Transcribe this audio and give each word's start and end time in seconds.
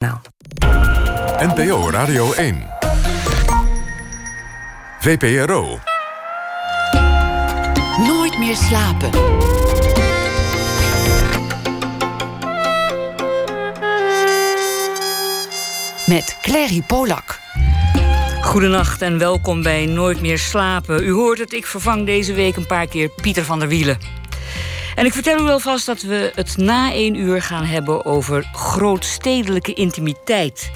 Nou. 0.00 0.16
NPO 1.38 1.90
Radio 1.90 2.32
1. 2.32 2.66
VPRO. 5.00 5.78
Nooit 8.06 8.38
meer 8.38 8.56
slapen. 8.56 9.10
Met 16.06 16.38
Clary 16.42 16.82
Polak. 16.86 17.38
Goedenacht 18.42 19.02
en 19.02 19.18
welkom 19.18 19.62
bij 19.62 19.86
Nooit 19.86 20.20
meer 20.20 20.38
slapen. 20.38 21.04
U 21.04 21.12
hoort 21.12 21.38
het, 21.38 21.52
ik 21.52 21.66
vervang 21.66 22.06
deze 22.06 22.32
week 22.32 22.56
een 22.56 22.66
paar 22.66 22.86
keer 22.86 23.08
Pieter 23.08 23.44
van 23.44 23.58
der 23.58 23.68
Wielen. 23.68 24.19
En 25.00 25.06
ik 25.06 25.12
vertel 25.12 25.40
u 25.40 25.42
wel 25.42 25.60
vast 25.60 25.86
dat 25.86 26.02
we 26.02 26.32
het 26.34 26.56
na 26.56 26.92
één 26.92 27.14
uur 27.14 27.42
gaan 27.42 27.64
hebben 27.64 28.04
over 28.04 28.48
grootstedelijke 28.52 29.72
intimiteit. 29.72 30.70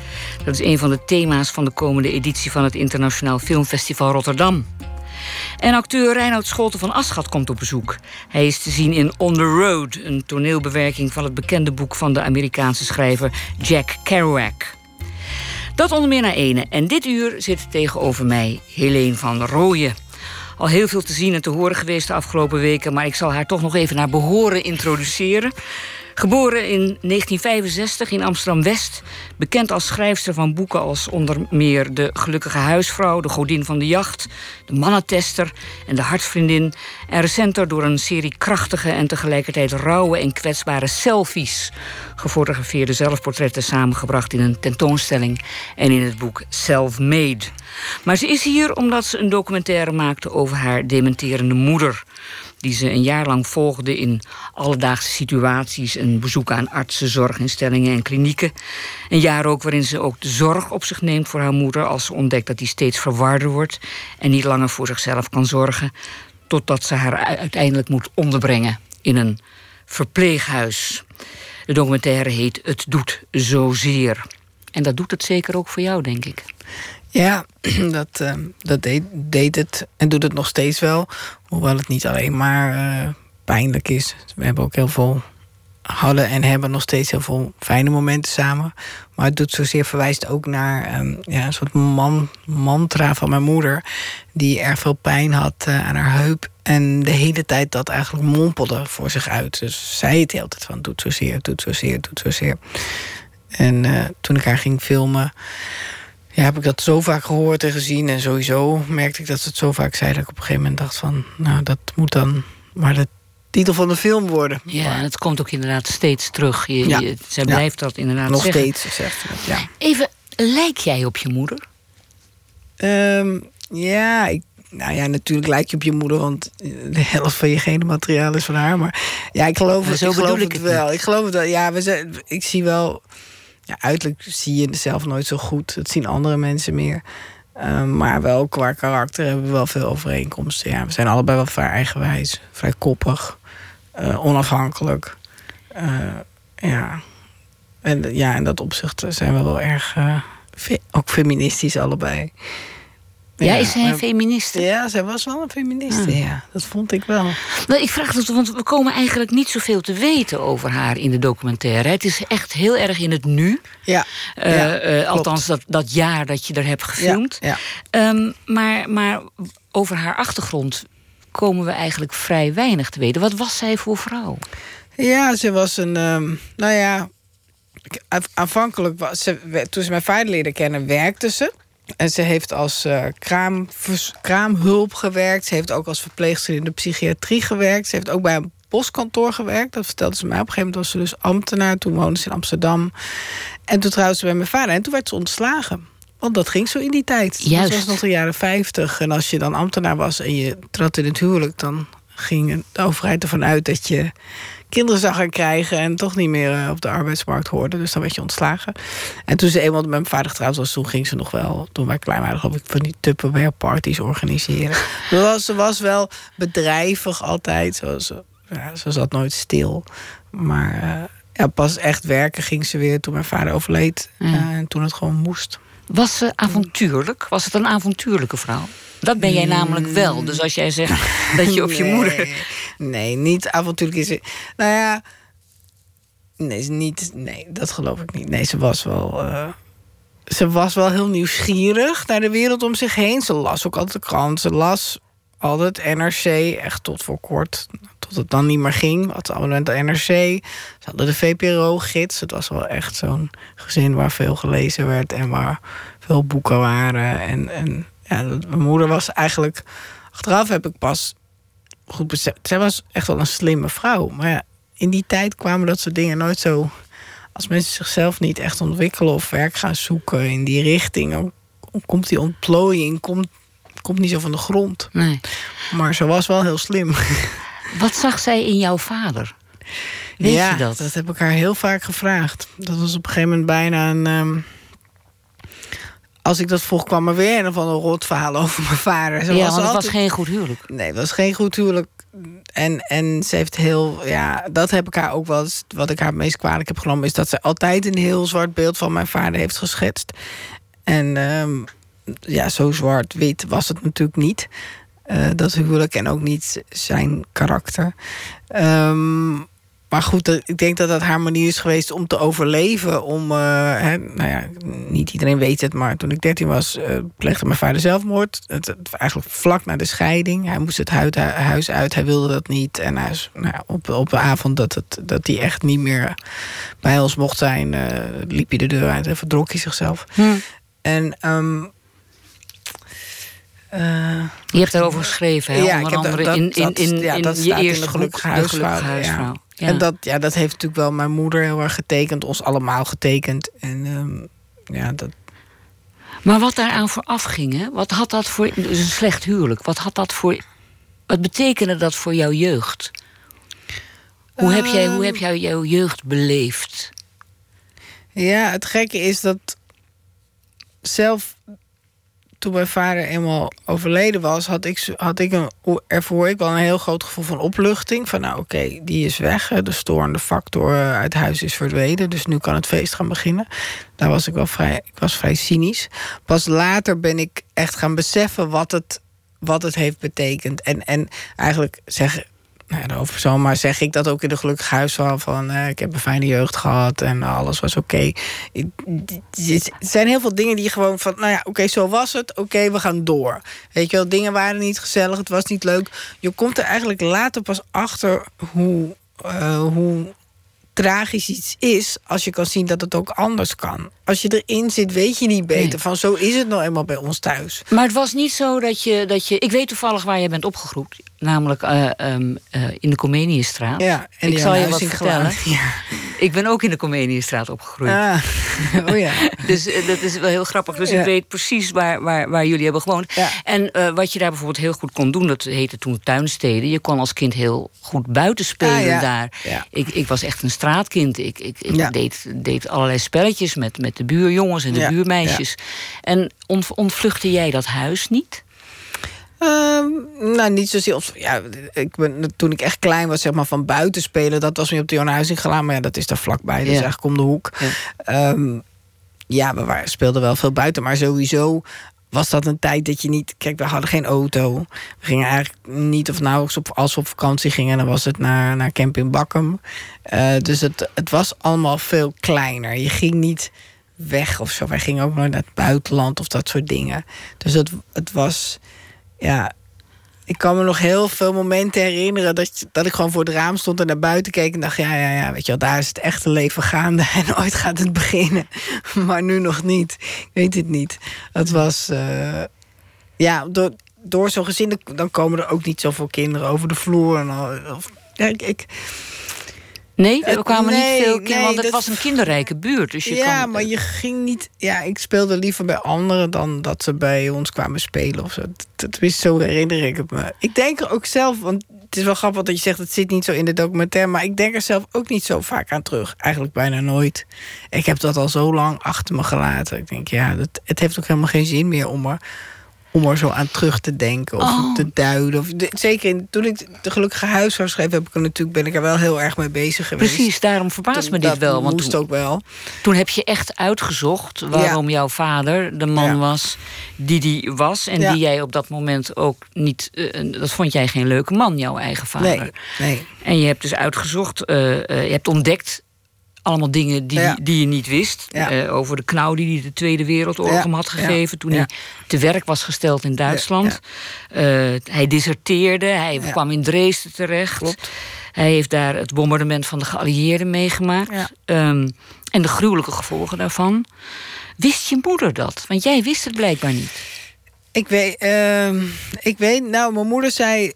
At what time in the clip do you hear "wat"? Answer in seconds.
173.20-173.32, 277.79-277.95, 295.75-295.91, 346.41-346.55, 347.71-347.91, 349.62-349.79, 351.06-351.21, 378.49-378.70, 379.38-379.62, 414.69-414.83, 423.95-424.12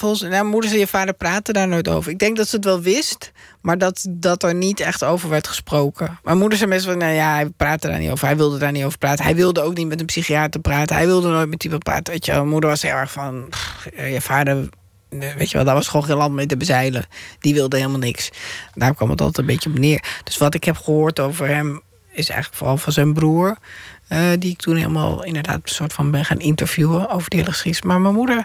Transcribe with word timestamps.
volgens 0.00 0.22
nou, 0.22 0.44
moeders 0.44 0.72
en 0.72 0.78
je 0.78 0.86
vader 0.86 1.14
praten 1.14 1.54
daar 1.54 1.68
nooit 1.68 1.88
over. 1.88 2.10
Ik 2.10 2.18
denk 2.18 2.36
dat 2.36 2.48
ze 2.48 2.56
het 2.56 2.64
wel 2.64 2.80
wist, 2.80 3.32
maar 3.60 3.78
dat, 3.78 4.06
dat 4.10 4.42
er 4.42 4.54
niet 4.54 4.80
echt 4.80 5.04
over 5.04 5.28
werd 5.28 5.48
gesproken. 5.48 6.18
Mijn 6.22 6.38
moeder 6.38 6.58
zei 6.58 6.80
van, 6.80 6.98
nou 6.98 7.12
ja, 7.12 7.34
hij 7.34 7.48
praatte 7.56 7.88
daar 7.88 7.98
niet 7.98 8.10
over. 8.10 8.26
Hij 8.26 8.36
wilde 8.36 8.58
daar 8.58 8.72
niet 8.72 8.84
over 8.84 8.98
praten. 8.98 9.24
Hij 9.24 9.34
wilde 9.34 9.62
ook 9.62 9.74
niet 9.74 9.88
met 9.88 10.00
een 10.00 10.06
psychiater 10.06 10.60
praten. 10.60 10.96
Hij 10.96 11.06
wilde 11.06 11.28
nooit 11.28 11.48
met 11.48 11.64
iemand 11.64 11.82
praten. 11.82 12.12
Weet 12.12 12.26
je, 12.26 12.32
mijn 12.32 12.48
moeder 12.48 12.70
was 12.70 12.82
heel 12.82 12.94
erg 12.94 13.12
van, 13.12 13.48
je 13.96 14.20
vader 14.20 14.68
weet 15.10 15.50
je 15.50 15.56
wel, 15.56 15.64
daar 15.64 15.74
was 15.74 15.88
gewoon 15.88 16.04
geen 16.06 16.16
land 16.16 16.34
mee 16.34 16.46
te 16.46 16.56
bezeilen. 16.56 17.04
Die 17.38 17.54
wilde 17.54 17.76
helemaal 17.76 17.98
niks. 17.98 18.30
Daar 18.74 18.94
kwam 18.94 19.10
het 19.10 19.20
altijd 19.20 19.38
een 19.38 19.54
beetje 19.54 19.70
op 19.70 19.78
neer. 19.78 20.04
Dus 20.24 20.38
wat 20.38 20.54
ik 20.54 20.64
heb 20.64 20.76
gehoord 20.76 21.20
over 21.20 21.46
hem 21.46 21.80
is 22.12 22.28
eigenlijk 22.28 22.58
vooral 22.58 22.76
van 22.76 22.92
zijn 22.92 23.12
broer. 23.12 23.56
Uh, 24.08 24.18
die 24.38 24.50
ik 24.50 24.58
toen 24.58 24.76
helemaal 24.76 25.24
inderdaad 25.24 25.60
een 25.62 25.74
soort 25.74 25.92
van 25.92 26.10
ben 26.10 26.24
gaan 26.24 26.38
interviewen 26.38 27.10
over 27.10 27.30
die 27.30 27.38
hele 27.38 27.52
geschiedenis. 27.52 27.86
Maar 27.86 28.00
mijn 28.00 28.14
moeder, 28.14 28.44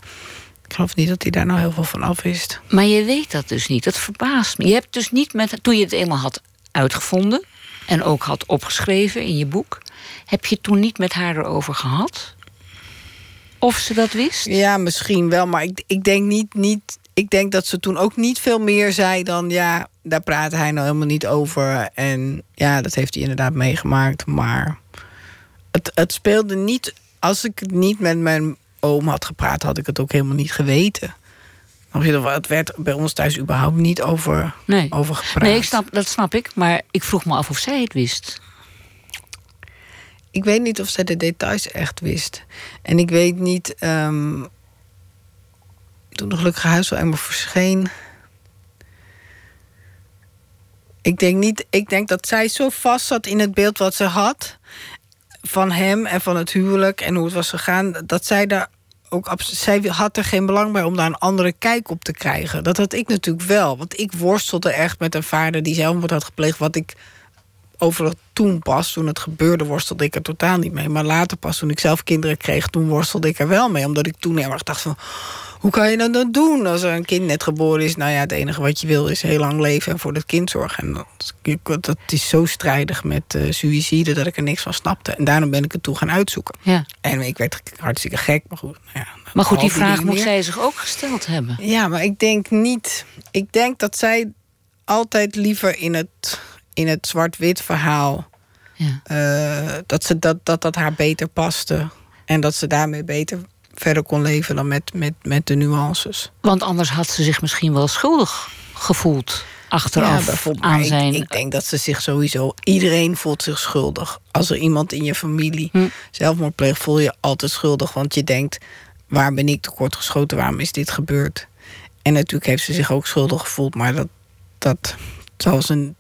ik 0.67 0.73
geloof 0.73 0.95
niet 0.95 1.07
dat 1.07 1.21
hij 1.21 1.31
daar 1.31 1.45
nou 1.45 1.59
heel 1.59 1.71
veel 1.71 1.83
van 1.83 2.03
af 2.03 2.21
wist. 2.21 2.59
Maar 2.69 2.85
je 2.85 3.03
weet 3.03 3.31
dat 3.31 3.49
dus 3.49 3.67
niet. 3.67 3.83
Dat 3.83 3.97
verbaast 3.97 4.57
me. 4.57 4.67
Je 4.67 4.73
hebt 4.73 4.93
dus 4.93 5.11
niet 5.11 5.33
met. 5.33 5.57
Toen 5.61 5.77
je 5.77 5.83
het 5.83 5.91
eenmaal 5.91 6.17
had 6.17 6.41
uitgevonden. 6.71 7.43
en 7.87 8.03
ook 8.03 8.23
had 8.23 8.45
opgeschreven 8.45 9.21
in 9.21 9.37
je 9.37 9.45
boek. 9.45 9.81
heb 10.25 10.45
je 10.45 10.61
toen 10.61 10.79
niet 10.79 10.97
met 10.97 11.13
haar 11.13 11.37
erover 11.37 11.73
gehad? 11.73 12.35
Of 13.59 13.77
ze 13.77 13.93
dat 13.93 14.11
wist? 14.11 14.45
Ja, 14.45 14.77
misschien 14.77 15.29
wel. 15.29 15.47
Maar 15.47 15.63
ik, 15.63 15.83
ik 15.87 16.03
denk 16.03 16.25
niet, 16.25 16.53
niet. 16.53 16.97
Ik 17.13 17.29
denk 17.29 17.51
dat 17.51 17.65
ze 17.65 17.79
toen 17.79 17.97
ook 17.97 18.15
niet 18.15 18.39
veel 18.39 18.59
meer 18.59 18.93
zei 18.93 19.23
dan. 19.23 19.49
Ja, 19.49 19.87
daar 20.01 20.21
praat 20.21 20.51
hij 20.51 20.71
nou 20.71 20.85
helemaal 20.85 21.07
niet 21.07 21.27
over. 21.27 21.89
En 21.93 22.41
ja, 22.53 22.81
dat 22.81 22.93
heeft 22.95 23.13
hij 23.13 23.23
inderdaad 23.23 23.53
meegemaakt. 23.53 24.25
Maar 24.25 24.77
het, 25.71 25.91
het 25.95 26.13
speelde 26.13 26.55
niet. 26.55 26.93
Als 27.19 27.43
ik 27.43 27.59
het 27.59 27.71
niet 27.71 27.99
met 27.99 28.17
mijn 28.17 28.55
oom 28.85 29.07
had 29.07 29.25
gepraat, 29.25 29.63
had 29.63 29.77
ik 29.77 29.85
het 29.85 29.99
ook 29.99 30.11
helemaal 30.11 30.35
niet 30.35 30.51
geweten. 30.51 31.15
Het 31.91 32.47
werd 32.47 32.71
bij 32.75 32.93
ons 32.93 33.13
thuis 33.13 33.39
überhaupt 33.39 33.75
niet 33.75 34.01
over, 34.01 34.55
nee. 34.65 34.91
over 34.91 35.15
gepraat. 35.15 35.43
Nee, 35.43 35.55
ik 35.55 35.63
snap, 35.63 35.87
dat 35.91 36.07
snap 36.07 36.33
ik. 36.33 36.55
Maar 36.55 36.81
ik 36.91 37.03
vroeg 37.03 37.25
me 37.25 37.35
af 37.35 37.49
of 37.49 37.57
zij 37.57 37.81
het 37.81 37.93
wist. 37.93 38.41
Ik 40.31 40.43
weet 40.43 40.61
niet 40.61 40.81
of 40.81 40.89
zij 40.89 41.03
de 41.03 41.17
details 41.17 41.71
echt 41.71 41.99
wist. 41.99 42.43
En 42.81 42.99
ik 42.99 43.09
weet 43.09 43.39
niet. 43.39 43.75
Um, 43.79 44.47
toen 46.15 46.29
de 46.29 46.37
gelukkige 46.37 46.67
huis 46.67 46.89
wel 46.89 46.99
eenmaal 46.99 47.17
verscheen. 47.17 47.87
Ik 51.01 51.19
denk, 51.19 51.37
niet, 51.37 51.65
ik 51.69 51.89
denk 51.89 52.07
dat 52.07 52.27
zij 52.27 52.47
zo 52.47 52.69
vast 52.69 53.05
zat 53.05 53.25
in 53.25 53.39
het 53.39 53.53
beeld 53.53 53.77
wat 53.77 53.93
ze 53.93 54.03
had. 54.03 54.57
van 55.41 55.71
hem 55.71 56.05
en 56.05 56.21
van 56.21 56.35
het 56.35 56.51
huwelijk 56.51 57.01
en 57.01 57.15
hoe 57.15 57.25
het 57.25 57.33
was 57.33 57.49
gegaan. 57.49 57.95
dat 58.05 58.25
zij 58.25 58.45
daar 58.45 58.69
ook. 59.09 59.33
Zij 59.37 59.81
had 59.87 60.17
er 60.17 60.23
geen 60.23 60.45
belang 60.45 60.71
bij 60.71 60.83
om 60.83 60.95
daar 60.95 61.05
een 61.05 61.15
andere 61.15 61.51
kijk 61.51 61.89
op 61.89 62.03
te 62.03 62.11
krijgen. 62.11 62.63
Dat 62.63 62.77
had 62.77 62.93
ik 62.93 63.07
natuurlijk 63.07 63.45
wel. 63.45 63.77
Want 63.77 63.99
ik 63.99 64.11
worstelde 64.13 64.69
echt 64.69 64.99
met 64.99 65.15
een 65.15 65.23
vader 65.23 65.63
die 65.63 65.75
zelfmoord 65.75 66.11
had 66.11 66.23
gepleegd. 66.23 66.57
wat 66.57 66.75
ik 66.75 66.95
over 67.77 68.13
toen 68.33 68.59
pas, 68.59 68.93
toen 68.93 69.07
het 69.07 69.19
gebeurde, 69.19 69.63
worstelde 69.63 70.03
ik 70.03 70.15
er 70.15 70.21
totaal 70.21 70.57
niet 70.57 70.73
mee. 70.73 70.89
Maar 70.89 71.03
later 71.03 71.37
pas, 71.37 71.57
toen 71.57 71.69
ik 71.69 71.79
zelf 71.79 72.03
kinderen 72.03 72.37
kreeg, 72.37 72.67
toen 72.67 72.87
worstelde 72.87 73.27
ik 73.27 73.39
er 73.39 73.47
wel 73.47 73.69
mee. 73.69 73.85
Omdat 73.85 74.07
ik 74.07 74.15
toen 74.19 74.37
heel 74.37 74.51
erg 74.51 74.63
dacht 74.63 74.81
van... 74.81 74.97
Hoe 75.65 75.73
kan 75.73 75.91
je 75.91 75.97
dat 75.97 76.13
dan 76.13 76.31
doen 76.31 76.65
als 76.65 76.81
er 76.81 76.93
een 76.93 77.05
kind 77.05 77.25
net 77.25 77.43
geboren 77.43 77.83
is? 77.83 77.95
Nou 77.95 78.11
ja, 78.11 78.19
het 78.19 78.31
enige 78.31 78.61
wat 78.61 78.81
je 78.81 78.87
wil 78.87 79.07
is 79.07 79.21
heel 79.21 79.39
lang 79.39 79.59
leven 79.59 79.91
en 79.91 79.99
voor 79.99 80.13
dat 80.13 80.25
kind 80.25 80.49
zorgen. 80.49 80.83
En 80.83 80.93
dat, 80.93 81.85
dat 81.85 81.97
is 82.07 82.29
zo 82.29 82.45
strijdig 82.45 83.03
met 83.03 83.33
uh, 83.35 83.51
suïcide 83.51 84.13
dat 84.13 84.25
ik 84.25 84.37
er 84.37 84.43
niks 84.43 84.61
van 84.61 84.73
snapte. 84.73 85.11
En 85.11 85.23
daarom 85.23 85.49
ben 85.49 85.63
ik 85.63 85.71
het 85.71 85.83
toe 85.83 85.97
gaan 85.97 86.11
uitzoeken. 86.11 86.55
Ja. 86.61 86.85
En 87.01 87.21
ik 87.21 87.37
werd 87.37 87.61
hartstikke 87.77 88.17
gek. 88.17 88.43
Maar 88.47 88.57
goed, 88.57 88.77
nou 88.93 89.05
ja, 89.05 89.31
maar 89.33 89.45
goed 89.45 89.59
die 89.59 89.71
vraag 89.71 90.03
moet 90.03 90.19
zij 90.19 90.41
zich 90.41 90.59
ook 90.59 90.75
gesteld 90.75 91.25
hebben. 91.25 91.57
Ja, 91.59 91.87
maar 91.87 92.03
ik 92.03 92.19
denk 92.19 92.49
niet... 92.49 93.05
Ik 93.31 93.51
denk 93.51 93.79
dat 93.79 93.97
zij 93.97 94.31
altijd 94.83 95.35
liever 95.35 95.77
in 95.77 95.93
het 95.93 96.39
in 96.73 96.87
het 96.87 97.07
zwart-wit 97.07 97.61
verhaal. 97.61 98.29
Ja. 98.73 99.01
Uh, 99.11 99.73
dat, 99.85 100.03
ze, 100.03 100.19
dat, 100.19 100.37
dat 100.43 100.61
dat 100.61 100.75
haar 100.75 100.93
beter 100.93 101.27
paste. 101.27 101.87
En 102.25 102.41
dat 102.41 102.55
ze 102.55 102.67
daarmee 102.67 103.03
beter 103.03 103.39
verder 103.75 104.03
kon 104.03 104.21
leven 104.21 104.55
dan 104.55 104.67
met, 104.67 104.93
met, 104.93 105.13
met 105.21 105.47
de 105.47 105.55
nuances. 105.55 106.31
Want 106.41 106.63
anders 106.63 106.89
had 106.89 107.09
ze 107.09 107.23
zich 107.23 107.41
misschien 107.41 107.73
wel 107.73 107.87
schuldig 107.87 108.49
gevoeld 108.73 109.45
achteraf 109.69 110.45
ja, 110.45 110.51
aan 110.59 110.85
zijn... 110.85 111.13
Ik, 111.13 111.21
ik, 111.21 111.31
denk 111.31 111.51
dat 111.51 111.65
ze 111.65 111.77
zich 111.77 112.01
sowieso... 112.01 112.53
Iedereen 112.63 113.17
voelt 113.17 113.43
zich 113.43 113.59
schuldig. 113.59 114.19
Als 114.31 114.49
er 114.49 114.57
iemand 114.57 114.93
in 114.93 115.03
je 115.03 115.15
familie 115.15 115.69
hm. 115.71 115.87
zelfmoord 116.11 116.55
pleegt... 116.55 116.79
voel 116.79 116.99
je 116.99 117.13
altijd 117.19 117.51
schuldig, 117.51 117.93
want 117.93 118.15
je 118.15 118.23
denkt... 118.23 118.57
waar 119.07 119.33
ben 119.33 119.47
ik 119.47 119.61
tekortgeschoten, 119.61 120.37
waarom 120.37 120.59
is 120.59 120.71
dit 120.71 120.91
gebeurd? 120.91 121.47
En 122.01 122.13
natuurlijk 122.13 122.45
heeft 122.45 122.63
ze 122.63 122.73
zich 122.73 122.91
ook 122.91 123.07
schuldig 123.07 123.41
gevoeld... 123.41 123.75
maar 123.75 123.93
dat, 123.95 124.07
dat 124.57 124.95
zal 125.37 125.61
ze 125.61 125.93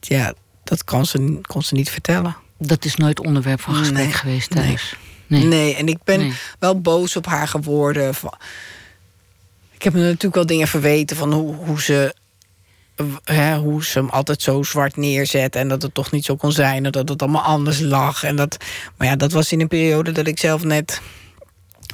ja, 0.00 0.34
dat 0.64 0.84
kon 0.84 1.06
ze, 1.06 1.38
kon 1.42 1.62
ze 1.62 1.74
niet 1.74 1.90
vertellen. 1.90 2.36
Dat 2.58 2.84
is 2.84 2.96
nooit 2.96 3.20
onderwerp 3.20 3.60
van 3.60 3.74
gesprek 3.74 4.12
geweest 4.12 4.50
thuis? 4.50 4.96
Nee. 5.00 5.09
Nee. 5.30 5.74
en 5.74 5.86
ik 5.86 5.98
ben 6.04 6.32
wel 6.58 6.80
boos 6.80 7.16
op 7.16 7.26
haar 7.26 7.48
geworden. 7.48 8.14
Ik 9.70 9.82
heb 9.82 9.92
me 9.92 10.00
natuurlijk 10.00 10.34
wel 10.34 10.46
dingen 10.46 10.68
verweten 10.68 11.16
van 11.16 11.32
hoe, 11.32 11.54
hoe 11.54 11.82
ze 11.82 12.14
Hè, 13.24 13.56
hoe 13.56 13.84
ze 13.84 13.98
hem 13.98 14.08
altijd 14.08 14.42
zo 14.42 14.62
zwart 14.62 14.96
neerzet. 14.96 15.56
En 15.56 15.68
dat 15.68 15.82
het 15.82 15.94
toch 15.94 16.10
niet 16.10 16.24
zo 16.24 16.36
kon 16.36 16.52
zijn. 16.52 16.84
En 16.84 16.92
dat 16.92 17.08
het 17.08 17.22
allemaal 17.22 17.42
anders 17.42 17.80
lag. 17.80 18.22
En 18.22 18.36
dat, 18.36 18.56
maar 18.96 19.06
ja, 19.06 19.16
dat 19.16 19.32
was 19.32 19.52
in 19.52 19.60
een 19.60 19.68
periode 19.68 20.12
dat 20.12 20.26
ik 20.26 20.38
zelf 20.38 20.64
net 20.64 21.00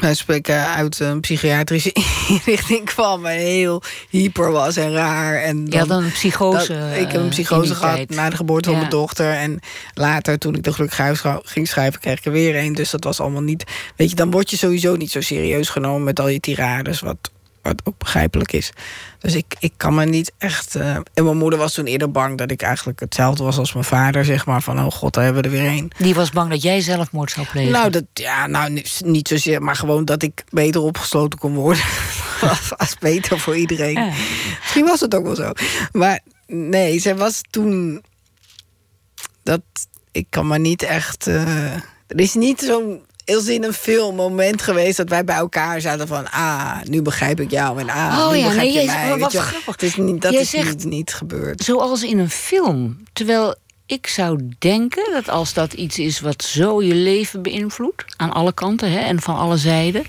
wij 0.01 0.15
spreken 0.15 0.67
uit 0.67 1.01
een 1.01 1.21
psychiatrische 1.21 1.93
inrichting 2.29 2.85
kwam 2.85 3.27
en 3.27 3.39
heel 3.39 3.83
hyper 4.11 4.51
was 4.51 4.77
en 4.77 4.93
raar. 4.93 5.43
En 5.43 5.65
dan, 5.65 5.81
ja, 5.81 5.87
dan 5.87 6.05
een 6.05 6.13
psychose. 6.13 6.75
ik 6.99 7.13
heb 7.13 7.21
een 7.21 7.29
psychose 7.29 7.75
gehad 7.75 8.09
na 8.09 8.31
de 8.31 8.37
geboorte 8.37 8.69
van 8.69 8.79
mijn 8.79 8.91
dochter. 8.91 9.33
En 9.33 9.61
later, 9.95 10.39
toen 10.39 10.55
ik 10.55 10.63
de 10.63 10.73
gelukkig 10.73 10.99
huis 10.99 11.23
ging 11.43 11.69
schrijven, 11.69 12.01
kreeg 12.01 12.19
ik 12.19 12.25
er 12.25 12.33
weer 12.33 12.57
een. 12.57 12.75
Dus 12.75 12.91
dat 12.91 13.05
was 13.05 13.21
allemaal 13.21 13.43
niet. 13.43 13.65
Weet 13.97 14.11
je, 14.11 14.17
dan 14.17 14.31
word 14.31 14.51
je 14.51 14.57
sowieso 14.57 14.97
niet 14.97 15.11
zo 15.11 15.21
serieus 15.21 15.69
genomen 15.69 16.05
met 16.05 16.21
al 16.21 16.29
je 16.29 16.41
tirades. 16.41 17.01
Wat 17.01 17.31
wat 17.67 17.81
ook 17.85 17.99
begrijpelijk 17.99 18.53
is. 18.53 18.73
Dus 19.19 19.35
ik, 19.35 19.57
ik 19.59 19.73
kan 19.77 19.95
me 19.95 20.05
niet 20.05 20.33
echt. 20.39 20.77
Uh, 20.77 20.95
en 21.15 21.25
mijn 21.25 21.37
moeder 21.37 21.59
was 21.59 21.75
toen 21.75 21.85
eerder 21.87 22.11
bang 22.11 22.39
dat 22.39 22.51
ik 22.51 22.63
eigenlijk 22.63 23.01
hetzelfde 23.01 23.45
was 23.45 23.59
als 23.59 23.73
mijn 23.73 23.85
vader, 23.85 24.25
zeg 24.25 24.47
maar. 24.47 24.63
Van 24.63 24.79
oh 24.79 24.93
god, 24.93 25.15
daar 25.15 25.25
hebben 25.25 25.43
we 25.43 25.49
er 25.49 25.55
weer 25.55 25.71
een. 25.71 25.93
Die 25.99 26.15
was 26.15 26.31
bang 26.31 26.51
dat 26.51 26.63
jij 26.63 26.81
zelfmoord 26.81 27.31
zou 27.31 27.47
plegen? 27.47 27.73
Nou, 27.73 27.91
dat, 27.91 28.05
ja, 28.13 28.47
nou 28.47 28.83
niet 29.05 29.29
zozeer, 29.29 29.63
maar 29.63 29.77
gewoon 29.77 30.05
dat 30.05 30.23
ik 30.23 30.45
beter 30.49 30.81
opgesloten 30.81 31.39
kon 31.39 31.55
worden. 31.55 31.85
als, 32.77 32.99
beter 32.99 33.41
voor 33.41 33.57
iedereen. 33.57 34.13
Misschien 34.61 34.85
was 34.85 35.01
het 35.01 35.15
ook 35.15 35.25
wel 35.25 35.37
zo. 35.37 35.53
Maar 35.93 36.21
nee, 36.47 36.99
zij 36.99 37.17
was 37.17 37.41
toen. 37.51 38.03
Dat. 39.43 39.63
Ik 40.13 40.27
kan 40.31 40.47
me 40.47 40.59
niet 40.59 40.83
echt. 40.83 41.27
Uh, 41.27 41.73
er 42.07 42.21
is 42.21 42.35
niet 42.35 42.61
zo'n 42.61 43.06
is 43.27 43.49
in 43.49 43.65
een 43.65 43.73
film 43.73 44.15
moment 44.15 44.63
geweest 44.63 44.97
dat 44.97 45.09
wij 45.09 45.25
bij 45.25 45.37
elkaar 45.37 45.81
zaten 45.81 46.07
van... 46.07 46.31
ah, 46.31 46.83
nu 46.85 47.03
begrijp 47.03 47.41
ik 47.41 47.51
jou 47.51 47.81
en 47.81 47.89
ah, 47.89 48.19
oh, 48.19 48.31
nu 48.31 48.37
ja, 48.37 48.47
begrijp 48.47 48.75
nee, 48.75 48.81
je 48.81 48.87
mij. 48.87 49.19
Wat 49.19 49.35
grappig. 49.35 49.73
Het 49.73 49.83
is 49.83 49.97
niet, 49.97 50.23
dat 50.23 50.33
is 50.33 50.53
niet, 50.53 50.85
niet 50.85 51.15
gebeurd. 51.15 51.65
Zoals 51.65 52.03
in 52.03 52.19
een 52.19 52.31
film. 52.31 53.03
Terwijl 53.13 53.55
ik 53.87 54.07
zou 54.07 54.49
denken 54.59 55.13
dat 55.13 55.29
als 55.29 55.53
dat 55.53 55.73
iets 55.73 55.99
is 55.99 56.21
wat 56.21 56.43
zo 56.43 56.83
je 56.83 56.95
leven 56.95 57.43
beïnvloedt... 57.43 58.05
aan 58.17 58.33
alle 58.33 58.53
kanten 58.53 58.91
hè, 58.91 58.99
en 58.99 59.21
van 59.21 59.37
alle 59.37 59.57
zijden... 59.57 60.05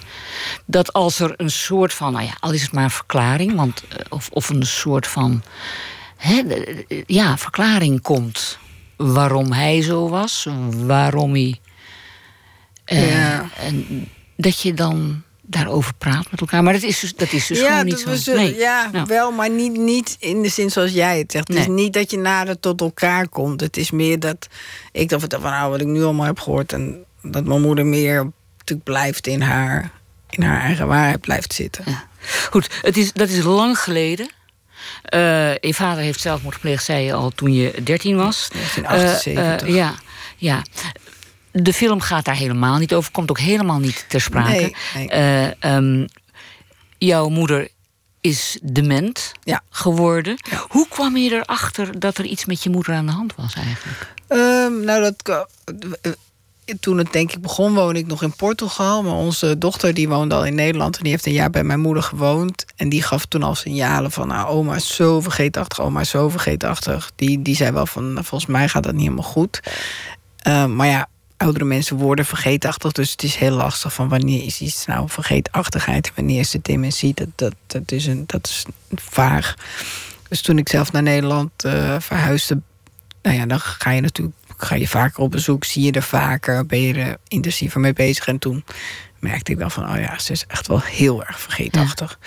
dat 0.66 0.94
als 0.94 1.20
er 1.20 1.34
een 1.38 1.52
soort 1.52 1.94
van, 1.94 2.14
nou 2.14 2.26
ja, 2.26 2.38
al 2.40 2.52
is 2.52 2.62
het 2.62 2.72
maar 2.72 2.84
een 2.84 2.90
verklaring... 2.90 3.56
Want, 3.56 3.84
eh, 3.90 3.98
of, 4.10 4.30
of 4.32 4.50
een 4.50 4.66
soort 4.66 5.08
van, 5.08 5.44
hè, 6.16 6.42
ja, 7.06 7.38
verklaring 7.38 8.02
komt... 8.02 8.58
waarom 8.96 9.52
hij 9.52 9.82
zo 9.82 10.10
was, 10.10 10.48
waarom 10.86 11.32
hij 11.32 11.60
uh, 12.88 13.12
ja. 13.12 13.50
En 13.58 14.08
dat 14.36 14.62
je 14.62 14.74
dan 14.74 15.24
daarover 15.42 15.94
praat 15.98 16.32
met 16.32 16.40
elkaar. 16.40 16.64
Maar 16.64 16.74
dat 16.74 16.84
is 16.84 17.00
dus, 17.00 17.16
dat 17.16 17.32
is 17.32 17.48
dus 17.48 17.60
gewoon 17.60 17.86
niet 17.86 18.00
zo. 18.00 18.34
nee. 18.34 18.56
Ja, 18.56 18.90
nou. 18.92 19.06
wel, 19.06 19.32
maar 19.32 19.50
niet, 19.50 19.78
niet 19.78 20.16
in 20.20 20.42
de 20.42 20.50
zin 20.50 20.70
zoals 20.70 20.92
jij 20.92 21.18
het 21.18 21.32
zegt. 21.32 21.48
Het 21.48 21.58
is 21.58 21.68
niet 21.68 21.94
dat 21.94 22.12
je 22.12 22.18
nader 22.18 22.60
tot 22.60 22.82
elkaar 22.82 23.28
komt. 23.28 23.62
Het 23.62 23.78
is 23.78 23.92
meer 23.92 24.20
dat 24.20 24.48
ik 24.92 25.10
dacht 25.10 25.34
van 25.40 25.52
nou, 25.52 25.72
wat 25.72 25.82
ik 25.82 25.88
nu 25.88 26.04
allemaal 26.04 26.26
heb 26.26 26.40
gehoord... 26.40 26.74
en 26.74 27.04
dat 27.22 27.46
mijn 27.46 27.62
moeder 27.62 27.86
meer 27.86 28.32
natuurlijk 28.58 28.84
blijft 28.84 29.28
in 29.28 29.42
haar, 29.42 29.92
in 30.30 30.44
haar 30.44 30.62
eigen 30.62 30.88
waarheid 30.88 31.22
blijft 31.22 31.54
zitten. 31.54 31.84
Ja. 31.88 32.08
Goed, 32.50 32.70
het 32.82 32.98
is, 32.98 33.14
dat 33.14 33.30
is 33.30 33.44
lang 33.44 33.80
geleden. 33.80 34.30
Uh, 35.14 35.56
je 35.56 35.74
vader 35.74 36.04
heeft 36.04 36.20
zelfmoord 36.20 36.56
gepleegd, 36.56 36.84
zei 36.84 37.06
je 37.06 37.14
al, 37.14 37.30
toen 37.30 37.54
je 37.54 37.84
13 37.84 38.16
was. 38.16 38.50
1978. 38.52 39.68
Uh, 39.68 39.76
ja, 39.76 39.96
ja. 40.38 40.62
De 41.62 41.74
film 41.74 42.02
gaat 42.02 42.26
daar 42.26 42.36
helemaal 42.36 42.78
niet 42.78 42.94
over, 42.94 43.12
komt 43.12 43.30
ook 43.30 43.40
helemaal 43.40 43.80
niet 43.80 44.06
ter 44.08 44.22
sprake. 44.22 44.74
Nee, 44.94 45.10
eh, 45.10 45.64
ehm, 45.64 46.08
jouw 46.98 47.30
moeder 47.30 47.68
is 48.22 48.60
dement 48.64 49.32
ja. 49.44 49.62
geworden. 49.70 50.38
Hoe 50.68 50.88
kwam 50.88 51.18
je 51.18 51.32
erachter 51.32 52.00
dat 52.00 52.18
er 52.18 52.26
iets 52.26 52.46
met 52.46 52.64
je 52.64 52.70
moeder 52.70 52.94
aan 52.94 53.06
de 53.06 53.12
hand 53.12 53.36
was 53.36 53.54
eigenlijk? 53.54 54.16
Um, 54.28 54.84
nou, 54.84 55.02
dat, 55.02 55.48
toen 56.80 56.98
het 56.98 57.12
denk 57.12 57.32
ik 57.32 57.42
begon, 57.42 57.74
woonde 57.74 58.00
ik 58.00 58.08
nog 58.08 58.24
in 58.24 58.36
Portugal. 58.36 59.04
Maar 59.04 59.14
onze 59.14 59.58
dochter 59.58 59.94
die 59.94 60.10
woonde 60.10 60.36
al 60.36 60.46
in 60.46 60.56
Nederland. 60.56 60.98
En 60.98 61.04
die 61.04 61.12
heeft 61.12 61.26
een 61.26 61.34
jaar 61.34 61.50
bij 61.50 61.64
mijn 61.64 61.80
moeder 61.80 62.04
gewoond. 62.04 62.66
En 62.76 62.90
die 62.90 63.02
gaf 63.02 63.26
toen 63.26 63.44
al 63.44 63.56
signalen 63.56 64.12
van... 64.12 64.28
Nou, 64.28 64.48
oma 64.48 64.76
is 64.76 64.96
zo 64.96 65.22
vergeetachtig, 65.22 65.82
oma 65.82 66.00
is 66.00 66.10
zo 66.10 66.30
vergeetachtig. 66.30 67.12
Die, 67.16 67.42
die 67.42 67.56
zei 67.56 67.72
wel 67.72 67.86
van, 67.86 68.14
volgens 68.14 68.46
mij 68.52 68.70
gaat 68.70 68.84
dat 68.84 68.94
niet 68.94 69.02
helemaal 69.02 69.24
goed. 69.24 69.60
Uh, 70.48 70.66
maar 70.66 70.88
ja, 70.88 71.10
oudere 71.38 71.66
mensen 71.66 71.98
worden 71.98 72.26
vergeetachtig. 72.26 72.92
Dus 72.92 73.12
het 73.12 73.24
is 73.24 73.36
heel 73.36 73.52
lastig 73.52 73.94
van 73.94 74.10
wanneer 74.10 74.44
is 74.44 74.62
iets 74.62 74.86
nou 74.86 75.10
vergeetachtigheid... 75.10 76.12
wanneer 76.16 76.40
is 76.40 76.54
het 76.54 76.66
dementie. 76.66 77.14
Dat, 77.14 77.28
dat, 77.36 77.54
dat, 77.68 77.92
is, 77.92 78.06
een, 78.06 78.24
dat 78.26 78.48
is 78.48 78.66
vaag. 78.96 79.56
Dus 80.30 80.42
toen 80.42 80.58
ik 80.58 80.70
zelf 80.70 80.92
naar 80.92 81.04
Nederland 81.04 81.66
uh, 81.66 81.96
verhuisde... 82.00 82.62
Nou 83.22 83.38
ja, 83.38 83.46
dan 83.46 83.60
ga 83.60 83.92
je 83.92 84.02
natuurlijk 84.02 84.36
ga 84.58 84.76
je 84.76 84.88
vaker 84.88 85.24
op 85.24 85.32
bezoek, 85.32 85.64
zie 85.64 85.84
je 85.84 85.92
er 85.92 86.04
vaker, 86.04 86.66
ben 86.66 86.82
je 86.82 86.94
er 86.94 87.18
intensiever 87.28 87.80
mee 87.80 87.94
bezig. 87.94 88.28
En 88.28 88.40
toen 88.40 88.64
merkte 89.20 89.52
ik 89.52 89.58
wel 89.58 89.70
van, 89.70 89.90
oh 89.90 90.00
ja, 90.00 90.20
ze 90.20 90.32
is 90.32 90.46
echt 90.48 90.68
wel 90.68 90.82
heel 90.82 91.26
erg 91.26 91.40
vergeetachtig. 91.40 92.20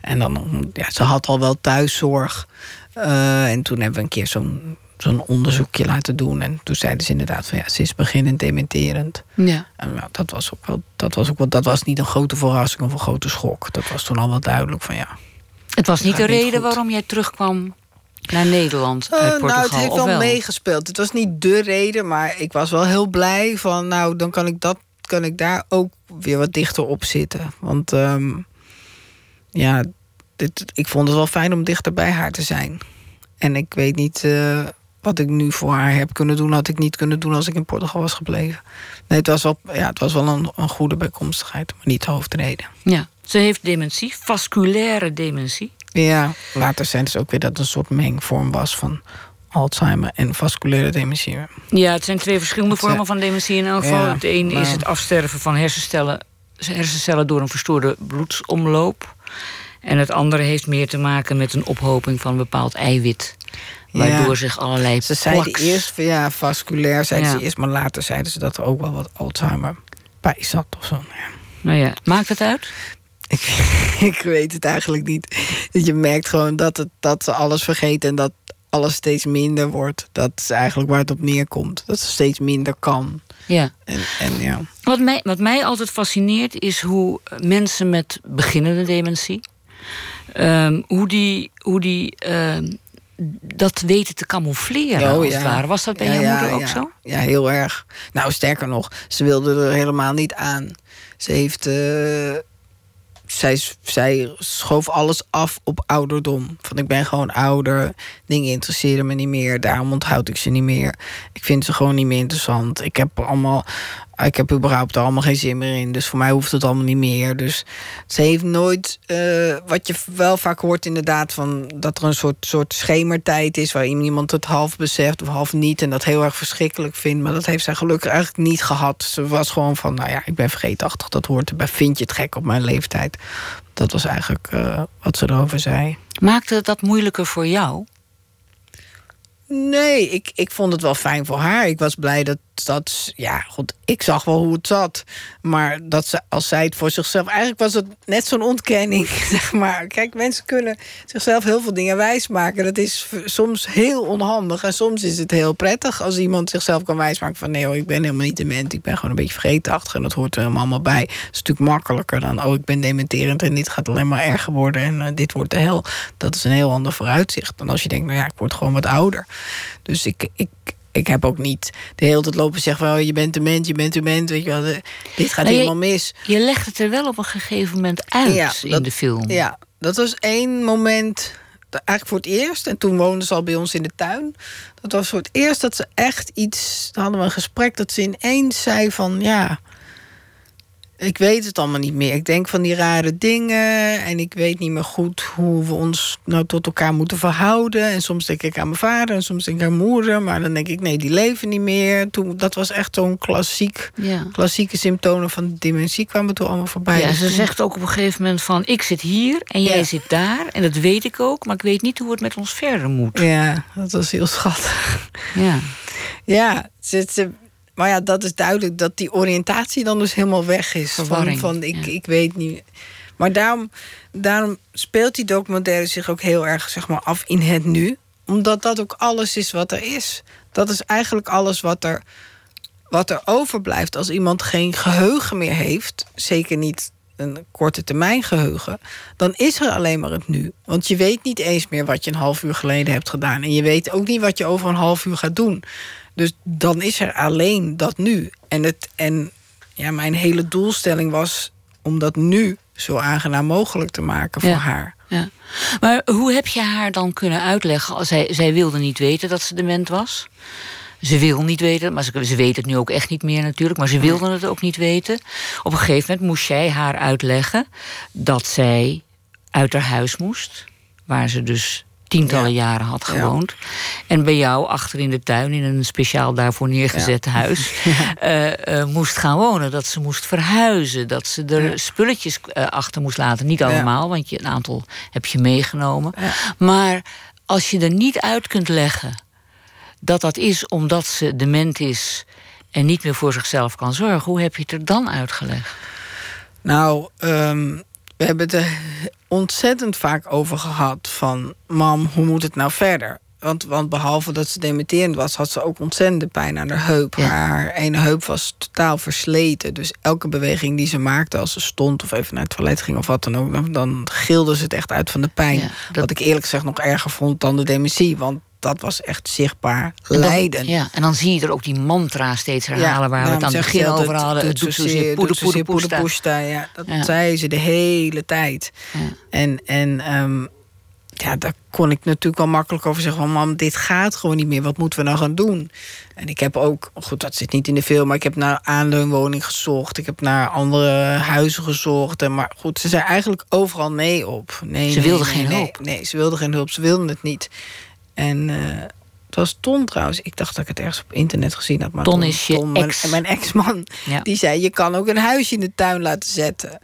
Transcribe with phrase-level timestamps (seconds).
[0.00, 2.48] En dan, ja, ze had al wel thuiszorg.
[2.96, 6.40] Uh, en toen hebben we een keer zo'n zo'n onderzoekje laten doen.
[6.40, 9.22] En toen zeiden ze inderdaad van ja, ze is beginnend dementerend.
[9.34, 9.66] Ja.
[9.76, 12.36] En nou, dat was ook wel, dat was ook wel, dat was niet een grote
[12.36, 13.72] verrassing of een grote schok.
[13.72, 15.08] Dat was toen al wel duidelijk van ja.
[15.74, 17.74] Het was niet de reden waarom jij terugkwam
[18.32, 19.48] naar Nederland uit Portugal?
[19.48, 20.86] nou, het heeft wel, wel, meegespeeld.
[20.86, 23.88] Het was niet de reden, maar ik was wel heel blij van...
[23.88, 27.52] nou, dan kan ik, dat, kan ik daar ook weer wat dichter op zitten.
[27.60, 28.46] Want um,
[29.50, 29.84] ja,
[30.36, 32.78] dit, ik vond het wel fijn om dichter bij haar te zijn.
[33.38, 34.66] En ik weet niet uh,
[35.00, 36.52] wat ik nu voor haar heb kunnen doen...
[36.52, 38.62] had ik niet kunnen doen als ik in Portugal was gebleven.
[39.06, 42.10] Nee, het was wel, ja, het was wel een, een goede bijkomstigheid, maar niet de
[42.10, 42.66] hoofdreden.
[42.82, 45.72] Ja, ze heeft dementie, vasculaire dementie.
[45.92, 49.00] Ja, later zijn het ook weer dat het een soort mengvorm was van
[49.48, 51.38] Alzheimer en vasculaire dementie.
[51.70, 54.04] Ja, het zijn twee verschillende vormen van dementie in elk geval.
[54.06, 56.24] het een is het afsterven van hersencellen,
[56.56, 59.16] hersencellen door een verstoorde bloedsomloop.
[59.80, 63.36] En het andere heeft meer te maken met een ophoping van een bepaald eiwit.
[63.90, 67.56] Waardoor zich allerlei Ze zeiden eerst, ja, vasculair zeiden ze eerst...
[67.56, 69.76] maar later zeiden ze dat er ook wel wat Alzheimer
[70.20, 71.02] bij zat of zo.
[71.60, 72.72] Nou ja, maakt het uit?
[73.28, 73.40] Ik,
[74.14, 75.36] ik weet het eigenlijk niet.
[75.72, 78.32] Je merkt gewoon dat, het, dat ze alles vergeten en dat
[78.68, 80.08] alles steeds minder wordt.
[80.12, 81.82] Dat is eigenlijk waar het op neerkomt.
[81.86, 83.20] Dat ze steeds minder kan.
[83.46, 83.70] Ja.
[83.84, 84.60] En, en ja.
[84.82, 89.40] Wat, mij, wat mij altijd fascineert is hoe mensen met beginnende dementie...
[90.36, 92.78] Um, hoe die, hoe die um,
[93.40, 95.32] dat weten te camoufleren, oh, als ja.
[95.32, 95.66] het ware.
[95.66, 96.90] Was dat bij ja, jouw moeder ook zo?
[97.02, 97.86] Ja, heel erg.
[98.12, 100.70] Nou, sterker nog, ze wilde er helemaal niet aan.
[101.16, 101.66] Ze heeft...
[101.66, 102.34] Uh,
[103.26, 106.56] zij, zij schoof alles af op ouderdom.
[106.60, 107.92] Van ik ben gewoon ouder,
[108.26, 110.94] dingen interesseren me niet meer, daarom onthoud ik ze niet meer.
[111.32, 112.82] Ik vind ze gewoon niet meer interessant.
[112.82, 113.64] Ik heb allemaal
[114.24, 115.92] ik heb überhaupt er allemaal geen zin meer in.
[115.92, 117.36] Dus voor mij hoeft het allemaal niet meer.
[117.36, 117.64] Dus
[118.06, 121.32] ze heeft nooit, uh, wat je wel vaak hoort inderdaad...
[121.32, 123.72] Van dat er een soort, soort schemertijd is...
[123.72, 125.82] waar iemand het half beseft of half niet...
[125.82, 127.22] en dat heel erg verschrikkelijk vindt.
[127.22, 129.02] Maar dat heeft zij gelukkig eigenlijk niet gehad.
[129.02, 131.08] Ze was gewoon van, nou ja, ik ben vergeetachtig.
[131.08, 131.68] Dat hoort erbij.
[131.68, 133.18] Vind je het gek op mijn leeftijd?
[133.74, 135.96] Dat was eigenlijk uh, wat ze erover zei.
[136.20, 137.84] Maakte dat moeilijker voor jou?
[139.48, 141.68] Nee, ik, ik vond het wel fijn voor haar.
[141.68, 145.04] Ik was blij dat, dat ja, goed, ik zag wel hoe het zat.
[145.42, 147.26] Maar dat ze, als zij het voor zichzelf...
[147.26, 149.86] Eigenlijk was het net zo'n ontkenning, zeg maar.
[149.86, 152.64] Kijk, mensen kunnen zichzelf heel veel dingen wijsmaken.
[152.64, 154.64] Dat is soms heel onhandig.
[154.64, 157.36] En soms is het heel prettig als iemand zichzelf kan wijsmaken...
[157.36, 158.72] van nee hoor, ik ben helemaal niet dement.
[158.72, 159.94] Ik ben gewoon een beetje vergeetachtig.
[159.94, 161.06] En dat hoort er helemaal allemaal bij.
[161.06, 162.44] Dat is natuurlijk makkelijker dan...
[162.44, 164.82] oh, ik ben dementerend en dit gaat alleen maar erger worden...
[164.82, 165.84] en uh, dit wordt de hel.
[166.16, 167.58] Dat is een heel ander vooruitzicht.
[167.58, 169.26] Dan als je denkt, nou ja, ik word gewoon wat ouder.
[169.82, 170.28] Dus ik...
[170.34, 170.48] ik
[170.92, 172.86] ik heb ook niet de hele tijd lopen zeggen...
[172.86, 174.74] Wel, je bent dement, je bent dement, weet je wel.
[175.16, 176.14] dit gaat helemaal mis.
[176.26, 179.30] Je legt het er wel op een gegeven moment uit in de film.
[179.30, 181.32] Ja, dat was één moment...
[181.70, 184.34] Eigenlijk voor het eerst, en toen woonden ze al bij ons in de tuin.
[184.80, 186.88] Dat was voor het eerst dat ze echt iets...
[186.92, 189.20] Dan hadden we een gesprek dat ze ineens zei van...
[189.20, 189.60] ja,
[190.98, 192.14] ik weet het allemaal niet meer.
[192.14, 194.04] Ik denk van die rare dingen.
[194.04, 197.82] En ik weet niet meer goed hoe we ons nou tot elkaar moeten verhouden.
[197.82, 200.22] En soms denk ik aan mijn vader en soms denk ik aan mijn moeder.
[200.22, 202.10] Maar dan denk ik, nee, die leven niet meer.
[202.10, 203.90] Toen, dat was echt zo'n klassiek,
[204.32, 207.00] klassieke symptomen van dementie kwamen toen allemaal voorbij.
[207.00, 208.62] Ja, ze zegt ook op een gegeven moment van...
[208.64, 210.46] ik zit hier en jij zit daar.
[210.52, 213.18] En dat weet ik ook, maar ik weet niet hoe het met ons verder moet.
[213.18, 215.08] Ja, dat was heel schattig.
[215.34, 215.58] Ja,
[216.24, 217.30] ja ze, ze
[217.78, 220.92] maar ja, dat is duidelijk dat die oriëntatie dan dus helemaal weg is.
[220.92, 222.62] Van, van ik, ik weet niet.
[223.16, 223.70] Maar daarom,
[224.12, 227.96] daarom speelt die documentaire zich ook heel erg zeg maar, af in het nu.
[228.26, 230.22] Omdat dat ook alles is wat er is.
[230.52, 232.02] Dat is eigenlijk alles wat er,
[232.88, 236.06] wat er overblijft als iemand geen geheugen meer heeft.
[236.14, 238.78] Zeker niet een korte termijn geheugen,
[239.16, 240.52] dan is er alleen maar het nu.
[240.64, 243.42] Want je weet niet eens meer wat je een half uur geleden hebt gedaan.
[243.42, 245.62] En je weet ook niet wat je over een half uur gaat doen.
[246.18, 248.30] Dus dan is er alleen dat nu.
[248.48, 249.30] En, het, en
[249.74, 251.52] ja, mijn hele doelstelling was
[251.82, 254.94] om dat nu zo aangenaam mogelijk te maken voor haar.
[255.08, 255.28] Ja.
[255.80, 258.06] Maar hoe heb je haar dan kunnen uitleggen?
[258.06, 260.28] Zij, zij wilde niet weten dat ze dement was.
[261.00, 263.78] Ze wil niet weten, maar ze, ze weet het nu ook echt niet meer natuurlijk.
[263.78, 265.18] Maar ze wilde het ook niet weten.
[265.62, 267.66] Op een gegeven moment moest jij haar uitleggen
[268.12, 269.02] dat zij
[269.50, 270.64] uit haar huis moest.
[271.04, 273.54] Waar ze dus tientallen jaren had gewoond.
[274.06, 277.72] En bij jou achter in de tuin, in een speciaal daarvoor neergezet huis,
[278.24, 279.70] uh, moest gaan wonen.
[279.70, 281.08] Dat ze moest verhuizen.
[281.08, 283.46] Dat ze er spulletjes uh, achter moest laten.
[283.46, 286.12] Niet allemaal, want je, een aantal heb je meegenomen.
[286.58, 287.02] Maar
[287.46, 289.14] als je er niet uit kunt leggen
[290.00, 292.24] dat dat is omdat ze dement is
[292.70, 295.74] en niet meer voor zichzelf kan zorgen, hoe heb je het er dan uitgelegd?
[296.62, 297.82] Nou, um,
[298.18, 298.78] we hebben het er
[299.28, 301.54] ontzettend vaak over gehad van...
[301.66, 303.18] mam, hoe moet het nou verder?
[303.38, 307.16] Want, want behalve dat ze dementerend was, had ze ook ontzettende pijn aan haar heup.
[307.16, 309.74] Haar ene heup was totaal versleten.
[309.74, 312.98] Dus elke beweging die ze maakte als ze stond of even naar het toilet ging
[312.98, 315.60] of wat dan ook, dan, dan gilde ze het echt uit van de pijn.
[315.60, 316.00] dat...
[316.00, 318.16] Wat ik eerlijk gezegd nog erger vond dan de dementie.
[318.16, 320.66] Want dat was echt zichtbaar lijden.
[320.66, 323.10] Ja, en dan zie je er ook die mantra steeds herhalen...
[323.10, 324.46] waar we het aan het begin over hadden.
[324.46, 328.72] Het doet zozeer poeder, poeder, Ja, dat zei ze de hele tijd.
[329.30, 330.48] En, en um,
[331.14, 333.22] ja, daar kon ik natuurlijk wel makkelijk over zeggen...
[333.22, 335.70] van mam, dit gaat gewoon niet meer, wat moeten we nou gaan doen?
[336.14, 338.06] En ik heb ook, goed, dat zit niet in de film...
[338.06, 339.98] maar ik heb naar aanleunwoning gezocht.
[339.98, 342.22] Ik heb naar andere huizen gezocht.
[342.22, 344.60] En, maar goed, ze zei eigenlijk overal nee op.
[344.64, 345.80] Nee, ze wilde geen hulp.
[345.80, 347.48] Nee, ze wilde geen hulp, ze wilde het niet.
[348.18, 348.56] En uh,
[349.26, 350.20] het was Ton trouwens.
[350.20, 351.92] Ik dacht dat ik het ergens op internet gezien had.
[351.92, 353.06] Maar Ton, is je Ton, ex.
[353.06, 353.86] Mijn, mijn ex-man.
[354.22, 356.78] Die zei, je kan ook een huisje in de tuin laten zetten.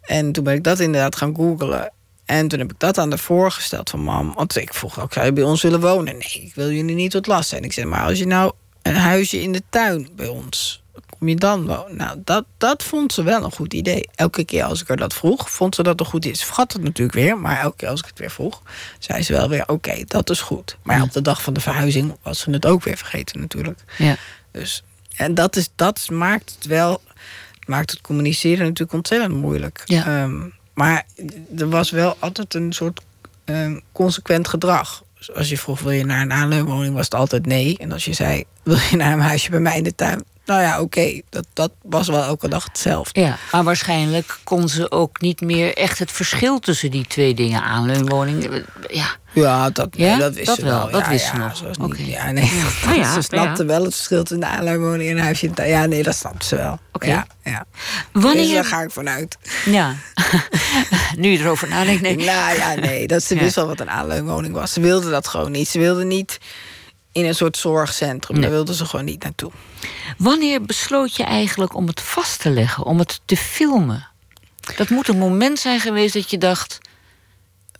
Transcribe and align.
En 0.00 0.32
toen 0.32 0.44
ben 0.44 0.54
ik 0.54 0.62
dat 0.62 0.80
inderdaad 0.80 1.16
gaan 1.16 1.34
googlen. 1.36 1.92
En 2.24 2.48
toen 2.48 2.58
heb 2.58 2.70
ik 2.70 2.78
dat 2.78 2.98
aan 2.98 3.10
de 3.10 3.18
voorgesteld 3.18 3.90
van 3.90 4.00
mam. 4.00 4.32
Want 4.34 4.56
ik 4.56 4.74
vroeg 4.74 5.00
ook, 5.00 5.12
zou 5.12 5.26
je 5.26 5.32
bij 5.32 5.44
ons 5.44 5.62
willen 5.62 5.80
wonen? 5.80 6.12
Nee, 6.12 6.42
ik 6.44 6.54
wil 6.54 6.70
jullie 6.70 6.94
niet 6.94 7.10
tot 7.10 7.26
last 7.26 7.48
zijn. 7.48 7.62
Ik 7.62 7.72
zei, 7.72 7.86
maar 7.86 8.04
als 8.04 8.18
je 8.18 8.26
nou 8.26 8.52
een 8.82 8.96
huisje 8.96 9.42
in 9.42 9.52
de 9.52 9.62
tuin 9.70 10.08
bij 10.16 10.28
ons 10.28 10.82
kom 11.18 11.28
je 11.28 11.36
dan 11.36 11.66
wonen? 11.66 11.96
Nou, 11.96 12.20
dat, 12.24 12.44
dat 12.58 12.82
vond 12.82 13.12
ze 13.12 13.22
wel 13.22 13.44
een 13.44 13.52
goed 13.52 13.74
idee. 13.74 14.08
Elke 14.14 14.44
keer 14.44 14.64
als 14.64 14.80
ik 14.80 14.88
haar 14.88 14.96
dat 14.96 15.14
vroeg, 15.14 15.50
vond 15.50 15.74
ze 15.74 15.82
dat 15.82 16.00
een 16.00 16.06
goed. 16.06 16.24
Ze 16.24 16.44
vergat 16.44 16.72
het 16.72 16.82
natuurlijk 16.82 17.16
weer, 17.16 17.38
maar 17.38 17.60
elke 17.60 17.76
keer 17.76 17.88
als 17.88 18.00
ik 18.00 18.06
het 18.06 18.18
weer 18.18 18.30
vroeg... 18.30 18.62
zei 18.98 19.22
ze 19.22 19.32
wel 19.32 19.48
weer, 19.48 19.68
oké, 19.68 20.04
dat 20.06 20.30
is 20.30 20.40
goed. 20.40 20.76
Maar 20.82 21.02
op 21.02 21.12
de 21.12 21.22
dag 21.22 21.42
van 21.42 21.52
de 21.52 21.60
verhuizing 21.60 22.16
was 22.22 22.40
ze 22.40 22.50
het 22.50 22.66
ook 22.66 22.84
weer 22.84 22.96
vergeten 22.96 23.40
natuurlijk. 23.40 23.80
Ja. 23.98 24.16
Dus, 24.50 24.82
en 25.16 25.34
dat, 25.34 25.56
is, 25.56 25.68
dat 25.74 26.10
maakt 26.10 26.54
het 26.54 26.66
wel... 26.66 27.02
maakt 27.66 27.90
het 27.90 28.00
communiceren 28.00 28.64
natuurlijk 28.64 28.92
ontzettend 28.92 29.34
moeilijk. 29.34 29.82
Ja. 29.84 30.06
Ehm, 30.06 30.40
maar 30.74 31.06
er 31.56 31.68
was 31.68 31.90
wel 31.90 32.16
altijd 32.18 32.54
een 32.54 32.72
soort 32.72 33.00
um, 33.44 33.80
consequent 33.92 34.48
gedrag. 34.48 35.04
Als 35.34 35.48
je 35.48 35.58
vroeg, 35.58 35.80
wil 35.80 35.90
je 35.90 36.04
naar 36.04 36.22
een 36.22 36.32
aanleunwoning, 36.32 36.94
was 36.94 37.04
het 37.04 37.14
altijd 37.14 37.46
nee. 37.46 37.78
En 37.78 37.92
als 37.92 38.04
je 38.04 38.12
zei, 38.12 38.44
wil 38.62 38.78
je 38.90 38.96
naar 38.96 39.12
een 39.12 39.20
huisje 39.20 39.50
bij 39.50 39.60
mij 39.60 39.76
in 39.76 39.82
de 39.82 39.94
tuin... 39.94 40.24
Nou 40.46 40.60
ja, 40.60 40.80
oké, 40.80 41.20
dat, 41.28 41.46
dat 41.52 41.72
was 41.82 42.08
wel 42.08 42.22
elke 42.22 42.48
dag 42.48 42.64
hetzelfde. 42.64 43.20
Ja, 43.20 43.36
maar 43.52 43.64
waarschijnlijk 43.64 44.38
kon 44.44 44.68
ze 44.68 44.90
ook 44.90 45.20
niet 45.20 45.40
meer 45.40 45.74
echt 45.74 45.98
het 45.98 46.12
verschil 46.12 46.58
tussen 46.58 46.90
die 46.90 47.06
twee 47.06 47.34
dingen 47.34 47.62
aanleunwoning. 47.62 48.64
Ja, 48.88 49.06
ja, 49.32 49.70
dat, 49.70 49.88
ja? 49.90 50.16
dat 50.16 50.34
wist 50.34 50.46
dat 50.46 50.56
ze 50.56 50.64
wel. 50.64 50.90
Dat 50.90 51.00
ja, 51.00 51.08
wist 51.08 51.32
ja, 51.36 51.54
ze 51.54 51.64
nog. 51.78 51.98
Niet, 51.98 52.06
ja, 52.06 52.30
nee, 52.30 52.50
oh, 52.86 53.12
ze 53.14 53.22
snapte 53.22 53.64
wel 53.64 53.84
het 53.84 53.94
verschil 53.94 54.22
tussen 54.22 54.46
een 54.46 54.56
aanleunwoning 54.56 55.10
en 55.10 55.16
een 55.16 55.22
huisje. 55.22 55.50
Ja, 55.54 55.86
nee, 55.86 56.02
dat 56.02 56.16
snapte 56.16 56.46
ze 56.46 56.56
wel. 56.56 56.78
Oké. 56.92 57.06
Ja, 57.06 57.26
ja. 57.44 57.64
Wanneer... 58.12 58.42
Dus 58.42 58.52
daar 58.52 58.64
ga 58.64 58.82
ik 58.82 58.90
vanuit. 58.90 59.38
Ja. 59.64 59.94
nu 61.16 61.28
je 61.28 61.38
erover 61.38 61.68
nadenkt, 61.68 62.02
nee. 62.02 62.16
Nou 62.16 62.56
ja, 62.56 62.74
nee, 62.74 63.06
dat 63.06 63.22
ze 63.22 63.34
wist 63.34 63.54
wel 63.54 63.66
wat 63.66 63.80
een 63.80 63.90
aanleunwoning 63.90 64.54
was. 64.54 64.72
Ze 64.72 64.80
wilde 64.80 65.10
dat 65.10 65.28
gewoon 65.28 65.50
niet. 65.50 65.68
Ze 65.68 65.78
wilde 65.78 66.04
niet 66.04 66.38
in 67.16 67.24
een 67.24 67.34
soort 67.34 67.56
zorgcentrum. 67.56 68.40
Daar 68.40 68.50
wilde 68.50 68.74
ze 68.74 68.84
gewoon 68.84 69.04
niet 69.04 69.22
naartoe. 69.22 69.50
Wanneer 70.18 70.62
besloot 70.62 71.16
je 71.16 71.22
eigenlijk 71.22 71.74
om 71.74 71.86
het 71.86 72.00
vast 72.00 72.40
te 72.40 72.50
leggen, 72.50 72.84
om 72.84 72.98
het 72.98 73.20
te 73.24 73.36
filmen? 73.36 74.08
Dat 74.76 74.88
moet 74.88 75.08
een 75.08 75.18
moment 75.18 75.58
zijn 75.58 75.80
geweest 75.80 76.14
dat 76.14 76.30
je 76.30 76.38
dacht. 76.38 76.78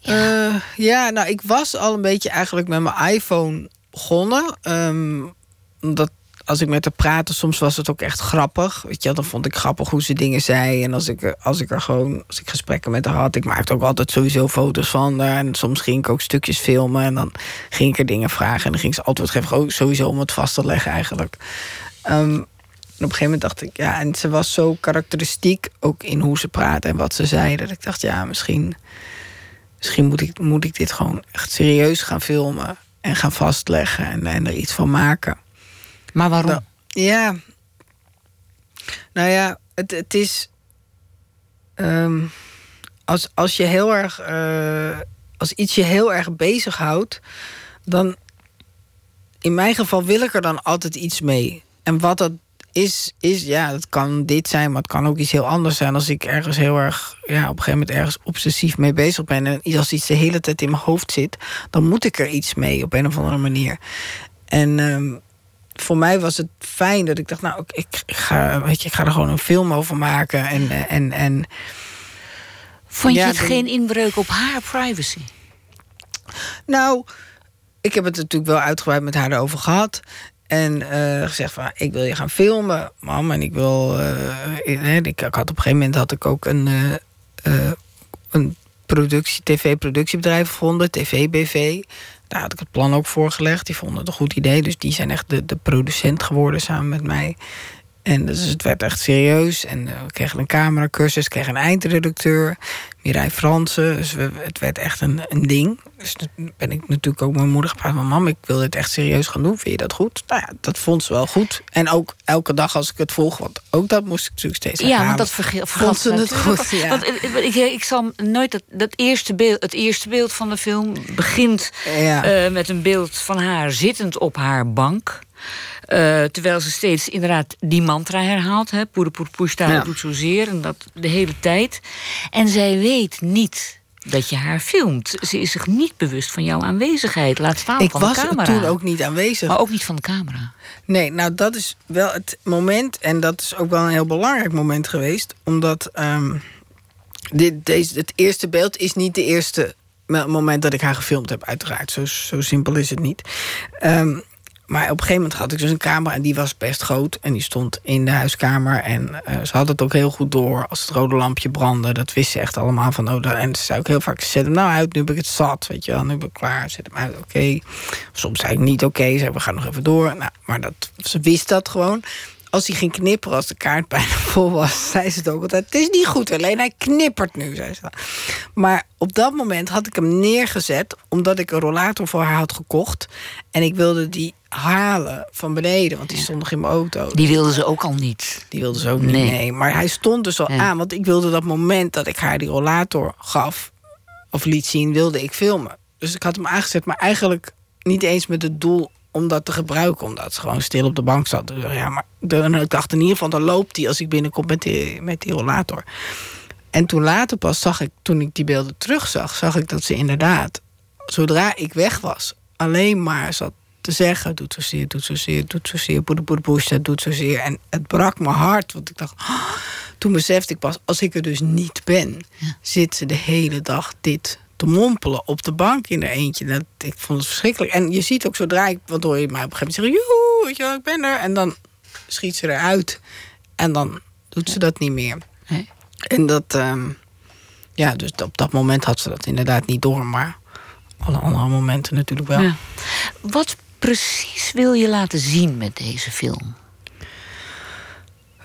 Ja, 0.00 0.48
uh, 0.48 0.54
ja 0.76 1.10
nou, 1.10 1.28
ik 1.28 1.40
was 1.42 1.76
al 1.76 1.94
een 1.94 2.02
beetje 2.02 2.30
eigenlijk 2.30 2.68
met 2.68 2.80
mijn 2.80 3.14
iPhone 3.14 3.70
begonnen. 3.90 4.56
Um, 4.62 5.34
omdat 5.80 6.10
als 6.46 6.60
ik 6.60 6.68
met 6.68 6.84
haar 6.84 6.94
praatte, 6.94 7.34
soms 7.34 7.58
was 7.58 7.76
het 7.76 7.90
ook 7.90 8.00
echt 8.00 8.20
grappig. 8.20 8.84
Weet 8.86 9.02
je, 9.02 9.12
dan 9.12 9.24
vond 9.24 9.46
ik 9.46 9.56
grappig 9.56 9.88
hoe 9.88 10.02
ze 10.02 10.12
dingen 10.12 10.40
zei. 10.40 10.84
En 10.84 10.94
als 10.94 11.08
ik, 11.08 11.36
als 11.40 11.60
ik 11.60 11.70
er 11.70 11.80
gewoon, 11.80 12.24
als 12.26 12.40
ik 12.40 12.50
gesprekken 12.50 12.90
met 12.90 13.04
haar 13.04 13.14
had, 13.14 13.36
ik 13.36 13.44
maakte 13.44 13.72
ook 13.72 13.82
altijd 13.82 14.10
sowieso 14.10 14.48
foto's 14.48 14.88
van 14.88 15.20
haar. 15.20 15.36
En 15.36 15.54
soms 15.54 15.80
ging 15.80 15.98
ik 15.98 16.08
ook 16.08 16.20
stukjes 16.20 16.58
filmen. 16.58 17.04
En 17.04 17.14
dan 17.14 17.32
ging 17.70 17.92
ik 17.92 17.98
er 17.98 18.06
dingen 18.06 18.30
vragen. 18.30 18.64
En 18.64 18.70
dan 18.70 18.80
ging 18.80 18.94
ze 18.94 19.02
antwoord 19.02 19.30
geven. 19.30 19.70
sowieso 19.70 20.08
om 20.08 20.18
het 20.18 20.32
vast 20.32 20.54
te 20.54 20.64
leggen 20.64 20.92
eigenlijk. 20.92 21.36
Um, 22.08 22.46
en 22.98 23.04
op 23.04 23.10
een 23.10 23.16
gegeven 23.16 23.24
moment 23.24 23.40
dacht 23.40 23.62
ik, 23.62 23.76
ja, 23.76 24.00
en 24.00 24.14
ze 24.14 24.28
was 24.28 24.52
zo 24.52 24.76
karakteristiek 24.80 25.68
ook 25.80 26.02
in 26.02 26.20
hoe 26.20 26.38
ze 26.38 26.48
praatte 26.48 26.88
en 26.88 26.96
wat 26.96 27.14
ze 27.14 27.26
zei. 27.26 27.56
Dat 27.56 27.70
ik 27.70 27.82
dacht, 27.82 28.00
ja, 28.00 28.24
misschien, 28.24 28.74
misschien 29.78 30.06
moet, 30.06 30.20
ik, 30.20 30.38
moet 30.38 30.64
ik 30.64 30.76
dit 30.76 30.92
gewoon 30.92 31.24
echt 31.32 31.52
serieus 31.52 32.02
gaan 32.02 32.20
filmen. 32.20 32.76
En 33.00 33.16
gaan 33.16 33.32
vastleggen 33.32 34.06
en, 34.06 34.26
en 34.26 34.46
er 34.46 34.52
iets 34.52 34.72
van 34.72 34.90
maken. 34.90 35.44
Maar 36.16 36.30
waarom? 36.30 36.50
Nou, 36.50 36.62
ja. 36.88 37.34
Nou 39.12 39.30
ja, 39.30 39.58
het, 39.74 39.90
het 39.90 40.14
is. 40.14 40.50
Um, 41.74 42.30
als, 43.04 43.28
als 43.34 43.56
je 43.56 43.62
heel 43.62 43.94
erg. 43.94 44.28
Uh, 44.28 44.98
als 45.36 45.52
iets 45.52 45.74
je 45.74 45.82
heel 45.82 46.14
erg 46.14 46.36
bezighoudt, 46.36 47.20
dan. 47.84 48.16
In 49.40 49.54
mijn 49.54 49.74
geval 49.74 50.04
wil 50.04 50.20
ik 50.20 50.34
er 50.34 50.40
dan 50.40 50.62
altijd 50.62 50.94
iets 50.94 51.20
mee. 51.20 51.62
En 51.82 51.98
wat 51.98 52.18
dat 52.18 52.32
is, 52.72 53.12
is, 53.20 53.42
ja, 53.42 53.72
het 53.72 53.88
kan 53.88 54.24
dit 54.24 54.48
zijn, 54.48 54.72
maar 54.72 54.82
het 54.82 54.90
kan 54.90 55.06
ook 55.06 55.18
iets 55.18 55.32
heel 55.32 55.46
anders 55.46 55.76
zijn. 55.76 55.94
Als 55.94 56.08
ik 56.08 56.24
ergens 56.24 56.56
heel 56.56 56.76
erg, 56.76 57.16
ja, 57.26 57.42
op 57.42 57.56
een 57.56 57.62
gegeven 57.62 57.78
moment 57.78 57.90
ergens 57.90 58.18
obsessief 58.22 58.78
mee 58.78 58.92
bezig 58.92 59.24
ben. 59.24 59.46
En 59.46 59.76
als 59.76 59.92
iets 59.92 60.06
de 60.06 60.14
hele 60.14 60.40
tijd 60.40 60.62
in 60.62 60.70
mijn 60.70 60.82
hoofd 60.82 61.12
zit, 61.12 61.36
dan 61.70 61.88
moet 61.88 62.04
ik 62.04 62.18
er 62.18 62.28
iets 62.28 62.54
mee 62.54 62.82
op 62.82 62.92
een 62.92 63.06
of 63.06 63.16
andere 63.18 63.36
manier. 63.36 63.78
En 64.46 64.78
um, 64.78 65.20
voor 65.76 65.96
mij 65.96 66.20
was 66.20 66.36
het 66.36 66.48
fijn 66.58 67.04
dat 67.04 67.18
ik 67.18 67.28
dacht, 67.28 67.42
nou, 67.42 67.62
ik, 67.66 67.86
ik, 68.06 68.16
ga, 68.16 68.62
weet 68.62 68.82
je, 68.82 68.88
ik 68.88 68.94
ga 68.94 69.04
er 69.04 69.10
gewoon 69.10 69.28
een 69.28 69.38
film 69.38 69.72
over 69.72 69.96
maken. 69.96 70.46
En, 70.46 70.70
en, 70.88 71.12
en, 71.12 71.44
Vond 72.86 73.14
je 73.14 73.20
het 73.20 73.38
geen 73.38 73.66
inbreuk 73.66 74.16
op 74.16 74.28
haar 74.28 74.60
privacy? 74.60 75.20
Nou, 76.66 77.04
ik 77.80 77.94
heb 77.94 78.04
het 78.04 78.16
natuurlijk 78.16 78.50
wel 78.50 78.60
uitgebreid 78.60 79.02
met 79.02 79.14
haar 79.14 79.32
erover 79.32 79.58
gehad. 79.58 80.00
En 80.46 80.80
uh, 80.80 81.22
gezegd 81.26 81.52
van, 81.52 81.70
ik 81.74 81.92
wil 81.92 82.04
je 82.04 82.14
gaan 82.14 82.30
filmen, 82.30 82.92
mam. 83.00 83.30
En 83.30 83.42
ik 83.42 83.52
wil... 83.52 84.00
Uh, 84.00 84.96
ik, 84.96 85.06
ik, 85.06 85.20
had 85.20 85.26
op 85.26 85.48
een 85.48 85.56
gegeven 85.56 85.72
moment 85.72 85.94
had 85.94 86.12
ik 86.12 86.26
ook 86.26 86.44
een, 86.44 86.66
uh, 87.46 87.70
een 88.30 88.56
productie, 88.86 89.42
tv-productiebedrijf 89.42 90.48
gevonden, 90.48 90.90
TV-BV. 90.90 91.82
Daar 92.28 92.40
had 92.40 92.52
ik 92.52 92.58
het 92.58 92.70
plan 92.70 92.94
ook 92.94 93.06
voorgelegd. 93.06 93.66
Die 93.66 93.76
vonden 93.76 93.98
het 93.98 94.08
een 94.08 94.14
goed 94.14 94.32
idee. 94.32 94.62
Dus 94.62 94.76
die 94.76 94.92
zijn 94.92 95.10
echt 95.10 95.30
de, 95.30 95.44
de 95.44 95.56
producent 95.56 96.22
geworden 96.22 96.60
samen 96.60 96.88
met 96.88 97.02
mij. 97.02 97.36
En 98.02 98.26
dus 98.26 98.40
het 98.40 98.62
werd 98.62 98.82
echt 98.82 99.00
serieus. 99.00 99.64
En 99.64 99.84
we 99.84 99.92
kregen 100.06 100.38
een 100.38 100.46
cameracursus, 100.46 101.28
kregen 101.28 101.56
een 101.56 101.62
eindredacteur. 101.62 102.56
Mireille 103.02 103.30
Fransen. 103.30 103.96
Dus 103.96 104.14
het 104.38 104.58
werd 104.58 104.78
echt 104.78 105.00
een, 105.00 105.20
een 105.28 105.42
ding. 105.42 105.80
Dus 105.98 106.12
toen 106.12 106.52
ben 106.56 106.70
ik 106.70 106.88
natuurlijk 106.88 107.22
ook 107.22 107.34
mijn 107.34 107.48
moeder 107.48 107.70
gepraat. 107.70 107.94
van 107.94 108.06
mam, 108.06 108.26
ik 108.26 108.36
wil 108.40 108.58
dit 108.58 108.74
echt 108.74 108.90
serieus 108.90 109.26
gaan 109.26 109.42
doen. 109.42 109.58
Vind 109.58 109.70
je 109.70 109.76
dat 109.76 109.92
goed? 109.92 110.22
Nou 110.26 110.40
ja, 110.40 110.52
dat 110.60 110.78
vond 110.78 111.02
ze 111.02 111.12
wel 111.12 111.26
goed. 111.26 111.62
En 111.72 111.88
ook 111.88 112.14
elke 112.24 112.54
dag 112.54 112.76
als 112.76 112.90
ik 112.90 112.98
het 112.98 113.12
volg. 113.12 113.38
Want 113.38 113.60
ook 113.70 113.88
dat 113.88 114.04
moest 114.04 114.24
ik 114.24 114.30
natuurlijk 114.30 114.62
steeds 114.62 114.80
Ja, 114.80 115.04
want 115.04 115.18
dat 115.18 115.30
vergat 115.30 115.98
ze 115.98 116.12
het 116.12 116.36
goed. 116.36 116.70
Ja. 116.70 116.88
Want, 116.88 117.06
ik, 117.36 117.54
ik 117.54 117.84
zal 117.84 118.12
nooit 118.16 118.50
dat, 118.50 118.62
dat 118.70 118.92
eerste 118.96 119.34
beeld... 119.34 119.62
Het 119.62 119.72
eerste 119.72 120.08
beeld 120.08 120.32
van 120.32 120.48
de 120.48 120.56
film 120.56 120.94
begint 121.14 121.72
ja. 121.84 122.44
uh, 122.44 122.52
met 122.52 122.68
een 122.68 122.82
beeld 122.82 123.18
van 123.18 123.38
haar 123.38 123.72
zittend 123.72 124.18
op 124.18 124.36
haar 124.36 124.72
bank 124.72 125.24
Uh, 125.88 126.24
terwijl 126.24 126.60
ze 126.60 126.70
steeds 126.70 127.08
inderdaad 127.08 127.56
die 127.58 127.82
mantra 127.82 128.22
herhaalt. 128.22 128.70
Poeder, 128.90 129.12
poester, 129.36 129.68
ja. 129.68 129.80
doet 129.80 129.98
zozeer. 129.98 130.48
En 130.48 130.60
dat 130.60 130.76
de 130.94 131.08
hele 131.08 131.40
tijd. 131.40 131.80
En 132.30 132.48
zij 132.48 132.78
weet 132.78 133.20
niet 133.20 133.75
dat 134.10 134.28
je 134.28 134.36
haar 134.36 134.60
filmt. 134.60 135.16
Ze 135.20 135.40
is 135.40 135.50
zich 135.50 135.66
niet 135.66 135.96
bewust 135.96 136.30
van 136.30 136.44
jouw 136.44 136.60
aanwezigheid. 136.60 137.38
Laat 137.38 137.58
staan 137.58 137.80
ik 137.80 137.90
van 137.90 138.00
de 138.00 138.06
camera. 138.06 138.30
Ik 138.30 138.36
was 138.36 138.46
toen 138.46 138.64
ook 138.64 138.82
niet 138.82 139.02
aanwezig. 139.02 139.48
Maar 139.48 139.58
ook 139.58 139.70
niet 139.70 139.84
van 139.84 139.96
de 139.96 140.02
camera. 140.02 140.52
Nee, 140.84 141.12
nou 141.12 141.34
dat 141.34 141.54
is 141.56 141.76
wel 141.86 142.12
het 142.12 142.38
moment. 142.42 142.98
En 142.98 143.20
dat 143.20 143.40
is 143.40 143.56
ook 143.56 143.70
wel 143.70 143.82
een 143.82 143.90
heel 143.90 144.06
belangrijk 144.06 144.52
moment 144.52 144.88
geweest. 144.88 145.34
Omdat 145.44 145.90
um, 145.98 146.42
dit, 147.32 147.66
deze, 147.66 147.98
het 147.98 148.12
eerste 148.14 148.48
beeld 148.48 148.76
is 148.76 148.94
niet 148.94 149.14
de 149.14 149.24
eerste 149.24 149.74
moment 150.06 150.62
dat 150.62 150.72
ik 150.72 150.80
haar 150.80 150.94
gefilmd 150.94 151.30
heb, 151.30 151.44
uiteraard. 151.44 151.90
Zo, 151.90 152.04
zo 152.04 152.40
simpel 152.40 152.76
is 152.76 152.90
het 152.90 153.00
niet. 153.00 153.22
Um, 153.84 154.22
maar 154.66 154.84
op 154.84 154.90
een 154.90 154.98
gegeven 154.98 155.22
moment 155.22 155.38
had 155.38 155.52
ik 155.52 155.58
dus 155.58 155.70
een 155.70 155.76
camera 155.76 156.14
en 156.14 156.22
die 156.22 156.34
was 156.34 156.56
best 156.56 156.82
groot. 156.82 157.18
En 157.20 157.32
die 157.32 157.42
stond 157.42 157.78
in 157.82 158.04
de 158.04 158.10
huiskamer. 158.10 158.82
En 158.82 159.22
uh, 159.28 159.42
ze 159.42 159.56
had 159.56 159.68
het 159.68 159.82
ook 159.82 159.92
heel 159.92 160.10
goed 160.10 160.32
door 160.32 160.66
als 160.68 160.80
het 160.80 160.90
rode 160.90 161.14
lampje 161.14 161.50
brandde. 161.50 161.92
Dat 161.92 162.12
wist 162.12 162.30
ze 162.30 162.40
echt 162.40 162.56
allemaal 162.56 162.92
van. 162.92 163.12
Oh, 163.12 163.40
en 163.40 163.54
ze 163.54 163.62
zei 163.62 163.78
ook 163.78 163.88
heel 163.88 164.00
vaak, 164.00 164.20
zet 164.20 164.44
hem 164.44 164.54
nou 164.54 164.70
uit, 164.70 164.92
nu 164.92 165.00
heb 165.00 165.10
ik 165.10 165.16
het 165.16 165.26
zat. 165.26 165.66
Weet 165.66 165.84
je 165.84 165.92
wel, 165.92 166.04
nu 166.04 166.16
ben 166.16 166.28
ik 166.28 166.32
klaar, 166.32 166.70
zet 166.70 166.88
hem 166.92 166.96
uit, 166.96 167.16
oké. 167.18 167.58
Soms 168.12 168.40
zei 168.40 168.52
ik 168.52 168.58
niet 168.58 168.84
oké, 168.84 169.00
okay, 169.00 169.18
zei 169.18 169.30
we 169.30 169.40
gaan 169.40 169.54
nog 169.54 169.66
even 169.66 169.82
door. 169.82 170.16
Nou, 170.16 170.30
maar 170.44 170.60
dat, 170.60 170.90
ze 170.96 171.20
wist 171.20 171.48
dat 171.48 171.68
gewoon 171.68 172.02
als 172.56 172.66
hij 172.66 172.76
ging 172.76 172.92
knipperen, 172.92 173.36
als 173.36 173.46
de 173.46 173.54
kaart 173.54 173.88
bijna 173.88 174.06
vol 174.32 174.50
was, 174.50 174.90
zei 174.90 175.10
ze 175.10 175.18
het 175.18 175.28
ook 175.28 175.42
altijd. 175.42 175.64
Het 175.64 175.74
is 175.74 175.88
niet 175.88 176.06
goed, 176.06 176.32
alleen 176.32 176.58
hij 176.58 176.72
knippert 176.78 177.36
nu, 177.36 177.54
zei 177.54 177.74
ze. 177.74 177.80
Maar 178.54 178.86
op 178.98 179.14
dat 179.14 179.32
moment 179.32 179.68
had 179.68 179.86
ik 179.86 179.94
hem 179.94 180.18
neergezet, 180.18 180.96
omdat 181.08 181.38
ik 181.38 181.50
een 181.50 181.60
rollator 181.60 182.08
voor 182.08 182.22
haar 182.22 182.36
had 182.36 182.52
gekocht. 182.52 183.08
En 183.50 183.62
ik 183.62 183.74
wilde 183.74 184.08
die 184.08 184.34
halen 184.48 185.28
van 185.30 185.54
beneden, 185.54 185.98
want 185.98 186.10
die 186.10 186.18
stond 186.18 186.38
nog 186.38 186.50
in 186.50 186.60
mijn 186.60 186.72
auto. 186.72 187.08
Die 187.14 187.28
wilde 187.28 187.52
ze 187.52 187.64
ook 187.64 187.84
al 187.84 187.92
niet. 187.92 188.46
Die 188.48 188.60
wilde 188.60 188.78
ze 188.78 188.90
ook 188.90 189.00
niet, 189.00 189.12
nee. 189.12 189.52
Maar 189.52 189.74
hij 189.74 189.86
stond 189.86 190.24
dus 190.24 190.40
al 190.40 190.48
aan, 190.48 190.76
want 190.76 190.92
ik 190.92 191.04
wilde 191.04 191.30
dat 191.30 191.44
moment 191.44 191.92
dat 191.92 192.06
ik 192.06 192.16
haar 192.16 192.38
die 192.38 192.48
rollator 192.48 193.14
gaf, 193.18 193.72
of 194.30 194.44
liet 194.44 194.66
zien, 194.66 194.92
wilde 194.92 195.22
ik 195.22 195.32
filmen. 195.32 195.76
Dus 195.98 196.14
ik 196.14 196.22
had 196.22 196.36
hem 196.36 196.46
aangezet, 196.46 196.84
maar 196.84 196.96
eigenlijk 196.96 197.52
niet 197.82 198.02
eens 198.02 198.26
met 198.26 198.42
het 198.42 198.60
doel 198.60 198.90
om 199.16 199.28
dat 199.28 199.44
te 199.44 199.52
gebruiken. 199.52 200.06
Omdat 200.06 200.34
ze 200.34 200.40
gewoon 200.40 200.60
stil 200.60 200.86
op 200.86 200.96
de 200.96 201.02
bank 201.02 201.26
zat. 201.26 201.52
Ja, 201.56 201.88
maar 201.88 202.04
ik 202.60 202.68
dacht 202.68 202.92
in 202.92 202.98
ieder 202.98 203.12
geval, 203.12 203.28
dan 203.28 203.42
loopt 203.42 203.76
hij 203.76 203.88
als 203.88 204.00
ik 204.00 204.08
binnenkom 204.08 204.46
met 204.46 204.62
die, 204.62 205.02
met 205.02 205.20
die 205.20 205.32
rollator. 205.32 205.84
En 206.70 206.86
toen 206.86 207.02
later 207.02 207.36
pas 207.36 207.60
zag 207.60 207.80
ik, 207.80 207.90
toen 208.02 208.20
ik 208.20 208.34
die 208.34 208.44
beelden 208.44 208.74
terugzag, 208.78 209.34
zag 209.34 209.56
ik 209.56 209.68
dat 209.68 209.82
ze 209.82 209.94
inderdaad, 209.94 210.60
zodra 211.06 211.56
ik 211.56 211.72
weg 211.72 212.00
was, 212.00 212.34
alleen 212.56 213.02
maar 213.02 213.32
zat 213.32 213.52
te 213.80 213.92
zeggen: 213.92 214.34
doet 214.34 214.54
zozeer, 214.54 214.88
doet 214.88 215.04
zozeer, 215.04 215.46
doet 215.46 215.68
zozeer, 215.68 216.02
boede 216.02 216.22
boede 216.22 216.42
boes, 216.42 216.68
dat 216.68 216.84
doet 216.84 217.00
zozeer. 217.00 217.38
En 217.38 217.58
het 217.70 217.86
brak 217.86 218.18
mijn 218.18 218.34
hart, 218.34 218.72
want 218.72 218.90
ik 218.90 218.96
dacht, 218.96 219.14
oh, 219.20 219.50
toen 219.98 220.12
besefte 220.12 220.52
ik 220.52 220.58
pas, 220.58 220.78
als 220.84 221.02
ik 221.02 221.14
er 221.14 221.22
dus 221.22 221.40
niet 221.40 221.80
ben, 221.84 222.20
zit 222.60 222.94
ze 222.94 223.06
de 223.06 223.14
hele 223.14 223.60
dag 223.60 223.92
dit 224.00 224.38
te 224.56 224.66
mompelen 224.66 225.28
op 225.28 225.42
de 225.42 225.52
bank 225.52 225.86
in 225.86 226.02
er 226.02 226.10
eentje. 226.10 226.44
Dat, 226.44 226.64
ik 226.78 226.94
vond 226.96 227.18
het 227.18 227.28
verschrikkelijk. 227.28 227.72
En 227.72 227.90
je 227.90 228.00
ziet 228.00 228.26
ook 228.26 228.36
zodra 228.36 228.66
ik, 228.66 228.78
wat 228.86 229.02
hoor 229.02 229.18
je 229.18 229.28
mij 229.28 229.44
op 229.44 229.50
een 229.52 229.56
gegeven 229.56 229.82
moment 229.82 229.94
zeggen, 229.94 230.16
joehoe, 230.16 230.46
weet 230.46 230.56
je 230.56 230.62
wel, 230.62 230.74
ik 230.74 230.82
ben 230.82 231.04
er. 231.04 231.18
En 231.18 231.34
dan 231.34 231.54
schiet 232.06 232.36
ze 232.36 232.48
eruit. 232.48 233.00
En 233.54 233.72
dan 233.72 234.00
doet 234.28 234.50
ze 234.50 234.58
dat 234.58 234.78
niet 234.78 234.92
meer. 234.92 235.18
Nee. 235.48 235.68
En 235.96 236.26
dat, 236.26 236.54
um, 236.54 236.98
ja, 237.74 237.94
dus 237.94 238.10
op 238.22 238.36
dat 238.36 238.52
moment 238.52 238.84
had 238.84 239.00
ze 239.00 239.08
dat 239.08 239.26
inderdaad 239.26 239.66
niet 239.66 239.82
door. 239.82 240.06
Maar 240.06 240.38
alle 240.98 241.18
andere 241.18 241.48
momenten 241.48 241.94
natuurlijk 241.94 242.28
wel. 242.28 242.40
Ja. 242.40 242.56
Wat 243.20 243.56
precies 243.78 244.52
wil 244.52 244.72
je 244.72 244.88
laten 244.88 245.18
zien 245.18 245.56
met 245.56 245.76
deze 245.76 246.10
film? 246.10 246.54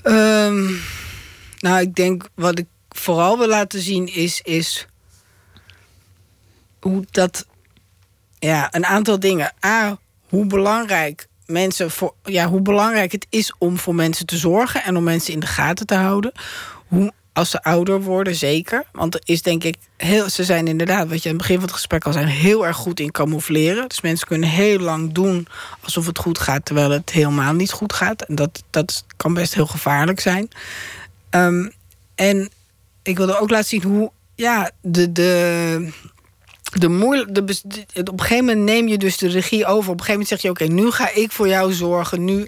Um, 0.04 0.82
nou, 1.60 1.82
ik 1.82 1.95
denk 1.95 2.30
wat 2.36 2.60
ik 2.60 2.65
vooral 2.89 3.38
wil 3.38 3.47
laten 3.47 3.82
zien 3.82 4.08
is, 4.13 4.41
is 4.41 4.86
hoe 6.82 7.06
dat. 7.12 7.46
Ja, 8.39 8.67
een 8.72 8.86
aantal 8.86 9.20
dingen. 9.20 9.54
A, 9.65 9.98
hoe 10.30 10.46
belangrijk 10.46 11.28
mensen 11.46 11.91
voor. 11.91 12.13
Ja, 12.24 12.48
hoe 12.48 12.62
belangrijk 12.62 13.12
het 13.12 13.28
is 13.30 13.54
om 13.58 13.78
voor 13.78 13.96
mensen 13.96 14.26
te 14.26 14.38
zorgen 14.38 14.84
en 14.84 14.98
om 14.98 15.04
mensen 15.04 15.34
in 15.34 15.39
de 15.39 15.48
gaten 15.48 15.86
te 15.86 15.96
houden. 15.96 16.32
Hoe 16.88 17.13
als 17.34 17.50
ze 17.50 17.63
ouder 17.63 18.02
worden, 18.02 18.36
zeker. 18.36 18.86
Want 18.91 19.13
er 19.13 19.22
is 19.24 19.41
denk 19.41 19.63
ik 19.63 19.76
heel. 19.98 20.30
Ze 20.30 20.44
zijn 20.44 20.67
inderdaad, 20.67 21.08
wat 21.08 21.24
je 21.24 21.30
aan 21.30 21.36
het 21.36 21.41
begin 21.41 21.56
van 21.56 21.65
het 21.65 21.74
gesprek 21.74 22.06
al 22.06 22.13
zijn, 22.13 22.28
heel 22.28 22.65
erg 22.65 22.78
goed 22.78 23.00
in 23.00 23.12
camoufleren. 23.12 23.89
Dus 23.89 24.02
mensen 24.02 24.28
kunnen 24.28 24.50
heel 24.50 24.80
lang 24.80 25.13
doen 25.13 25.48
alsof 25.80 26.06
het 26.06 26.17
goed 26.17 26.39
gaat, 26.39 26.65
terwijl 26.65 26.89
het 26.89 27.10
helemaal 27.10 27.54
niet 27.54 27.72
goed 27.72 27.94
gaat. 27.94 28.22
En 28.22 28.36
dat, 28.36 28.63
dat 28.70 29.06
kan 29.17 29.34
best 29.34 29.54
heel 29.54 29.67
gevaarlijk 29.67 30.20
zijn. 30.20 30.50
Um, 31.30 31.72
en 32.15 32.50
ik 33.04 33.17
wilde 33.17 33.39
ook 33.39 33.50
laten 33.50 33.67
zien 33.67 33.84
hoe. 33.84 34.12
Ja, 34.36 34.72
de, 34.82 35.12
de, 35.12 35.91
de 36.72 36.90
moeilijk, 36.90 37.36
de, 37.36 37.42
op 38.00 38.12
een 38.12 38.22
gegeven 38.22 38.46
moment 38.46 38.66
neem 38.66 38.88
je 38.88 38.98
dus 38.98 39.18
de 39.18 39.28
regie 39.28 39.66
over. 39.66 39.92
Op 39.92 40.00
een 40.00 40.06
gegeven 40.06 40.12
moment 40.12 40.28
zeg 40.28 40.42
je: 40.42 40.50
Oké, 40.50 40.66
nu 40.66 40.92
ga 40.92 41.14
ik 41.14 41.32
voor 41.32 41.48
jou 41.48 41.74
zorgen. 41.74 42.26
Nu, 42.26 42.48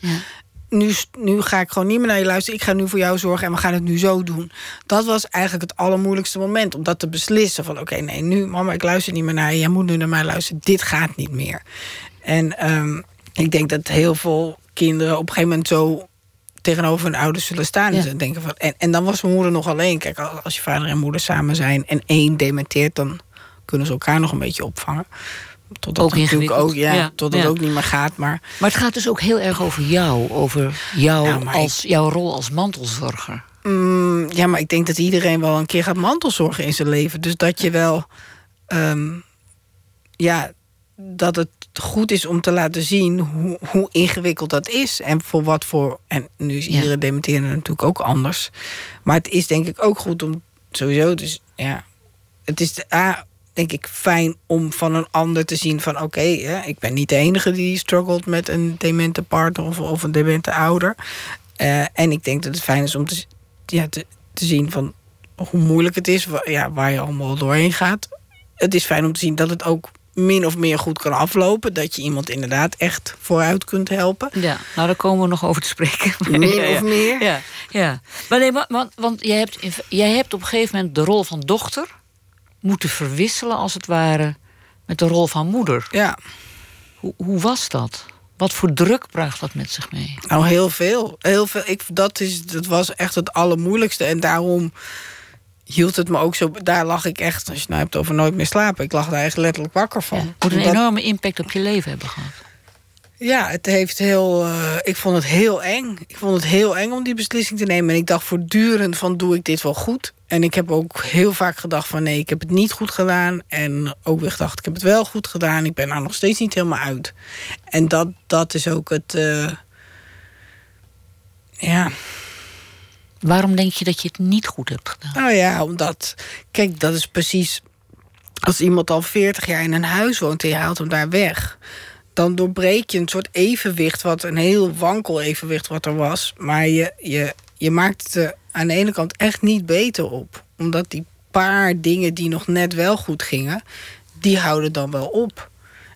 nu, 0.70 0.94
nu 1.20 1.42
ga 1.42 1.60
ik 1.60 1.72
gewoon 1.72 1.88
niet 1.88 1.98
meer 1.98 2.08
naar 2.08 2.20
je 2.20 2.26
luisteren. 2.26 2.60
Ik 2.60 2.66
ga 2.66 2.74
nu 2.74 2.90
voor 2.90 3.00
jou 3.00 3.18
zorgen 3.18 3.48
en 3.48 3.54
we 3.54 3.60
gaan 3.60 3.74
het 3.74 3.84
nu 3.84 4.00
zo 4.00 4.24
doen. 4.24 4.52
Dat 4.86 5.06
was 5.06 5.28
eigenlijk 5.28 5.72
het 5.72 5.80
allermoeilijkste 5.80 6.40
moment. 6.40 6.76
Om 6.76 6.84
dat 6.84 7.00
te 7.00 7.10
beslissen: 7.10 7.64
van 7.64 7.80
oké, 7.80 7.96
nee, 7.96 8.22
nu, 8.22 8.48
mama, 8.48 8.74
ik 8.74 8.84
luister 8.84 9.14
niet 9.14 9.24
meer 9.24 9.34
naar 9.34 9.52
je. 9.52 9.60
Jij 9.60 9.68
moet 9.68 9.86
nu 9.86 9.98
naar 9.98 10.10
mij 10.10 10.24
luisteren. 10.24 10.62
Dit 10.64 10.82
gaat 10.82 11.16
niet 11.16 11.32
meer. 11.32 11.62
En 12.22 12.72
um, 12.72 13.04
ik 13.34 13.52
denk 13.52 13.70
dat 13.70 13.88
heel 13.88 14.16
veel 14.16 14.60
kinderen 14.74 15.14
op 15.14 15.28
een 15.28 15.34
gegeven 15.34 15.50
moment 15.50 15.68
zo 15.68 16.08
tegenover 16.62 17.06
hun 17.06 17.16
ouders 17.16 17.46
zullen 17.46 17.66
staan. 17.66 17.94
En, 17.94 18.18
denken 18.18 18.42
van, 18.42 18.54
en, 18.54 18.74
en 18.78 18.92
dan 18.92 19.04
was 19.04 19.22
mijn 19.22 19.34
moeder 19.34 19.52
nog 19.52 19.68
alleen. 19.68 19.98
Kijk, 19.98 20.20
als 20.20 20.56
je 20.56 20.62
vader 20.62 20.88
en 20.88 20.98
moeder 20.98 21.22
samen 21.22 21.56
zijn 21.56 21.88
en 21.88 22.02
één 22.06 22.38
dementeert, 22.38 22.96
dan 22.96 23.20
kunnen 23.74 23.92
ze 23.92 23.94
elkaar 23.94 24.20
nog 24.20 24.32
een 24.32 24.40
beetje 24.40 24.66
opvangen. 24.66 25.06
Totdat 25.80 26.06
ook 26.06 26.16
natuurlijk 26.16 26.52
ook, 26.52 26.74
ja, 26.74 26.94
ja 26.94 27.12
tot 27.16 27.34
het 27.34 27.46
ook 27.46 27.60
niet 27.60 27.72
meer 27.72 27.84
gaat. 27.84 28.18
Maar... 28.18 28.42
maar 28.60 28.70
het 28.70 28.80
gaat 28.80 28.94
dus 28.94 29.10
ook 29.10 29.22
heel 29.22 29.40
erg 29.40 29.62
over 29.62 29.84
jou. 29.84 30.32
Over 30.32 30.82
jou 30.96 31.46
als, 31.48 31.82
jouw 31.82 32.10
rol 32.10 32.34
als 32.34 32.50
mantelzorger. 32.50 33.44
Mm, 33.64 34.32
ja, 34.32 34.48
maar 34.48 34.60
ik 34.60 34.68
denk 34.68 34.88
dat 34.88 34.98
iedereen 34.98 35.40
wel 35.40 35.58
een 35.58 35.66
keer 35.66 35.84
gaat 35.84 35.96
mantelzorgen 35.96 36.64
in 36.64 36.74
zijn 36.74 36.90
leven. 36.90 37.22
Dus 37.22 37.36
dat 37.36 37.62
je 37.62 37.72
wel. 37.72 38.06
Um, 38.68 39.24
ja, 40.16 40.52
dat 40.96 41.36
het 41.36 41.50
goed 41.74 42.12
is 42.12 42.26
om 42.26 42.42
te 42.42 42.52
laten 42.52 42.84
zien 42.84 43.20
hoe, 43.20 43.58
hoe 43.70 43.90
ingewikkeld 43.92 44.50
dat 44.50 44.70
is. 44.70 45.02
En 45.02 45.22
voor 45.22 45.44
wat 45.44 45.66
voor. 45.66 46.00
En 46.08 46.28
nu 46.38 46.58
is 46.58 46.68
iedere 46.68 47.12
ja. 47.22 47.40
natuurlijk 47.40 47.84
ook 47.84 48.00
anders. 48.00 48.50
Maar 49.04 49.16
het 49.16 49.28
is 49.28 49.48
denk 49.48 49.68
ik 49.68 49.84
ook 49.84 50.00
goed 50.00 50.24
om 50.24 50.42
sowieso. 50.72 51.16
Dus 51.16 51.42
ja, 51.56 51.84
het 52.44 52.62
is 52.62 52.74
de, 52.74 52.86
A, 52.94 53.26
denk 53.54 53.72
ik 53.72 53.88
fijn 53.88 54.36
om 54.48 54.74
van 54.74 54.96
een 54.96 55.08
ander 55.12 55.46
te 55.46 55.56
zien 55.56 55.82
van 55.82 56.02
oké, 56.02 56.22
ik 56.66 56.80
ben 56.80 56.94
niet 56.94 57.10
de 57.10 57.16
enige 57.16 57.52
die 57.52 57.78
struggelt 57.78 58.26
met 58.26 58.50
een 58.50 58.76
demente 58.78 59.22
partner 59.22 59.66
of, 59.66 59.80
of 59.80 60.04
een 60.04 60.12
demente 60.12 60.54
ouder. 60.54 60.96
Uh, 61.58 61.86
en 61.94 62.12
ik 62.12 62.24
denk 62.24 62.44
dat 62.44 62.54
het 62.54 62.64
fijn 62.64 62.84
is 62.84 62.96
om 62.96 63.06
te, 63.06 63.26
ja, 63.66 63.88
te, 63.90 64.06
te 64.34 64.46
zien 64.46 64.72
van 64.72 64.94
hoe 65.36 65.60
moeilijk 65.60 65.96
het 65.96 66.08
is, 66.08 66.26
waar, 66.26 66.52
ja, 66.52 66.72
waar 66.72 66.92
je 66.92 67.00
allemaal 67.00 67.36
doorheen 67.36 67.74
gaat. 67.74 68.10
Het 68.56 68.74
is 68.74 68.86
fijn 68.86 69.06
om 69.06 69.14
te 69.14 69.20
zien 69.20 69.36
dat 69.36 69.50
het 69.50 69.64
ook 69.64 69.90
min 70.14 70.46
of 70.46 70.58
meer 70.58 70.80
goed 70.80 71.00
kan 71.00 71.14
aflopen. 71.14 71.74
Dat 71.74 71.96
je 71.96 72.02
iemand 72.02 72.30
inderdaad 72.30 72.76
echt 72.76 73.16
vooruit 73.20 73.66
kunt 73.66 73.90
helpen. 73.90 74.30
Ja, 74.34 74.58
nou 74.76 74.88
daar 74.88 74.96
komen 74.96 75.24
we 75.24 75.28
nog 75.28 75.46
over 75.46 75.62
te 75.62 75.68
spreken. 75.68 76.14
Min 76.40 76.76
of 76.76 76.82
meer? 76.82 77.24
Ja, 77.24 77.42
ja. 77.70 78.02
Maar 78.30 78.40
nee, 78.40 78.52
want, 78.52 78.92
want 78.96 79.26
jij, 79.26 79.38
hebt, 79.38 79.58
jij 79.90 80.12
hebt 80.12 80.34
op 80.34 80.42
een 80.42 80.48
gegeven 80.48 80.76
moment 80.76 80.96
de 80.96 81.04
rol 81.04 81.24
van 81.24 81.40
dochter 81.40 81.88
moeten 82.64 82.90
verwisselen, 82.90 83.58
als 83.58 83.74
het 83.74 83.86
ware, 83.86 84.36
met 84.86 84.98
de 84.98 85.08
rol 85.08 85.28
van 85.28 85.48
moeder. 85.48 85.88
Ja. 85.92 86.18
Hoe, 86.96 87.14
hoe 87.18 87.40
was 87.40 87.70
dat? 87.70 88.06
Wat 88.38 88.54
voor 88.54 88.74
druk 88.74 89.08
bracht 89.12 89.40
dat 89.40 89.54
met 89.54 89.72
zich 89.72 89.92
mee? 89.92 90.18
Nou, 90.28 90.48
heel 90.48 90.70
veel. 90.70 91.16
Heel 91.20 91.48
veel. 91.48 91.62
Ik, 91.66 91.84
dat, 91.94 92.20
is, 92.20 92.46
dat 92.46 92.66
was 92.66 92.96
echt 92.96 93.16
het 93.16 93.34
allermoeilijkste. 93.34 94.04
En 94.04 94.20
daarom 94.20 94.74
hield 95.64 95.96
het 95.96 96.10
me 96.10 96.18
ook 96.18 96.36
zo. 96.36 96.52
Daar 96.52 96.86
lag 96.86 97.06
ik 97.06 97.20
echt, 97.20 97.50
als 97.50 97.60
je 97.60 97.66
nou 97.68 97.82
hebt 97.82 97.96
over 97.96 98.14
nooit 98.14 98.34
meer 98.34 98.46
slapen. 98.46 98.84
Ik 98.84 98.92
lag 98.92 99.10
daar 99.10 99.24
echt 99.24 99.38
letterlijk 99.38 99.74
wakker 99.74 100.04
van. 100.04 100.18
Ja, 100.18 100.34
moet 100.40 100.52
een 100.52 100.60
enorme 100.60 101.02
impact 101.02 101.40
op 101.40 101.52
je 101.52 101.60
leven 101.60 101.90
hebben 101.90 102.10
gehad. 102.10 102.32
Ja, 103.24 103.48
het 103.48 103.66
heeft 103.66 103.98
heel. 103.98 104.46
Uh, 104.46 104.76
ik 104.82 104.96
vond 104.96 105.16
het 105.16 105.26
heel 105.26 105.64
eng. 105.64 105.98
Ik 106.08 106.18
vond 106.18 106.36
het 106.36 106.46
heel 106.46 106.78
eng 106.78 106.92
om 106.92 107.04
die 107.04 107.16
beslissing 107.16 107.60
te 107.60 107.66
nemen. 107.66 107.90
En 107.90 107.96
ik 108.00 108.08
dacht 108.08 108.24
voortdurend 108.24 108.98
van 108.98 109.18
doe 109.18 109.36
ik 109.36 109.44
dit 109.44 109.62
wel 109.62 109.74
goed? 109.74 110.14
En 110.28 110.44
ik 110.44 110.54
heb 110.54 110.72
ook 110.72 111.04
heel 111.04 111.34
vaak 111.34 111.58
gedacht 111.58 111.88
van 111.88 112.04
nee, 112.04 112.20
ik 112.20 112.30
heb 112.30 112.40
het 112.40 112.50
niet 112.50 112.72
goed 112.72 112.92
gedaan. 112.92 113.42
En 113.48 113.96
ook 114.04 114.20
weer 114.20 114.32
gedacht, 114.32 114.60
ik 114.60 114.66
heb 114.66 114.74
het 114.74 114.84
wel 114.84 115.06
goed 115.06 115.28
gedaan. 115.28 115.66
Ik 115.66 115.74
ben 115.74 115.90
er 115.90 116.02
nog 116.02 116.14
steeds 116.14 116.40
niet 116.40 116.54
helemaal 116.54 116.80
uit. 116.80 117.14
En 117.64 117.88
dat, 117.88 118.08
dat 118.28 118.54
is 118.54 118.68
ook 118.68 118.90
het. 118.90 119.14
Uh, 119.16 119.52
ja. 121.52 121.92
Waarom 123.20 123.56
denk 123.56 123.72
je 123.72 123.86
dat 123.86 124.02
je 124.02 124.08
het 124.08 124.20
niet 124.20 124.48
goed 124.48 124.70
hebt 124.70 124.90
gedaan? 124.90 125.24
Nou 125.24 125.34
ja, 125.36 125.64
omdat. 125.64 126.16
Kijk, 126.52 126.80
dat 126.80 126.94
is 126.94 127.08
precies. 127.08 127.62
Als 128.40 128.62
iemand 128.62 128.90
al 128.90 129.02
40 129.02 129.46
jaar 129.46 129.64
in 129.64 129.74
een 129.74 129.84
huis 129.84 130.20
woont 130.20 130.44
en 130.44 130.50
je 130.50 130.56
haalt 130.56 130.78
hem 130.78 130.90
daar 130.90 131.10
weg 131.10 131.58
dan 132.14 132.36
doorbreek 132.36 132.90
je 132.90 133.00
een 133.00 133.08
soort 133.08 133.28
evenwicht, 133.32 134.02
wat 134.02 134.24
een 134.24 134.38
heel 134.38 134.74
wankel 134.74 135.22
evenwicht 135.22 135.68
wat 135.68 135.86
er 135.86 135.96
was. 135.96 136.34
Maar 136.38 136.68
je, 136.68 136.94
je, 136.98 137.34
je 137.58 137.72
maakt 137.72 138.04
het 138.04 138.16
er 138.16 138.36
aan 138.52 138.68
de 138.68 138.74
ene 138.74 138.92
kant 138.92 139.18
echt 139.18 139.42
niet 139.42 139.66
beter 139.66 140.10
op. 140.10 140.44
Omdat 140.58 140.86
die 140.90 141.06
paar 141.32 141.82
dingen 141.82 142.14
die 142.14 142.30
nog 142.30 142.48
net 142.48 142.74
wel 142.74 142.98
goed 142.98 143.24
gingen, 143.24 143.64
die 144.20 144.40
houden 144.40 144.72
dan 144.72 144.92
wel 144.92 145.06
op. 145.08 145.50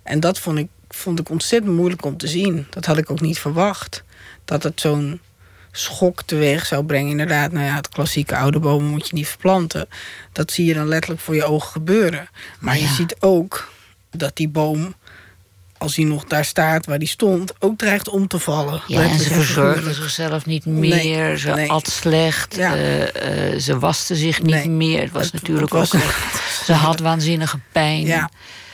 En 0.03 0.19
dat 0.19 0.39
vond 0.39 0.57
ik, 0.57 0.67
vond 0.89 1.19
ik 1.19 1.29
ontzettend 1.29 1.75
moeilijk 1.75 2.05
om 2.05 2.17
te 2.17 2.27
zien. 2.27 2.67
Dat 2.69 2.85
had 2.85 2.97
ik 2.97 3.11
ook 3.11 3.21
niet 3.21 3.39
verwacht. 3.39 4.03
Dat 4.45 4.63
het 4.63 4.81
zo'n 4.81 5.19
schok 5.71 6.21
teweeg 6.23 6.65
zou 6.65 6.85
brengen. 6.85 7.11
Inderdaad, 7.11 7.51
nou 7.51 7.65
ja, 7.65 7.75
het 7.75 7.89
klassieke 7.89 8.37
oude 8.37 8.59
bomen 8.59 8.89
moet 8.89 9.07
je 9.07 9.13
niet 9.13 9.27
verplanten. 9.27 9.87
Dat 10.31 10.51
zie 10.51 10.65
je 10.65 10.73
dan 10.73 10.87
letterlijk 10.87 11.21
voor 11.21 11.35
je 11.35 11.43
ogen 11.43 11.71
gebeuren. 11.71 12.29
Maar 12.59 12.77
je 12.77 12.87
ziet 12.87 13.15
ook 13.19 13.71
dat 14.11 14.35
die 14.35 14.49
boom 14.49 14.95
als 15.77 15.95
hij 15.95 16.05
nog 16.05 16.23
daar 16.23 16.45
staat 16.45 16.85
waar 16.85 16.97
hij 16.97 17.05
stond, 17.05 17.53
ook 17.59 17.77
dreigt 17.77 18.09
om 18.09 18.27
te 18.27 18.39
vallen. 18.39 18.81
Ja, 18.87 19.01
en 19.01 19.19
ze 19.19 19.33
verzorgde 19.33 19.93
zichzelf 19.93 20.45
niet 20.45 20.65
meer. 20.65 21.37
ze 21.37 21.49
nee. 21.49 21.71
at 21.71 21.87
slecht. 21.87 22.55
Ja. 22.55 22.75
Uh, 22.75 22.99
uh, 22.99 23.59
ze 23.59 23.79
waste 23.79 24.15
zich 24.15 24.41
niet 24.41 24.55
nee, 24.55 24.69
meer. 24.69 25.01
Het 25.01 25.11
was 25.11 25.25
het, 25.25 25.33
natuurlijk 25.33 25.73
het 25.73 25.91
was 25.91 25.95
ook. 25.95 26.15
ze 26.65 26.73
had 26.73 26.99
waanzinnige 26.99 27.59
pijn. 27.71 28.05
Ja. 28.05 28.29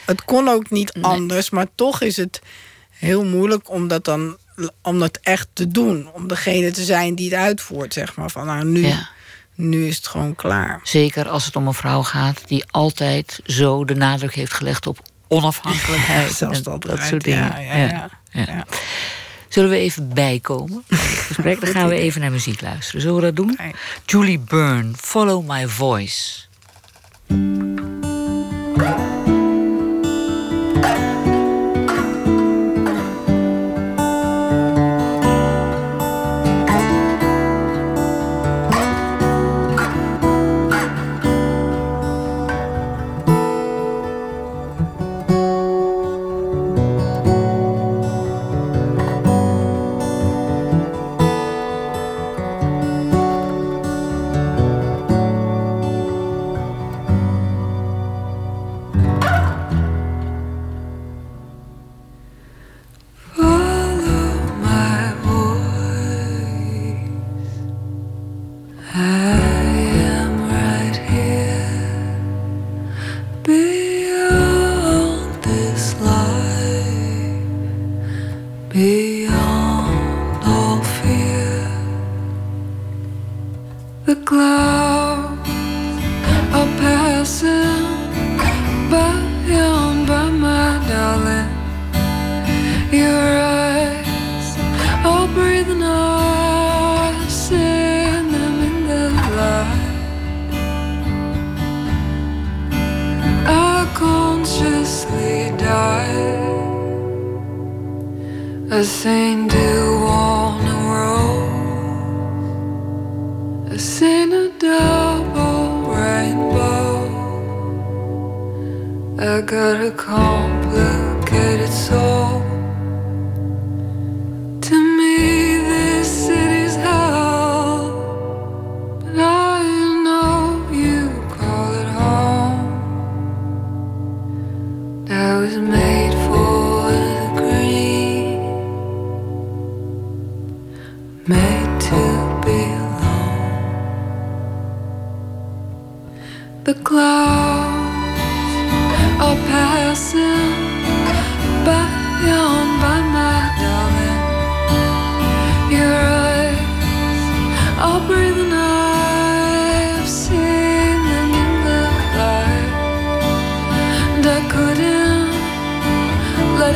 Het 0.06 0.26
kon 0.26 0.48
ook 0.48 0.70
niet 0.70 0.94
anders, 1.02 1.50
maar 1.50 1.68
toch 1.76 2.02
is 2.02 2.18
het 2.18 2.42
heel 2.90 3.26
moeilijk 3.26 3.70
om 3.70 3.88
dat 3.88 4.06
dan 4.06 4.38
om 4.82 5.00
dat 5.00 5.20
echt 5.22 5.48
te 5.54 5.68
doen. 5.68 6.10
Om 6.14 6.28
degene 6.28 6.72
te 6.72 6.84
zijn 6.84 7.16
die 7.16 7.30
het 7.30 7.40
uitvoert, 7.40 7.94
zeg 7.94 8.16
maar. 8.16 8.30
Van 8.30 8.46
nou, 8.46 8.66
nu, 8.66 8.94
nu 9.56 9.88
is 9.88 9.96
het 9.96 10.08
gewoon 10.08 10.36
klaar. 10.36 10.80
Zeker 10.84 11.30
als 11.30 11.46
het 11.46 11.56
om 11.56 11.68
een 11.68 11.74
vrouw 11.74 12.04
gaat 12.04 12.42
die 12.48 12.64
altijd 12.72 13.40
zo 13.46 13.86
de 13.86 13.96
nadruk 13.96 14.34
heeft 14.34 14.54
gelegd 14.54 14.88
op 14.88 15.00
onafhankelijkheid. 15.34 16.40
Dat, 16.40 17.00
soort 17.02 17.24
dingen. 17.24 17.62
Ja, 17.64 17.76
ja, 17.78 18.10
ja, 18.32 18.66
Zullen 19.48 19.70
we 19.70 19.78
even 19.78 20.14
bijkomen? 20.14 20.84
gesprek? 21.28 21.62
Dan 21.62 21.70
gaan 21.70 21.88
we 21.88 21.96
even 21.96 22.22
naar 22.22 22.32
muziek 22.32 22.62
luisteren. 22.62 23.02
Zullen 23.02 23.16
we 23.16 23.22
dat 23.22 23.36
doen? 23.36 23.60
Julie 24.06 24.40
Byrne, 24.40 24.92
Follow 24.96 25.50
My 25.50 25.68
Voice. 25.68 26.42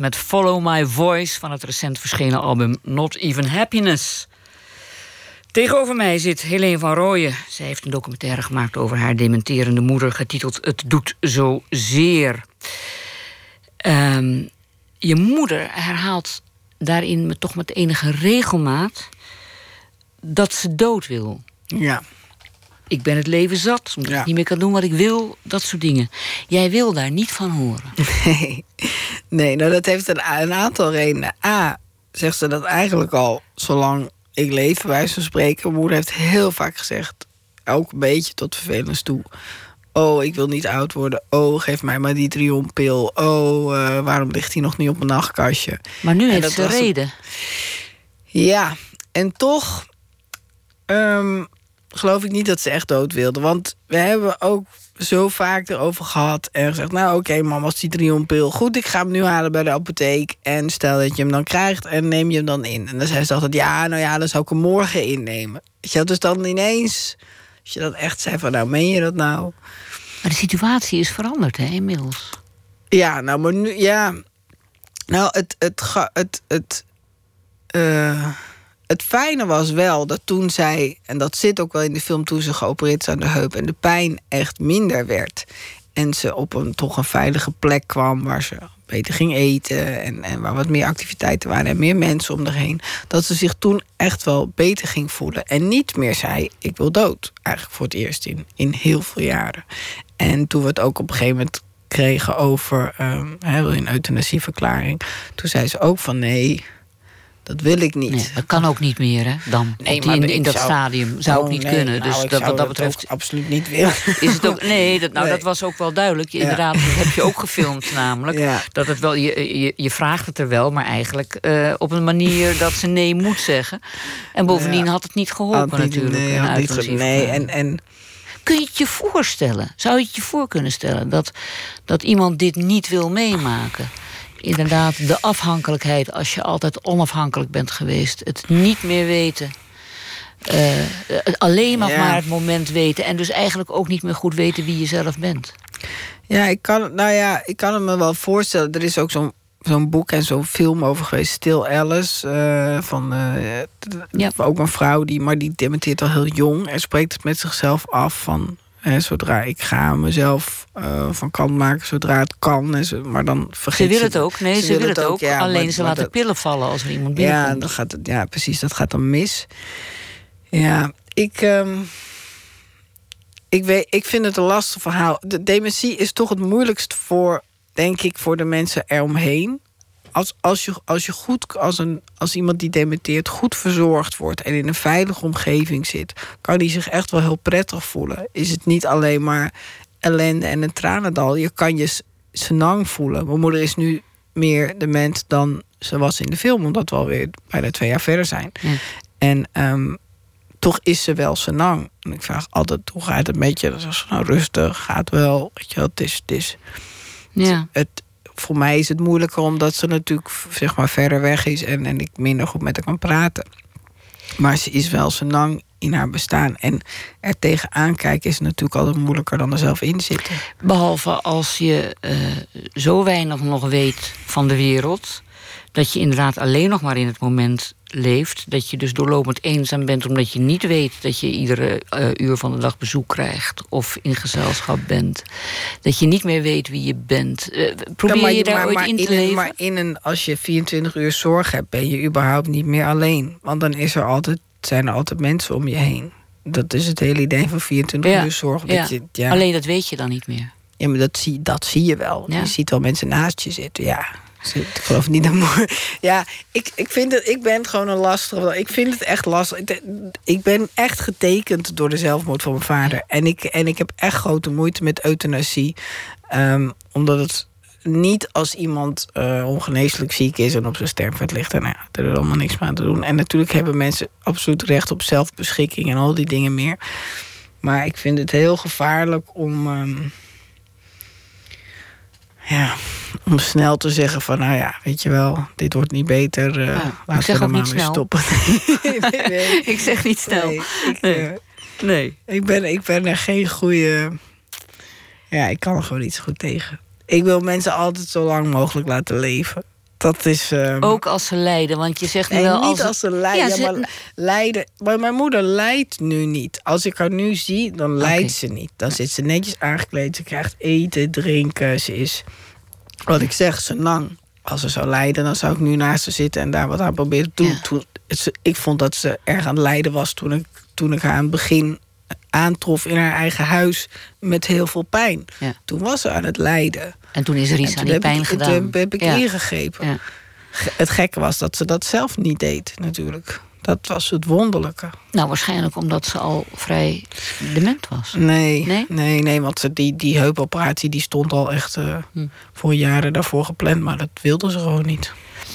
met 0.00 0.16
Follow 0.16 0.66
My 0.66 0.84
Voice 0.86 1.38
van 1.38 1.50
het 1.50 1.62
recent 1.62 1.98
verschenen 1.98 2.40
album 2.40 2.76
Not 2.82 3.16
Even 3.16 3.48
Happiness. 3.48 4.28
Tegenover 5.50 5.94
mij 5.94 6.18
zit 6.18 6.40
Helene 6.40 6.78
van 6.78 6.94
Rooyen. 6.94 7.34
Zij 7.48 7.66
heeft 7.66 7.84
een 7.84 7.90
documentaire 7.90 8.42
gemaakt 8.42 8.76
over 8.76 8.96
haar 8.96 9.16
dementerende 9.16 9.80
moeder, 9.80 10.12
getiteld 10.12 10.58
Het 10.60 10.82
doet 10.86 11.16
zo 11.20 11.62
zeer. 11.70 12.44
Um, 13.86 14.48
je 14.98 15.16
moeder 15.16 15.68
herhaalt 15.70 16.42
daarin 16.78 17.26
met, 17.26 17.40
toch 17.40 17.54
met 17.54 17.74
enige 17.74 18.10
regelmaat 18.10 19.08
dat 20.20 20.52
ze 20.52 20.74
dood 20.74 21.06
wil. 21.06 21.40
Ja. 21.66 22.02
Ik 22.90 23.02
ben 23.02 23.16
het 23.16 23.26
leven 23.26 23.56
zat, 23.56 23.94
omdat 23.96 24.12
ik 24.12 24.24
niet 24.24 24.34
meer 24.34 24.44
kan 24.44 24.58
doen 24.58 24.72
wat 24.72 24.82
ik 24.82 24.92
wil, 24.92 25.36
dat 25.42 25.62
soort 25.62 25.80
dingen. 25.80 26.10
Jij 26.48 26.70
wil 26.70 26.92
daar 26.92 27.10
niet 27.10 27.30
van 27.30 27.50
horen. 27.50 27.92
Nee, 28.24 28.64
nee 29.28 29.56
nou 29.56 29.70
dat 29.70 29.86
heeft 29.86 30.08
een, 30.08 30.20
een 30.40 30.52
aantal 30.52 30.90
redenen. 30.90 31.34
A, 31.46 31.78
zegt 32.12 32.36
ze 32.36 32.48
dat 32.48 32.64
eigenlijk 32.64 33.12
al 33.12 33.42
zolang 33.54 34.10
ik 34.34 34.52
leef, 34.52 34.82
wij 34.82 35.08
van 35.08 35.22
spreken. 35.22 35.68
Mijn 35.68 35.80
moeder 35.80 35.96
heeft 35.96 36.12
heel 36.12 36.52
vaak 36.52 36.76
gezegd, 36.76 37.26
ook 37.64 37.92
een 37.92 37.98
beetje 37.98 38.34
tot 38.34 38.56
vervelens 38.56 39.02
toe. 39.02 39.22
Oh, 39.92 40.24
ik 40.24 40.34
wil 40.34 40.46
niet 40.46 40.66
oud 40.66 40.92
worden. 40.92 41.22
Oh, 41.28 41.60
geef 41.60 41.82
mij 41.82 41.98
maar 41.98 42.14
die 42.14 42.28
triompil. 42.28 43.10
Oh, 43.14 43.74
uh, 43.74 44.00
waarom 44.00 44.30
ligt 44.30 44.52
hij 44.52 44.62
nog 44.62 44.76
niet 44.76 44.88
op 44.88 44.96
mijn 44.96 45.08
nachtkastje? 45.08 45.80
Maar 46.02 46.14
nu 46.14 46.30
heeft 46.30 46.50
ze 46.50 46.66
reden. 46.66 47.12
Ja, 48.24 48.76
en 49.12 49.32
toch 49.32 49.86
um, 50.86 51.48
geloof 51.94 52.24
ik 52.24 52.30
niet 52.30 52.46
dat 52.46 52.60
ze 52.60 52.70
echt 52.70 52.88
dood 52.88 53.12
wilde. 53.12 53.40
Want 53.40 53.76
we 53.86 53.96
hebben 53.96 54.40
ook 54.40 54.66
zo 54.98 55.28
vaak 55.28 55.68
erover 55.68 56.04
gehad 56.04 56.48
en 56.52 56.68
gezegd... 56.68 56.92
nou 56.92 57.08
oké, 57.08 57.16
okay, 57.16 57.40
mama, 57.40 57.64
als 57.64 57.80
die 57.80 57.90
triompil... 57.90 58.50
goed, 58.50 58.76
ik 58.76 58.86
ga 58.86 58.98
hem 58.98 59.10
nu 59.10 59.24
halen 59.24 59.52
bij 59.52 59.62
de 59.62 59.70
apotheek... 59.70 60.36
en 60.42 60.70
stel 60.70 60.98
dat 60.98 61.16
je 61.16 61.22
hem 61.22 61.32
dan 61.32 61.44
krijgt 61.44 61.86
en 61.86 62.08
neem 62.08 62.30
je 62.30 62.36
hem 62.36 62.46
dan 62.46 62.64
in. 62.64 62.88
En 62.88 62.98
dan 62.98 63.06
zei 63.06 63.24
ze 63.24 63.34
altijd, 63.34 63.54
ja, 63.54 63.86
nou 63.86 64.00
ja, 64.00 64.18
dan 64.18 64.28
zou 64.28 64.42
ik 64.42 64.48
hem 64.48 64.58
morgen 64.58 65.04
innemen. 65.04 65.62
Weet 65.80 65.92
je, 65.92 66.04
dus 66.04 66.18
dan 66.18 66.44
ineens... 66.44 67.16
als 67.62 67.72
je 67.72 67.80
dat 67.80 67.94
echt 67.94 68.20
zei 68.20 68.38
van, 68.38 68.50
nou, 68.50 68.68
meen 68.68 68.88
je 68.88 69.00
dat 69.00 69.14
nou? 69.14 69.52
Maar 70.22 70.30
de 70.30 70.36
situatie 70.36 71.00
is 71.00 71.10
veranderd, 71.10 71.56
hè, 71.56 71.64
inmiddels. 71.64 72.30
Ja, 72.88 73.20
nou, 73.20 73.38
maar 73.38 73.54
nu, 73.54 73.78
ja... 73.78 74.14
Nou, 75.06 75.28
het, 75.30 75.56
het, 75.58 75.82
het, 75.94 76.12
het, 76.12 76.42
het 76.48 76.84
uh, 77.76 78.28
het 78.90 79.02
fijne 79.02 79.46
was 79.46 79.70
wel 79.70 80.06
dat 80.06 80.20
toen 80.24 80.50
zij, 80.50 80.98
en 81.06 81.18
dat 81.18 81.36
zit 81.36 81.60
ook 81.60 81.72
wel 81.72 81.82
in 81.82 81.92
de 81.92 82.00
film, 82.00 82.24
toen 82.24 82.42
ze 82.42 82.54
geopereerd 82.54 83.00
is 83.00 83.08
aan 83.08 83.20
de 83.20 83.26
heup 83.26 83.54
en 83.54 83.66
de 83.66 83.74
pijn 83.80 84.20
echt 84.28 84.58
minder 84.58 85.06
werd. 85.06 85.44
En 85.92 86.14
ze 86.14 86.34
op 86.34 86.54
een 86.54 86.74
toch 86.74 86.96
een 86.96 87.04
veilige 87.04 87.50
plek 87.50 87.82
kwam 87.86 88.22
waar 88.22 88.42
ze 88.42 88.56
beter 88.86 89.14
ging 89.14 89.34
eten 89.34 90.02
en, 90.02 90.22
en 90.22 90.40
waar 90.40 90.54
wat 90.54 90.68
meer 90.68 90.86
activiteiten 90.86 91.48
waren 91.48 91.66
en 91.66 91.78
meer 91.78 91.96
mensen 91.96 92.34
om 92.34 92.46
heen. 92.46 92.80
Dat 93.06 93.24
ze 93.24 93.34
zich 93.34 93.54
toen 93.58 93.82
echt 93.96 94.24
wel 94.24 94.52
beter 94.54 94.88
ging 94.88 95.12
voelen. 95.12 95.44
En 95.44 95.68
niet 95.68 95.96
meer 95.96 96.14
zei: 96.14 96.50
Ik 96.58 96.76
wil 96.76 96.92
dood. 96.92 97.32
Eigenlijk 97.42 97.76
voor 97.76 97.86
het 97.86 97.94
eerst 97.94 98.26
in, 98.26 98.46
in 98.54 98.72
heel 98.72 99.02
veel 99.02 99.22
jaren. 99.22 99.64
En 100.16 100.46
toen 100.46 100.62
we 100.62 100.68
het 100.68 100.80
ook 100.80 100.98
op 100.98 101.10
een 101.10 101.16
gegeven 101.16 101.36
moment 101.36 101.62
kregen 101.88 102.36
over 102.36 102.94
um, 103.00 103.36
een 103.40 103.92
euthanasieverklaring. 103.92 105.00
Toen 105.34 105.48
zei 105.48 105.66
ze 105.66 105.80
ook 105.80 105.98
van 105.98 106.18
nee 106.18 106.64
dat 107.50 107.60
wil 107.60 107.80
ik 107.80 107.94
niet. 107.94 108.10
Nee, 108.10 108.30
dat 108.34 108.46
kan 108.46 108.64
ook 108.64 108.80
niet 108.80 108.98
meer, 108.98 109.24
hè? 109.24 109.36
Dan. 109.44 109.76
Nee, 109.78 110.00
in, 110.00 110.28
in 110.28 110.42
dat 110.42 110.58
stadium 110.58 111.16
zou 111.22 111.38
ook 111.38 111.44
oh, 111.44 111.50
niet 111.50 111.64
kunnen. 111.64 111.98
Nou, 111.98 112.02
dus 112.02 112.30
dat, 112.30 112.42
wat 112.42 112.56
dat 112.56 112.68
betreft. 112.68 113.08
absoluut 113.08 113.48
niet 113.48 113.68
willen. 113.68 113.92
Is 114.20 114.32
het 114.32 114.46
ook, 114.46 114.62
nee, 114.74 115.00
dat, 115.00 115.12
nou, 115.12 115.28
dat 115.28 115.42
was 115.42 115.62
ook 115.62 115.78
wel 115.78 115.92
duidelijk. 115.92 116.32
Inderdaad, 116.32 116.74
dat 116.74 116.82
heb 116.82 117.14
je 117.14 117.22
ook 117.22 117.38
gefilmd, 117.38 117.92
namelijk. 117.94 118.38
Ja. 118.38 118.62
Dat 118.72 118.86
het 118.86 118.98
wel, 118.98 119.14
je, 119.14 119.58
je, 119.60 119.72
je, 119.76 119.90
vraagt 119.90 120.26
het 120.26 120.38
er 120.38 120.48
wel, 120.48 120.70
maar 120.70 120.84
eigenlijk 120.84 121.38
uh, 121.40 121.74
op 121.78 121.90
een 121.90 122.04
manier 122.04 122.58
dat 122.58 122.72
ze 122.72 122.86
nee 122.86 123.14
moet 123.14 123.40
zeggen. 123.40 123.80
En 124.34 124.46
bovendien 124.46 124.86
had 124.86 125.02
het 125.02 125.14
niet 125.14 125.32
geholpen, 125.32 125.80
niet, 125.80 125.88
natuurlijk. 125.88 126.14
Nee, 126.14 126.38
had 126.38 126.58
niet 126.58 126.90
nee 126.90 127.26
en. 127.26 127.48
en 127.48 127.78
Kun 128.42 128.58
je 128.58 128.64
het 128.64 128.78
je 128.78 128.86
voorstellen? 128.86 129.72
Zou 129.76 129.98
je 129.98 130.04
het 130.04 130.14
je 130.14 130.22
voor 130.22 130.48
kunnen 130.48 130.72
stellen 130.72 131.08
dat, 131.08 131.30
dat 131.84 132.02
iemand 132.02 132.38
dit 132.38 132.54
niet 132.54 132.88
wil 132.88 133.10
meemaken? 133.10 133.88
Inderdaad 134.40 135.06
de 135.06 135.20
afhankelijkheid 135.20 136.12
als 136.12 136.34
je 136.34 136.42
altijd 136.42 136.84
onafhankelijk 136.84 137.50
bent 137.50 137.70
geweest. 137.70 138.20
Het 138.24 138.44
niet 138.48 138.82
meer 138.82 139.06
weten. 139.06 139.50
Uh, 140.52 140.58
alleen 141.38 141.78
maar, 141.78 141.98
maar 141.98 142.14
het 142.14 142.28
moment 142.28 142.70
weten. 142.70 143.04
En 143.04 143.16
dus 143.16 143.30
eigenlijk 143.30 143.70
ook 143.70 143.88
niet 143.88 144.02
meer 144.02 144.14
goed 144.14 144.34
weten 144.34 144.64
wie 144.64 144.78
je 144.78 144.86
zelf 144.86 145.18
bent. 145.18 145.52
Ja, 146.26 146.44
ik 146.44 146.62
kan, 146.62 146.94
nou 146.94 147.12
ja, 147.12 147.42
ik 147.44 147.56
kan 147.56 147.74
het 147.74 147.82
me 147.82 147.98
wel 147.98 148.14
voorstellen. 148.14 148.72
Er 148.72 148.82
is 148.82 148.98
ook 148.98 149.10
zo'n 149.10 149.32
zo'n 149.60 149.90
boek 149.90 150.12
en 150.12 150.22
zo'n 150.22 150.44
film 150.44 150.84
over 150.84 151.04
geweest. 151.04 151.32
Still 151.32 151.62
Alice. 151.62 152.26
Uh, 152.28 152.82
van, 152.82 153.14
uh, 153.14 153.60
ja. 154.10 154.30
Ook 154.36 154.58
een 154.58 154.68
vrouw 154.68 155.04
die, 155.04 155.20
maar 155.20 155.38
die 155.38 155.52
dementeert 155.54 156.02
al 156.02 156.10
heel 156.10 156.26
jong. 156.26 156.66
En 156.68 156.80
spreekt 156.80 157.12
het 157.12 157.24
met 157.24 157.38
zichzelf 157.38 157.88
af 157.88 158.22
van 158.22 158.56
zodra 158.98 159.42
ik 159.42 159.62
ga 159.62 159.94
mezelf 159.94 160.66
uh, 160.78 161.12
van 161.12 161.30
kant 161.30 161.50
maken, 161.50 161.86
zodra 161.86 162.18
het 162.18 162.34
kan. 162.38 162.74
En 162.74 162.84
zo, 162.84 163.02
maar 163.02 163.24
dan 163.24 163.46
vergeet 163.50 163.88
ze 163.88 163.94
wil 163.94 164.02
het 164.02 164.16
ook. 164.16 164.40
Nee, 164.40 164.60
ze, 164.60 164.78
wil 164.78 164.88
het 164.88 165.00
ook. 165.00 165.22
alleen 165.22 165.72
ze 165.72 165.82
laten 165.82 166.10
pillen 166.10 166.36
vallen 166.36 166.68
als 166.68 166.82
er 166.82 166.90
iemand 166.90 167.14
binnenkomt. 167.14 167.52
Ja, 167.52 167.58
dan 167.58 167.68
gaat 167.68 167.92
het, 167.92 168.06
ja, 168.06 168.24
precies. 168.24 168.60
Dat 168.60 168.72
gaat 168.72 168.90
dan 168.90 169.10
mis. 169.10 169.46
Ja, 170.48 170.92
ik. 171.14 171.42
Um, 171.42 171.88
ik, 173.48 173.64
weet, 173.64 173.86
ik 173.90 174.04
vind 174.04 174.24
het 174.24 174.36
een 174.36 174.44
lastig 174.44 174.82
verhaal. 174.82 175.18
De 175.20 175.42
dementie 175.42 175.96
is 175.96 176.12
toch 176.12 176.28
het 176.28 176.38
moeilijkst 176.38 176.94
voor, 176.94 177.42
denk 177.72 178.02
ik, 178.02 178.18
voor 178.18 178.36
de 178.36 178.44
mensen 178.44 178.84
eromheen 178.86 179.60
als, 180.12 180.34
als, 180.40 180.64
je, 180.64 180.74
als 180.84 181.06
je 181.06 181.12
goed, 181.12 181.56
als, 181.58 181.78
een, 181.78 182.00
als 182.16 182.34
iemand 182.34 182.58
die 182.58 182.70
dementeert, 182.70 183.28
goed 183.28 183.56
verzorgd 183.56 184.16
wordt 184.16 184.42
en 184.42 184.54
in 184.54 184.68
een 184.68 184.74
veilige 184.74 185.24
omgeving 185.24 185.86
zit, 185.86 186.12
kan 186.40 186.58
die 186.58 186.70
zich 186.70 186.88
echt 186.88 187.10
wel 187.10 187.20
heel 187.20 187.36
prettig 187.36 187.84
voelen. 187.84 188.28
Is 188.32 188.50
het 188.50 188.66
niet 188.66 188.86
alleen 188.86 189.22
maar 189.22 189.52
ellende 189.98 190.46
en 190.46 190.62
een 190.62 190.72
tranendal. 190.72 191.36
Je 191.36 191.50
kan 191.50 191.76
je 191.76 192.02
senang 192.32 192.88
voelen. 192.88 193.26
Mijn 193.26 193.40
moeder 193.40 193.60
is 193.60 193.74
nu 193.74 194.02
meer 194.32 194.78
dement 194.78 195.24
dan 195.26 195.62
ze 195.78 195.98
was 195.98 196.20
in 196.20 196.26
de 196.26 196.36
film, 196.36 196.64
omdat 196.64 196.90
we 196.90 196.96
alweer 196.96 197.28
bijna 197.50 197.70
twee 197.70 197.88
jaar 197.88 198.00
verder 198.00 198.24
zijn. 198.24 198.52
En 199.18 199.48
um, 199.52 199.98
toch 200.58 200.78
is 200.82 201.02
ze 201.02 201.14
wel 201.14 201.36
senang. 201.36 201.90
En 202.00 202.12
ik 202.12 202.22
vraag 202.22 202.46
altijd, 202.50 202.80
hoe 202.92 203.02
gaat 203.02 203.26
het 203.26 203.36
met 203.36 203.60
je? 203.60 203.70
Dan 203.70 203.80
zegt 203.80 203.96
ze, 203.96 204.04
nou 204.10 204.24
rustig, 204.24 204.84
gaat 204.84 205.10
wel. 205.10 205.50
Weet 205.54 205.72
je, 205.72 205.80
het 205.80 206.00
is, 206.00 206.14
het 206.14 206.30
is 206.30 206.56
ja. 207.32 207.68
het, 207.72 208.02
voor 208.34 208.58
mij 208.58 208.78
is 208.78 208.88
het 208.88 209.00
moeilijker 209.00 209.42
omdat 209.42 209.74
ze 209.74 209.86
natuurlijk 209.86 210.30
zeg 210.50 210.76
maar 210.76 210.88
verder 210.88 211.20
weg 211.20 211.46
is 211.46 211.64
en, 211.64 211.86
en 211.86 211.98
ik 211.98 212.10
minder 212.16 212.46
goed 212.46 212.62
met 212.62 212.76
haar 212.76 212.84
kan 212.84 212.98
praten. 212.98 213.46
Maar 214.36 214.56
ze 214.56 214.70
is 214.70 214.90
wel 214.90 215.10
zo 215.10 215.24
lang 215.24 215.62
in 215.78 215.92
haar 215.92 216.10
bestaan. 216.10 216.56
En 216.56 216.80
er 217.20 217.38
tegenaan 217.38 217.94
kijken 217.94 218.30
is 218.30 218.40
natuurlijk 218.40 218.80
altijd 218.80 219.04
moeilijker 219.04 219.38
dan 219.38 219.52
er 219.52 219.58
zelf 219.58 219.80
in 219.80 220.00
zitten. 220.00 220.34
Behalve 220.62 221.10
als 221.10 221.58
je 221.58 221.96
uh, 222.00 222.12
zo 222.72 223.04
weinig 223.04 223.42
nog 223.42 223.68
weet 223.68 224.14
van 224.24 224.48
de 224.48 224.56
wereld. 224.56 225.22
Dat 225.72 225.92
je 225.92 226.00
inderdaad 226.00 226.38
alleen 226.38 226.68
nog 226.68 226.80
maar 226.80 226.96
in 226.96 227.06
het 227.06 227.20
moment 227.20 227.74
leeft. 227.94 228.44
Dat 228.48 228.70
je 228.70 228.76
dus 228.76 228.92
doorlopend 228.92 229.44
eenzaam 229.44 229.84
bent 229.84 230.06
omdat 230.06 230.32
je 230.32 230.38
niet 230.38 230.62
weet 230.62 230.92
dat 231.00 231.20
je 231.20 231.30
iedere 231.30 231.82
uh, 231.98 232.08
uur 232.16 232.36
van 232.36 232.52
de 232.52 232.58
dag 232.58 232.78
bezoek 232.78 233.08
krijgt 233.08 233.62
of 233.68 233.98
in 234.02 234.14
gezelschap 234.14 234.78
bent. 234.86 235.22
Dat 235.80 235.98
je 235.98 236.06
niet 236.06 236.24
meer 236.24 236.42
weet 236.42 236.68
wie 236.68 236.82
je 236.82 236.94
bent. 236.94 237.48
Uh, 237.52 237.72
probeer 237.96 238.28
je, 238.28 238.36
je 238.36 238.44
daar 238.44 238.66
ooit 238.66 238.86
in 238.86 238.96
te 238.96 239.08
leven? 239.08 239.34
Maar 239.34 239.52
in 239.56 239.76
een, 239.76 240.00
als 240.00 240.24
je 240.24 240.36
24 240.36 240.94
uur 240.94 241.12
zorg 241.12 241.50
hebt, 241.50 241.70
ben 241.70 241.88
je 241.88 242.02
überhaupt 242.02 242.48
niet 242.48 242.66
meer 242.66 242.86
alleen. 242.86 243.38
Want 243.42 243.60
dan 243.60 243.72
is 243.72 243.94
er 243.94 244.04
altijd, 244.04 244.38
zijn 244.60 244.86
er 244.86 244.94
altijd 244.94 245.20
mensen 245.20 245.54
om 245.54 245.68
je 245.68 245.76
heen. 245.76 246.12
Dat 246.44 246.74
is 246.74 246.86
het 246.86 246.98
hele 246.98 247.20
idee 247.20 247.48
van 247.48 247.60
24 247.60 248.24
uur 248.24 248.32
zorg. 248.32 248.62
Je, 248.66 249.02
ja. 249.12 249.30
Alleen 249.30 249.52
dat 249.52 249.64
weet 249.64 249.88
je 249.88 249.96
dan 249.96 250.08
niet 250.08 250.26
meer. 250.26 250.52
Ja, 250.76 250.88
maar 250.88 250.98
dat 250.98 251.18
zie, 251.18 251.42
dat 251.42 251.64
zie 251.64 251.84
je 251.84 251.96
wel. 251.96 252.24
Je 252.28 252.46
ziet 252.46 252.70
wel 252.70 252.80
mensen 252.80 253.08
naast 253.08 253.40
je 253.40 253.50
zitten, 253.50 253.84
ja. 253.84 254.06
Ik 254.54 254.66
geloof 254.82 255.08
niet 255.08 255.22
dat 255.22 255.32
mooi. 255.32 255.64
Ja, 256.00 256.24
ik, 256.52 256.70
ik 256.74 256.90
vind 256.90 257.12
het. 257.12 257.28
Ik 257.28 257.42
ben 257.42 257.66
gewoon 257.66 257.88
een 257.88 257.96
lastige. 257.96 258.58
Ik 258.58 258.68
vind 258.68 258.92
het 258.92 259.02
echt 259.02 259.26
lastig. 259.26 259.58
Ik 260.24 260.42
ben 260.42 260.68
echt 260.74 261.00
getekend 261.00 261.76
door 261.76 261.88
de 261.88 261.96
zelfmoord 261.96 262.42
van 262.42 262.52
mijn 262.52 262.64
vader. 262.64 263.02
En 263.06 263.26
ik, 263.26 263.44
en 263.44 263.66
ik 263.66 263.78
heb 263.78 263.92
echt 263.96 264.16
grote 264.16 264.50
moeite 264.50 264.84
met 264.84 265.04
euthanasie. 265.04 265.76
Um, 266.34 266.72
omdat 266.92 267.18
het 267.18 267.46
niet 267.82 268.28
als 268.32 268.54
iemand 268.54 269.06
uh, 269.14 269.48
ongeneeslijk 269.48 270.12
ziek 270.12 270.38
is 270.38 270.54
en 270.54 270.66
op 270.66 270.76
zijn 270.76 270.88
sterfbed 270.88 271.32
ligt. 271.32 271.54
En 271.54 271.62
nou 271.62 271.74
ja, 271.78 272.02
er 272.02 272.10
is 272.10 272.16
allemaal 272.16 272.36
niks 272.36 272.58
meer 272.58 272.68
aan 272.68 272.74
te 272.74 272.82
doen. 272.82 273.04
En 273.04 273.14
natuurlijk 273.14 273.52
hebben 273.52 273.76
mensen 273.76 274.08
absoluut 274.22 274.62
recht 274.62 274.90
op 274.90 275.02
zelfbeschikking 275.02 275.90
en 275.90 275.96
al 275.96 276.14
die 276.14 276.26
dingen 276.26 276.54
meer. 276.54 276.78
Maar 277.60 277.86
ik 277.86 277.96
vind 277.96 278.18
het 278.18 278.30
heel 278.30 278.56
gevaarlijk 278.56 279.28
om. 279.32 279.66
Um, 279.66 280.12
ja, 282.50 282.74
om 283.24 283.38
snel 283.38 283.76
te 283.76 283.90
zeggen 283.90 284.20
van, 284.20 284.38
nou 284.38 284.56
ja, 284.56 284.74
weet 284.84 285.02
je 285.02 285.08
wel, 285.08 285.46
dit 285.54 285.72
wordt 285.72 285.92
niet 285.92 286.06
beter. 286.06 286.58
Uh, 286.58 286.66
ja, 286.66 286.92
laten 287.06 287.26
we 287.26 287.32
er 287.32 287.50
maar 287.50 287.66
mee 287.74 287.80
stoppen. 287.80 288.20
nee, 288.82 289.00
nee, 289.28 289.60
ik 289.72 289.80
zeg 289.80 290.04
niet 290.04 290.18
snel. 290.18 290.46
Nee, 290.46 290.60
ik, 290.86 291.00
nee. 291.00 291.24
Uh, 291.24 291.32
nee. 291.80 292.18
ik, 292.26 292.44
ben, 292.44 292.64
ik 292.64 292.82
ben 292.82 293.06
er 293.06 293.16
geen 293.16 293.48
goede. 293.48 294.12
Ja, 295.28 295.46
ik 295.46 295.60
kan 295.60 295.76
er 295.76 295.82
gewoon 295.82 296.02
niet 296.02 296.14
zo 296.14 296.22
goed 296.22 296.38
tegen. 296.38 296.80
Ik 297.06 297.22
wil 297.22 297.40
mensen 297.40 297.74
altijd 297.74 298.08
zo 298.08 298.24
lang 298.24 298.46
mogelijk 298.46 298.88
laten 298.88 299.18
leven. 299.18 299.62
Dat 300.00 300.26
is. 300.26 300.52
ehm, 300.52 300.82
Ook 300.84 301.06
als 301.06 301.26
ze 301.26 301.34
lijden, 301.36 301.76
want 301.78 302.00
je 302.00 302.06
zegt 302.06 302.30
nu 302.30 302.36
Nee, 302.36 302.44
wel 302.44 302.68
niet 302.68 302.82
als, 302.82 302.98
ze 302.98 303.10
lijden. 303.10 303.48
Ja, 303.48 303.54
ze- 303.54 303.60
maar, 303.60 303.88
lijden. 304.14 304.64
maar 304.78 304.98
mijn 305.00 305.14
moeder 305.14 305.42
lijdt 305.42 306.00
nu 306.00 306.26
niet. 306.26 306.60
Als 306.62 306.86
ik 306.86 306.96
haar 306.96 307.10
nu 307.10 307.34
zie, 307.34 307.72
dan 307.72 307.96
lijdt 307.96 308.32
ze 308.32 308.46
niet. 308.46 308.70
Dan 308.76 308.90
zit 308.90 309.10
ze 309.10 309.22
netjes 309.22 309.58
aangekleed. 309.58 310.16
Ze 310.16 310.22
krijgt 310.22 310.54
eten, 310.58 311.10
drinken. 311.10 311.80
Ze 311.80 311.96
is, 311.96 312.24
wat 313.04 313.20
ik 313.20 313.32
zeg, 313.32 313.60
ze 313.60 313.76
lang. 313.76 314.18
Als 314.42 314.60
ze 314.60 314.68
zou 314.68 314.86
lijden, 314.86 315.24
dan 315.24 315.36
zou 315.36 315.52
ik 315.52 315.60
nu 315.60 315.76
naast 315.76 316.04
ze 316.04 316.10
zitten 316.10 316.42
en 316.42 316.50
daar 316.50 316.68
wat 316.68 316.80
aan 316.80 316.94
proberen 316.94 317.32
te 317.34 317.42
doen. 317.42 317.52
Ja. 317.52 317.60
Toen, 317.62 317.84
ze- 318.08 318.34
ik 318.42 318.56
vond 318.56 318.78
dat 318.78 318.94
ze 318.94 319.18
erg 319.24 319.46
aan 319.46 319.54
het 319.54 319.62
lijden 319.64 319.92
was 319.92 320.12
toen 320.12 320.32
ik, 320.32 320.44
toen 320.74 320.92
ik 320.92 321.02
haar 321.02 321.12
aan 321.12 321.22
het 321.22 321.30
begin 321.30 321.78
aantrof 322.30 322.86
in 322.86 322.96
haar 322.96 323.12
eigen 323.12 323.44
huis 323.44 323.88
met 324.18 324.46
heel 324.46 324.66
veel 324.66 324.82
pijn. 324.82 325.24
Ja. 325.38 325.52
Toen 325.64 325.78
was 325.78 326.00
ze 326.00 326.10
aan 326.10 326.24
het 326.24 326.36
lijden. 326.36 326.94
En 327.12 327.24
toen 327.24 327.36
is 327.36 327.50
er 327.50 327.58
iets 327.58 327.72
En 327.72 327.78
aan 327.78 327.84
die 327.84 327.98
pijn 327.98 328.18
ik, 328.20 328.26
gedaan. 328.26 328.70
Toen 328.70 328.80
heb 328.80 328.94
ik 328.94 329.02
Ja. 329.02 329.14
ingegrepen. 329.14 329.86
Ja. 329.86 329.96
Het 330.76 330.90
gekke 330.90 331.20
was 331.20 331.38
dat 331.38 331.56
ze 331.56 331.64
dat 331.64 331.84
zelf 331.84 332.16
niet 332.16 332.38
deed, 332.38 332.72
natuurlijk. 332.76 333.40
Dat 333.60 333.86
was 333.86 334.10
het 334.10 334.24
wonderlijke. 334.24 334.90
Nou, 335.12 335.28
waarschijnlijk 335.28 335.76
omdat 335.76 336.06
ze 336.06 336.18
al 336.18 336.46
vrij 336.54 337.04
dement 337.54 337.88
was. 337.88 338.14
Nee, 338.18 338.66
Nee? 338.66 338.84
nee, 338.88 339.22
nee, 339.22 339.40
want 339.40 339.58
ze- 339.60 339.72
die, 339.72 339.96
die 339.96 340.18
heupoperatie 340.18 340.88
die 340.88 341.00
stond 341.00 341.32
al 341.32 341.52
echt 341.52 341.76
eh, 341.76 341.96
Hm. 342.12 342.26
voor 342.52 342.74
jaren 342.74 343.12
daarvoor 343.12 343.44
gepland, 343.44 343.80
maar 343.80 343.96
dat 343.96 344.08
wilde 344.22 344.50
ze 344.50 344.58
gewoon 344.58 344.86
niet. 344.86 345.12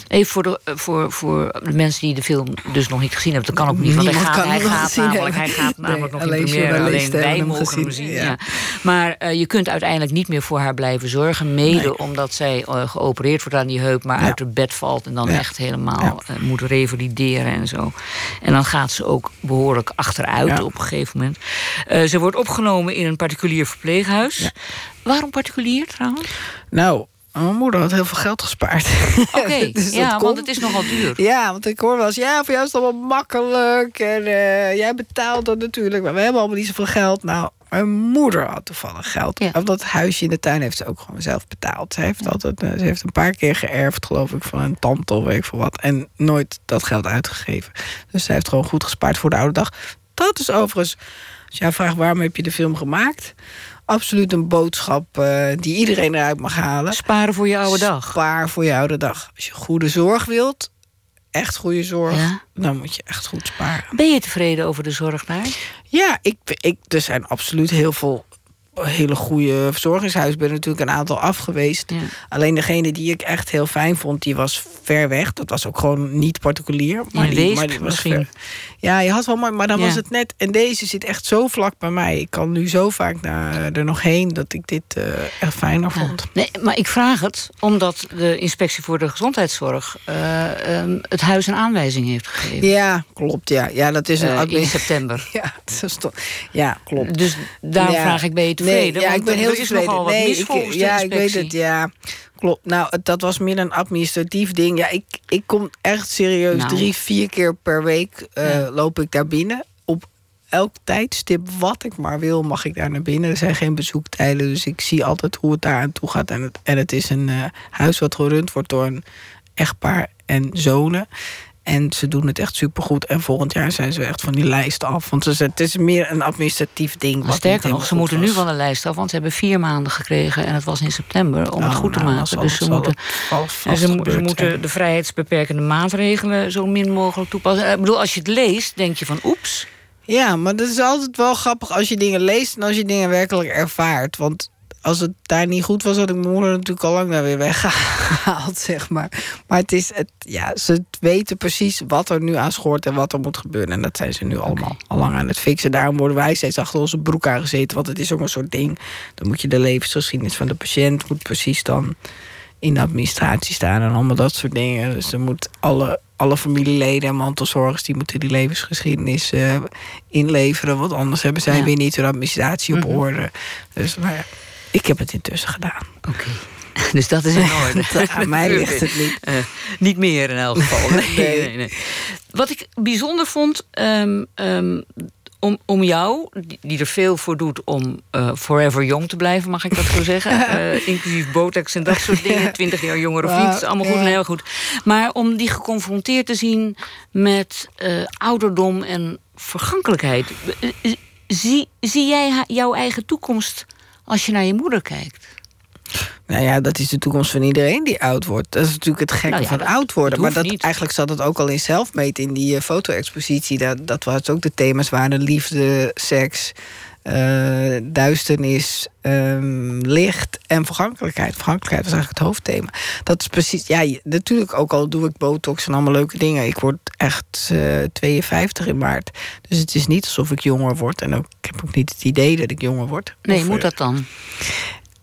Even 0.08 0.32
voor 0.32 0.44
de, 0.44 0.60
eh, 0.64 0.74
voor, 0.76 1.12
voor 1.12 1.60
de 1.64 1.72
mensen 1.74 2.02
die 2.02 2.16
de 2.16 2.24
film 2.24 2.48
dus 2.74 2.88
nog 2.88 3.00
niet 3.02 3.16
gezien 3.16 3.34
hebben. 3.34 3.56
Dat 3.56 3.64
kan 3.66 3.74
ook 3.76 3.80
niet, 3.82 3.96
want 3.96 4.08
hij 4.12 4.20
gaat, 4.20 4.46
hij 4.46 4.60
gaat 4.60 4.96
namelijk, 4.96 5.36
hij 5.36 5.48
gaat 5.48 5.78
Nee, 5.78 5.90
namelijk 5.90 6.14
nog 6.14 6.22
alleen 6.22 6.44
première. 6.44 6.80
Alleen 6.84 7.12
wij 7.12 7.44
mogen 7.44 7.80
hem 7.82 7.92
zien. 7.92 8.08
ja. 8.10 8.24
Ja. 8.24 8.38
Maar 8.84 9.16
eh, 9.18 9.34
je 9.40 9.46
kunt 9.46 9.70
uiteindelijk 9.70 10.12
niet 10.12 10.28
meer 10.28 10.42
voor 10.42 10.60
haar 10.60 10.74
blijven 10.74 11.10
zorgen. 11.10 11.54
Mede 11.54 11.76
Nee. 11.80 11.98
omdat 11.98 12.34
zij 12.34 12.64
geopereerd 12.86 13.44
wordt 13.44 13.58
aan 13.58 13.68
die 13.68 13.80
heup, 13.80 14.04
maar 14.04 14.20
Ja. 14.20 14.26
uit 14.26 14.40
het 14.40 14.54
bed 14.54 14.74
valt. 14.74 15.06
En 15.06 15.14
dan 15.14 15.30
echt 15.30 15.58
helemaal 15.58 16.22
moet 16.40 16.62
revalideren 16.62 17.54
en 17.54 17.68
zo. 17.68 17.92
En 18.42 18.54
dan 18.54 18.66
gaat 18.66 18.92
ze 18.92 19.06
ook 19.06 19.32
behoorlijk 19.46 19.92
achteruit 19.96 20.48
Ja. 20.48 20.64
op 20.64 20.74
een 20.76 20.82
gegeven 20.82 21.20
moment. 21.20 21.38
Eh, 21.88 22.04
ze 22.04 22.20
wordt 22.20 22.36
opgenomen 22.38 22.94
in 22.96 23.06
een 23.06 23.16
particulier 23.16 23.66
verpleeghuis. 23.66 24.38
Ja. 24.38 24.50
Waarom 25.04 25.30
particulier 25.30 25.88
trouwens? 25.88 26.30
Nou, 26.70 27.06
mijn 27.34 27.56
moeder 27.56 27.80
had 27.82 27.92
heel 27.92 28.06
veel 28.06 28.18
geld 28.18 28.42
gespaard. 28.42 28.88
Oké, 29.40 29.70
Dus 29.72 29.92
ja, 29.94 30.20
want 30.20 30.38
het 30.38 30.48
is 30.48 30.60
nogal 30.60 30.82
duur. 30.82 31.22
Ja, 31.22 31.52
want 31.52 31.66
ik 31.66 31.80
hoor 31.80 31.98
wel 31.98 32.06
eens, 32.06 32.16
ja, 32.16 32.44
voor 32.44 32.54
jou 32.54 32.66
is 32.66 32.72
het 32.72 32.82
allemaal 32.82 33.08
makkelijk. 33.08 34.00
En 34.00 34.26
eh, 34.26 34.76
jij 34.76 34.96
betaalt 34.96 35.46
dat 35.46 35.58
natuurlijk. 35.58 36.04
Maar 36.04 36.14
we 36.14 36.20
hebben 36.20 36.40
allemaal 36.40 36.58
niet 36.58 36.68
zoveel 36.68 36.86
geld. 36.86 37.24
Nou, 37.24 37.50
mijn 37.76 37.90
moeder 37.90 38.46
had 38.46 38.66
toevallig 38.66 39.12
geld. 39.12 39.40
Ja. 39.40 39.52
Dat 39.52 39.84
huisje 39.84 40.24
in 40.24 40.30
de 40.30 40.40
tuin 40.40 40.62
heeft 40.62 40.78
ze 40.78 40.86
ook 40.86 41.00
gewoon 41.00 41.22
zelf 41.22 41.48
betaald. 41.48 41.94
Ze 41.94 42.02
heeft, 42.02 42.28
altijd, 42.30 42.64
eh, 42.64 42.70
ze 42.78 42.84
heeft 42.84 43.04
een 43.04 43.12
paar 43.12 43.32
keer 43.32 43.56
geërfd, 43.56 44.06
geloof 44.06 44.32
ik, 44.32 44.44
van 44.44 44.62
een 44.62 44.80
tante 44.80 45.14
of 45.14 45.24
weet 45.24 45.38
ik 45.38 45.46
veel 45.46 45.60
wat. 45.60 45.82
En 45.82 46.08
nooit 46.16 46.60
dat 46.66 46.84
geld 46.84 47.06
uitgegeven. 47.06 47.72
Dus 48.12 48.24
ze 48.24 48.34
heeft 48.34 48.50
gewoon 48.50 48.66
goed 48.66 48.84
gespaard 48.84 49.18
voor 49.18 49.30
de 49.30 49.36
oude 49.36 49.54
dag. 49.54 49.72
Dat 50.14 50.40
is 50.40 50.52
overigens, 50.52 50.98
als 51.50 51.58
jij 51.58 51.72
vraagt 51.72 51.96
waarom 51.96 52.22
heb 52.22 52.36
je 52.36 52.44
de 52.44 52.52
film 52.52 52.76
gemaakt... 52.76 53.34
Absoluut 53.86 54.34
een 54.34 54.48
boodschap 54.48 55.18
eh, 55.18 55.48
die 55.56 55.76
iedereen 55.76 56.16
eruit 56.16 56.40
mag 56.40 56.56
halen. 56.56 56.94
Sparen 56.94 57.34
voor 57.34 57.48
je 57.48 57.58
oude 57.58 57.80
dag. 57.80 58.10
Spaar 58.10 58.50
voor 58.50 58.66
je 58.66 58.76
oude 58.76 58.98
dag. 58.98 59.32
Als 59.36 59.46
je 59.46 59.52
goede 59.52 59.88
zorg 59.88 60.26
wilt, 60.26 60.72
echt 61.36 61.56
goede 61.56 61.84
zorg, 61.84 62.16
Ja. 62.16 62.42
dan 62.54 62.78
moet 62.78 62.96
je 62.96 63.04
echt 63.06 63.26
goed 63.28 63.48
sparen. 63.48 63.84
Ben 63.92 64.14
je 64.14 64.20
tevreden 64.20 64.66
over 64.66 64.84
de 64.84 64.92
zorg 64.92 65.26
daar? 65.26 65.48
Ja, 65.84 66.18
ik, 66.22 66.36
ik, 66.46 66.78
er 66.88 67.02
zijn 67.02 67.26
absoluut 67.26 67.70
heel 67.70 67.92
veel 67.92 68.26
hele 68.82 69.16
goede 69.16 69.70
verzorgingshuizen. 69.72 70.34
Ik 70.34 70.40
ben 70.40 70.52
natuurlijk 70.52 70.90
een 70.90 70.96
aantal 70.96 71.20
af 71.20 71.38
geweest. 71.38 71.90
Ja. 71.92 72.00
Alleen 72.30 72.56
degene 72.56 72.92
die 72.92 73.12
ik 73.12 73.22
echt 73.22 73.50
heel 73.50 73.68
fijn 73.68 73.96
vond, 73.96 74.22
die 74.22 74.36
was 74.36 74.64
ver 74.84 75.10
weg. 75.10 75.34
Dat 75.34 75.50
was 75.50 75.66
ook 75.68 75.80
gewoon 75.80 76.20
niet 76.20 76.40
particulier. 76.40 77.04
Maar 77.12 77.24
In 77.24 77.30
die, 77.30 77.40
Weesp 77.40 77.56
maar 77.56 77.68
die 77.68 77.80
was 77.80 77.88
misschien? 77.88 78.14
ver. 78.14 78.28
Ja, 78.80 79.00
je 79.00 79.12
had 79.12 79.26
wel 79.26 79.36
mooi, 79.36 79.52
maar 79.52 79.68
dan 79.68 79.80
Ja. 79.80 79.86
was 79.86 79.96
het 79.96 80.10
net. 80.10 80.34
En 80.38 80.52
deze 80.52 80.86
zit 80.86 81.04
echt 81.04 81.26
zo 81.26 81.48
vlak 81.48 81.74
bij 81.80 81.90
mij. 81.90 82.20
Ik 82.20 82.30
kan 82.30 82.52
nu 82.52 82.70
zo 82.70 82.90
vaak 82.90 83.22
naar, 83.22 83.72
er 83.72 83.84
nog 83.84 84.02
heen 84.02 84.30
dat 84.30 84.54
ik 84.54 84.68
dit 84.68 84.84
eh, 84.88 85.04
echt 85.40 85.54
fijner 85.54 85.92
Ja. 85.96 86.00
vond. 86.08 86.24
Nee, 86.34 86.50
maar 86.62 86.78
ik 86.78 86.88
vraag 86.88 87.20
het 87.20 87.50
omdat 87.60 88.06
de 88.18 88.38
inspectie 88.38 88.84
voor 88.84 89.00
de 89.00 89.10
gezondheidszorg 89.10 89.98
eh, 90.06 90.78
ehm, 90.80 90.98
het 91.02 91.22
huis 91.22 91.48
een 91.48 91.56
aanwijzing 91.56 92.08
heeft 92.08 92.28
gegeven. 92.28 92.68
Ja, 92.68 93.04
klopt. 93.14 93.50
Ja, 93.50 93.70
ja 93.74 93.92
dat 93.92 94.10
is 94.10 94.22
een 94.22 94.30
Eh, 94.38 94.60
in 94.60 94.66
september. 94.66 95.28
Ja, 95.34 95.54
dat 95.66 95.84
is 95.84 95.96
toch- 95.96 96.14
ja, 96.52 96.78
klopt. 96.84 97.18
Dus 97.18 97.38
daarom 97.62 97.94
Ja. 97.96 98.02
vraag 98.02 98.24
ik, 98.24 98.34
ben 98.34 98.48
je 98.48 98.54
tevreden? 98.54 98.94
Nee, 98.94 99.02
ja, 99.02 99.08
Want 99.08 99.20
ik 99.20 99.26
ben 99.26 99.38
heel 99.38 99.54
tevreden. 99.54 100.06
nee, 100.06 100.38
ik, 100.38 100.74
ja, 100.74 101.00
ik 101.00 101.12
weet 101.14 101.34
het, 101.34 101.52
ja. 101.52 101.90
Klopt. 102.38 102.66
Nou, 102.66 102.98
dat 103.04 103.22
was 103.22 103.38
meer 103.40 103.58
een 103.60 103.72
administratief 103.72 104.52
ding. 104.52 104.78
Ja, 104.78 104.90
ik, 104.90 105.06
ik 105.28 105.44
kom 105.46 105.70
echt 105.82 106.10
serieus 106.10 106.58
Nou. 106.58 106.76
drie, 106.76 106.94
vier 106.94 107.30
keer 107.30 107.56
per 107.56 107.84
week 107.84 108.28
eh, 108.34 108.50
Ja. 108.54 108.72
loop 108.72 109.00
ik 109.00 109.12
daar 109.12 109.28
binnen. 109.28 109.66
Op 109.86 110.06
elk 110.50 110.76
tijdstip 110.84 111.50
wat 111.60 111.84
ik 111.84 111.98
maar 111.98 112.20
wil, 112.20 112.42
mag 112.44 112.66
ik 112.66 112.76
daar 112.76 112.90
naar 112.92 113.02
binnen. 113.02 113.30
Er 113.30 113.38
zijn 113.38 113.56
geen 113.56 113.76
bezoektijden, 113.76 114.48
dus 114.48 114.66
ik 114.66 114.82
zie 114.82 115.06
altijd 115.06 115.36
hoe 115.36 115.52
het 115.52 115.62
daar 115.62 115.82
aan 115.82 115.92
toe 115.92 116.10
gaat. 116.10 116.32
En 116.32 116.42
het, 116.42 116.60
en 116.64 116.78
het 116.78 116.92
is 116.92 117.10
een 117.10 117.30
eh, 117.30 117.44
huis 117.70 118.00
wat 118.00 118.16
gerund 118.16 118.52
wordt 118.54 118.70
door 118.70 118.86
een 118.86 119.04
echtpaar 119.54 120.10
en 120.26 120.50
zonen. 120.54 121.08
En 121.66 121.92
ze 121.94 122.08
doen 122.08 122.28
het 122.28 122.40
echt 122.40 122.56
supergoed. 122.56 123.06
En 123.06 123.22
volgend 123.22 123.54
jaar 123.54 123.72
zijn 123.72 123.94
ze 123.94 124.04
echt 124.04 124.22
van 124.22 124.34
die 124.34 124.44
lijst 124.44 124.84
af. 124.84 125.10
Want 125.10 125.24
ze- 125.24 125.44
het 125.44 125.60
is 125.60 125.78
meer 125.78 126.12
een 126.12 126.22
administratief 126.22 126.98
ding. 126.98 127.16
Maar 127.18 127.28
wat 127.28 127.36
sterker 127.36 127.70
nog, 127.70 127.86
ze 127.86 127.96
moeten 127.96 128.20
nu 128.20 128.28
van 128.30 128.48
de 128.48 128.54
lijst 128.54 128.86
af, 128.86 128.96
want 128.96 129.10
ze 129.10 129.16
hebben 129.16 129.34
vier 129.34 129.60
maanden 129.60 129.92
gekregen 129.92 130.46
en 130.46 130.54
het 130.54 130.64
was 130.64 130.82
in 130.82 130.92
september 130.92 131.52
om 131.52 131.62
het 131.62 131.72
Oh, 131.72 131.78
goed 131.78 131.94
te 131.94 132.00
nou, 132.00 132.12
maken. 132.16 132.40
Dus 132.40 132.58
ze 132.58 132.70
moeten, 132.72 132.94
en 133.64 133.78
ze, 133.78 133.88
moeten 134.22 134.62
de 134.62 134.70
vrijheidsbeperkende 134.70 135.62
maatregelen 135.62 136.52
zo 136.52 136.66
min 136.66 136.92
mogelijk 136.92 137.30
toepassen. 137.30 137.72
Ik 137.72 137.80
bedoel, 137.80 138.00
als 138.00 138.14
je 138.14 138.20
het 138.20 138.28
leest, 138.30 138.78
denk 138.78 138.98
je 138.98 139.06
van 139.06 139.20
oeps. 139.24 139.68
Ja, 140.02 140.36
maar 140.36 140.56
dat 140.56 140.68
is 140.70 140.80
altijd 140.80 141.18
wel 141.18 141.34
grappig 141.34 141.72
als 141.72 141.90
je 141.90 141.98
dingen 141.98 142.22
leest 142.22 142.56
en 142.56 142.64
als 142.64 142.76
je 142.76 142.86
dingen 142.86 143.10
werkelijk 143.10 143.50
ervaart. 143.50 144.18
Want 144.18 144.50
als 144.86 145.00
het 145.00 145.12
daar 145.22 145.48
niet 145.48 145.64
goed 145.64 145.84
was, 145.84 145.98
had 145.98 146.10
ik 146.10 146.16
mijn 146.16 146.34
moeder 146.34 146.52
natuurlijk 146.52 146.86
al 146.86 146.94
lang 146.94 147.10
daar 147.12 147.24
weer 147.24 147.38
weggehaald, 147.38 148.58
zeg 148.72 148.90
maar. 148.90 149.10
Maar 149.48 149.60
het 149.60 149.72
is, 149.72 149.92
het, 149.94 150.12
ja, 150.20 150.56
ze 150.56 150.84
weten 151.00 151.38
precies 151.38 151.82
wat 151.88 152.10
er 152.10 152.22
nu 152.22 152.36
aan 152.36 152.52
schort 152.52 152.86
en 152.86 152.94
wat 152.94 153.14
er 153.14 153.20
moet 153.20 153.38
gebeuren. 153.38 153.72
En 153.74 153.82
dat 153.82 153.98
zijn 153.98 154.14
ze 154.14 154.24
nu 154.26 154.38
allemaal 154.38 154.78
al 154.88 154.98
lang 154.98 155.16
aan 155.16 155.28
het 155.28 155.40
fixen. 155.40 155.72
Daarom 155.72 155.98
worden 155.98 156.18
wij 156.18 156.34
steeds 156.34 156.58
achter 156.58 156.80
onze 156.80 156.98
broek 156.98 157.28
aangezeten. 157.28 157.76
Want 157.76 157.88
het 157.88 158.00
is 158.00 158.12
ook 158.12 158.20
een 158.20 158.30
soort 158.30 158.52
ding. 158.52 158.80
Dan 159.16 159.28
moet 159.28 159.42
je 159.42 159.48
de 159.48 159.60
levensgeschiedenis 159.60 160.36
van 160.36 160.48
de 160.48 160.56
patiënt 160.56 161.10
moet 161.10 161.24
precies 161.24 161.64
dan 161.64 161.96
in 162.60 162.74
de 162.74 162.82
administratie 162.82 163.54
staan 163.56 163.82
en 163.82 163.92
allemaal 163.92 164.16
dat 164.16 164.34
soort 164.34 164.54
dingen. 164.54 164.94
Dus 164.94 165.14
er 165.14 165.20
moet 165.20 165.50
alle, 165.60 166.00
alle 166.16 166.38
familieleden 166.38 167.10
en 167.10 167.16
mantelzorgers 167.16 167.84
die 167.84 167.96
moeten 167.96 168.20
die 168.20 168.30
levensgeschiedenis 168.30 169.32
eh, 169.32 169.56
inleveren. 170.10 170.78
Want 170.78 170.94
anders 170.94 171.22
hebben 171.22 171.42
zij 171.42 171.58
Ja. 171.58 171.64
weer 171.64 171.76
niet 171.76 171.96
hun 171.96 172.06
administratie 172.06 172.76
op 172.76 172.80
Mhm. 172.84 172.90
orde. 172.98 173.32
Dus 173.74 173.96
maar 173.96 174.14
ja, 174.14 174.24
ik 174.76 174.86
heb 174.86 174.98
het 174.98 175.14
intussen 175.14 175.50
gedaan. 175.50 175.82
Oké. 176.10 176.26
Dus 176.92 177.08
dat 177.08 177.24
is 177.26 177.36
in 177.36 177.50
orde. 177.68 178.08
Aan 178.10 178.30
mij 178.30 178.50
ligt 178.50 178.80
het 178.80 178.96
niet. 178.98 179.18
Eh, 179.24 179.34
niet 179.80 179.98
meer 179.98 180.30
in 180.30 180.38
elk 180.38 180.58
geval. 180.62 180.90
Nee, 180.90 181.14
Nee. 181.18 181.38
nee, 181.48 181.58
nee. 181.58 181.74
Wat 182.32 182.50
ik 182.50 182.68
bijzonder 182.74 183.26
vond. 183.26 183.68
ehm, 183.72 184.24
ehm, 184.36 184.82
om, 185.40 185.58
om 185.66 185.84
jou, 185.84 186.30
die, 186.62 186.80
er 186.80 186.86
veel 186.86 187.18
voor 187.18 187.38
doet 187.38 187.62
om 187.64 188.00
eh, 188.12 188.32
forever 188.36 188.84
jong 188.84 189.10
te 189.10 189.16
blijven, 189.16 189.50
mag 189.52 189.64
ik 189.66 189.76
dat 189.76 189.86
zo 189.86 190.04
zeggen? 190.04 190.48
Eh, 190.48 190.88
inclusief 190.88 191.32
botox 191.32 191.76
en 191.76 191.84
dat 191.84 192.00
soort 192.00 192.24
dingen. 192.24 192.54
Twintig 192.54 192.82
jaar 192.82 192.98
jonger 192.98 193.24
of 193.26 193.56
is 193.56 193.64
allemaal 193.64 193.86
goed 193.86 193.96
en 193.96 194.06
heel 194.06 194.24
goed. 194.24 194.44
Maar 194.84 195.12
om 195.12 195.38
die 195.38 195.50
geconfronteerd 195.50 196.26
te 196.26 196.36
zien 196.36 196.78
met 197.12 197.70
ouderdom 198.18 198.84
en 198.84 199.20
vergankelijkheid. 199.36 200.28
Zie, 201.28 201.68
zie 201.80 202.08
jij 202.08 202.44
jouw 202.48 202.74
eigen 202.74 203.06
toekomst 203.06 203.66
als 204.06 204.26
je 204.26 204.32
naar 204.32 204.44
je 204.44 204.54
moeder 204.54 204.82
kijkt? 204.82 205.28
Nou 206.28 206.44
ja, 206.44 206.60
dat 206.62 206.80
is 206.80 206.90
de 206.90 206.98
toekomst 206.98 207.32
van 207.32 207.42
iedereen 207.44 207.84
die 207.84 208.02
oud 208.02 208.26
wordt. 208.26 208.48
Dat 208.52 208.64
is 208.66 208.72
natuurlijk 208.72 209.00
het 209.00 209.12
gekke 209.12 209.30
Nou 209.30 209.42
ja, 209.42 209.48
van 209.50 209.58
dat- 209.58 209.68
oud 209.68 209.94
worden. 209.94 210.12
dat 210.14 210.22
maar 210.22 210.34
dat, 210.44 210.52
niet. 210.52 210.64
eigenlijk 210.64 210.94
zat 210.94 211.10
het 211.10 211.22
ook 211.22 211.40
al 211.40 211.48
in 211.48 211.60
zelfmeet 211.60 212.20
in 212.20 212.34
die 212.34 212.56
eh, 212.56 212.62
foto-expositie. 212.62 213.58
Dat, 213.58 213.88
dat 213.88 214.04
was 214.04 214.30
ook 214.30 214.42
de 214.42 214.52
thema's 214.56 214.90
waren 214.90 215.22
liefde, 215.22 215.92
seks, 215.94 216.52
eh, 217.06 217.78
duisternis, 217.84 218.88
ehm, 219.02 219.78
licht 219.78 220.38
en 220.48 220.66
vergankelijkheid. 220.66 221.34
Vergankelijkheid 221.34 221.84
was 221.84 221.94
eigenlijk 221.94 222.20
het 222.20 222.28
hoofdthema. 222.28 222.70
Dat 223.04 223.22
is 223.22 223.28
precies, 223.28 223.68
ja, 223.68 223.82
je- 223.82 224.00
natuurlijk 224.04 224.54
ook 224.60 224.74
al 224.74 224.90
doe 224.90 225.08
ik 225.08 225.18
botox 225.18 225.68
en 225.68 225.74
allemaal 225.74 225.94
leuke 225.94 226.18
dingen. 226.18 226.46
Ik 226.46 226.60
word 226.60 226.78
echt 226.98 227.50
eh 227.52 227.84
52 227.94 228.68
in 228.68 228.78
maart. 228.78 229.12
Dus 229.50 229.58
het 229.60 229.76
is 229.76 229.88
niet 229.88 230.04
alsof 230.06 230.32
ik 230.32 230.40
jonger 230.40 230.76
word. 230.76 231.02
En 231.02 231.16
ook, 231.16 231.26
ik 231.42 231.46
heb 231.52 231.62
ook 231.66 231.76
niet 231.76 231.90
het 231.90 232.04
idee 232.04 232.36
dat 232.38 232.52
ik 232.52 232.62
jonger 232.62 232.88
word. 232.88 233.16
Nee, 233.22 233.40
Of, 233.40 233.48
moet 233.48 233.58
eh, 233.58 233.64
dat 233.64 233.78
dan? 233.78 234.06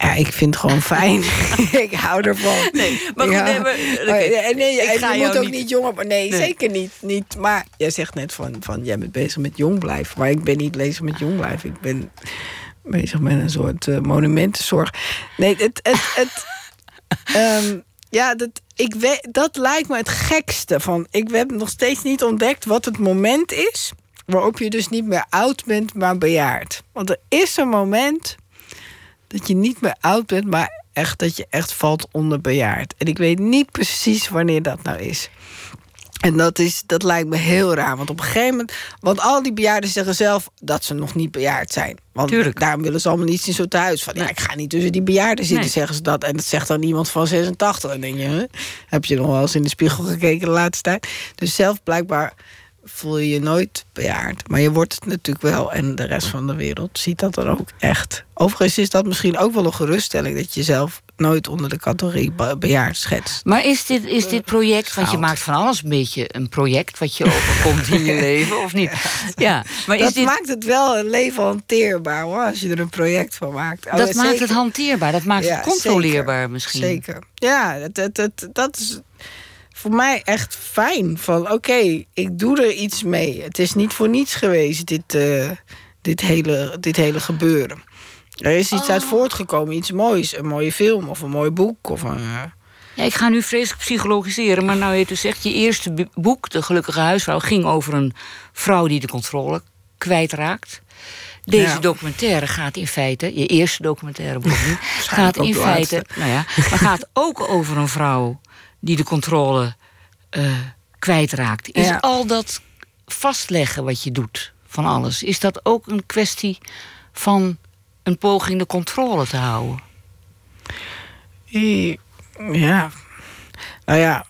Ja, 0.03 0.13
ik 0.15 0.33
vind 0.33 0.55
het 0.55 0.63
gewoon 0.65 0.83
fijn. 0.97 1.23
ik 1.87 1.93
hou 1.95 2.23
ervan. 2.23 2.69
Nee, 2.73 3.03
maar 3.15 3.27
goed, 3.27 3.35
Ja. 3.35 3.45
nee, 3.45 3.61
maar- 3.61 3.77
Oh, 4.03 4.57
nee, 4.57 4.83
Ik 4.83 4.99
ga 4.99 5.13
je 5.13 5.27
moet 5.27 5.37
ook 5.37 5.43
niet- 5.43 5.53
niet 5.53 5.69
jonger... 5.69 6.07
Nee, 6.07 6.31
Nee. 6.31 6.41
zeker 6.41 6.71
niet, 6.71 6.93
niet. 7.01 7.37
Maar 7.37 7.67
jij 7.77 7.91
zegt 7.91 8.15
net 8.15 8.33
van, 8.33 8.57
van... 8.61 8.85
jij 8.85 8.99
bent 8.99 9.13
bezig 9.13 9.37
met 9.39 9.57
jong 9.57 9.79
blijven. 9.79 10.19
Maar 10.19 10.31
ik 10.31 10.45
ben 10.45 10.57
niet 10.57 10.77
bezig 10.77 11.01
met 11.03 11.19
jong 11.19 11.37
blijven. 11.37 11.69
Ik 11.69 11.81
ben 11.81 12.11
bezig 12.83 13.21
met 13.21 13.33
een 13.33 13.51
soort 13.51 13.87
uh, 13.87 13.99
monumentenzorg. 13.99 14.91
Nee, 15.37 15.57
het. 15.57 15.81
het, 15.83 16.01
het 16.15 16.45
ehm, 17.37 17.79
ja, 18.11 18.35
dat, 18.35 18.51
ik 18.77 18.95
weet, 18.95 19.29
dat 19.31 19.57
lijkt 19.57 19.89
me 19.89 19.97
het 19.97 20.09
gekste 20.09 20.81
van. 20.81 21.07
Ik 21.11 21.31
heb 21.31 21.51
nog 21.51 21.69
steeds 21.69 22.03
niet 22.03 22.23
ontdekt 22.23 22.65
wat 22.65 22.85
het 22.85 22.99
moment 22.99 23.53
is 23.53 23.93
waarop 24.27 24.59
je 24.59 24.71
dus 24.71 24.89
niet 24.89 25.05
meer 25.05 25.25
oud 25.29 25.65
bent, 25.65 25.95
maar 25.95 26.19
bejaard. 26.19 26.83
Want 26.93 27.11
er 27.11 27.19
is 27.29 27.57
een 27.57 27.69
moment 27.69 28.37
dat 29.33 29.49
je 29.49 29.55
niet 29.55 29.81
meer 29.81 29.97
oud 30.01 30.27
bent, 30.27 30.47
maar 30.47 30.83
echt 30.93 31.19
dat 31.19 31.37
je 31.37 31.47
echt 31.51 31.73
valt 31.73 32.09
onder 32.11 32.41
bejaard. 32.41 32.95
En 32.99 33.07
ik 33.07 33.19
weet 33.19 33.39
niet 33.39 33.71
precies 33.71 34.29
wanneer 34.29 34.63
dat 34.63 34.83
nou 34.83 34.99
is. 34.99 35.31
En 36.21 36.37
dat, 36.37 36.59
is, 36.59 36.83
dat 36.87 37.03
lijkt 37.03 37.29
me 37.29 37.37
heel 37.37 37.75
raar. 37.75 37.97
Want 37.97 38.11
op 38.11 38.19
een 38.19 38.25
gegeven 38.25 38.51
moment. 38.51 38.73
Want 39.01 39.21
al 39.21 39.43
die 39.43 39.53
bejaarden 39.53 39.91
zeggen 39.91 40.15
zelf 40.15 40.51
dat 40.61 40.85
ze 40.85 40.95
nog 40.95 41.15
niet 41.15 41.31
bejaard 41.31 41.73
zijn. 41.73 41.99
Want 42.13 42.29
Tuurlijk. 42.29 42.61
daarom 42.61 42.83
willen 42.83 43.01
ze 43.01 43.09
allemaal 43.09 43.27
niet 43.27 43.47
in 43.47 43.53
zo'n 43.53 43.69
thuis. 43.69 44.03
Van 44.03 44.15
ja, 44.17 44.29
ik 44.29 44.41
ga 44.41 44.55
niet 44.55 44.71
tussen 44.71 44.93
die 44.93 45.03
bejaarden 45.03 45.45
zitten, 45.45 45.71
zeggen 45.71 45.95
ze 45.95 46.03
dat. 46.03 46.25
En 46.25 46.37
dat 46.37 46.45
zegt 46.45 46.69
dan 46.69 46.83
iemand 46.83 47.09
van 47.09 47.27
86. 47.27 47.91
En 47.91 48.01
dan 48.01 48.11
denk 48.11 48.23
je, 48.23 48.49
heb 48.87 49.05
je 49.05 49.17
nog 49.17 49.27
wel 49.27 49.41
eens 49.41 49.55
in 49.55 49.63
de 49.63 49.69
spiegel 49.69 50.05
gekeken 50.05 50.47
de 50.47 50.53
laatste 50.53 50.83
tijd? 50.83 51.09
Dus 51.35 51.55
zelf 51.55 51.83
blijkbaar 51.83 52.35
voel 52.85 53.19
je 53.19 53.29
je 53.29 53.41
nooit 53.41 53.85
bejaard. 53.93 54.49
Maar 54.49 54.61
je 54.61 54.71
wordt 54.71 54.95
het 54.95 55.07
natuurlijk 55.07 55.45
wel. 55.45 55.73
En 55.73 55.95
de 55.95 56.05
rest 56.05 56.27
van 56.27 56.47
de 56.47 56.55
wereld 56.55 56.99
ziet 56.99 57.19
dat 57.19 57.35
dan 57.35 57.49
ook 57.49 57.69
echt. 57.79 58.25
Overigens 58.35 58.79
is 58.79 58.91
dat 58.91 59.07
misschien 59.07 59.39
ook 59.39 59.55
wel 59.55 59.65
een 59.65 59.75
geruststelling... 59.75 60.37
dat 60.37 60.55
je 60.55 60.63
zelf 60.63 61.03
nooit 61.17 61.49
onder 61.49 61.69
de 61.69 61.77
categorie 61.77 62.33
bejaard 62.59 62.97
schetst. 62.97 63.45
Maar 63.45 63.65
is 63.65 63.87
dit, 63.87 64.05
is 64.05 64.29
dit 64.29 64.45
project, 64.45 64.95
want 64.95 65.11
je 65.11 65.19
maakt 65.19 65.41
van 65.41 65.55
alles 65.55 65.83
een 65.83 65.89
beetje 65.89 66.25
een 66.29 66.49
project... 66.49 66.99
wat 66.99 67.17
je 67.17 67.25
overkomt 67.25 67.89
in 67.89 68.05
je 68.05 68.21
leven, 68.31 68.63
of 68.63 68.73
niet? 68.73 68.91
Ja, 69.37 69.65
maar 69.87 69.97
is 69.97 70.03
dat 70.03 70.15
dit... 70.15 70.25
maakt 70.25 70.49
het 70.49 70.65
wel 70.65 70.99
een 70.99 71.11
leven 71.11 71.43
hanteerbaar, 71.43 72.23
hoor, 72.23 72.45
als 72.45 72.61
je 72.61 72.71
er 72.71 72.81
een 72.81 72.89
project 72.89 73.35
van 73.35 73.53
maakt. 73.53 73.87
Oh, 73.87 73.97
dat 73.97 74.15
maakt 74.15 74.39
het 74.39 74.51
hanteerbaar, 74.51 75.13
dat 75.13 75.25
maakt 75.25 75.49
het 75.49 75.61
controleerbaar 75.61 76.51
misschien. 76.51 76.81
Zeker, 76.81 77.23
ja, 77.35 77.89
dat, 77.89 78.15
dat, 78.15 78.49
dat 78.53 78.79
is 78.79 79.01
voor 79.83 79.95
mij 79.95 80.23
echt 80.25 80.57
fijn. 80.57 81.19
Van 81.19 81.51
oké, 81.51 82.05
ik 82.13 82.39
doe 82.39 82.63
er 82.63 82.73
iets 82.73 83.03
mee. 83.03 83.43
Het 83.43 83.59
is 83.59 83.75
niet 83.75 83.93
voor 83.93 84.09
niets 84.09 84.35
geweest, 84.35 84.87
dit, 84.87 85.15
uh, 85.15 85.51
dit, 86.03 86.21
hele, 86.21 86.77
dit 86.81 86.97
hele 86.97 87.21
gebeuren. 87.21 87.83
Er 88.37 88.53
is 88.53 88.73
iets 88.73 88.89
uit 88.89 89.03
oh. 89.03 89.09
voortgekomen, 89.09 89.75
iets 89.75 89.93
moois. 89.93 90.37
Een 90.37 90.47
mooie 90.47 90.73
film 90.73 91.09
of 91.09 91.21
een 91.21 91.31
mooi 91.31 91.51
boek. 91.51 91.91
Of 91.91 92.03
een, 92.03 92.19
uh... 92.19 92.43
ja, 92.95 93.05
ik 93.05 93.15
ga 93.15 93.29
nu 93.29 93.43
vreselijk 93.43 93.81
psychologiseren, 93.81 94.65
maar 94.65 94.77
nou 94.77 94.95
je 94.95 95.07
dus 95.07 95.21
zegt... 95.21 95.43
je 95.43 95.53
eerste 95.53 96.09
boek, 96.15 96.51
De 96.51 96.63
Gelukkige 96.63 97.01
Huisvrouw... 97.01 97.39
ging 97.39 97.65
over 97.65 97.95
een 97.95 98.13
vrouw 98.53 98.87
die 98.87 99.01
de 99.01 99.09
controle 99.09 99.63
kwijtraakt. 99.99 100.83
Deze 101.45 101.79
documentaire 101.79 102.47
gaat 102.47 102.77
in 102.77 102.87
feite, 102.87 103.39
je 103.39 103.47
eerste 103.47 103.83
documentaire 103.83 104.39
boek 104.39 104.57
gaat 105.17 105.37
in 105.37 105.55
feite, 105.55 106.05
nou 106.17 106.31
ja, 106.31 106.45
maar 106.57 106.79
gaat 106.79 107.09
ook 107.13 107.49
over 107.49 107.77
een 107.77 107.89
vrouw 107.89 108.41
die 108.83 108.97
de 108.97 109.05
controle 109.05 109.75
uh, 110.31 110.53
kwijtraakt. 110.99 111.71
Is 111.71 111.91
al 112.01 112.27
dat 112.27 112.61
vastleggen 113.07 113.85
wat 113.85 114.03
je 114.03 114.13
doet 114.13 114.53
van 114.67 114.85
alles, 114.85 115.23
is 115.23 115.39
dat 115.41 115.65
ook 115.65 115.87
een 115.87 116.07
kwestie 116.07 116.59
van 117.13 117.59
een 118.03 118.19
poging 118.19 118.59
de 118.59 118.67
controle 118.67 119.27
te 119.27 119.37
houden? 119.37 119.81
Ja. 122.53 122.91
Nou 123.85 123.99
ja. 123.99 124.27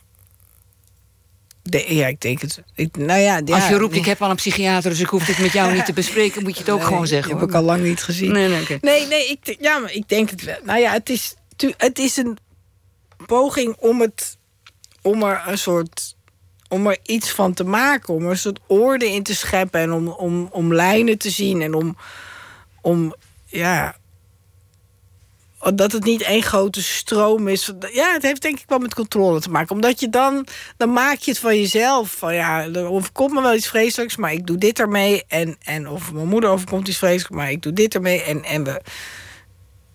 De, 1.62 1.94
ja, 1.94 2.06
ik 2.06 2.20
denk 2.20 2.40
het. 2.40 2.62
Ik, 2.74 2.96
nou 2.96 3.20
ja, 3.20 3.40
ja, 3.44 3.54
Als 3.54 3.68
je 3.68 3.76
roept, 3.76 3.94
ik 3.94 4.04
heb 4.04 4.22
al 4.22 4.30
een 4.30 4.36
psychiater, 4.36 4.90
dus 4.90 5.00
ik 5.00 5.08
hoef 5.08 5.24
dit 5.24 5.38
met 5.38 5.52
jou 5.52 5.72
niet 5.72 5.84
te 5.84 5.92
bespreken, 5.92 6.42
moet 6.42 6.54
je 6.54 6.60
het 6.60 6.70
ook 6.70 6.82
gewoon 6.82 7.06
zeggen. 7.06 7.30
Dat 7.30 7.40
heb 7.40 7.48
ik 7.48 7.54
al 7.54 7.62
lang 7.62 7.82
niet 7.82 8.02
gezien. 8.02 8.32
Nee, 8.32 8.48
nee, 8.48 8.78
nee, 8.80 9.06
nee 9.06 9.28
ik, 9.28 9.56
ja, 9.60 9.78
maar 9.78 9.92
ik 9.92 10.08
denk 10.08 10.30
het 10.30 10.42
wel. 10.42 10.58
Nou 10.64 10.80
ja, 10.80 10.92
het 10.92 11.08
is, 11.08 11.34
het 11.76 11.98
is 11.98 12.16
een 12.16 12.38
poging 13.26 13.76
om 13.76 14.00
het 14.00 14.36
om 15.02 15.22
er 15.22 15.42
een 15.46 15.58
soort 15.58 16.16
om 16.68 16.86
er 16.86 16.98
iets 17.02 17.30
van 17.30 17.54
te 17.54 17.64
maken, 17.64 18.14
om 18.14 18.24
er 18.24 18.30
een 18.30 18.38
soort 18.38 18.60
orde 18.66 19.10
in 19.10 19.22
te 19.22 19.34
scheppen 19.34 19.80
en 19.80 19.92
om, 19.92 20.08
om, 20.08 20.48
om 20.50 20.74
lijnen 20.74 21.18
te 21.18 21.30
zien 21.30 21.62
en 21.62 21.74
om, 21.74 21.96
om 22.80 23.14
ja, 23.46 23.96
dat 25.74 25.92
het 25.92 26.04
niet 26.04 26.22
één 26.22 26.42
grote 26.42 26.82
stroom 26.82 27.48
is. 27.48 27.72
Ja, 27.92 28.12
het 28.12 28.22
heeft 28.22 28.42
denk 28.42 28.58
ik 28.58 28.68
wel 28.68 28.78
met 28.78 28.94
controle 28.94 29.40
te 29.40 29.50
maken. 29.50 29.74
Omdat 29.74 30.00
je 30.00 30.08
dan, 30.08 30.46
dan 30.76 30.92
maak 30.92 31.18
je 31.18 31.30
het 31.30 31.40
van 31.40 31.56
jezelf. 31.56 32.10
Van 32.10 32.34
ja, 32.34 32.64
er 32.64 32.84
overkomt 32.84 33.32
me 33.32 33.40
wel 33.40 33.54
iets 33.54 33.68
vreselijks, 33.68 34.16
maar 34.16 34.32
ik 34.32 34.46
doe 34.46 34.58
dit 34.58 34.78
ermee. 34.78 35.24
En, 35.28 35.56
en 35.64 35.88
of 35.88 36.12
mijn 36.12 36.28
moeder 36.28 36.50
overkomt 36.50 36.88
iets 36.88 36.98
vreselijks, 36.98 37.36
maar 37.36 37.50
ik 37.50 37.62
doe 37.62 37.72
dit 37.72 37.94
ermee. 37.94 38.22
En, 38.22 38.44
en 38.44 38.64
we, 38.64 38.80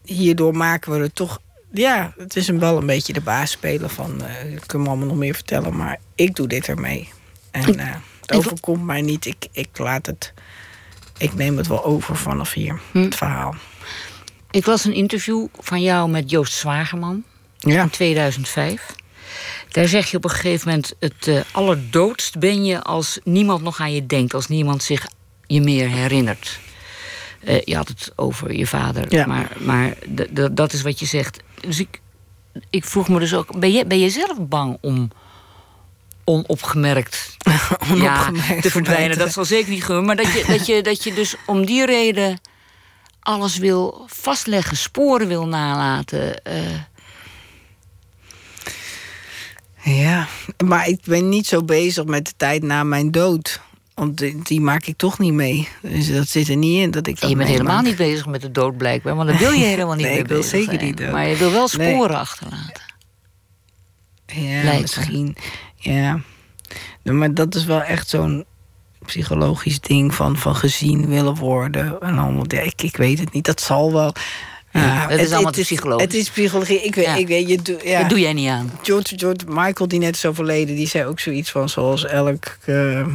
hierdoor 0.04 0.56
maken 0.56 0.92
we 0.92 1.00
het 1.00 1.16
toch 1.16 1.40
ja, 1.78 2.14
het 2.18 2.36
is 2.36 2.48
hem 2.48 2.60
wel 2.60 2.78
een 2.78 2.86
beetje 2.86 3.14
de 3.14 3.22
baas 3.22 3.52
spelen 3.52 3.90
van... 3.90 4.22
Uh, 4.22 4.54
ik 4.54 4.64
kan 4.66 4.82
me 4.82 4.88
allemaal 4.88 5.08
nog 5.08 5.18
meer 5.18 5.34
vertellen, 5.34 5.76
maar 5.76 6.00
ik 6.16 6.36
doe 6.36 6.48
dit 6.48 6.68
ermee. 6.68 7.10
En 7.52 7.80
uh, 7.80 7.96
het 8.22 8.34
overkomt 8.34 8.84
mij 8.84 9.02
niet. 9.02 9.26
Ik, 9.26 9.48
ik 9.52 9.78
laat 9.78 10.06
het... 10.06 10.34
Ik 11.18 11.34
neem 11.34 11.58
het 11.58 11.68
wel 11.68 11.86
over 11.86 12.16
vanaf 12.16 12.54
hier, 12.54 12.80
hm. 12.92 13.02
het 13.02 13.16
verhaal. 13.16 13.56
Ik 14.52 14.66
las 14.66 14.86
een 14.86 14.94
interview 14.94 15.48
van 15.60 15.82
jou 15.82 16.10
met 16.10 16.30
Joost 16.30 16.54
Zwagerman 16.54 17.24
ja. 17.58 17.82
in 17.82 17.90
2005. 17.90 18.96
Daar 19.72 19.88
zeg 19.88 20.12
je 20.12 20.18
op 20.18 20.24
een 20.24 20.30
gegeven 20.30 20.68
moment... 20.68 20.94
het 21.00 21.28
uh, 21.28 21.42
allerdoodst 21.52 22.40
ben 22.40 22.66
je 22.66 22.84
als 22.84 23.20
niemand 23.24 23.62
nog 23.62 23.80
aan 23.80 23.94
je 23.94 24.06
denkt... 24.06 24.34
als 24.34 24.48
niemand 24.48 24.84
zich 24.84 25.08
je 25.48 25.62
meer 25.62 25.90
herinnert. 25.90 26.60
Uh, 27.44 27.62
je 27.62 27.76
had 27.76 27.88
het 27.88 28.12
over 28.16 28.54
je 28.54 28.68
vader, 28.68 29.14
ja. 29.14 29.26
maar, 29.26 29.52
maar 29.60 29.94
dat 30.52 30.74
is 30.74 30.82
wat 30.82 31.00
je 31.00 31.06
zegt 31.06 31.40
dus 31.62 31.80
ik, 31.80 32.02
ik 32.70 32.86
vroeg 32.86 33.10
me 33.10 33.20
dus 33.20 33.34
ook, 33.34 33.60
ben 33.60 33.72
je, 33.72 33.86
ben 33.86 34.00
je 34.00 34.10
zelf 34.10 34.38
bang 34.40 34.78
om 34.82 35.12
onopgemerkt, 36.24 37.38
onopgemerkt 37.92 38.48
ja, 38.48 38.62
te 38.62 38.72
verdwijnen? 38.72 39.18
Dat 39.18 39.34
zal 39.34 39.46
zeker 39.46 39.70
niet 39.70 39.82
gebeuren. 39.82 40.06
Maar 40.06 40.16
dat 40.16 40.34
je, 40.34 40.46
dat, 40.48 40.66
je, 40.66 40.82
dat 40.82 41.04
je 41.04 41.14
dus 41.14 41.36
om 41.46 41.66
die 41.66 41.86
reden 41.86 42.40
alles 43.20 43.58
wil 43.58 44.04
vastleggen, 44.08 44.78
sporen 44.78 45.28
wil 45.28 45.48
nalaten. 45.48 46.42
Uh. 46.48 46.82
Ja, 49.96 50.28
maar 50.66 50.88
ik 50.88 51.00
ben 51.04 51.30
niet 51.30 51.48
zo 51.48 51.64
bezig 51.64 52.06
met 52.06 52.26
de 52.26 52.34
tijd 52.38 52.64
na 52.64 52.84
mijn 52.84 53.12
dood. 53.12 53.62
Want 53.98 54.46
die, 54.48 54.62
maak 54.62 54.86
ik 54.86 54.98
toch 54.98 55.20
niet 55.20 55.34
mee. 55.34 55.68
Dus 55.82 56.12
dat 56.12 56.28
zit 56.28 56.48
er 56.48 56.56
niet 56.56 56.82
in. 56.82 56.92
Dat 56.92 57.08
ik 57.08 57.24
je 57.24 57.36
bent 57.36 57.50
helemaal 57.50 57.82
niet 57.82 57.96
bezig 57.96 58.26
met 58.26 58.42
de 58.42 58.52
dood 58.52 58.78
blijkbaar. 58.78 59.16
Want 59.16 59.30
dan 59.30 59.38
wil 59.38 59.52
je 59.52 59.66
helemaal 59.76 59.96
niet 59.96 60.06
nee, 60.06 60.20
ik 60.20 60.28
wil 60.28 60.44
zeker 60.44 60.84
niet 60.84 61.12
Maar 61.12 61.28
je 61.28 61.36
wil 61.36 61.52
wel 61.52 61.68
sporen 61.68 62.18
achterlaten. 62.18 62.84
Ja, 64.26 64.80
misschien. 64.80 65.36
Ja. 65.76 66.20
Maar 67.04 67.34
dat 67.34 67.56
is 67.56 67.66
wel 67.66 67.82
echt 67.82 68.10
zo'n 68.10 68.46
psychologisch 69.06 69.80
ding 69.80 70.16
van, 70.16 70.38
van 70.38 70.56
gezien 70.56 71.08
willen 71.08 71.36
worden. 71.36 72.02
En 72.02 72.18
allemaal, 72.18 72.46
ja, 72.48 72.60
ik, 72.60 72.82
ik 72.82 72.98
weet 72.98 73.20
het 73.20 73.34
niet. 73.34 73.46
Dat 73.46 73.62
zal 73.62 73.94
wel. 73.94 74.14
Ja, 74.72 75.08
het 75.10 75.20
is 75.20 75.32
allemaal 75.32 75.52
het, 75.52 75.62
psychologie. 75.62 76.06
Het 76.06 76.14
is 76.14 76.30
psychologie. 76.30 76.82
Ik 76.82 76.96
weet, 76.96 77.18
ik 77.18 77.28
weet 77.28 77.50
je 77.50 77.62
doe, 77.62 77.80
ja. 77.84 78.00
Dat 78.00 78.10
doe 78.10 78.20
jij 78.20 78.34
niet 78.34 78.50
aan. 78.50 78.72
George, 78.82 79.18
George 79.18 79.46
Michael, 79.48 79.88
die 79.88 80.00
net 80.00 80.16
is 80.16 80.26
overleden, 80.26 80.76
die 80.76 80.88
zei 80.88 81.06
ook 81.06 81.20
zoiets 81.20 81.52
van 81.52 81.70
zoals 81.70 82.06
elk. 82.06 82.58
Uh, 82.66 83.08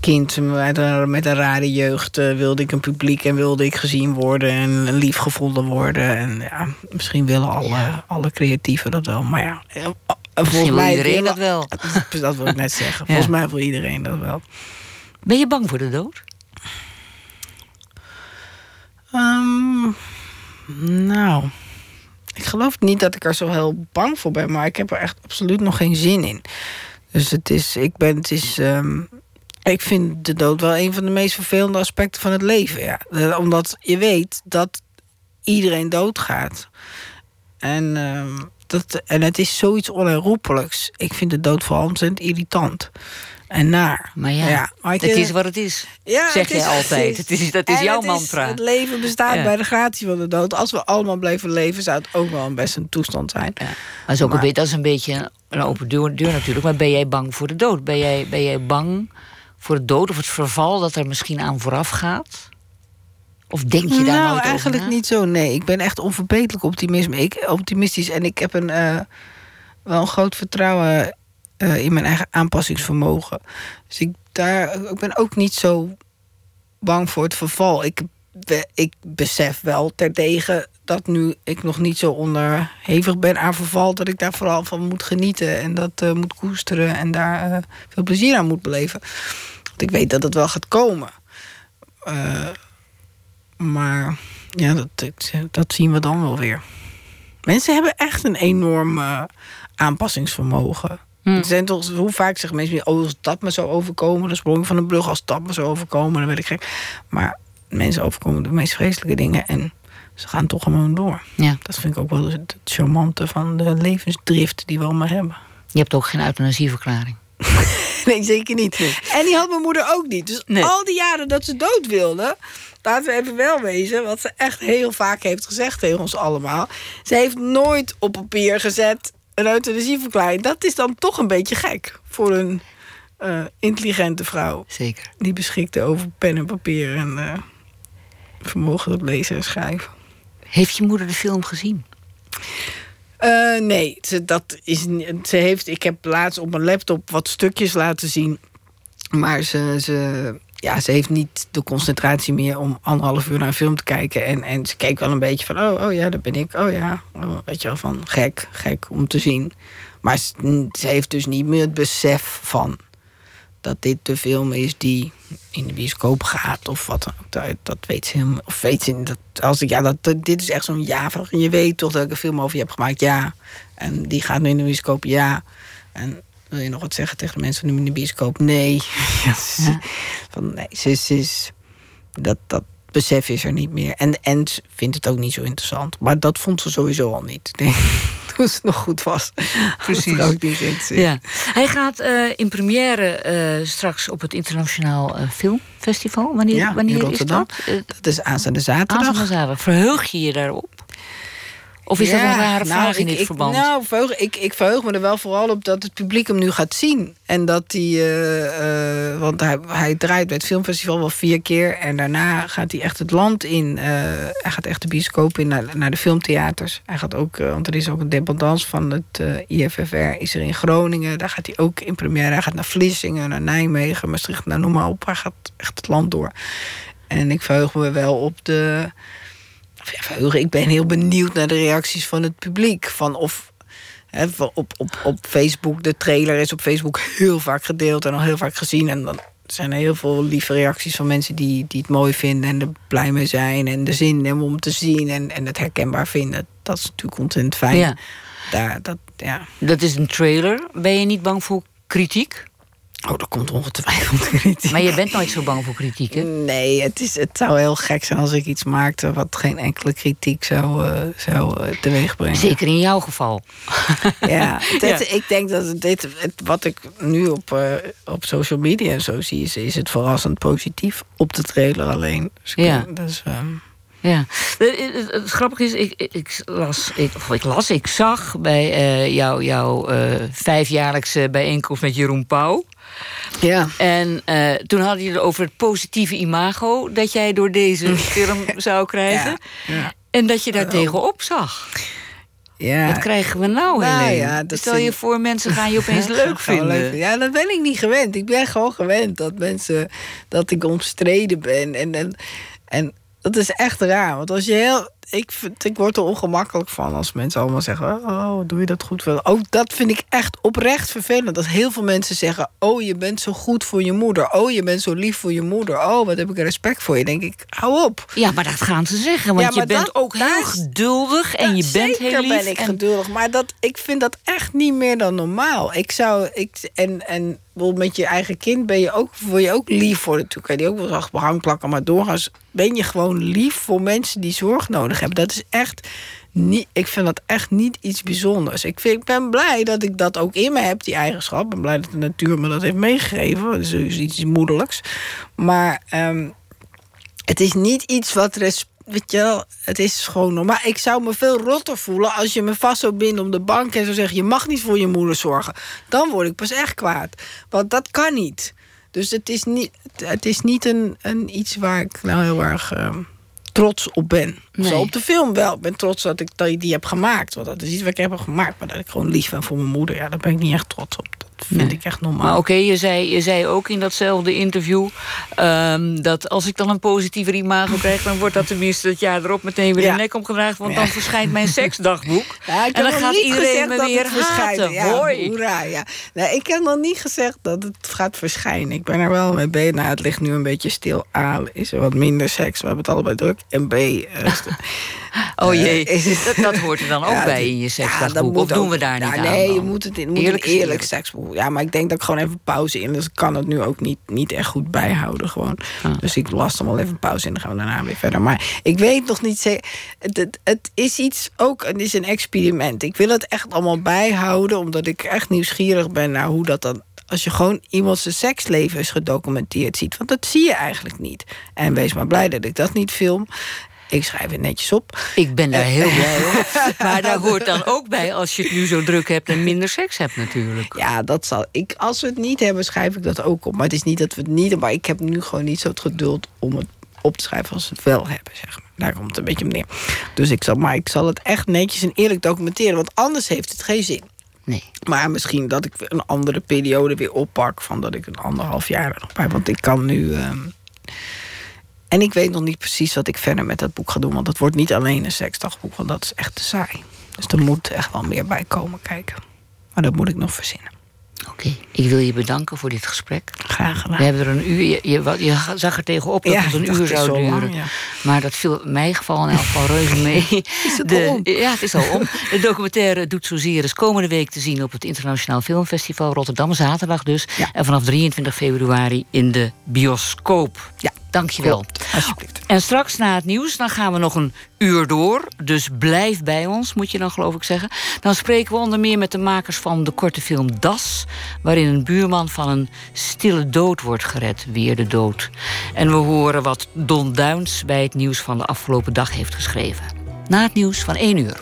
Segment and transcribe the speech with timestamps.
[0.00, 3.74] kind met een, met een rare jeugd uh, wilde ik een publiek en wilde ik
[3.74, 6.16] gezien worden en lief gevonden worden.
[6.16, 9.22] En ja, misschien willen alle, alle creatieven dat wel.
[9.22, 9.86] Maar ja, eh,
[10.34, 11.68] volgens mij iedereen dat wel.
[12.20, 13.06] Dat wil ik net zeggen.
[13.12, 14.40] Volgens mij wil iedereen dat wel.
[15.22, 16.22] Ben je bang voor de dood?
[19.14, 19.96] Um,
[21.06, 21.44] nou,
[22.34, 24.96] ik geloof niet dat ik er zo heel bang voor ben, maar ik heb er
[24.96, 26.42] echt absoluut nog geen zin in.
[27.10, 29.08] Dus het is, ik ben, het is, um,
[29.72, 32.82] ik vind de dood wel een van de meest vervelende aspecten van het leven.
[32.82, 33.00] Ja.
[33.10, 34.80] Eh, omdat je weet dat
[35.44, 36.68] iedereen doodgaat.
[37.58, 40.90] En, uh, dat, en het is zoiets onherroepelijks.
[40.96, 42.90] Ik vind de dood vooral ontzettend irritant.
[43.48, 44.12] En naar.
[44.14, 45.86] Maar ja, het is wat het is.
[46.04, 47.16] Ja, zeg je altijd.
[47.16, 48.46] Het is, dat is jouw mantra.
[48.46, 50.54] het leven bestaat bij de gratie van de dood.
[50.54, 53.52] Als we allemaal blijven leven, zou het ook wel een best een toestand zijn.
[53.54, 53.64] Ja.
[54.06, 56.64] Maar, is ook een beetje, dat is een beetje een open deur, deur natuurlijk.
[56.64, 57.84] Maar ben jij bang voor de dood?
[57.84, 59.08] Ben jij, ben jij bang
[59.66, 62.48] voor de dood of het verval dat er misschien aan vooraf gaat?
[63.48, 65.24] Of denk je daar nou, nooit eigenlijk over niet zo.
[65.24, 67.16] Nee, ik ben echt onverbeterlijk optimisme.
[67.16, 68.10] Ik, optimistisch.
[68.10, 69.00] En ik heb een, eh,
[69.82, 71.16] wel een groot vertrouwen
[71.56, 73.40] eh, in mijn eigen aanpassingsvermogen.
[73.88, 75.90] Dus ik, daar, ik ben ook niet zo
[76.80, 77.84] bang voor het verval.
[77.84, 78.00] Ik,
[78.74, 83.94] ik besef wel terdege dat nu ik nog niet zo onderhevig ben aan verval...
[83.94, 86.96] dat ik daar vooral van moet genieten en dat eh, moet koesteren...
[86.96, 89.00] en daar veel plezier aan moet beleven.
[89.76, 91.08] Want ik weet dat het wel gaat komen.
[92.02, 92.48] Eh,
[93.56, 94.18] maar
[94.50, 95.10] ja, dat,
[95.50, 96.62] dat zien we dan wel weer.
[97.42, 99.22] Mensen hebben echt een enorm eh,
[99.74, 100.98] aanpassingsvermogen.
[101.22, 101.42] Hm.
[101.42, 104.64] Zijn toch, hoe vaak zeggen mensen, oh, als dat me zou overkomen, dan sprong ik
[104.64, 106.92] van de brug, als dat me zou overkomen, dan werd ik gek.
[107.08, 109.72] Maar mensen overkomen de meest vreselijke dingen en
[110.14, 111.22] ze gaan toch gewoon door.
[111.34, 111.56] Ja.
[111.62, 115.36] Dat vind ik ook wel het het charmante van de levensdrift die we allemaal hebben.
[115.70, 117.16] Je hebt ook geen euthanasieverklaring.
[118.04, 118.78] Nee, zeker niet.
[119.12, 120.26] En die had mijn moeder ook niet.
[120.26, 120.64] Dus Nee.
[120.64, 122.36] al die jaren dat ze dood wilde...
[122.82, 124.04] laten we even wel wezen...
[124.04, 126.68] wat ze echt heel vaak heeft gezegd tegen ons allemaal...
[127.02, 130.42] ze heeft nooit op papier gezet een euthanasieverklaring.
[130.42, 132.60] Dat is dan toch een beetje gek voor een
[133.18, 134.64] eh, intelligente vrouw...
[134.68, 135.10] Zeker.
[135.18, 137.42] die beschikte over pen en papier en eh,
[138.40, 139.90] vermogen tot lezen en schrijven.
[140.48, 141.84] Heeft je moeder de film gezien?
[143.16, 144.86] Eh, nee, dat is,
[145.22, 148.38] ze heeft, ik heb laatst op mijn laptop wat stukjes laten zien.
[149.10, 153.54] Maar ze, ze, ja, ze heeft niet de concentratie meer om anderhalf uur naar een
[153.54, 154.24] film te kijken.
[154.24, 156.54] En, en ze keek wel een beetje van, oh, oh ja, dat ben ik.
[156.54, 159.52] Oh ja, oh, weet je wel, van gek, gek om te zien.
[160.00, 162.78] Maar ze, ze heeft dus niet meer het besef van
[163.60, 165.12] dat dit de film is die
[165.56, 167.32] in de bioscoop gaat of wat dan ook.
[167.32, 168.40] Dat, dat weet ze helemaal.
[168.44, 171.32] Of weet ze dat als ik ja, dat, dit is echt zo'n ja-vraag.
[171.32, 173.34] En je weet toch dat ik een film over je heb gemaakt, ja.
[173.74, 175.42] En die gaat nu in de bioscoop, ja.
[175.92, 178.38] En wil je nog wat zeggen tegen de mensen nu in de bioscoop?
[178.38, 178.80] Nee.
[179.24, 179.34] Ja,
[180.30, 181.50] Van, nee, ze, is-
[182.12, 183.92] dat, dat besef is er niet meer.
[183.92, 184.44] En, en
[184.74, 185.98] vindt het ook niet zo interessant.
[186.00, 187.50] Maar dat vond ze sowieso al niet.
[188.36, 189.32] Toen ze nog goed was.
[189.84, 190.20] Precies.
[190.20, 191.00] Ook niet zin.
[191.00, 191.18] Ja.
[191.54, 196.34] Hij gaat eh, in première eh, straks op het Internationaal eh, Filmfestival.
[196.34, 197.52] Wanneer, Ja, in wanneer is dat?
[197.86, 198.96] Dat is aanstaande zaterdag.
[198.96, 199.60] Aanstaande zaterdag.
[199.60, 200.75] Verheug je je daarop?
[201.88, 203.54] Of is dat een rare nou, vraag in ik- dit ik, verband?
[203.56, 206.50] Nou, verheug, ik, ik verheug me er wel vooral op dat het publiek hem nu
[206.50, 207.16] gaat zien.
[207.26, 207.80] En dat hij.
[207.82, 211.78] eh, eh, want hij, hij draait bij het filmfestival wel vier keer.
[211.78, 213.78] En daarna gaat hij echt het land in.
[213.78, 213.84] eh,
[214.32, 216.82] hij gaat echt de bioscoop in naar, naar de filmtheaters.
[216.86, 217.36] Hij gaat ook.
[217.36, 219.96] want er is ook een dependance van het IFFR.
[220.18, 221.18] Is er in Groningen.
[221.18, 222.32] Daar gaat hij ook in première.
[222.32, 224.46] Hij gaat naar Vlissingen, naar Nijmegen, Maastricht.
[224.46, 225.04] Nou, noem maar op.
[225.06, 226.30] Hij gaat echt het land door.
[227.06, 228.90] En ik verheug me wel op de
[229.86, 230.40] verheugen.
[230.40, 232.86] Ik ben heel benieuwd naar de reacties van het publiek.
[232.86, 233.52] Van of
[234.06, 238.20] hè, op, op, op Facebook, de trailer is op Facebook heel vaak gedeeld en al
[238.20, 238.88] heel vaak gezien.
[238.88, 242.50] En dan zijn er heel veel lieve reacties van mensen die, die het mooi vinden
[242.50, 243.66] en er blij mee zijn.
[243.66, 246.46] En de zin hebben om te zien en, en het herkenbaar vinden.
[246.62, 247.76] Dat is natuurlijk ontzettend fijn.
[247.76, 247.96] Ja.
[248.50, 249.46] Daar, dat, ja.
[249.58, 250.68] Dat is een trailer.
[250.72, 252.44] Ben je niet bang voor kritiek?
[253.04, 254.70] Oh, dat komt ongetwijfeld kritiek.
[254.70, 256.22] Maar je bent nooit zo bang voor kritiek, hè?
[256.22, 259.92] Nee, het, is, het zou heel gek zijn als ik iets maakte wat geen enkele
[259.92, 262.36] kritiek zou, eh zou eh, teweegbrengen.
[262.36, 263.40] Zeker in jouw geval.
[264.20, 264.98] Ja, dit, Ja.
[264.98, 267.72] ik denk dat dit, het, wat ik nu op, eh,
[268.04, 272.30] op social media en zo zie, is, is het verrassend positief op de trailer alleen.
[272.42, 272.84] Dus, Ja.
[272.94, 273.46] dus, ehm,
[274.06, 274.24] Ja.
[274.58, 279.42] Het, het, grappige is, ik, ik- las, ik, of ik las, ik zag bij jou,
[279.44, 282.64] jouw eh, vijfjaarlijkse bijeenkomst met Jeroen Pauw.
[283.40, 283.66] ja.
[283.78, 288.44] En eh, toen hadden jullie het over het positieve imago dat jij door deze film
[288.56, 289.38] zou krijgen.
[289.66, 289.92] Ja, ja.
[290.10, 291.68] En dat je daar tegenop zag.
[292.56, 292.86] ja.
[292.86, 294.16] Wat krijgen we nou, Nou Helene?
[294.16, 296.66] ja, dat Stel je voor, mensen gaan je opeens leuk Gewoon vinden.
[296.66, 296.98] leuk vinden.
[296.98, 298.16] Ja, dat ben ik niet gewend.
[298.16, 299.88] Ik ben gewoon gewend dat mensen
[300.28, 301.74] dat ik omstreden ben.
[301.74, 302.16] En, en,
[302.64, 302.92] en
[303.32, 304.16] dat is echt raar.
[304.16, 304.94] Want als je heel.
[305.10, 308.82] Ik, vind, ik word er ongemakkelijk van als mensen allemaal zeggen: Oh, doe je dat
[308.82, 309.02] goed?
[309.02, 311.34] voor-" Ook dat vind ik echt oprecht vervelend.
[311.34, 314.30] Dat heel veel mensen zeggen: Oh, je bent zo goed voor je moeder.
[314.30, 315.78] Oh, je bent zo lief voor je moeder.
[315.78, 317.04] Oh, wat heb ik respect voor je.
[317.04, 318.12] denk ik: Hou op.
[318.14, 319.34] Ja, maar dat gaan ze zeggen.
[319.34, 322.28] Want Ja, je bent dat- ook heel geduldig en je bent zeker heel lief.
[322.42, 325.74] ben ik en- geduldig, maar dat, ik vind dat echt niet meer dan normaal.
[325.74, 329.52] Ik zou, ik, en, en bijvoorbeeld met je eigen kind ben je ook, word je
[329.52, 330.16] ook lief voor.
[330.16, 333.54] Natuurlijk kan je die ook wel zacht behang plakken, maar doorgaans ben je gewoon lief
[333.54, 335.26] voor mensen die zorg nodig hebben.
[335.26, 335.88] Dat is echt
[336.32, 338.64] niet, ik vind dat echt niet iets bijzonders.
[338.64, 341.44] Ik, vind, ik ben blij dat ik dat ook in me heb, die eigenschap.
[341.44, 343.50] Ik ben blij dat de natuur me dat heeft meegegeven.
[343.50, 344.80] Dat is iets moederlijks.
[345.34, 346.28] Maar ehm,
[347.24, 348.36] het is niet iets wat
[348.86, 350.58] Weet je wel, het is gewoon normaal.
[350.64, 353.74] Ik zou me veel rotter voelen als je me vast zou binden om de bank
[353.74, 355.54] en zou zeggen: Je mag niet voor je moeder zorgen.
[355.88, 357.22] Dan word ik pas echt kwaad.
[357.48, 358.54] Want dat kan niet.
[358.90, 359.70] Dus het is niet,
[360.04, 362.72] het is niet een, een iets waar ik nou heel erg.
[362.72, 363.02] ehm,
[363.56, 364.38] trots op ben.
[364.52, 365.54] Zo op de film wel.
[365.54, 367.34] Ik ben trots dat ik die heb gemaakt.
[367.34, 368.58] Want dat is iets wat ik heb gemaakt.
[368.58, 369.96] Maar dat ik gewoon lief ben voor mijn moeder.
[369.96, 372.26] Ja, daar ben ik niet echt trots op vind ik echt normaal.
[372.26, 374.88] Maar oké, je, zei, je zei ook in datzelfde interview...
[375.40, 378.02] Um, dat als ik dan een positieve imago krijg...
[378.02, 379.92] dan wordt dat tenminste het jaar erop meteen weer ja.
[379.92, 380.64] de nek omgedragen...
[380.64, 382.24] want dan verschijnt mijn seksdagboek.
[382.46, 384.72] Ja, en dan gaat iedereen me weer haten.
[384.72, 384.88] Ja.
[384.88, 385.86] Hoera, ja.
[386.12, 388.72] Nee, ik heb nog niet gezegd dat het gaat verschijnen.
[388.72, 389.74] Ik ben er wel mee bezig.
[389.74, 391.04] Nou, het ligt nu een beetje stil.
[391.16, 392.60] A, is er wat minder seks.
[392.60, 393.40] We hebben het allebei druk.
[393.48, 393.74] En B...
[393.74, 394.06] Uh,
[395.36, 398.36] Oh jee, uh, dat, dat, hoort er dan ook bij in je seksdagboek.
[398.36, 399.20] Of doen we daar niet aan?
[399.20, 401.34] Nee, je moet het in moet eerlijk, eerlijk seksboek.
[401.34, 402.92] Ja, maar ik denk dat ik gewoon even pauze in.
[402.92, 405.28] Dus ik kan het nu ook niet, niet echt goed bijhouden.
[405.28, 405.58] Gewoon.
[405.82, 405.98] Ah.
[405.98, 408.22] Dus ik las dan wel even pauze en dan gaan we daarna weer verder.
[408.22, 409.64] Maar ik weet nog niet zeker.
[409.98, 412.82] Het, het, het, is iets ook, het is een experiment.
[412.82, 416.82] Ik wil het echt allemaal bijhouden, omdat ik echt nieuwsgierig ben naar hoe dat dan
[417.06, 419.96] als je gewoon iemands seksleven is gedocumenteerd ziet.
[419.96, 421.24] Want dat zie je eigenlijk niet.
[421.54, 423.26] En wees maar blij dat ik dat niet film.
[423.88, 424.98] Ik schrijf het netjes op.
[425.14, 426.32] Ik ben daar heel blij om.
[426.86, 429.68] Maar daar hoort dan ook bij als je het nu zo druk hebt en minder
[429.68, 430.76] seks hebt natuurlijk.
[430.76, 431.74] Ja, dat zal ik.
[431.76, 433.54] Als we het niet hebben, schrijf ik dat ook op.
[433.54, 434.58] Maar het is niet dat we het niet hebben.
[434.58, 436.66] Maar ik heb nu gewoon niet zo het geduld om het
[437.00, 438.70] op te schrijven als we het wel hebben, zeg maar.
[438.76, 439.66] Daar komt het een beetje op neer.
[440.14, 442.74] Dus ik zal, maar ik zal het echt netjes en eerlijk documenteren.
[442.74, 444.02] Want anders heeft het geen zin.
[444.44, 444.64] Nee.
[444.88, 447.62] Maar misschien dat ik een andere periode weer oppak.
[447.62, 449.28] Van dat ik een anderhalf jaar er nog bij.
[449.28, 450.14] Want ik kan nu.
[450.14, 450.38] Ehm,
[451.88, 454.14] en ik weet nog niet precies wat ik verder met dat boek ga doen.
[454.14, 456.84] Want het wordt niet alleen een seksdagboek, want dat is echt te saai.
[457.16, 459.16] Dus er moet echt wel meer bij komen kijken.
[459.74, 460.74] Maar dat moet ik nog verzinnen.
[461.28, 463.30] Oké, ik wil je bedanken voor dit gesprek.
[463.36, 463.98] Graag gedaan.
[463.98, 467.12] We hebben er een uur, je, je, zag er tegenop dat het een uur zou
[467.12, 467.50] duren.
[468.02, 470.26] Maar dat viel in mijn geval in elk geval reuze mee.
[470.68, 471.20] is het de, om?
[471.22, 472.00] Ja, het is al om.
[472.30, 474.62] De documentaire Doet Zozeer is komende week te zien...
[474.62, 477.28] op het Internationaal Filmfestival Rotterdam, zaterdag dus.
[477.52, 480.72] En vanaf 23 februari in de bioscoop.
[480.78, 480.92] Ja.
[481.16, 481.64] Dankjewel.
[481.94, 482.40] Alsjeblieft.
[482.46, 485.28] En straks na het nieuws, dan gaan we nog een uur door.
[485.44, 487.68] Dus blijf bij ons, moet je dan geloof ik zeggen.
[488.00, 491.04] Dan spreken we onder meer met de makers van de korte film Das...
[491.42, 494.46] waarin een buurman van een stille dood wordt gered.
[494.52, 495.30] Weer de dood.
[495.74, 499.84] En we horen wat Don Duins bij het nieuws van de afgelopen dag heeft geschreven.
[500.28, 501.40] Na het nieuws van 1 uur.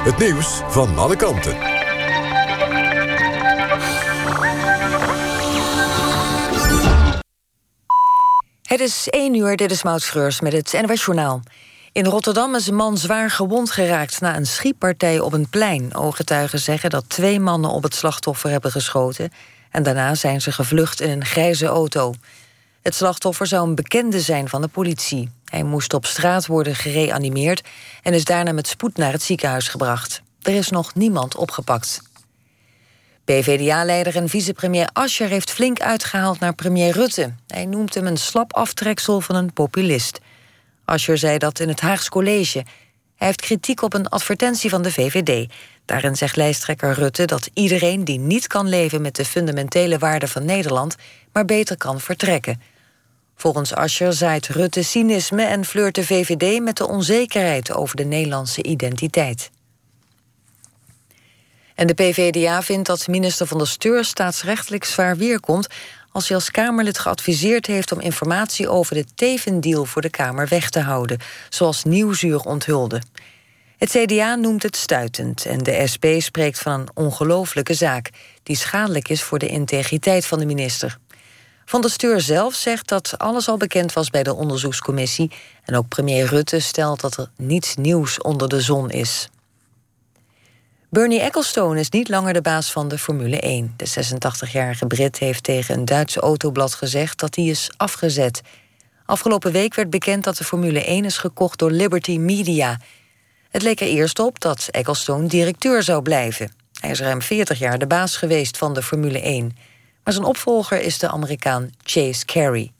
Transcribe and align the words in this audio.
Het 0.00 0.18
nieuws 0.18 0.60
van 0.68 0.98
alle 0.98 1.16
kanten. 1.16 1.56
Het 8.62 8.80
is 8.80 9.08
1 9.08 9.34
uur, 9.34 9.56
dit 9.56 9.70
is 9.70 9.82
Maud 9.82 10.02
Schreurs 10.02 10.40
met 10.40 10.52
het 10.52 10.72
NWS 10.72 11.04
Journaal. 11.04 11.42
In 11.92 12.04
Rotterdam 12.04 12.54
is 12.54 12.66
een 12.66 12.74
man 12.74 12.98
zwaar 12.98 13.30
gewond 13.30 13.70
geraakt 13.70 14.20
na 14.20 14.36
een 14.36 14.46
schietpartij 14.46 15.20
op 15.20 15.32
een 15.32 15.48
plein. 15.48 15.94
Ooggetuigen 15.94 16.58
zeggen 16.58 16.90
dat 16.90 17.08
twee 17.08 17.40
mannen 17.40 17.70
op 17.70 17.82
het 17.82 17.94
slachtoffer 17.94 18.50
hebben 18.50 18.70
geschoten... 18.70 19.32
en 19.70 19.82
daarna 19.82 20.14
zijn 20.14 20.40
ze 20.40 20.52
gevlucht 20.52 21.00
in 21.00 21.10
een 21.10 21.24
grijze 21.24 21.66
auto. 21.66 22.14
Het 22.82 22.94
slachtoffer 22.94 23.46
zou 23.46 23.68
een 23.68 23.74
bekende 23.74 24.20
zijn 24.20 24.48
van 24.48 24.60
de 24.60 24.68
politie. 24.68 25.30
Hij 25.50 25.62
moest 25.62 25.94
op 25.94 26.06
straat 26.06 26.46
worden 26.46 26.74
gereanimeerd 26.74 27.68
en 28.02 28.14
is 28.14 28.24
daarna 28.24 28.52
met 28.52 28.66
spoed 28.66 28.96
naar 28.96 29.12
het 29.12 29.22
ziekenhuis 29.22 29.68
gebracht. 29.68 30.22
Er 30.42 30.54
is 30.54 30.68
nog 30.68 30.94
niemand 30.94 31.36
opgepakt. 31.36 32.02
PvdA-leider 33.24 34.16
en 34.16 34.28
vicepremier 34.28 34.88
Ascher 34.92 35.28
heeft 35.28 35.50
flink 35.50 35.80
uitgehaald 35.80 36.38
naar 36.38 36.54
premier 36.54 36.92
Rutte. 36.92 37.34
Hij 37.46 37.66
noemt 37.66 37.94
hem 37.94 38.06
een 38.06 38.16
slap 38.16 38.54
aftreksel 38.54 39.20
van 39.20 39.34
een 39.34 39.52
populist. 39.52 40.20
Ascher 40.84 41.18
zei 41.18 41.38
dat 41.38 41.60
in 41.60 41.68
het 41.68 41.80
Haags 41.80 42.08
College. 42.08 42.64
Hij 43.16 43.26
heeft 43.26 43.40
kritiek 43.40 43.82
op 43.82 43.94
een 43.94 44.08
advertentie 44.08 44.70
van 44.70 44.82
de 44.82 44.92
VVD. 44.92 45.52
Daarin 45.84 46.16
zegt 46.16 46.36
lijsttrekker 46.36 46.92
Rutte 46.92 47.24
dat 47.24 47.50
iedereen 47.54 48.04
die 48.04 48.18
niet 48.18 48.46
kan 48.46 48.68
leven 48.68 49.02
met 49.02 49.16
de 49.16 49.24
fundamentele 49.24 49.98
waarden 49.98 50.28
van 50.28 50.44
Nederland, 50.44 50.96
maar 51.32 51.44
beter 51.44 51.76
kan 51.76 52.00
vertrekken. 52.00 52.60
Volgens 53.40 53.74
Ascher 53.74 54.12
zaait 54.12 54.46
Rutte 54.46 54.82
cynisme 54.82 55.42
en 55.42 55.64
flirt 55.64 55.94
de 55.94 56.04
VVD 56.04 56.60
met 56.60 56.76
de 56.76 56.88
onzekerheid 56.88 57.72
over 57.72 57.96
de 57.96 58.04
Nederlandse 58.04 58.62
identiteit. 58.62 59.50
En 61.74 61.86
de 61.86 61.94
PVDA 61.94 62.62
vindt 62.62 62.86
dat 62.86 63.08
minister 63.08 63.46
van 63.46 63.58
der 63.58 63.66
Steur 63.66 64.04
staatsrechtelijk 64.04 64.84
zwaar 64.84 65.16
weerkomt 65.16 65.66
als 66.12 66.28
hij 66.28 66.36
als 66.36 66.50
Kamerlid 66.50 66.98
geadviseerd 66.98 67.66
heeft 67.66 67.92
om 67.92 68.00
informatie 68.00 68.68
over 68.68 68.94
de 68.94 69.04
Tevendeal 69.14 69.84
voor 69.84 70.02
de 70.02 70.10
Kamer 70.10 70.48
weg 70.48 70.70
te 70.70 70.80
houden, 70.80 71.18
zoals 71.48 71.84
Nieuwsuur 71.84 72.40
onthulde. 72.40 73.02
Het 73.76 73.90
CDA 73.90 74.34
noemt 74.34 74.62
het 74.62 74.76
stuitend 74.76 75.46
en 75.46 75.58
de 75.58 75.86
SP 75.92 76.06
spreekt 76.18 76.58
van 76.58 76.72
een 76.72 76.88
ongelooflijke 76.94 77.74
zaak 77.74 78.10
die 78.42 78.56
schadelijk 78.56 79.08
is 79.08 79.22
voor 79.22 79.38
de 79.38 79.48
integriteit 79.48 80.26
van 80.26 80.38
de 80.38 80.46
minister. 80.46 80.98
Van 81.70 81.80
der 81.80 81.90
Steur 81.90 82.20
zelf 82.20 82.54
zegt 82.54 82.88
dat 82.88 83.14
alles 83.18 83.48
al 83.48 83.56
bekend 83.56 83.92
was 83.92 84.10
bij 84.10 84.22
de 84.22 84.34
onderzoekscommissie. 84.34 85.30
En 85.64 85.76
ook 85.76 85.88
premier 85.88 86.26
Rutte 86.26 86.60
stelt 86.60 87.00
dat 87.00 87.16
er 87.16 87.30
niets 87.36 87.76
nieuws 87.76 88.20
onder 88.20 88.48
de 88.48 88.60
zon 88.60 88.90
is. 88.90 89.28
Bernie 90.88 91.20
Ecclestone 91.20 91.80
is 91.80 91.90
niet 91.90 92.08
langer 92.08 92.32
de 92.32 92.40
baas 92.40 92.72
van 92.72 92.88
de 92.88 92.98
Formule 92.98 93.40
1. 93.40 93.74
De 93.76 93.88
86-jarige 93.88 94.86
Brit 94.86 95.18
heeft 95.18 95.42
tegen 95.42 95.78
een 95.78 95.84
Duitse 95.84 96.20
autoblad 96.20 96.74
gezegd 96.74 97.18
dat 97.18 97.34
hij 97.34 97.44
is 97.44 97.70
afgezet. 97.76 98.40
Afgelopen 99.06 99.52
week 99.52 99.74
werd 99.74 99.90
bekend 99.90 100.24
dat 100.24 100.36
de 100.36 100.44
Formule 100.44 100.84
1 100.84 101.04
is 101.04 101.18
gekocht 101.18 101.58
door 101.58 101.70
Liberty 101.70 102.18
Media. 102.18 102.80
Het 103.50 103.62
leek 103.62 103.80
er 103.80 103.86
eerst 103.86 104.18
op 104.18 104.40
dat 104.40 104.68
Ecclestone 104.70 105.28
directeur 105.28 105.82
zou 105.82 106.02
blijven. 106.02 106.52
Hij 106.80 106.90
is 106.90 107.00
ruim 107.00 107.22
40 107.22 107.58
jaar 107.58 107.78
de 107.78 107.86
baas 107.86 108.16
geweest 108.16 108.58
van 108.58 108.74
de 108.74 108.82
Formule 108.82 109.20
1 109.20 109.56
maar 110.10 110.18
zijn 110.18 110.34
opvolger 110.34 110.80
is 110.80 110.98
de 110.98 111.08
Amerikaan 111.08 111.70
Chase 111.82 112.24
Carey. 112.24 112.72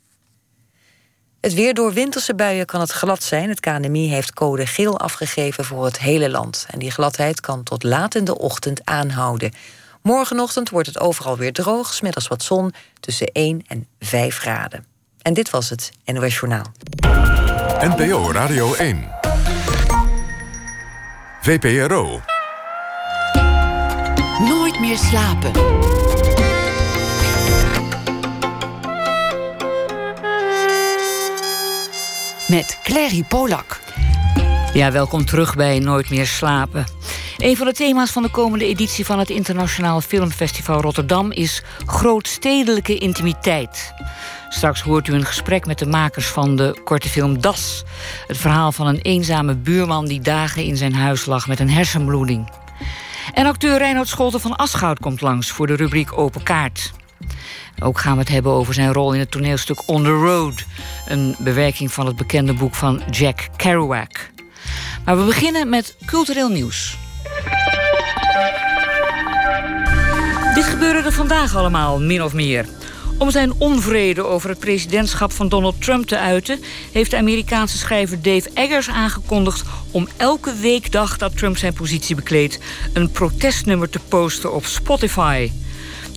Het 1.40 1.54
weer 1.54 1.74
door 1.74 1.92
winterse 1.92 2.34
buien 2.34 2.66
kan 2.66 2.80
het 2.80 2.90
glad 2.90 3.22
zijn. 3.22 3.48
Het 3.48 3.60
KNMI 3.60 4.08
heeft 4.08 4.32
code 4.32 4.66
geel 4.66 4.98
afgegeven 4.98 5.64
voor 5.64 5.84
het 5.84 5.98
hele 5.98 6.30
land. 6.30 6.66
En 6.70 6.78
die 6.78 6.90
gladheid 6.90 7.40
kan 7.40 7.62
tot 7.62 7.82
laat 7.82 8.14
in 8.14 8.24
de 8.24 8.38
ochtend 8.38 8.84
aanhouden. 8.84 9.52
Morgenochtend 10.02 10.70
wordt 10.70 10.86
het 10.86 11.00
overal 11.00 11.36
weer 11.36 11.52
droog, 11.52 12.00
als 12.14 12.28
wat 12.28 12.42
zon 12.42 12.72
tussen 13.00 13.26
1 13.26 13.64
en 13.66 13.86
5 14.00 14.38
graden. 14.38 14.84
En 15.22 15.34
dit 15.34 15.50
was 15.50 15.70
het 15.70 15.90
NOS 16.04 16.34
Journaal. 16.34 16.72
NPO 17.80 18.32
Radio 18.32 18.74
1. 18.74 19.08
VPRO. 21.40 22.20
Nooit 24.38 24.80
meer 24.80 24.98
slapen. 24.98 25.89
Met 32.50 32.78
Clary 32.82 33.24
Polak. 33.28 33.80
Ja, 34.72 34.92
welkom 34.92 35.24
terug 35.24 35.56
bij 35.56 35.78
Nooit 35.78 36.10
meer 36.10 36.26
slapen. 36.26 36.84
Een 37.38 37.56
van 37.56 37.66
de 37.66 37.72
thema's 37.72 38.10
van 38.10 38.22
de 38.22 38.30
komende 38.30 38.64
editie 38.64 39.04
van 39.04 39.18
het 39.18 39.30
Internationaal 39.30 40.00
Filmfestival 40.00 40.80
Rotterdam 40.80 41.32
is 41.32 41.62
grootstedelijke 41.86 42.98
intimiteit. 42.98 43.92
Straks 44.48 44.80
hoort 44.80 45.08
u 45.08 45.12
een 45.12 45.24
gesprek 45.24 45.66
met 45.66 45.78
de 45.78 45.86
makers 45.86 46.26
van 46.26 46.56
de 46.56 46.80
korte 46.84 47.08
film 47.08 47.40
Das. 47.40 47.84
Het 48.26 48.38
verhaal 48.38 48.72
van 48.72 48.86
een 48.86 49.00
eenzame 49.00 49.56
buurman 49.56 50.06
die 50.06 50.20
dagen 50.20 50.64
in 50.64 50.76
zijn 50.76 50.94
huis 50.94 51.26
lag 51.26 51.46
met 51.46 51.60
een 51.60 51.70
hersenbloeding. 51.70 52.52
En 53.34 53.46
acteur 53.46 53.78
Reinhard 53.78 54.08
Scholten 54.08 54.40
van 54.40 54.56
Aschout 54.56 55.00
komt 55.00 55.20
langs 55.20 55.50
voor 55.50 55.66
de 55.66 55.76
rubriek 55.76 56.18
Open 56.18 56.42
Kaart. 56.42 56.90
Ook 57.82 57.98
gaan 57.98 58.12
we 58.12 58.18
het 58.18 58.28
hebben 58.28 58.52
over 58.52 58.74
zijn 58.74 58.92
rol 58.92 59.12
in 59.12 59.20
het 59.20 59.30
toneelstuk 59.30 59.88
On 59.88 60.02
the 60.02 60.10
Road. 60.10 60.64
Een 61.06 61.36
bewerking 61.38 61.92
van 61.92 62.06
het 62.06 62.16
bekende 62.16 62.52
boek 62.52 62.74
van 62.74 63.02
Jack 63.10 63.48
Kerouac. 63.56 64.30
Maar 65.04 65.18
we 65.18 65.24
beginnen 65.24 65.68
met 65.68 65.96
cultureel 66.06 66.48
nieuws. 66.48 66.98
Dit 70.54 70.64
gebeurde 70.64 71.02
er 71.02 71.12
vandaag 71.12 71.56
allemaal, 71.56 72.00
min 72.00 72.22
of 72.22 72.32
meer. 72.32 72.66
Om 73.18 73.30
zijn 73.30 73.52
onvrede 73.58 74.24
over 74.24 74.48
het 74.48 74.58
presidentschap 74.58 75.32
van 75.32 75.48
Donald 75.48 75.82
Trump 75.82 76.06
te 76.06 76.18
uiten... 76.18 76.60
heeft 76.92 77.10
de 77.10 77.16
Amerikaanse 77.16 77.78
schrijver 77.78 78.22
Dave 78.22 78.50
Eggers 78.54 78.88
aangekondigd... 78.88 79.62
om 79.90 80.08
elke 80.16 80.54
weekdag 80.54 81.18
dat 81.18 81.36
Trump 81.36 81.56
zijn 81.56 81.72
positie 81.72 82.14
bekleedt... 82.14 82.58
een 82.92 83.10
protestnummer 83.10 83.90
te 83.90 84.00
posten 84.08 84.54
op 84.54 84.64
Spotify. 84.64 85.50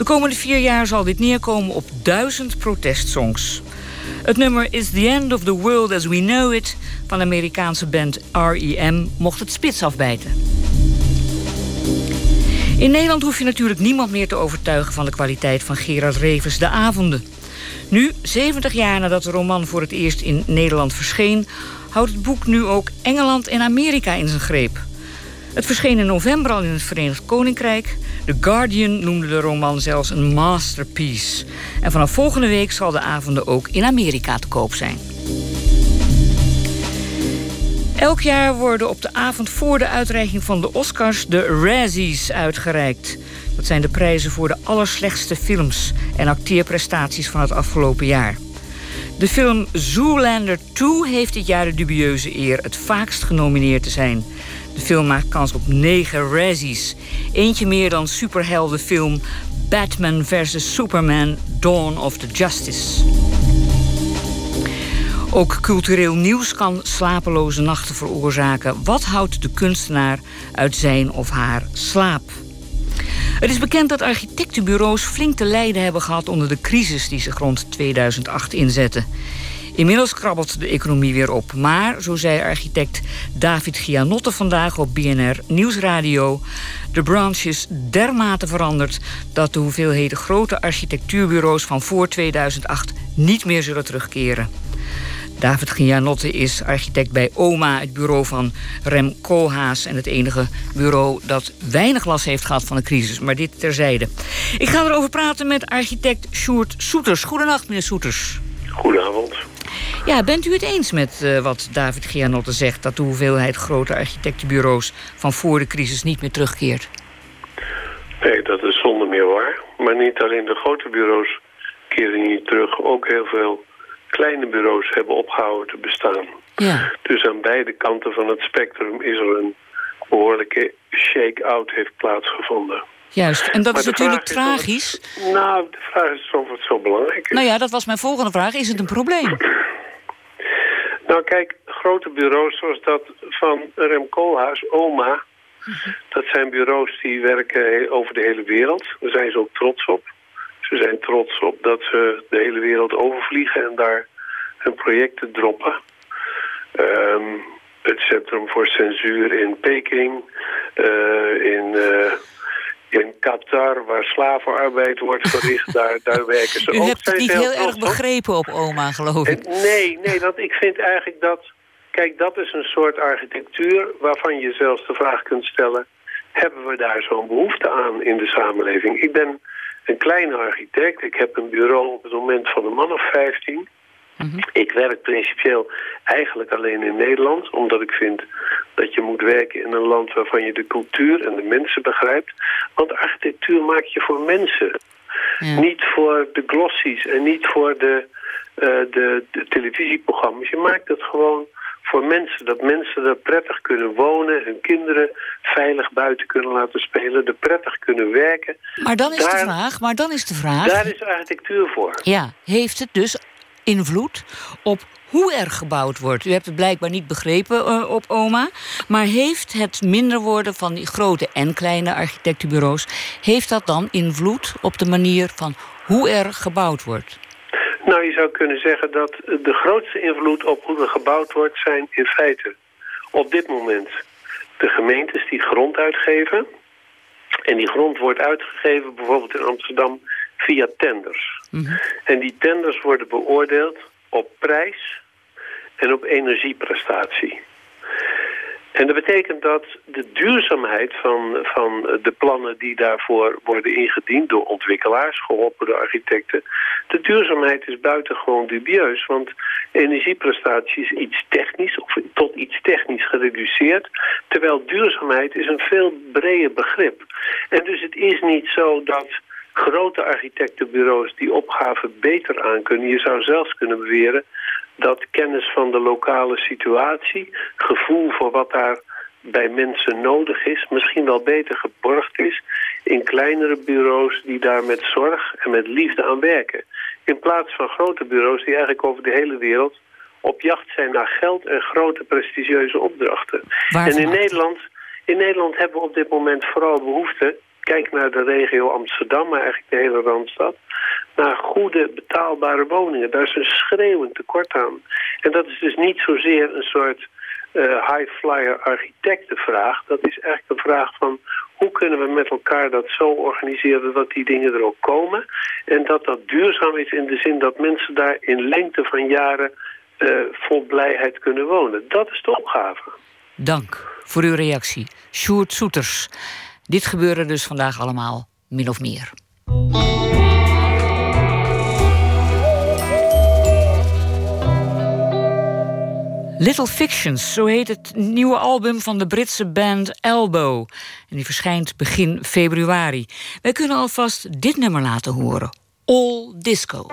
De 0.04 0.10
komende 0.10 0.36
vier 0.36 0.58
jaar 0.58 0.88
zal 0.88 1.04
dit 1.04 1.20
neerkomen 1.20 1.76
op 1.76 1.90
duizend 2.02 2.58
protestsongs. 2.58 3.62
Het 4.24 4.38
nummer 4.38 4.68
Is 4.70 4.90
the 4.90 5.08
End 5.08 5.34
of 5.34 5.44
the 5.44 5.52
World 5.52 5.92
as 5.92 6.06
We 6.06 6.20
Know 6.20 6.54
It 6.54 6.78
van 7.08 7.18
de 7.18 7.24
Amerikaanse 7.24 7.86
band 7.86 8.20
R.E.M. 8.32 9.06
mocht 9.18 9.40
het 9.40 9.52
spits 9.52 9.84
afbijten. 9.84 10.32
In 12.78 12.92
Nederland 12.92 13.22
hoef 13.24 13.38
je 13.38 13.44
natuurlijk 13.44 13.80
niemand 13.80 14.12
meer 14.12 14.28
te 14.28 14.36
overtuigen 14.36 14.94
van 14.94 15.06
de 15.06 15.12
kwaliteit 15.12 15.64
van 15.64 15.76
Gerard 15.76 16.16
Revers 16.16 16.58
De 16.58 16.68
Avonden. 16.68 17.24
Nu, 17.90 18.12
70 18.22 18.74
jaar 18.74 19.00
nadat 19.00 19.24
de 19.24 19.32
roman 19.32 19.66
voor 19.66 19.82
het 19.82 19.92
eerst 19.92 20.22
in 20.22 20.44
Nederland 20.48 20.94
verscheen, 20.94 21.48
houdt 21.90 22.12
het 22.12 22.22
boek 22.22 22.46
nu 22.48 22.64
ook 22.64 22.90
Engeland 23.02 23.48
en 23.48 23.62
Amerika 23.62 24.14
in 24.14 24.28
zijn 24.28 24.40
greep. 24.40 24.80
Het 25.54 25.66
verscheen 25.66 26.00
in 26.00 26.06
november 26.06 26.52
al 26.52 26.64
in 26.64 26.70
het 26.70 26.82
Verenigd 26.82 27.26
Koninkrijk. 27.26 27.98
The 28.26 28.36
Guardian 28.40 29.04
noemde 29.04 29.28
de 29.28 29.40
roman 29.40 29.82
zelfs 29.82 30.10
een 30.10 30.34
masterpiece. 30.34 31.46
En 31.82 31.92
vanaf 31.92 32.12
volgende 32.12 32.48
week 32.48 32.72
zal 32.72 32.92
de 32.92 33.00
avonden 33.00 33.48
ook 33.48 33.68
in 33.68 33.84
Amerika 33.84 34.38
te 34.38 34.48
koop 34.48 34.74
zijn. 34.74 34.98
Elk 37.96 38.22
jaar 38.22 38.56
worden 38.56 38.90
op 38.90 39.02
de 39.02 39.14
avond 39.14 39.50
voor 39.50 39.80
de 39.80 39.88
uitreiking 39.88 40.44
van 40.44 40.62
de 40.62 40.74
Oscars 40.74 41.28
de 41.28 41.62
Razzies 41.64 42.32
uitgereikt. 42.32 43.18
Dat 43.56 43.66
zijn 43.66 43.82
de 43.82 43.90
prijzen 43.90 44.32
voor 44.32 44.48
de 44.48 44.58
allerslechtste 44.64 45.36
films 45.36 45.94
en 46.16 46.28
acteerprestaties 46.28 47.30
van 47.30 47.42
het 47.42 47.52
afgelopen 47.52 48.06
jaar. 48.06 48.38
De 49.18 49.28
film 49.28 49.68
Zoolander 49.72 50.58
2 50.74 51.08
heeft 51.08 51.34
dit 51.34 51.48
jaar 51.48 51.66
de 51.66 51.74
dubieuze 51.74 52.38
eer 52.38 52.58
het 52.58 52.76
vaakst 52.76 53.24
genomineerd 53.24 53.84
te 53.84 53.90
zijn. 53.90 54.24
De 54.74 54.82
film 54.82 55.08
maakt 55.08 55.28
kans 55.28 55.54
op 55.54 55.68
negen 55.68 56.30
Razzies. 56.30 56.96
Eentje 57.32 57.68
meer 57.68 57.90
dan 57.90 58.08
superheldenfilm 58.08 59.22
Batman 59.70 60.26
vs. 60.26 60.74
Superman 60.74 61.38
Dawn 61.60 61.98
of 61.98 62.18
the 62.18 62.28
Justice. 62.28 63.04
Ook 65.30 65.58
cultureel 65.62 66.16
nieuws 66.16 66.54
kan 66.54 66.80
slapeloze 66.84 67.62
nachten 67.62 67.96
veroorzaken. 67.96 68.84
Wat 68.84 69.04
houdt 69.04 69.42
de 69.42 69.50
kunstenaar 69.50 70.20
uit 70.52 70.76
zijn 70.76 71.12
of 71.12 71.30
haar 71.30 71.64
slaap? 71.74 72.32
Het 73.40 73.50
is 73.50 73.58
bekend 73.58 73.90
dat 73.90 74.02
architectenbureaus 74.02 75.04
flink 75.04 75.38
te 75.38 75.46
lijden 75.46 75.84
hebben 75.84 76.02
gehad 76.02 76.30
onder 76.30 76.48
de 76.48 76.62
crisis 76.62 77.10
die 77.10 77.20
zich 77.20 77.38
rond 77.38 77.72
2008 77.72 78.54
inzette. 78.54 79.04
Inmiddels 79.76 80.14
krabbelt 80.14 80.60
de 80.60 80.68
economie 80.68 81.14
weer 81.14 81.32
op. 81.32 81.54
Maar, 81.54 82.02
zo 82.02 82.16
zei 82.16 82.42
architect 82.42 83.02
David 83.34 83.78
Gianotte 83.78 84.32
vandaag 84.32 84.78
op 84.78 84.94
BNR 84.94 85.40
Nieuwsradio... 85.48 86.42
de 86.92 87.04
branche 87.04 87.50
is 87.50 87.68
dermate 87.70 88.48
veranderd... 88.48 89.00
dat 89.34 89.54
de 89.54 89.60
hoeveelheden 89.60 90.18
grote 90.18 90.62
architectuurbureaus 90.62 91.64
van 91.64 91.82
voor 91.82 92.08
2008 92.08 92.94
niet 93.14 93.46
meer 93.46 93.64
zullen 93.64 93.86
terugkeren. 93.86 94.50
David 95.40 95.70
Gianotte 95.70 96.32
is 96.32 96.64
architect 96.64 97.12
bij 97.12 97.30
OMA, 97.34 97.80
het 97.80 97.94
bureau 97.94 98.26
van 98.26 98.52
Rem 98.84 99.22
Koolhaas... 99.22 99.86
en 99.86 99.96
het 99.96 100.06
enige 100.06 100.48
bureau 100.76 101.20
dat 101.26 101.52
weinig 101.72 102.06
last 102.06 102.26
heeft 102.26 102.46
gehad 102.46 102.64
van 102.64 102.78
de 102.78 102.84
crisis. 102.84 103.20
Maar 103.20 103.36
dit 103.36 103.60
terzijde. 103.60 104.08
Ik 104.58 104.70
ga 104.70 104.86
erover 104.86 105.10
praten 105.10 105.48
met 105.48 105.66
architect 105.66 106.28
Sjoerd 106.32 106.74
Soeters. 106.78 107.24
Goedenacht, 107.24 107.68
meneer 107.68 107.84
Soeters. 107.84 108.40
Goedenavond. 108.70 109.53
Ja, 110.06 110.24
bent 110.24 110.46
u 110.46 110.52
het 110.52 110.64
eens 110.64 110.92
met 110.92 111.22
uh, 111.24 111.40
wat 111.40 111.70
David 111.74 112.06
Gianotte 112.06 112.52
zegt... 112.52 112.84
dat 112.84 112.96
de 112.96 113.04
hoeveelheid 113.04 113.56
grote 113.56 113.96
architectenbureaus 113.96 114.94
van 115.16 115.34
voor 115.34 115.60
de 115.60 115.68
crisis 115.68 116.04
niet 116.04 116.22
meer 116.22 116.32
terugkeert? 116.32 116.90
Nee, 118.22 118.42
dat 118.42 118.64
is 118.64 118.80
zonder 118.80 119.08
meer 119.08 119.26
waar. 119.26 119.60
Maar 119.78 119.96
niet 119.96 120.22
alleen 120.22 120.46
de 120.46 120.56
grote 120.56 120.90
bureaus 120.90 121.40
keren 121.88 122.22
niet 122.22 122.46
terug. 122.46 122.82
Ook 122.82 123.08
heel 123.08 123.26
veel 123.26 123.66
kleine 124.10 124.48
bureaus 124.48 124.90
hebben 124.90 125.16
opgehouden 125.16 125.68
te 125.68 125.78
bestaan. 125.82 126.26
Ja. 126.56 126.92
Dus 127.02 127.26
aan 127.26 127.42
beide 127.42 127.72
kanten 127.72 128.12
van 128.12 128.28
het 128.28 128.40
spectrum 128.40 129.02
is 129.02 129.18
er 129.18 129.38
een 129.38 129.56
behoorlijke 130.10 130.74
shake-out 130.90 131.72
heeft 131.72 131.98
plaatsgevonden. 131.98 132.84
Juist, 133.10 133.48
en 133.48 133.64
dat 133.64 133.78
is 133.78 133.86
natuurlijk 133.86 134.24
tragisch. 134.24 135.02
nou, 135.34 135.68
de 135.72 135.78
vraag 135.92 136.12
is 136.12 136.32
of 136.32 136.50
het 136.50 136.64
zo 136.68 136.80
belangrijk 136.80 137.28
is. 137.28 137.36
Nou 137.36 137.48
ja, 137.48 137.58
dat 137.58 137.70
was 137.70 137.86
mijn 137.86 137.98
volgende 137.98 138.32
vraag. 138.32 138.54
Is 138.54 138.68
het 138.68 138.80
een 138.80 138.86
probleem? 138.86 139.38
Nou 141.14 141.26
kijk, 141.26 141.56
grote 141.66 142.10
bureaus 142.10 142.58
zoals 142.58 142.82
dat 142.82 143.02
van 143.18 143.72
Rem 143.76 144.10
Koolhaas, 144.10 144.70
OMA... 144.70 145.24
dat 146.10 146.26
zijn 146.32 146.50
bureaus 146.50 147.00
die 147.02 147.22
werken 147.22 147.92
over 147.92 148.14
de 148.14 148.22
hele 148.22 148.44
wereld. 148.44 148.86
Daar 149.00 149.12
zijn 149.12 149.32
ze 149.32 149.40
ook 149.40 149.54
trots 149.54 149.86
op. 149.86 150.04
Ze 150.62 150.78
zijn 150.78 151.00
trots 151.00 151.40
op 151.40 151.64
dat 151.64 151.82
ze 151.82 152.24
de 152.30 152.38
hele 152.38 152.60
wereld 152.60 152.94
overvliegen 152.94 153.64
en 153.64 153.76
daar 153.76 154.08
hun 154.58 154.74
projecten 154.74 155.32
droppen. 155.32 155.74
Um, 156.80 157.44
het 157.82 158.00
Centrum 158.00 158.50
voor 158.50 158.68
Censuur 158.68 159.34
in 159.34 159.60
Peking, 159.60 160.24
uh, 160.76 161.46
in... 161.56 161.74
Uh, 161.74 162.12
in 162.94 163.14
Qatar, 163.20 163.86
waar 163.86 164.04
slavenarbeid 164.04 165.00
wordt 165.00 165.30
verricht, 165.30 165.74
daar, 165.80 166.00
daar 166.04 166.26
werken 166.26 166.60
ze 166.60 166.72
U 166.72 166.78
ook. 166.78 166.84
U 166.84 166.88
hebt 166.88 167.06
het 167.06 167.18
niet 167.18 167.34
heel, 167.34 167.52
erg 167.52 167.78
begrepen 167.78 168.38
op 168.38 168.48
oma, 168.54 168.92
geloof 168.92 169.28
ik. 169.28 169.48
Nee, 169.48 170.00
nee, 170.04 170.20
dat, 170.20 170.38
ik 170.38 170.52
vind 170.52 170.80
eigenlijk 170.80 171.22
dat... 171.22 171.52
Kijk, 171.92 172.18
dat 172.18 172.38
is 172.38 172.54
een 172.54 172.64
soort 172.64 173.00
architectuur 173.00 173.88
waarvan 174.00 174.40
je 174.40 174.54
zelfs 174.54 174.88
de 174.88 174.94
vraag 174.94 175.22
kunt 175.22 175.46
stellen... 175.46 175.86
hebben 176.32 176.66
we 176.66 176.78
daar 176.78 177.02
zo'n 177.02 177.28
behoefte 177.28 177.70
aan 177.70 178.04
in 178.04 178.18
de 178.18 178.28
samenleving? 178.28 179.02
Ik 179.02 179.12
ben 179.12 179.40
een 179.86 179.98
kleine 179.98 180.36
architect. 180.36 181.04
Ik 181.04 181.16
heb 181.16 181.38
een 181.38 181.50
bureau 181.50 181.88
op 181.88 182.04
het 182.04 182.12
moment 182.12 182.50
van 182.50 182.66
een 182.66 182.74
man 182.74 182.92
of 182.92 183.10
15. 183.12 183.68
Mhm. 184.18 184.40
Ik 184.54 184.72
werk 184.72 185.02
principieel 185.02 185.72
eigenlijk 186.04 186.52
alleen 186.52 186.84
in 186.84 186.96
Nederland, 186.96 187.50
omdat 187.50 187.82
ik 187.82 187.92
vind 187.92 188.22
dat 188.76 188.94
je 188.94 189.02
moet 189.02 189.22
werken 189.22 189.64
in 189.66 189.74
een 189.74 189.88
land 189.88 190.14
waarvan 190.14 190.44
je 190.44 190.54
de 190.54 190.68
cultuur 190.68 191.28
en 191.28 191.36
de 191.36 191.42
mensen 191.42 191.82
begrijpt. 191.82 192.34
Want 192.74 192.94
architectuur 192.94 193.62
maak 193.62 193.84
je 193.84 194.02
voor 194.02 194.20
mensen. 194.20 194.80
Niet 195.40 195.84
voor 195.84 196.28
de 196.34 196.44
glossies 196.48 197.06
en 197.06 197.24
niet 197.24 197.48
voor 197.48 197.78
de, 197.78 198.06
uh, 198.56 198.68
de, 198.68 199.24
de 199.32 199.46
televisieprogramma's. 199.50 200.50
Je 200.50 200.58
maakt 200.58 200.88
het 200.88 201.04
gewoon 201.04 201.46
voor 201.82 202.04
mensen. 202.04 202.46
Dat 202.46 202.62
mensen 202.62 203.06
er 203.06 203.16
prettig 203.16 203.62
kunnen 203.62 203.94
wonen, 203.94 204.44
hun 204.44 204.62
kinderen 204.62 205.10
veilig 205.42 205.92
buiten 205.92 206.28
kunnen 206.28 206.52
laten 206.52 206.80
spelen, 206.80 207.26
er 207.26 207.34
prettig 207.34 207.80
kunnen 207.80 208.12
werken. 208.12 208.58
Maar 208.84 208.96
dan 208.96 209.14
is 209.14 209.26
de 209.26 209.38
vraag, 209.38 209.80
maar 209.80 209.96
dan 209.96 210.12
is 210.12 210.26
de 210.26 210.34
vraag... 210.34 210.68
Daar 210.68 210.88
is 210.88 211.04
architectuur 211.04 211.68
voor. 211.68 212.00
Ja, 212.04 212.34
heeft 212.44 212.80
het 212.80 212.90
dus 212.92 213.18
invloed 213.64 214.24
op 214.64 214.80
hoe 215.10 215.34
er 215.34 215.50
gebouwd 215.50 216.00
wordt. 216.00 216.26
U 216.26 216.32
hebt 216.32 216.46
het 216.46 216.56
blijkbaar 216.56 216.90
niet 216.90 217.08
begrepen 217.08 217.58
uh, 217.58 217.90
op 217.90 218.04
OMA. 218.08 218.50
Maar 218.88 219.06
heeft 219.06 219.54
het 219.54 219.82
minder 219.82 220.20
worden 220.20 220.54
van 220.54 220.74
die 220.74 220.88
grote 220.88 221.28
en 221.34 221.54
kleine 221.54 221.94
architectenbureaus... 221.96 222.88
heeft 223.22 223.50
dat 223.50 223.66
dan 223.66 223.88
invloed 223.92 224.54
op 224.62 224.78
de 224.78 224.86
manier 224.86 225.30
van 225.36 225.54
hoe 225.86 226.10
er 226.10 226.34
gebouwd 226.34 226.84
wordt? 226.84 227.20
Nou, 227.86 228.04
je 228.04 228.12
zou 228.12 228.30
kunnen 228.32 228.60
zeggen 228.60 228.92
dat 228.92 229.16
de 229.26 229.54
grootste 229.54 230.02
invloed 230.02 230.46
op 230.46 230.64
hoe 230.64 230.82
er 230.82 230.90
gebouwd 230.90 231.34
wordt... 231.34 231.58
zijn 231.58 231.88
in 231.92 232.06
feite 232.06 232.56
op 233.12 233.32
dit 233.32 233.48
moment 233.48 233.90
de 234.58 234.68
gemeentes 234.68 235.30
die 235.30 235.42
grond 235.42 235.78
uitgeven. 235.78 236.46
En 237.42 237.58
die 237.58 237.68
grond 237.68 237.98
wordt 237.98 238.20
uitgegeven 238.20 238.96
bijvoorbeeld 238.96 239.36
in 239.36 239.46
Amsterdam 239.46 240.00
via 240.38 240.68
tenders. 240.78 241.33
Mhm. 241.54 241.78
En 242.04 242.20
die 242.20 242.36
tenders 242.40 242.82
worden 242.82 243.08
beoordeeld 243.08 243.78
op 244.10 244.30
prijs 244.40 245.02
en 245.76 245.94
op 245.94 246.04
energieprestatie. 246.04 247.42
En 248.72 248.88
dat 248.88 248.96
betekent 248.96 249.42
dat 249.42 249.66
de 249.86 250.06
duurzaamheid 250.14 250.94
van, 250.94 251.40
van 251.42 252.00
de 252.02 252.12
plannen 252.12 252.58
die 252.58 252.76
daarvoor 252.76 253.40
worden 253.44 253.76
ingediend 253.76 254.30
door 254.30 254.44
ontwikkelaars, 254.44 255.26
geholpen 255.26 255.66
door 255.66 255.80
architecten, 255.80 256.44
de 256.88 257.02
duurzaamheid 257.02 257.68
is 257.68 257.80
buitengewoon 257.80 258.48
dubieus. 258.48 259.06
Want 259.06 259.30
energieprestatie 259.72 260.84
is 260.84 260.92
iets 260.92 261.26
technisch 261.30 261.80
of 261.80 261.94
tot 262.14 262.36
iets 262.36 262.62
technisch 262.62 263.08
gereduceerd, 263.08 263.90
terwijl 264.28 264.66
duurzaamheid 264.66 265.36
is 265.36 265.48
een 265.48 265.60
veel 265.60 265.94
breder 266.14 266.54
begrip. 266.54 267.04
En 267.50 267.64
dus 267.64 267.82
het 267.82 267.96
is 267.96 268.22
niet 268.22 268.48
zo 268.48 268.84
dat 268.84 269.08
grote 269.54 270.04
architectenbureaus 270.04 271.16
die 271.16 271.34
opgave 271.34 271.90
beter 272.00 272.42
aankunnen. 272.42 272.88
Je 272.88 273.00
zou 273.00 273.22
zelfs 273.22 273.54
kunnen 273.54 273.80
beweren 273.80 274.24
dat 274.76 275.06
kennis 275.12 275.52
van 275.54 275.72
de 275.72 275.80
lokale 275.80 276.38
situatie, 276.38 277.30
gevoel 277.56 278.12
voor 278.12 278.32
wat 278.32 278.52
daar 278.52 278.82
bij 279.22 279.50
mensen 279.50 280.02
nodig 280.02 280.46
is, 280.46 280.66
misschien 280.70 281.06
wel 281.06 281.22
beter 281.24 281.58
geborgd 281.58 282.20
is 282.20 282.42
in 282.84 283.04
kleinere 283.04 283.58
bureaus 283.58 284.22
die 284.26 284.40
daar 284.40 284.64
met 284.64 284.82
zorg 284.82 285.36
en 285.36 285.52
met 285.52 285.68
liefde 285.68 286.04
aan 286.04 286.20
werken. 286.20 286.64
In 287.04 287.20
plaats 287.20 287.56
van 287.56 287.68
grote 287.68 288.06
bureaus 288.06 288.40
die 288.40 288.54
eigenlijk 288.54 288.84
over 288.84 289.04
de 289.04 289.12
hele 289.12 289.38
wereld 289.38 289.80
op 290.22 290.42
jacht 290.42 290.70
zijn 290.76 290.92
naar 290.92 291.08
geld 291.08 291.46
en 291.46 291.62
grote 291.62 292.04
prestigieuze 292.04 292.80
opdrachten. 292.80 293.42
en 293.70 293.98
in 293.98 294.10
Nederland, 294.10 294.58
in 295.06 295.18
Nederland 295.18 295.58
hebben 295.58 295.78
we 295.78 295.88
op 295.88 295.94
dit 295.94 296.10
moment 296.10 296.46
vooral 296.46 296.78
behoefte 296.78 297.36
kijk 297.64 297.92
naar 297.92 298.12
de 298.12 298.24
regio 298.24 298.70
Amsterdam, 298.70 299.30
maar 299.30 299.42
eigenlijk 299.42 299.70
de 299.70 299.78
hele 299.78 300.02
Randstad... 300.02 300.56
naar 301.16 301.36
goede 301.36 301.92
betaalbare 301.96 302.66
woningen. 302.68 303.12
Daar 303.12 303.24
is 303.24 303.36
een 303.36 303.44
schreeuwend 303.44 304.16
tekort 304.16 304.54
aan. 304.54 304.82
En 305.20 305.32
dat 305.32 305.46
is 305.48 305.60
dus 305.60 305.76
niet 305.76 306.00
zozeer 306.00 306.56
een 306.56 306.64
soort 306.64 307.08
uh, 307.54 307.64
high-flyer 307.64 308.60
architectenvraag. 308.60 309.84
Dat 309.88 310.00
is 310.02 310.20
eigenlijk 310.20 310.50
een 310.50 310.72
vraag 310.72 310.98
van 310.98 311.20
hoe 311.54 311.72
kunnen 311.72 312.00
we 312.00 312.08
met 312.08 312.30
elkaar 312.30 312.70
dat 312.70 312.86
zo 312.88 313.10
organiseren 313.10 313.94
dat 313.94 314.10
die 314.10 314.26
dingen 314.26 314.54
er 314.54 314.64
ook 314.64 314.80
komen. 314.80 315.26
En 315.66 315.84
dat 315.86 316.04
dat 316.06 316.28
duurzaam 316.28 316.78
is 316.78 316.92
in 316.92 317.06
de 317.06 317.18
zin 317.18 317.40
dat 317.40 317.60
mensen 317.60 317.94
daar 317.94 318.18
in 318.20 318.48
lengte 318.48 318.84
van 318.84 319.08
jaren 319.08 319.52
uh, 320.00 320.10
vol 320.32 320.66
blijheid 320.66 321.20
kunnen 321.20 321.46
wonen. 321.46 321.84
Dat 321.88 322.12
is 322.12 322.22
de 322.22 322.38
opgave. 322.38 322.92
Dank 323.36 324.02
voor 324.04 324.24
uw 324.24 324.36
reactie. 324.36 324.88
Sjoerd 325.12 325.54
Soeters. 325.54 326.10
Dit 326.64 326.86
gebeurde 326.86 327.26
dus 327.26 327.44
vandaag 327.44 327.80
allemaal 327.80 328.28
min 328.48 328.70
of 328.70 328.80
meer. 328.80 329.14
Little 336.38 336.68
Fictions, 336.68 337.34
zo 337.34 337.46
heet 337.46 337.68
het 337.68 337.96
nieuwe 337.96 338.38
album 338.38 338.80
van 338.80 338.98
de 338.98 339.08
Britse 339.08 339.46
band 339.46 340.02
Elbow. 340.02 340.66
En 341.10 341.16
die 341.16 341.26
verschijnt 341.26 341.78
begin 341.78 342.24
februari. 342.24 343.06
Wij 343.42 343.52
kunnen 343.52 343.78
alvast 343.78 344.42
dit 344.42 344.58
nummer 344.58 344.82
laten 344.82 345.14
horen: 345.14 345.58
All 345.86 346.34
Disco. 346.38 346.88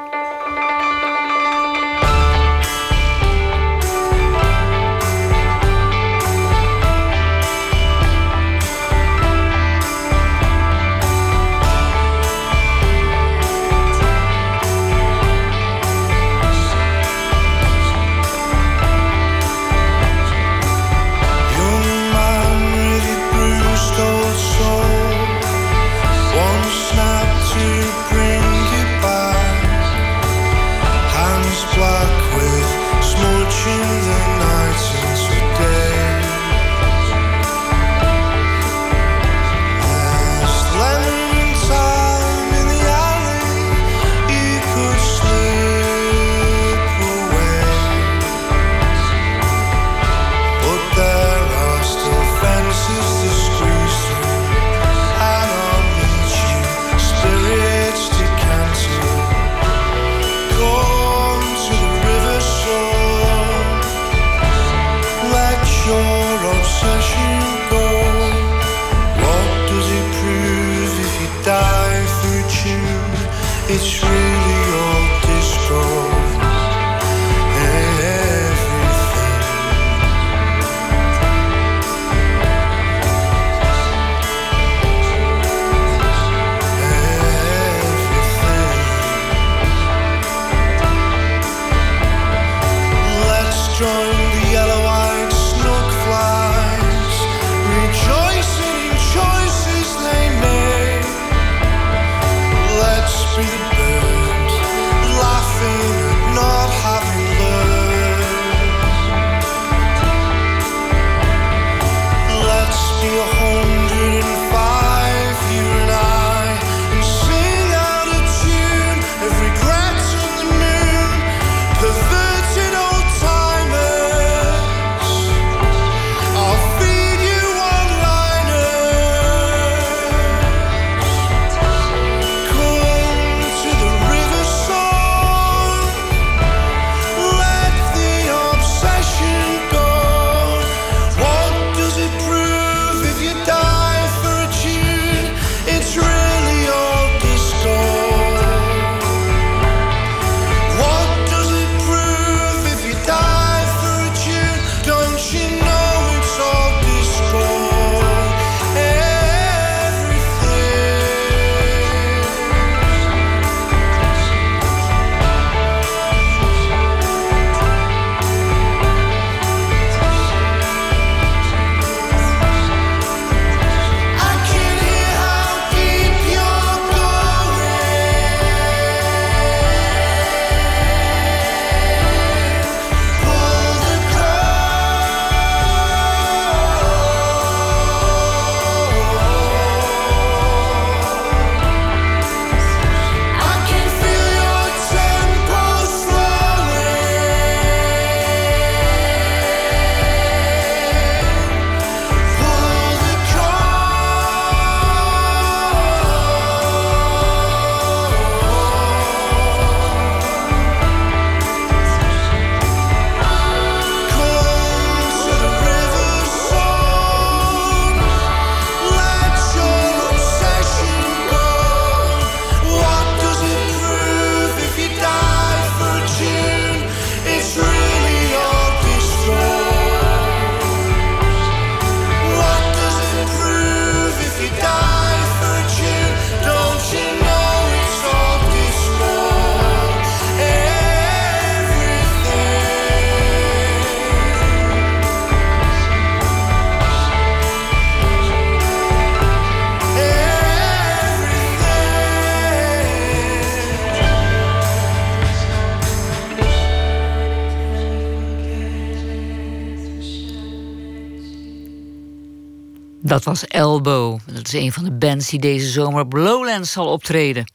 Dat 263.10 263.24
was 263.24 263.46
Elbow. 263.46 264.18
Dat 264.26 264.46
is 264.46 264.52
een 264.52 264.72
van 264.72 264.84
de 264.84 264.92
bands 264.92 265.28
die 265.28 265.40
deze 265.40 265.66
zomer 265.66 266.00
op 266.00 266.12
Lowlands 266.12 266.72
zal 266.72 266.86
optreden. 266.86 267.50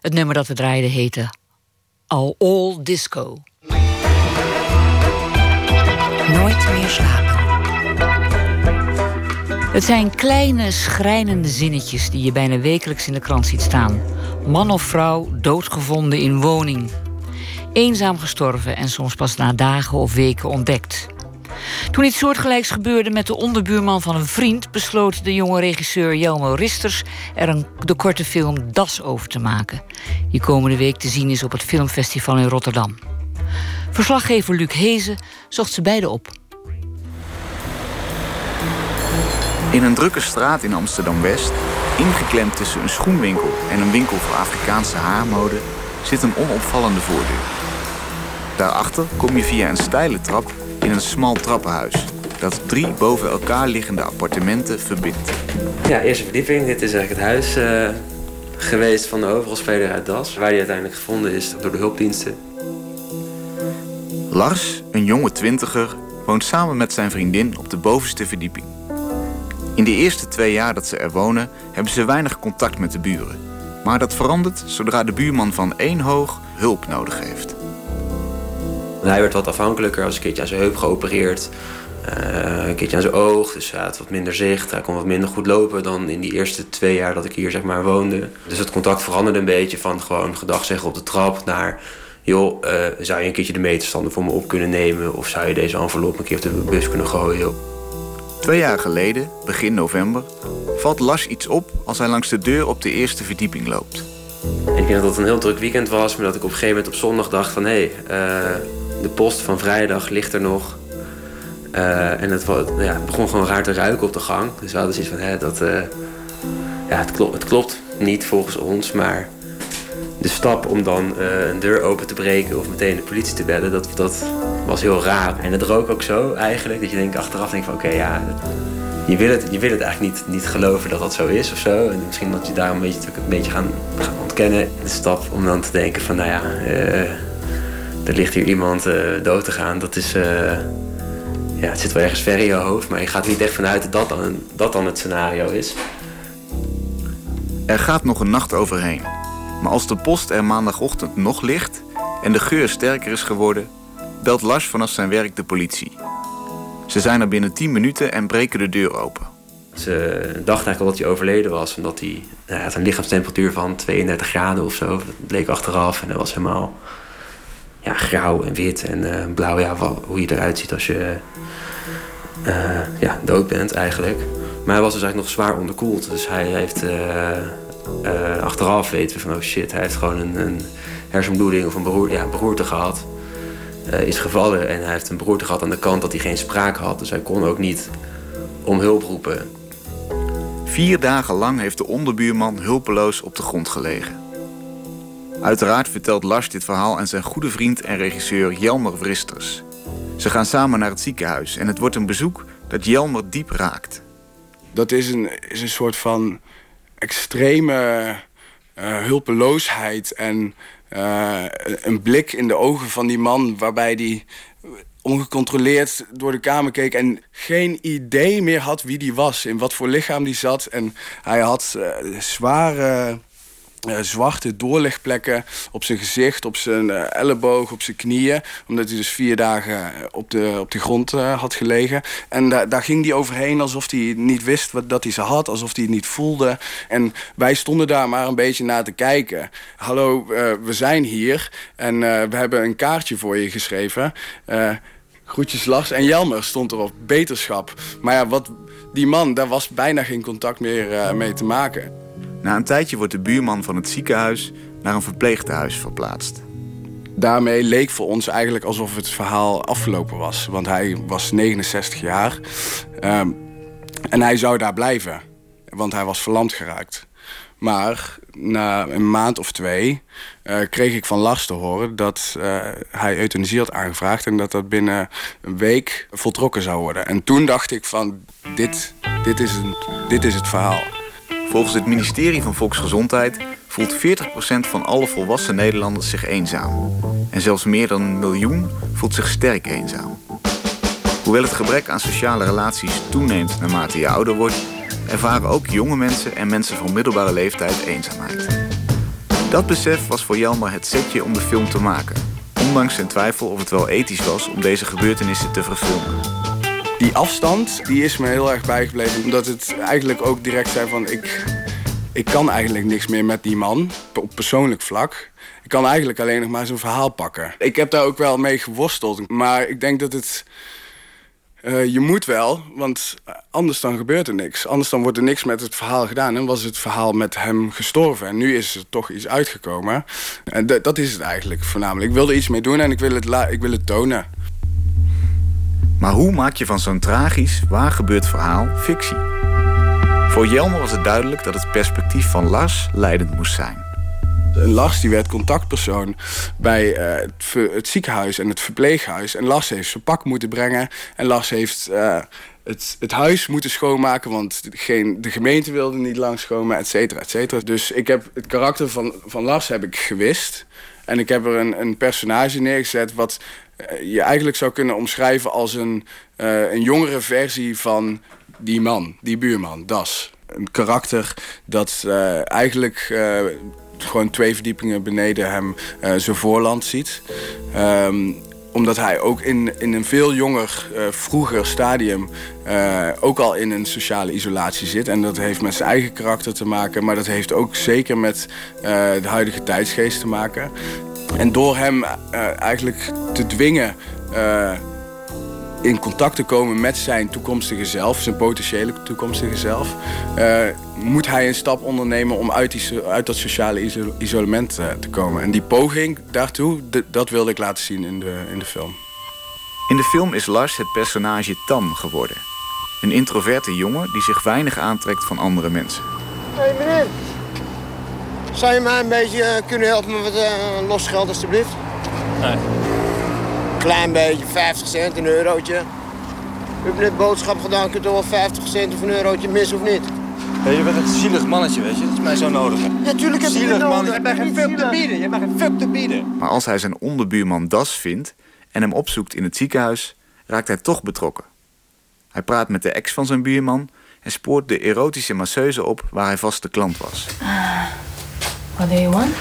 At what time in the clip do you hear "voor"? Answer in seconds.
44.16-44.36, 94.12-94.24, 219.74-219.88, 243.16-243.36, 257.90-258.06, 300.24-300.38, 340.28-340.46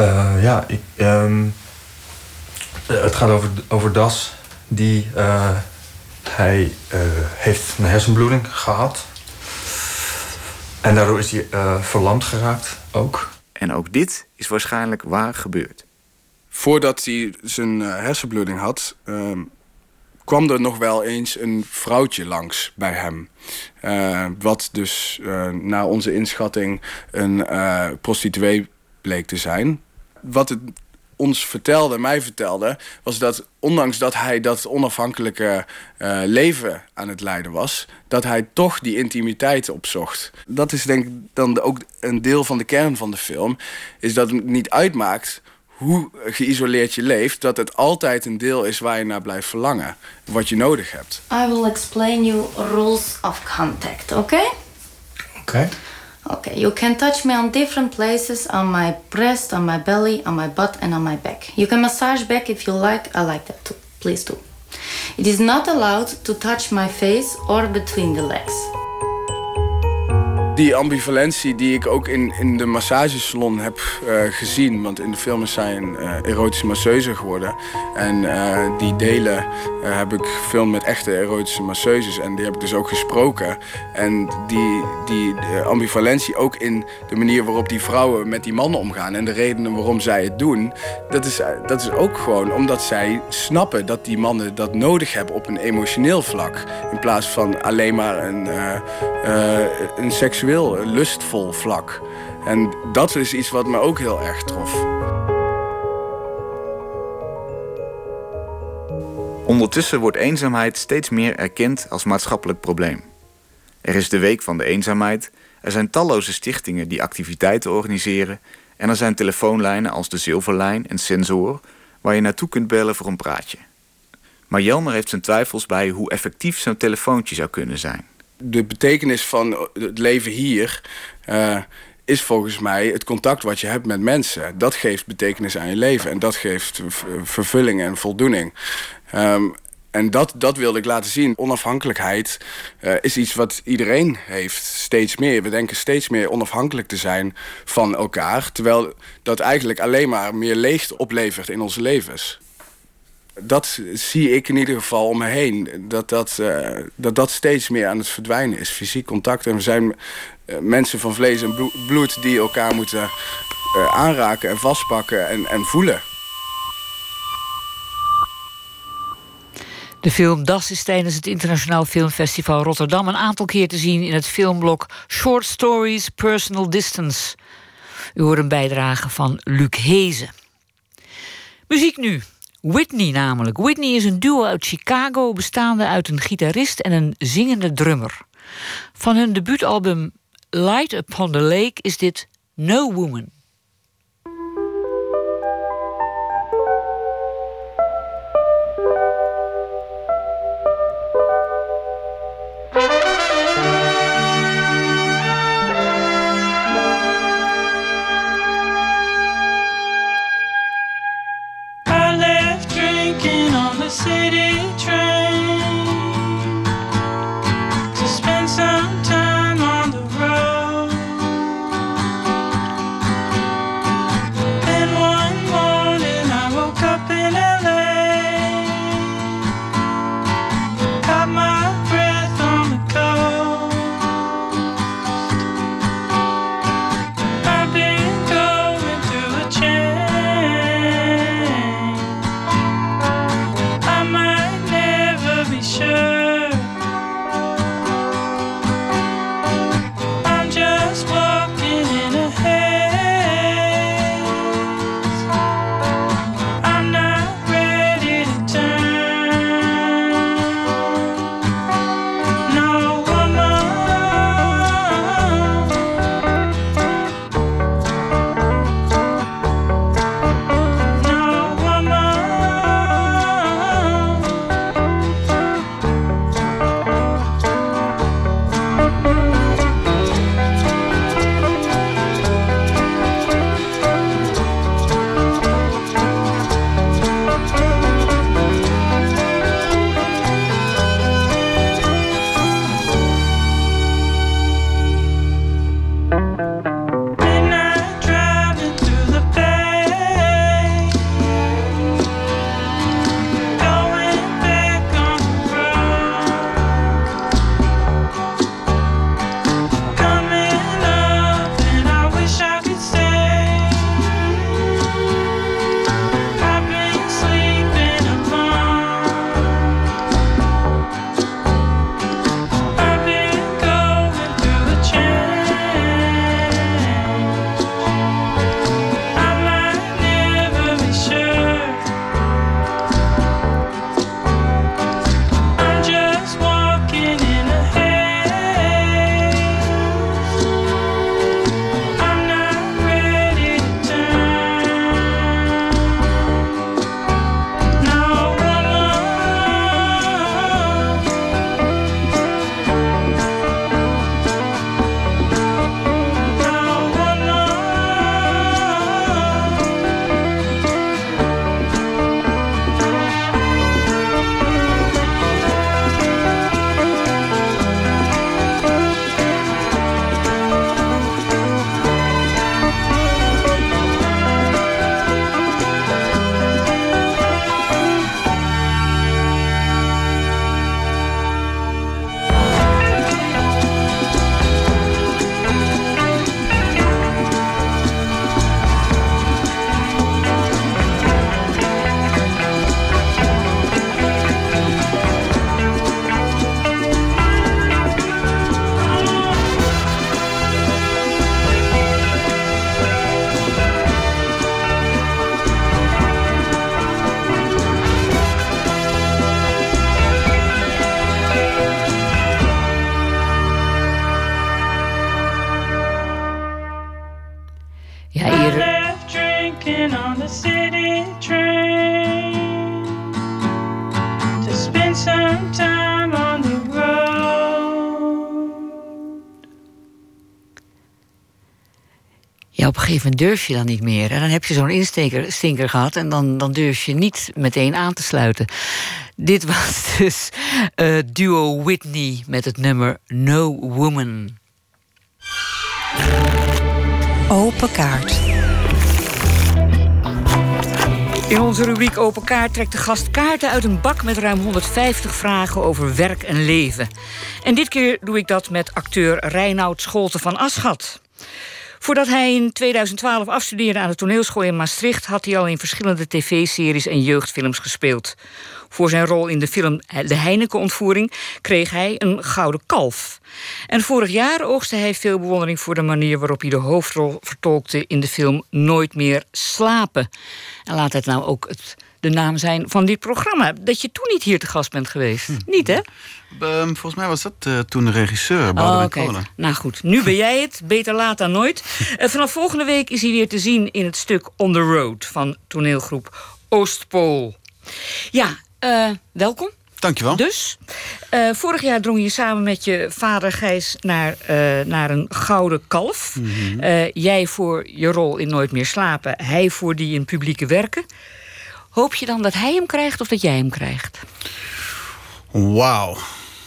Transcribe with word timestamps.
Uh, 0.00 0.42
ja, 0.42 0.64
ik... 0.66 0.80
Um... 0.96 1.54
Eh, 2.86 3.02
het 3.02 3.14
gaat 3.14 3.30
over, 3.30 3.48
over 3.68 3.92
Das. 3.92 4.34
Die, 4.68 5.10
uh, 5.16 5.50
hij 6.22 6.72
uh, 6.94 7.00
heeft 7.34 7.78
een 7.78 7.84
hersenbloeding 7.84 8.56
gehad. 8.56 9.06
En 10.80 10.94
daardoor 10.94 11.18
is 11.18 11.30
hij 11.30 11.46
uh, 11.54 11.82
verlamd 11.82 12.24
geraakt 12.24 12.78
ook. 12.90 13.30
En 13.52 13.72
ook 13.72 13.92
dit 13.92 14.26
is 14.34 14.48
waarschijnlijk 14.48 15.02
waar 15.02 15.34
gebeurd. 15.34 15.84
Voordat 16.48 17.04
hij 17.04 17.34
zijn 17.42 17.80
hersenbloeding 17.80 18.58
had, 18.58 18.96
ehm, 19.04 19.42
kwam 20.30 20.50
er 20.50 20.60
nog 20.60 20.78
wel 20.78 21.04
eens 21.04 21.40
een 21.40 21.64
vrouwtje 21.68 22.26
langs 22.26 22.72
bij 22.74 22.92
hem. 22.92 23.28
wat 24.38 24.68
dus 24.72 25.20
naar 25.52 25.86
onze 25.86 26.14
inschatting 26.14 26.80
een 27.10 27.46
prostituee 28.00 28.68
bleek 29.00 29.26
te 29.26 29.36
zijn. 29.36 29.80
Wat 30.20 30.48
het 30.48 30.58
ons 31.20 31.46
vertelde, 31.46 31.98
mij 31.98 32.22
vertelde, 32.22 32.78
was 33.02 33.18
dat 33.18 33.46
ondanks 33.58 33.98
dat 33.98 34.14
hij 34.14 34.40
dat 34.40 34.66
onafhankelijke 34.66 35.66
uh, 35.98 36.20
leven 36.24 36.82
aan 36.94 37.08
het 37.08 37.20
leiden 37.20 37.52
was, 37.52 37.86
dat 38.08 38.24
hij 38.24 38.48
toch 38.52 38.78
die 38.78 38.96
intimiteit 38.96 39.68
opzocht. 39.68 40.30
Dat 40.46 40.72
is 40.72 40.82
denk 40.82 41.06
ik 41.06 41.12
dan 41.32 41.60
ook 41.60 41.78
een 42.00 42.22
deel 42.22 42.44
van 42.44 42.58
de 42.58 42.64
kern 42.64 42.96
van 42.96 43.10
de 43.10 43.16
film, 43.16 43.56
is 43.98 44.14
dat 44.14 44.30
het 44.30 44.44
niet 44.44 44.70
uitmaakt 44.70 45.42
hoe 45.80 46.10
geïsoleerd 46.24 46.94
je 46.94 47.02
leeft, 47.02 47.40
dat 47.40 47.56
het 47.56 47.76
altijd 47.76 48.26
een 48.26 48.38
deel 48.38 48.64
is 48.64 48.78
waar 48.78 48.98
je 48.98 49.04
naar 49.04 49.22
blijft 49.22 49.48
verlangen, 49.48 49.96
wat 50.24 50.48
je 50.48 50.56
nodig 50.56 50.92
hebt. 50.92 51.22
I 51.32 51.46
will 51.46 51.64
explain 51.64 52.24
you 52.24 52.44
rules 52.56 53.18
of 53.22 53.56
contact, 53.56 54.12
okay? 54.12 54.46
Oké. 54.46 55.40
Okay. 55.40 55.68
Okay, 56.22 56.58
you 56.58 56.72
can 56.72 56.96
touch 56.96 57.24
me 57.24 57.32
on 57.38 57.50
different 57.50 57.96
places 57.96 58.46
on 58.46 58.70
my 58.70 58.94
breast, 59.08 59.52
on 59.52 59.64
my 59.64 59.82
belly, 59.82 60.20
on 60.24 60.34
my 60.34 60.48
butt, 60.48 60.78
and 60.80 60.92
on 60.92 61.02
my 61.02 61.16
back. 61.22 61.42
You 61.54 61.66
can 61.66 61.80
massage 61.80 62.26
back 62.26 62.48
if 62.48 62.66
you 62.66 62.76
like. 62.76 63.08
I 63.14 63.24
like 63.24 63.44
that 63.46 63.64
too. 63.64 63.76
Please 63.98 64.24
do. 64.24 64.36
It 65.16 65.26
is 65.26 65.38
not 65.38 65.68
allowed 65.68 66.08
to 66.22 66.34
touch 66.34 66.70
my 66.70 66.88
face 66.88 67.36
or 67.48 67.66
between 67.66 68.14
the 68.14 68.22
legs. 68.22 68.52
Die 70.60 70.76
ambivalentie 70.76 71.54
die 71.54 71.74
ik 71.74 71.86
ook 71.86 72.08
in, 72.08 72.32
in 72.38 72.56
de 72.56 72.66
massagesalon 72.66 73.58
heb 73.58 73.80
uh, 74.04 74.20
gezien. 74.30 74.82
Want 74.82 75.00
in 75.00 75.10
de 75.10 75.16
film 75.16 75.42
is 75.42 75.52
zij 75.52 75.76
een 75.76 75.96
uh, 75.98 76.14
erotische 76.22 76.66
masseuse 76.66 77.14
geworden. 77.14 77.54
En 77.94 78.22
uh, 78.22 78.78
die 78.78 78.96
delen 78.96 79.44
heb 79.82 80.12
ik 80.12 80.24
gefilmd 80.24 80.72
met 80.72 80.84
echte 80.84 81.16
erotische 81.16 81.62
masseuses. 81.62 82.18
En 82.18 82.34
die 82.34 82.44
heb 82.44 82.54
ik 82.54 82.60
dus 82.60 82.74
ook 82.74 82.88
gesproken. 82.88 83.58
En 83.92 84.28
die, 84.46 84.84
die 85.06 85.34
ambivalentie 85.64 86.36
ook 86.36 86.56
in 86.56 86.84
de 87.08 87.16
manier 87.16 87.44
waarop 87.44 87.68
die 87.68 87.82
vrouwen 87.82 88.28
met 88.28 88.44
die 88.44 88.52
mannen 88.52 88.80
omgaan. 88.80 89.14
En 89.14 89.24
de 89.24 89.32
redenen 89.32 89.74
waarom 89.74 90.00
zij 90.00 90.24
het 90.24 90.38
doen. 90.38 90.72
Dat 91.10 91.24
is, 91.24 91.40
dat 91.66 91.80
is 91.80 91.90
ook 91.90 92.18
gewoon 92.18 92.52
omdat 92.52 92.82
zij 92.82 93.20
snappen 93.28 93.86
dat 93.86 94.04
die 94.04 94.18
mannen 94.18 94.54
dat 94.54 94.74
nodig 94.74 95.12
hebben 95.12 95.34
op 95.34 95.46
een 95.46 95.56
emotioneel 95.56 96.22
vlak. 96.22 96.64
In 96.92 96.98
plaats 96.98 97.28
van 97.28 97.62
alleen 97.62 97.94
maar 97.94 98.24
een, 98.24 98.48
een 99.96 100.10
seksueel 100.10 100.49
een 100.58 100.92
lustvol 100.92 101.52
vlak. 101.52 102.00
En 102.44 102.74
dat 102.92 103.16
is 103.16 103.34
iets 103.34 103.50
wat 103.50 103.66
me 103.66 103.78
ook 103.78 103.98
heel 103.98 104.20
erg 104.20 104.42
trof. 104.42 104.74
Ondertussen 109.46 110.00
wordt 110.00 110.16
eenzaamheid 110.16 110.76
steeds 110.76 111.08
meer 111.08 111.36
erkend 111.36 111.86
als 111.90 112.04
maatschappelijk 112.04 112.60
probleem. 112.60 113.02
Er 113.80 113.94
is 113.94 114.08
de 114.08 114.18
Week 114.18 114.42
van 114.42 114.58
de 114.58 114.64
Eenzaamheid, 114.64 115.30
er 115.60 115.72
zijn 115.72 115.90
talloze 115.90 116.32
stichtingen 116.32 116.88
die 116.88 117.02
activiteiten 117.02 117.70
organiseren 117.70 118.40
en 118.76 118.88
er 118.88 118.96
zijn 118.96 119.14
telefoonlijnen 119.14 119.90
als 119.90 120.08
de 120.08 120.16
Zilverlijn 120.16 120.86
en 120.88 120.98
Sensor 120.98 121.60
waar 122.00 122.14
je 122.14 122.20
naartoe 122.20 122.48
kunt 122.48 122.68
bellen 122.68 122.94
voor 122.94 123.06
een 123.06 123.16
praatje. 123.16 123.58
Maar 124.48 124.60
Jelmer 124.60 124.92
heeft 124.92 125.08
zijn 125.08 125.20
twijfels 125.20 125.66
bij 125.66 125.88
hoe 125.88 126.10
effectief 126.10 126.58
zo'n 126.58 126.76
telefoontje 126.76 127.34
zou 127.34 127.48
kunnen 127.48 127.78
zijn 127.78 128.08
de 128.42 128.64
betekenis 128.64 129.22
van 129.22 129.68
het 129.72 129.98
leven 129.98 130.32
hier 130.32 130.80
uh, 131.28 131.62
is 132.04 132.22
volgens 132.22 132.58
mij 132.58 132.86
het 132.86 133.04
contact 133.04 133.42
wat 133.42 133.60
je 133.60 133.66
hebt 133.66 133.86
met 133.86 134.00
mensen. 134.00 134.58
Dat 134.58 134.74
geeft 134.74 135.06
betekenis 135.06 135.58
aan 135.58 135.68
je 135.68 135.76
leven 135.76 136.10
en 136.10 136.18
dat 136.18 136.36
geeft 136.36 136.80
vervulling 137.22 137.82
en 137.82 137.96
voldoening. 137.96 138.52
Um, 139.14 139.54
En 139.90 140.10
dat, 140.10 140.32
dat 140.36 140.56
wilde 140.56 140.78
ik 140.78 140.84
laten 140.84 141.10
zien. 141.10 141.38
Onafhankelijkheid 141.38 142.38
uh, 142.80 142.94
is 143.00 143.16
iets 143.16 143.34
wat 143.34 143.60
iedereen 143.64 144.16
heeft, 144.26 144.64
steeds 144.64 145.16
meer. 145.16 145.42
We 145.42 145.50
denken 145.50 145.76
steeds 145.76 146.08
meer 146.08 146.30
onafhankelijk 146.30 146.88
te 146.88 146.96
zijn 146.96 147.36
van 147.64 147.96
elkaar. 147.96 148.52
Terwijl 148.52 148.94
dat 149.22 149.40
eigenlijk 149.40 149.80
alleen 149.80 150.08
maar 150.08 150.34
meer 150.34 150.54
leegte 150.54 150.98
oplevert 150.98 151.48
in 151.48 151.60
onze 151.60 151.80
levens. 151.80 152.38
Dat 153.40 153.80
zie 153.94 154.30
ik 154.30 154.48
in 154.48 154.56
ieder 154.56 154.74
geval 154.74 155.06
om 155.06 155.18
me 155.18 155.26
heen. 155.26 155.68
Dat 155.88 156.08
dat, 156.08 156.36
uh, 156.40 156.78
dat, 156.94 157.14
dat 157.14 157.30
steeds 157.30 157.68
meer 157.68 157.86
aan 157.86 157.98
het 157.98 158.08
verdwijnen 158.08 158.58
is. 158.58 158.70
Fysiek 158.70 159.06
contact. 159.06 159.46
En 159.46 159.54
we 159.54 159.60
zijn 159.60 159.94
uh, 160.46 160.58
mensen 160.58 160.98
van 160.98 161.14
vlees 161.14 161.42
en 161.42 161.70
bloed 161.86 162.22
die 162.22 162.38
elkaar 162.38 162.74
moeten 162.74 163.10
aanraken 163.90 164.50
en 164.50 164.58
vastpakken 164.58 165.28
en, 165.28 165.46
en 165.46 165.60
voelen. 165.60 166.02
De 170.00 170.10
film 170.10 170.44
Das 170.44 170.70
is 170.70 170.82
tijdens 170.82 171.14
het 171.14 171.26
Internationaal 171.26 171.84
Filmfestival 171.84 172.62
Rotterdam 172.62 173.08
een 173.08 173.16
aantal 173.16 173.46
keer 173.46 173.68
te 173.68 173.76
zien 173.76 174.02
in 174.02 174.14
het 174.14 174.26
filmblok 174.26 174.86
Short 175.08 175.44
Stories 175.44 176.08
Personal 176.08 176.70
Distance. 176.70 177.36
U 178.14 178.22
hoort 178.22 178.38
een 178.38 178.48
bijdrage 178.48 179.08
van 179.08 179.40
Luc 179.44 179.76
Hezen. 179.76 180.30
Muziek 181.68 181.96
nu. 181.96 182.22
Whitney 182.60 183.10
namelijk. 183.10 183.56
Whitney 183.56 183.94
is 183.94 184.04
een 184.04 184.18
duo 184.18 184.44
uit 184.44 184.64
Chicago 184.64 185.32
bestaande 185.32 185.86
uit 185.86 186.08
een 186.08 186.20
gitarist 186.20 186.80
en 186.80 186.92
een 186.92 187.14
zingende 187.18 187.72
drummer. 187.72 188.20
Van 188.92 189.16
hun 189.16 189.32
debuutalbum 189.32 190.12
Light 190.50 190.92
Upon 190.92 191.32
the 191.32 191.40
Lake 191.40 191.74
is 191.74 191.96
dit 191.96 192.28
No 192.54 192.92
Woman. 192.92 193.39
Gegeven 433.18 433.26
moment 433.26 433.38
durf 433.38 433.46
je 433.46 433.54
dan 433.54 433.66
niet 433.66 433.82
meer. 433.82 434.10
En 434.10 434.20
dan 434.20 434.30
heb 434.30 434.44
je 434.44 434.54
zo'n 434.54 434.70
instinker 435.26 435.68
gehad 435.68 435.96
en 435.96 436.08
dan, 436.08 436.38
dan 436.38 436.52
durf 436.52 436.84
je 436.84 436.94
niet 436.94 437.30
meteen 437.34 437.74
aan 437.74 437.92
te 437.92 438.02
sluiten. 438.02 438.46
Dit 439.16 439.44
was 439.44 439.96
dus 439.98 440.28
uh, 440.76 440.98
duo 441.12 441.62
Whitney 441.62 442.24
met 442.26 442.44
het 442.44 442.56
nummer 442.56 442.98
No 443.06 443.58
Woman. 443.58 444.38
Open 447.28 447.70
kaart. 447.72 448.18
In 451.28 451.40
onze 451.40 451.64
rubriek 451.64 451.98
Open 451.98 452.24
Kaart 452.24 452.54
trekt 452.54 452.72
de 452.72 452.78
gast 452.78 453.10
kaarten 453.10 453.50
uit 453.50 453.64
een 453.64 453.80
bak 453.80 454.02
met 454.02 454.18
ruim 454.18 454.40
150 454.40 455.14
vragen 455.14 455.62
over 455.62 455.96
werk 455.96 456.22
en 456.22 456.44
leven. 456.44 456.88
En 457.42 457.54
dit 457.54 457.68
keer 457.68 457.98
doe 458.00 458.18
ik 458.18 458.26
dat 458.26 458.50
met 458.50 458.74
acteur 458.74 459.26
Reinoud 459.26 459.80
Scholten 459.80 460.20
van 460.20 460.36
Aschat. 460.36 461.00
Voordat 461.82 462.06
hij 462.06 462.34
in 462.34 462.52
2012 462.52 463.28
afstudeerde 463.28 463.78
aan 463.78 463.88
de 463.88 463.94
toneelschool 463.94 464.42
in 464.42 464.56
Maastricht, 464.56 465.06
had 465.06 465.24
hij 465.24 465.38
al 465.38 465.46
in 465.46 465.58
verschillende 465.58 466.06
tv-series 466.06 466.86
en 466.86 467.02
jeugdfilms 467.02 467.58
gespeeld. 467.58 468.14
Voor 468.68 468.90
zijn 468.90 469.06
rol 469.06 469.26
in 469.26 469.38
de 469.38 469.46
film 469.46 469.80
De 470.06 470.14
Heineken-ontvoering 470.14 471.12
kreeg 471.40 471.70
hij 471.70 471.94
een 471.98 472.24
gouden 472.24 472.60
kalf. 472.66 473.20
En 473.66 473.80
vorig 473.80 474.10
jaar 474.10 474.42
oogste 474.42 474.76
hij 474.76 474.94
veel 474.94 475.18
bewondering 475.18 475.60
voor 475.60 475.74
de 475.74 475.82
manier 475.82 476.18
waarop 476.18 476.40
hij 476.40 476.50
de 476.50 476.56
hoofdrol 476.56 477.18
vertolkte 477.20 477.84
in 477.86 478.00
de 478.00 478.08
film 478.08 478.44
Nooit 478.50 478.94
meer 478.94 479.24
slapen. 479.32 480.08
En 480.64 480.74
laat 480.74 480.92
het 480.92 481.06
nou 481.06 481.24
ook 481.24 481.48
het, 481.48 481.76
de 482.00 482.10
naam 482.10 482.36
zijn 482.36 482.64
van 482.68 482.84
dit 482.84 482.98
programma. 482.98 483.52
Dat 483.60 483.80
je 483.80 483.92
toen 483.92 484.06
niet 484.12 484.22
hier 484.22 484.38
te 484.38 484.46
gast 484.46 484.70
bent 484.70 484.88
geweest. 484.88 485.26
Hm. 485.26 485.32
Niet, 485.46 485.66
hè? 485.66 485.80
Ehm, 486.40 486.66
volgens 486.66 486.94
mij 486.94 487.08
was 487.08 487.22
dat 487.22 487.32
uh, 487.46 487.58
toen 487.58 487.84
de 487.84 487.90
regisseur, 487.90 488.54
Boudewijn 488.54 489.08
oh, 489.08 489.14
okay. 489.14 489.24
Nou 489.36 489.54
goed, 489.54 489.82
nu 489.82 490.02
ben 490.08 490.16
jij 490.16 490.40
het. 490.40 490.60
Beter 490.64 490.94
laat 490.94 491.18
dan 491.18 491.30
nooit. 491.30 491.64
Uh, 491.98 492.08
vanaf 492.08 492.32
volgende 492.32 492.64
week 492.64 492.90
is 492.90 493.02
hij 493.02 493.10
weer 493.10 493.28
te 493.28 493.38
zien 493.38 493.70
in 493.70 493.84
het 493.84 493.96
stuk 493.96 494.28
On 494.36 494.52
the 494.52 494.60
Road 494.60 495.06
van 495.06 495.36
toneelgroep 495.46 496.38
Oostpool. 496.48 497.36
Ja, 498.10 498.38
uh, 498.60 498.90
welkom. 499.12 499.50
Dankjewel. 499.80 500.16
Dus, 500.16 500.58
uh, 501.14 501.30
vorig 501.32 501.62
jaar 501.62 501.80
drong 501.80 502.02
je 502.02 502.08
samen 502.08 502.42
met 502.42 502.64
je 502.64 502.86
vader 502.90 503.32
Gijs 503.32 503.76
naar, 503.80 504.16
uh, 504.30 504.66
naar 504.66 504.90
een 504.90 505.06
gouden 505.08 505.62
kalf. 505.66 506.16
Mm 506.16 506.24
-hmm. 506.24 506.62
uh, 506.64 506.90
jij 506.92 507.26
voor 507.26 507.68
je 507.70 507.92
rol 507.92 508.16
in 508.16 508.28
Nooit 508.28 508.52
meer 508.52 508.66
slapen, 508.66 509.14
hij 509.24 509.50
voor 509.50 509.76
die 509.76 509.94
in 509.94 510.04
publieke 510.04 510.46
werken. 510.46 510.84
Hoop 511.70 511.94
je 511.94 512.06
dan 512.06 512.22
dat 512.22 512.34
hij 512.34 512.54
hem 512.54 512.66
krijgt 512.66 513.00
of 513.00 513.08
dat 513.08 513.20
jij 513.20 513.36
hem 513.36 513.50
krijgt? 513.50 513.98
Wauw, 515.30 515.96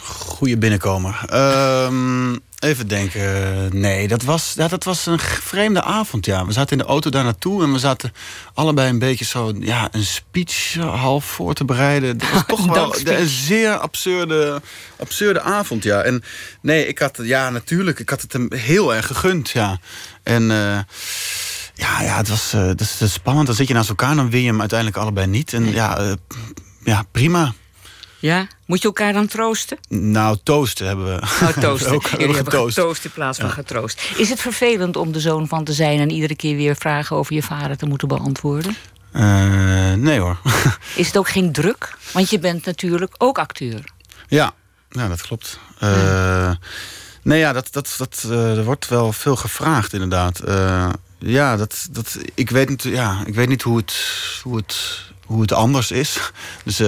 goede 0.01 0.57
binnenkomer. 0.57 1.25
Um, 1.33 2.41
Even 2.63 2.87
denken. 2.87 3.79
Nee, 3.79 4.07
dat 4.07 4.23
was, 4.23 4.53
ja, 4.55 4.67
dat 4.67 4.83
was 4.83 5.05
een 5.05 5.19
vreemde 5.19 5.81
avond. 5.81 6.25
Ja. 6.25 6.45
We 6.45 6.51
zaten 6.51 6.71
in 6.71 6.77
de 6.77 6.89
auto 6.89 7.09
daar 7.09 7.23
naartoe 7.23 7.63
en 7.63 7.71
we 7.71 7.79
zaten 7.79 8.13
allebei 8.53 8.89
een 8.89 8.99
beetje 8.99 9.25
zo 9.25 9.53
ja, 9.59 9.87
een 9.91 10.03
speech 10.03 10.73
half 10.75 11.25
voor 11.25 11.53
te 11.53 11.65
bereiden. 11.65 12.17
Dat 12.17 12.29
was 12.31 12.43
toch 12.57 12.65
wel 12.65 12.95
een 13.03 13.27
zeer 13.27 13.77
absurde, 13.77 14.61
absurde 14.99 15.41
avond. 15.41 15.83
Ja. 15.83 16.01
En 16.01 16.23
nee, 16.61 16.87
ik 16.87 16.99
had 16.99 17.19
ja, 17.21 17.49
natuurlijk, 17.49 17.99
ik 17.99 18.09
had 18.09 18.21
het 18.21 18.33
hem 18.33 18.53
heel 18.53 18.95
erg 18.95 19.07
gegund. 19.07 19.49
Ja. 19.49 19.79
En. 20.23 20.49
Uh, 20.49 20.79
ja, 21.83 22.01
ja, 22.01 22.17
het 22.17 22.29
was 22.29 22.53
uh, 22.53 22.65
dat 22.65 22.81
is 22.99 23.13
spannend. 23.13 23.47
Dan 23.47 23.55
zit 23.55 23.67
je 23.67 23.73
naast 23.73 23.89
elkaar, 23.89 24.15
dan 24.15 24.29
win 24.29 24.41
je 24.41 24.47
hem 24.47 24.59
uiteindelijk 24.59 24.99
allebei 24.99 25.27
niet. 25.27 25.53
En 25.53 25.71
ja, 25.71 26.01
uh, 26.01 26.13
ja 26.83 27.03
prima. 27.11 27.53
Ja? 28.19 28.47
Moet 28.65 28.81
je 28.81 28.87
elkaar 28.87 29.13
dan 29.13 29.27
troosten? 29.27 29.77
Nou, 29.89 30.37
toosten 30.43 30.87
hebben 30.87 31.05
we. 31.05 31.27
Nou, 31.39 31.59
toosten. 31.67 31.91
ook, 31.91 32.07
Jullie 32.07 32.35
hebben 32.35 32.53
getoost 32.53 33.05
in 33.05 33.11
plaats 33.11 33.37
van 33.37 33.47
ja. 33.47 33.53
getroost. 33.53 34.01
Is 34.17 34.29
het 34.29 34.39
vervelend 34.39 34.95
om 34.95 35.11
de 35.11 35.19
zoon 35.19 35.47
van 35.47 35.63
te 35.63 35.73
zijn... 35.73 35.99
en 35.99 36.11
iedere 36.11 36.35
keer 36.35 36.55
weer 36.55 36.75
vragen 36.75 37.15
over 37.15 37.33
je 37.33 37.43
vader 37.43 37.77
te 37.77 37.85
moeten 37.85 38.07
beantwoorden? 38.07 38.75
Uh, 39.13 39.93
nee 39.93 40.19
hoor. 40.19 40.37
Is 40.95 41.07
het 41.07 41.17
ook 41.17 41.29
geen 41.29 41.51
druk? 41.51 41.97
Want 42.11 42.29
je 42.29 42.39
bent 42.39 42.65
natuurlijk 42.65 43.15
ook 43.17 43.37
acteur. 43.37 43.83
Ja, 44.27 44.53
ja 44.89 45.07
dat 45.07 45.21
klopt. 45.21 45.59
Uh, 45.83 46.51
nee, 47.23 47.39
ja, 47.39 47.53
dat, 47.53 47.67
dat, 47.71 47.95
dat, 47.97 48.23
uh, 48.27 48.57
er 48.57 48.63
wordt 48.63 48.87
wel 48.87 49.11
veel 49.11 49.35
gevraagd 49.35 49.93
inderdaad. 49.93 50.41
Ja, 51.23 51.57
dat, 51.57 51.87
dat, 51.91 52.17
ik, 52.33 52.49
weet, 52.49 52.83
ja, 52.83 53.23
ik 53.25 53.35
weet 53.35 53.47
niet 53.47 53.61
hoe 53.61 53.77
het, 53.77 53.95
hoe 54.43 54.55
het, 54.55 55.01
hoe 55.25 55.41
het 55.41 55.51
anders 55.51 55.91
is. 55.91 56.19
Dus... 56.65 56.79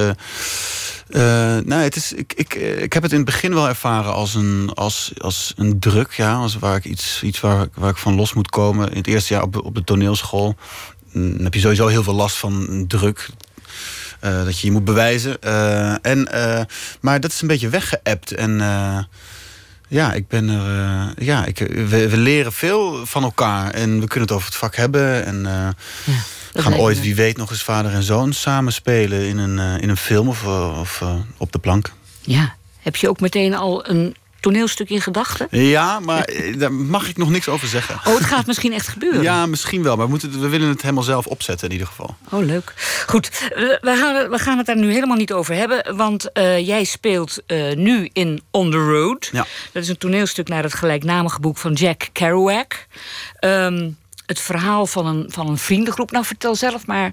Uh, 1.10 1.60
het 1.68 1.96
is, 1.96 2.14
ik, 2.14 2.34
ik, 2.36 2.54
ik 2.54 2.94
heb 2.94 3.04
het 3.04 3.12
in 3.12 3.18
het 3.18 3.26
begin 3.26 3.54
wel 3.54 3.68
ervaren 3.68 4.14
als 4.14 4.34
een, 4.34 4.72
als, 4.74 5.12
als 5.18 5.54
een 5.56 5.80
druk. 5.80 6.12
Ja, 6.12 6.36
als 6.36 6.56
waar 6.56 6.76
ik 6.76 6.86
iets, 6.86 7.24
iets 7.24 7.40
waar, 7.40 7.68
waar 7.74 7.90
ik 7.90 7.98
van 7.98 8.16
los 8.16 8.34
moet 8.34 8.50
komen. 8.50 8.90
In 8.90 8.98
het 8.98 9.08
eerste 9.08 9.34
jaar 9.34 9.44
op, 9.44 9.66
op 9.66 9.76
de 9.76 9.84
toneelschool 9.84 10.56
mm, 11.12 11.44
heb 11.44 11.54
je 11.54 11.60
sowieso 11.60 11.88
heel 11.88 12.04
veel 12.04 12.14
last 12.14 12.36
van 12.36 12.86
druk. 12.88 13.30
Dat 14.20 14.60
je 14.60 14.68
je 14.68 14.74
moet 14.74 14.86
bewijzen. 14.86 15.42
En, 16.02 16.28
maar 17.02 17.20
dat 17.20 17.32
is 17.32 17.42
een 17.42 17.48
beetje 17.48 17.70
weggeëpt. 17.70 18.32
En 18.32 18.62
ja, 19.96 20.14
ik 20.14 20.28
ben 20.28 20.50
er. 20.50 21.14
ja, 21.24 21.46
ik, 21.46 21.58
we, 21.58 22.10
we, 22.10 22.18
leren 22.18 22.54
veel 22.54 23.06
van 23.06 23.24
elkaar. 23.24 23.72
En 23.72 24.00
we 24.00 24.08
kunnen 24.08 24.28
het 24.28 24.32
over 24.32 24.48
het 24.48 24.58
vak 24.58 24.76
hebben. 24.76 25.26
En, 25.26 25.42
ja. 25.44 25.74
We 26.56 26.62
gaan 26.62 26.76
ooit, 26.76 27.02
wie 27.02 27.16
weet, 27.16 27.38
nog 27.38 27.50
eens 27.50 27.64
vader 27.64 27.94
en 27.94 28.04
zoon 28.04 28.34
samen 28.34 28.74
spelen 28.74 29.28
in 29.28 29.38
een, 29.38 29.58
uh, 29.58 29.82
in 29.82 29.90
een 29.90 29.98
film 29.98 30.28
of, 30.28 30.44
uh, 30.44 30.80
of 30.80 31.00
uh, 31.02 31.16
op 31.38 31.52
de 31.52 31.60
plank. 31.60 31.92
Ja. 32.22 32.56
Heb 32.80 32.96
je 32.96 33.10
ook 33.10 33.20
meteen 33.20 33.56
al 33.56 33.90
een 33.90 34.16
toneelstuk 34.46 34.90
in 34.90 35.02
gedachten? 35.02 35.48
Ja, 35.50 36.00
maar 36.00 36.30
daar 36.58 36.74
mag 36.74 37.10
ik 37.10 37.18
nog 37.18 37.30
niks 37.30 37.48
over 37.48 37.68
zeggen. 37.68 37.96
Oh, 37.96 38.18
het 38.18 38.26
gaat 38.26 38.46
misschien 38.46 38.74
echt 38.74 38.88
gebeuren? 38.88 39.22
Ja, 39.22 39.46
misschien 39.46 39.84
wel. 39.84 39.96
Maar 39.96 40.06
we, 40.06 40.12
moeten, 40.12 40.40
we 40.42 40.50
willen 40.50 40.70
het 40.70 40.82
helemaal 40.82 41.04
zelf 41.04 41.28
opzetten 41.28 41.68
in 41.68 41.74
ieder 41.74 41.88
geval. 41.88 42.16
Oh, 42.30 42.46
leuk. 42.46 42.74
Goed, 43.08 43.30
we 43.82 43.96
gaan, 44.00 44.30
we 44.30 44.40
gaan 44.40 44.58
het 44.58 44.66
daar 44.66 44.78
nu 44.78 44.92
helemaal 44.94 45.18
niet 45.18 45.34
over 45.34 45.56
hebben. 45.56 45.96
Want 45.96 46.30
jij 46.60 46.84
speelt 46.84 47.44
nu 47.76 48.10
in 48.14 48.42
On 48.52 48.72
the 48.72 48.78
Road. 48.78 49.30
Ja. 49.32 49.46
Dat 49.72 49.84
is 49.84 49.90
een 49.90 49.98
toneelstuk 49.98 50.48
naar 50.48 50.64
het 50.64 50.74
gelijknamige 50.74 51.40
boek 51.40 51.58
van 51.58 51.74
Jack 51.74 52.10
Kerouac. 52.12 52.86
Um, 53.40 53.98
het 54.26 54.40
verhaal 54.40 54.86
van 54.86 55.06
een, 55.06 55.26
van 55.28 55.48
een 55.48 55.58
vriendengroep. 55.58 56.12
Nou, 56.12 56.26
vertel 56.26 56.56
zelf 56.56 56.86
maar 56.86 57.12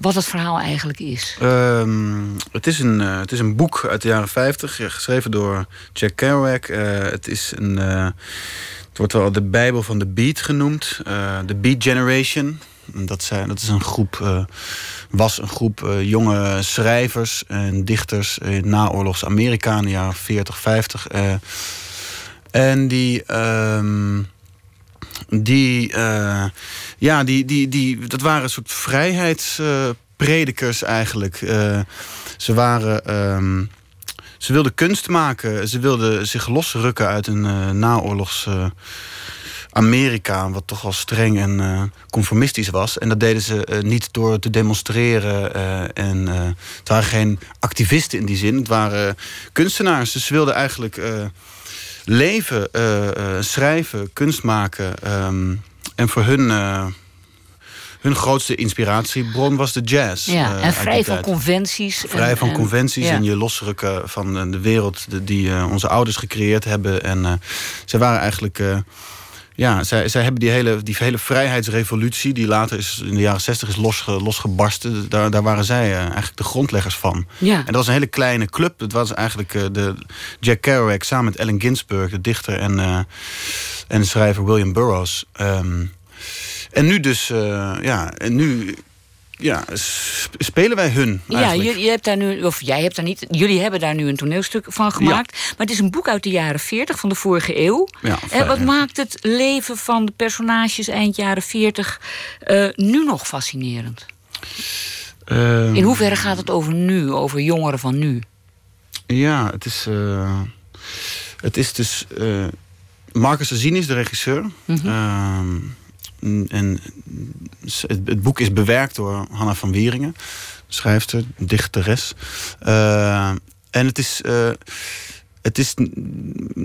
wat 0.00 0.14
het 0.14 0.24
verhaal 0.24 0.58
eigenlijk 0.58 0.98
is. 0.98 1.36
Um, 1.42 2.36
het, 2.52 2.66
is 2.66 2.78
een, 2.78 3.00
uh, 3.00 3.18
het 3.18 3.32
is 3.32 3.38
een 3.38 3.56
boek 3.56 3.86
uit 3.90 4.02
de 4.02 4.08
jaren 4.08 4.28
50, 4.28 4.76
geschreven 4.76 5.30
door 5.30 5.66
Jack 5.92 6.12
Kerouac. 6.14 6.68
Uh, 6.68 6.78
het 6.98 7.28
is 7.28 7.52
een. 7.56 7.76
Het 7.76 8.98
wordt 8.98 9.12
wel 9.12 9.32
de 9.32 9.42
Bijbel 9.42 9.82
van 9.82 9.98
de 9.98 10.06
Beat 10.06 10.40
genoemd. 10.40 11.00
De 11.46 11.54
Beat 11.60 11.82
Generation. 11.82 12.60
Dat, 12.94 13.22
zijn, 13.22 13.48
dat 13.48 13.58
is 13.58 13.68
een 13.68 13.82
groep, 13.82 14.46
was 15.10 15.42
een 15.42 15.48
groep 15.48 15.88
jonge 16.00 16.62
schrijvers 16.62 17.44
en 17.46 17.84
dichters 17.84 18.38
in 18.38 18.68
naoorlogs 18.68 19.24
Amerika 19.24 19.76
in 19.76 19.82
de 19.82 19.90
jaren 19.90 20.14
40, 20.14 20.58
50. 20.58 21.06
en 22.50 22.88
die. 22.88 23.34
Um, 23.34 24.28
die, 25.28 25.92
uh, 25.92 26.44
ja, 26.98 27.24
die, 27.24 27.44
die, 27.44 27.68
die, 27.68 28.06
dat 28.06 28.20
waren 28.20 28.42
een 28.42 28.50
soort 28.50 28.72
vrijheidspredikers 28.72 30.82
eigenlijk. 30.82 31.40
Uh, 31.40 31.80
ze 32.36 32.54
waren. 32.54 33.14
Um, 33.34 33.70
ze 34.38 34.52
wilden 34.52 34.74
kunst 34.74 35.08
maken. 35.08 35.68
Ze 35.68 35.78
wilden 35.78 36.26
zich 36.26 36.48
losrukken 36.48 37.06
uit 37.06 37.26
een 37.26 37.44
uh, 37.44 37.70
naoorlogs. 37.70 38.48
Amerika, 39.70 40.50
wat 40.50 40.66
toch 40.66 40.82
wel 40.82 40.92
streng 40.92 41.38
en 41.38 41.92
conformistisch 42.10 42.68
was. 42.68 42.98
En 42.98 43.08
dat 43.08 43.20
deden 43.20 43.42
ze 43.42 43.80
niet 43.82 44.12
door 44.12 44.38
te 44.38 44.50
demonstreren. 44.50 45.54
En 45.94 46.26
het 46.26 46.88
waren 46.88 47.04
geen 47.04 47.38
activisten 47.58 48.18
in 48.18 48.26
die 48.26 48.36
zin. 48.36 48.56
Het 48.56 48.68
waren 48.68 49.16
kunstenaars. 49.52 50.12
Dus 50.12 50.26
ze 50.26 50.32
wilden 50.32 50.54
eigenlijk 50.54 51.00
leven, 52.04 52.68
uh, 52.72 53.04
uh, 53.04 53.10
schrijven, 53.40 54.12
kunst 54.12 54.42
maken. 54.42 54.94
Um, 55.24 55.62
en 55.94 56.08
voor 56.08 56.24
hun, 56.24 56.40
uh, 56.40 56.86
hun 58.00 58.14
grootste 58.14 58.54
inspiratiebron 58.54 59.56
was 59.56 59.72
de 59.72 59.80
jazz. 59.80 60.26
Ja, 60.26 60.60
en 60.60 60.72
vrij 60.72 61.04
van 61.04 61.20
conventies. 61.20 62.04
Vrij 62.08 62.30
en, 62.30 62.36
van 62.36 62.52
conventies 62.52 63.04
en, 63.04 63.10
ja. 63.10 63.16
en 63.16 63.24
je 63.24 63.36
losrukken 63.36 64.08
van 64.08 64.50
de 64.50 64.60
wereld 64.60 65.06
die 65.22 65.64
onze 65.64 65.88
ouders 65.88 66.16
gecreëerd 66.16 66.64
hebben. 66.64 67.02
En 67.02 67.40
ze 67.84 67.98
waren 67.98 68.20
eigenlijk 68.20 68.60
ja, 69.60 69.84
zij, 69.84 70.08
zij 70.08 70.22
hebben 70.22 70.40
die 70.40 70.50
hele, 70.50 70.82
die 70.82 70.96
hele 70.98 71.18
vrijheidsrevolutie, 71.18 72.32
die 72.32 72.46
later 72.46 72.78
is, 72.78 73.02
in 73.04 73.14
de 73.14 73.20
jaren 73.20 73.40
zestig 73.40 73.68
is 73.68 73.76
losge, 73.76 74.10
losgebarsten, 74.10 75.08
daar, 75.08 75.30
daar 75.30 75.42
waren 75.42 75.64
zij 75.64 75.90
uh, 75.90 75.98
eigenlijk 75.98 76.36
de 76.36 76.44
grondleggers 76.44 76.96
van. 76.96 77.26
Ja. 77.38 77.58
En 77.58 77.64
dat 77.64 77.74
was 77.74 77.86
een 77.86 77.92
hele 77.92 78.06
kleine 78.06 78.46
club. 78.46 78.80
Het 78.80 78.92
was 78.92 79.14
eigenlijk 79.14 79.54
uh, 79.54 79.64
de 79.72 79.94
Jack 80.38 80.60
Kerouac 80.60 81.02
samen 81.02 81.24
met 81.24 81.38
Allen 81.38 81.60
Ginsberg, 81.60 82.10
de 82.10 82.20
dichter 82.20 82.58
en, 82.58 82.78
uh, 82.78 82.98
en 83.88 84.06
schrijver 84.06 84.44
William 84.44 84.72
Burroughs. 84.72 85.24
Um, 85.40 85.92
en 86.70 86.86
nu 86.86 87.00
dus, 87.00 87.26
ja, 87.82 88.12
en 88.12 88.34
nu 88.34 88.76
ja, 89.40 89.64
spelen 90.38 90.76
wij 90.76 90.88
hun. 90.88 91.20
Eigenlijk. 91.28 91.68
Ja, 91.68 91.74
je, 91.74 91.82
je, 91.84 91.90
hebt 91.90 92.04
daar 92.04 92.16
nu, 92.16 92.42
of 92.42 92.60
jij 92.60 92.82
hebt 92.82 92.96
daar 92.96 93.04
niet, 93.04 93.26
jullie 93.30 93.60
hebben 93.60 93.80
daar 93.80 93.94
nu 93.94 94.08
een 94.08 94.16
toneelstuk 94.16 94.64
van 94.68 94.92
gemaakt. 94.92 95.32
Maar 95.32 95.66
het 95.66 95.70
is 95.70 95.78
een 95.78 95.90
boek 95.90 96.08
uit 96.08 96.22
de 96.22 96.30
jaren 96.30 96.60
40 96.60 96.98
van 96.98 97.08
de 97.08 97.14
vorige 97.14 97.60
eeuw. 97.60 97.88
Ja, 98.02 98.18
en 98.30 98.46
wat 98.46 98.60
maakt 98.60 98.96
het 98.96 99.18
leven 99.20 99.76
van 99.76 100.04
de 100.04 100.12
personages 100.16 100.88
eind 100.88 101.16
jaren 101.16 101.42
40 101.42 102.00
uh, 102.46 102.68
nu 102.74 103.04
nog 103.04 103.26
fascinerend? 103.26 104.06
Uh, 105.26 105.74
In 105.74 105.82
hoeverre 105.82 106.16
gaat 106.16 106.36
het 106.36 106.50
over 106.50 106.72
nu, 106.74 107.12
over 107.12 107.40
jongeren 107.40 107.78
van 107.78 107.98
nu? 107.98 108.22
Ja, 109.06 109.50
het 109.50 109.64
is. 109.64 109.86
Uh, 109.88 110.40
het 111.40 111.56
is 111.56 111.72
dus. 111.72 112.06
Marcus 113.12 113.52
Azini 113.52 113.78
is 113.78 113.86
de 113.86 113.94
regisseur. 113.94 114.42
Mm 114.64 114.76
-hmm. 114.82 115.74
En 116.48 116.80
het, 117.60 117.84
het, 118.04 118.22
boek 118.22 118.40
is 118.40 118.52
bewerkt 118.52 118.96
door 118.96 119.26
Hanna 119.30 119.54
van 119.54 119.72
Wieringen, 119.72 120.16
schrijfster, 120.68 121.24
dichteres. 121.38 122.14
en 123.70 123.86
het 123.86 123.98
is 123.98 124.20
het 125.42 125.58
is, 125.58 125.74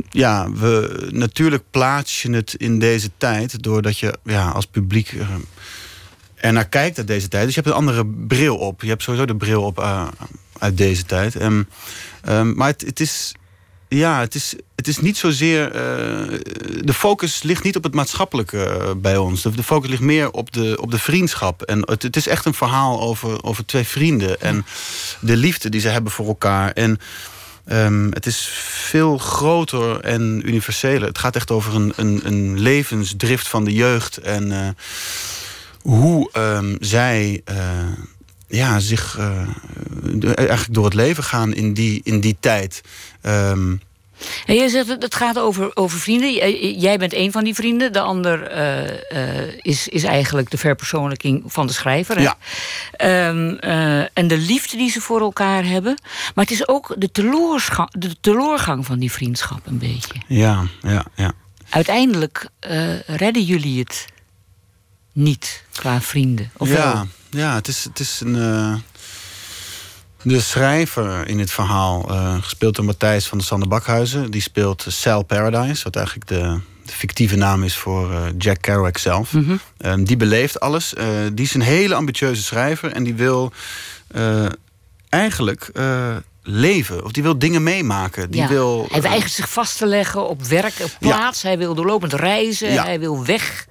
ja, 0.09 0.51
we, 0.51 1.07
natuurlijk 1.09 1.63
plaats 1.71 2.21
je 2.21 2.31
het 2.31 2.53
in 2.53 2.79
deze 2.79 3.09
tijd 3.17 3.63
doordat 3.63 3.99
je 3.99 4.17
ja, 4.23 4.49
als 4.49 4.65
publiek 4.65 5.11
uh, 5.11 5.27
er 6.35 6.53
naar 6.53 6.67
kijkt 6.67 6.97
uit 6.97 7.07
deze 7.07 7.27
tijd. 7.27 7.45
Dus 7.45 7.55
je 7.55 7.61
hebt 7.61 7.73
een 7.73 7.79
andere 7.79 8.05
bril 8.05 8.57
op. 8.57 8.81
Je 8.81 8.87
hebt 8.87 9.03
sowieso 9.03 9.25
de 9.25 9.35
bril 9.35 9.63
op 9.63 9.79
uit 10.57 10.77
deze 10.77 11.03
tijd. 11.03 11.35
En, 11.35 11.69
um, 12.29 12.55
maar 12.55 12.67
het, 12.67 12.81
het, 12.81 12.99
is, 12.99 13.35
ja, 13.97 14.19
het, 14.19 14.35
is, 14.35 14.55
het 14.75 14.87
is 14.87 14.99
niet 14.99 15.17
zozeer. 15.17 15.65
Uh, 15.67 16.39
de 16.81 16.93
focus 16.93 17.43
ligt 17.43 17.63
niet 17.63 17.75
op 17.75 17.83
het 17.83 17.93
maatschappelijke 17.93 18.93
bij 18.97 19.17
ons. 19.17 19.41
De, 19.41 19.51
de, 19.51 19.63
focus 19.63 19.89
ligt 19.89 20.01
meer 20.01 20.31
op 20.31 20.51
de, 20.51 20.77
op 20.81 20.91
de 20.91 20.99
vriendschap. 20.99 21.61
En 21.61 21.79
het, 21.79 22.03
het 22.03 22.15
is 22.15 22.27
echt 22.27 22.45
een 22.45 22.53
verhaal 22.53 23.01
over, 23.01 23.43
over 23.43 23.65
twee 23.65 23.83
vrienden. 23.83 24.41
En 24.41 24.65
de 25.19 25.37
liefde 25.37 25.69
die 25.69 25.81
ze 25.81 25.87
hebben 25.87 26.11
voor 26.11 26.27
elkaar. 26.27 26.71
En. 26.71 26.99
Um, 27.71 28.13
het 28.13 28.25
is 28.25 28.49
veel 28.63 29.17
groter 29.17 29.99
en 29.99 30.41
universeler. 30.45 31.07
Het 31.07 31.17
gaat 31.17 31.35
echt 31.35 31.51
over 31.51 31.75
een, 31.75 31.93
een, 31.95 32.21
een 32.23 32.59
levensdrift 32.59 33.47
van 33.47 33.63
de 33.63 33.73
jeugd. 33.73 34.17
En 34.17 34.51
uh, 34.51 34.67
hoe 35.81 36.29
um, 36.37 36.77
zij 36.79 37.41
uh, 37.51 37.57
ja, 38.47 38.79
zich 38.79 39.17
uh, 39.19 39.47
eigenlijk 40.23 40.73
door 40.73 40.85
het 40.85 40.93
leven 40.93 41.23
gaan 41.23 41.53
in 41.53 41.73
die, 41.73 42.01
in 42.03 42.19
die 42.19 42.37
tijd. 42.39 42.81
Um, 43.21 43.81
en 44.45 44.55
jij 44.55 44.67
zegt 44.67 44.87
het 44.87 45.15
gaat 45.15 45.39
over, 45.39 45.75
over 45.75 45.99
vrienden. 45.99 46.79
Jij 46.79 46.97
bent 46.97 47.13
een 47.13 47.31
van 47.31 47.43
die 47.43 47.55
vrienden. 47.55 47.93
De 47.93 47.99
ander 47.99 48.57
uh, 48.57 48.83
uh, 49.11 49.53
is, 49.61 49.87
is 49.87 50.03
eigenlijk 50.03 50.49
de 50.49 50.57
verpersoonlijking 50.57 51.43
van 51.45 51.67
de 51.67 51.73
schrijver. 51.73 52.15
Hè? 52.15 52.21
Ja. 52.21 52.37
Um, 53.29 53.57
uh, 53.61 53.99
en 54.13 54.27
de 54.27 54.37
liefde 54.37 54.77
die 54.77 54.89
ze 54.89 55.01
voor 55.01 55.21
elkaar 55.21 55.65
hebben. 55.65 55.97
Maar 56.35 56.45
het 56.45 56.53
is 56.53 56.67
ook 56.67 56.95
de, 56.97 57.09
de 57.91 58.15
teleurgang 58.21 58.85
van 58.85 58.99
die 58.99 59.11
vriendschap 59.11 59.65
een 59.65 59.77
beetje. 59.77 60.13
Ja, 60.27 60.67
ja, 60.81 61.05
ja. 61.15 61.31
Uiteindelijk 61.69 62.47
redden 63.05 63.43
jullie 63.43 63.79
het 63.79 64.05
niet 65.11 65.63
qua 65.71 66.01
vrienden. 66.01 66.51
Of 66.57 66.69
ja, 66.69 66.93
wel? 66.93 67.07
Ja, 67.35 67.55
het 67.55 67.67
is, 67.67 67.83
het 67.83 67.99
is 67.99 68.21
een 68.23 68.83
de 70.25 70.39
schrijver 70.39 71.27
in 71.27 71.39
het 71.39 71.51
verhaal, 71.51 72.11
uh, 72.11 72.35
gespeeld 72.41 72.75
door 72.75 72.85
Matthijs 72.85 73.27
van 73.27 73.37
de 73.37 73.43
Sander 73.43 73.67
Bakhuizen... 73.67 74.31
die 74.31 74.41
speelt 74.41 74.85
Cell 74.87 75.23
Paradise, 75.23 75.83
wat 75.83 75.95
eigenlijk 75.95 76.27
de, 76.27 76.59
de 76.85 76.91
fictieve 76.91 77.35
naam 77.35 77.63
is 77.63 77.75
voor 77.75 78.11
uh, 78.11 78.17
Jack 78.37 78.61
Kerouac 78.61 78.97
zelf. 78.97 79.33
Mhm. 79.33 79.43
Mm 79.43 79.59
-hmm. 79.77 80.03
die 80.03 80.17
beleeft 80.17 80.59
alles. 80.59 80.93
Uh, 80.93 81.05
die 81.33 81.45
is 81.45 81.53
een 81.53 81.61
hele 81.61 81.95
ambitieuze 81.95 82.43
schrijver 82.43 82.91
en 82.91 83.03
die 83.03 83.13
wil 83.13 83.51
eigenlijk 85.09 85.71
leven. 86.43 87.03
Of 87.03 87.11
die 87.11 87.23
wil 87.23 87.39
dingen 87.39 87.63
meemaken. 87.63 88.31
Die 88.31 88.41
ja. 88.41 88.47
wil, 88.47 88.87
hij 88.91 89.01
weigert 89.01 89.31
zich 89.31 89.49
vast 89.49 89.77
te 89.77 89.85
leggen 89.85 90.29
op 90.29 90.43
werk, 90.43 90.73
op 90.81 90.91
plaats. 90.99 91.41
Ja. 91.41 91.47
Hij 91.47 91.57
wil 91.57 91.75
doorlopend 91.75 92.13
reizen, 92.13 92.71
ja. 92.71 92.83
hij 92.83 92.99
wil 92.99 93.25
weg... 93.25 93.65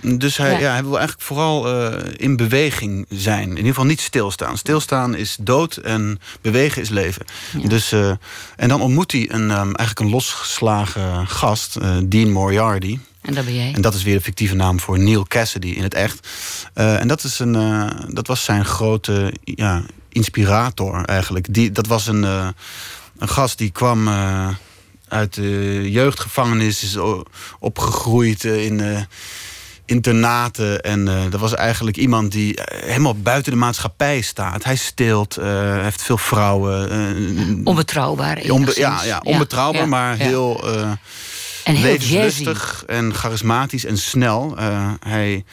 Dus 0.00 0.36
hij, 0.36 0.52
ja. 0.52 0.58
ja. 0.58 0.72
hij 0.72 0.82
wil 0.82 0.98
eigenlijk 0.98 1.26
vooral 1.26 1.74
uh, 1.74 2.02
in 2.16 2.36
beweging 2.36 3.06
zijn. 3.08 3.42
In 3.42 3.56
ieder 3.56 3.66
geval 3.66 3.84
niet 3.84 4.00
stilstaan. 4.00 4.58
Stilstaan 4.58 5.14
is 5.14 5.36
dood 5.40 5.76
en 5.76 6.20
bewegen 6.40 6.82
is 6.82 6.88
leven. 6.88 7.24
Ja. 7.60 7.68
Dus, 7.68 7.92
uh, 7.92 8.10
en 8.56 8.68
dan 8.68 8.80
ontmoet 8.80 9.12
hij 9.12 9.30
een, 9.30 9.50
um, 9.50 9.74
eigenlijk 9.74 10.00
een 10.00 10.10
losgeslagen 10.10 11.28
gast, 11.28 11.76
uh, 11.82 11.96
Dean 12.04 12.32
Moriarty. 12.32 12.98
En 13.22 13.34
dat 13.34 13.44
ben 13.44 13.54
jij? 13.54 13.72
En 13.74 13.82
dat 13.82 13.94
is 13.94 14.02
weer 14.02 14.16
de 14.16 14.22
fictieve 14.22 14.54
naam 14.54 14.80
voor 14.80 14.98
Neil 14.98 15.24
Cassidy 15.26 15.68
in 15.68 15.82
het 15.82 15.94
echt. 15.94 16.28
en 16.74 17.08
dat, 17.08 17.24
is 17.24 17.38
een, 17.38 17.52
dat 18.08 18.26
was 18.26 18.44
zijn 18.44 18.64
grote 18.64 19.32
ja, 19.44 19.82
inspirator 20.08 21.04
eigenlijk. 21.04 21.54
Die, 21.54 21.72
dat 21.72 21.86
was 21.86 22.06
een, 22.06 22.22
een 22.22 23.28
gast 23.28 23.58
die 23.58 23.70
kwam 23.70 24.08
uit 25.08 25.34
de 25.34 25.90
jeugdgevangenis, 25.90 26.82
is 26.82 26.96
opgegroeid 27.58 28.44
in 28.44 29.06
internaten. 29.86 30.80
En 30.80 31.06
uh, 31.06 31.14
dat 31.30 31.40
was 31.40 31.54
eigenlijk 31.54 31.96
iemand 31.96 32.32
die 32.32 32.58
helemaal 32.64 33.14
buiten 33.14 33.52
de 33.52 33.58
maatschappij 33.58 34.20
staat. 34.20 34.64
Hij 34.64 34.76
steelt, 34.76 35.38
uh, 35.38 35.82
heeft 35.82 36.02
veel 36.02 36.18
vrouwen. 36.18 36.92
Uh, 36.92 37.60
onbetrouwbaar. 37.64 38.40
Onbe 38.48 38.72
ja, 38.74 39.04
ja, 39.04 39.20
onbetrouwbaar, 39.24 39.82
ja, 39.82 39.86
maar 39.88 40.16
heel, 40.16 40.68
en 41.64 41.74
heel 41.74 41.82
levenslustig 41.82 42.84
en 42.86 43.14
charismatisch 43.14 43.84
en 43.84 43.98
snel. 43.98 44.56
hij 45.00 45.44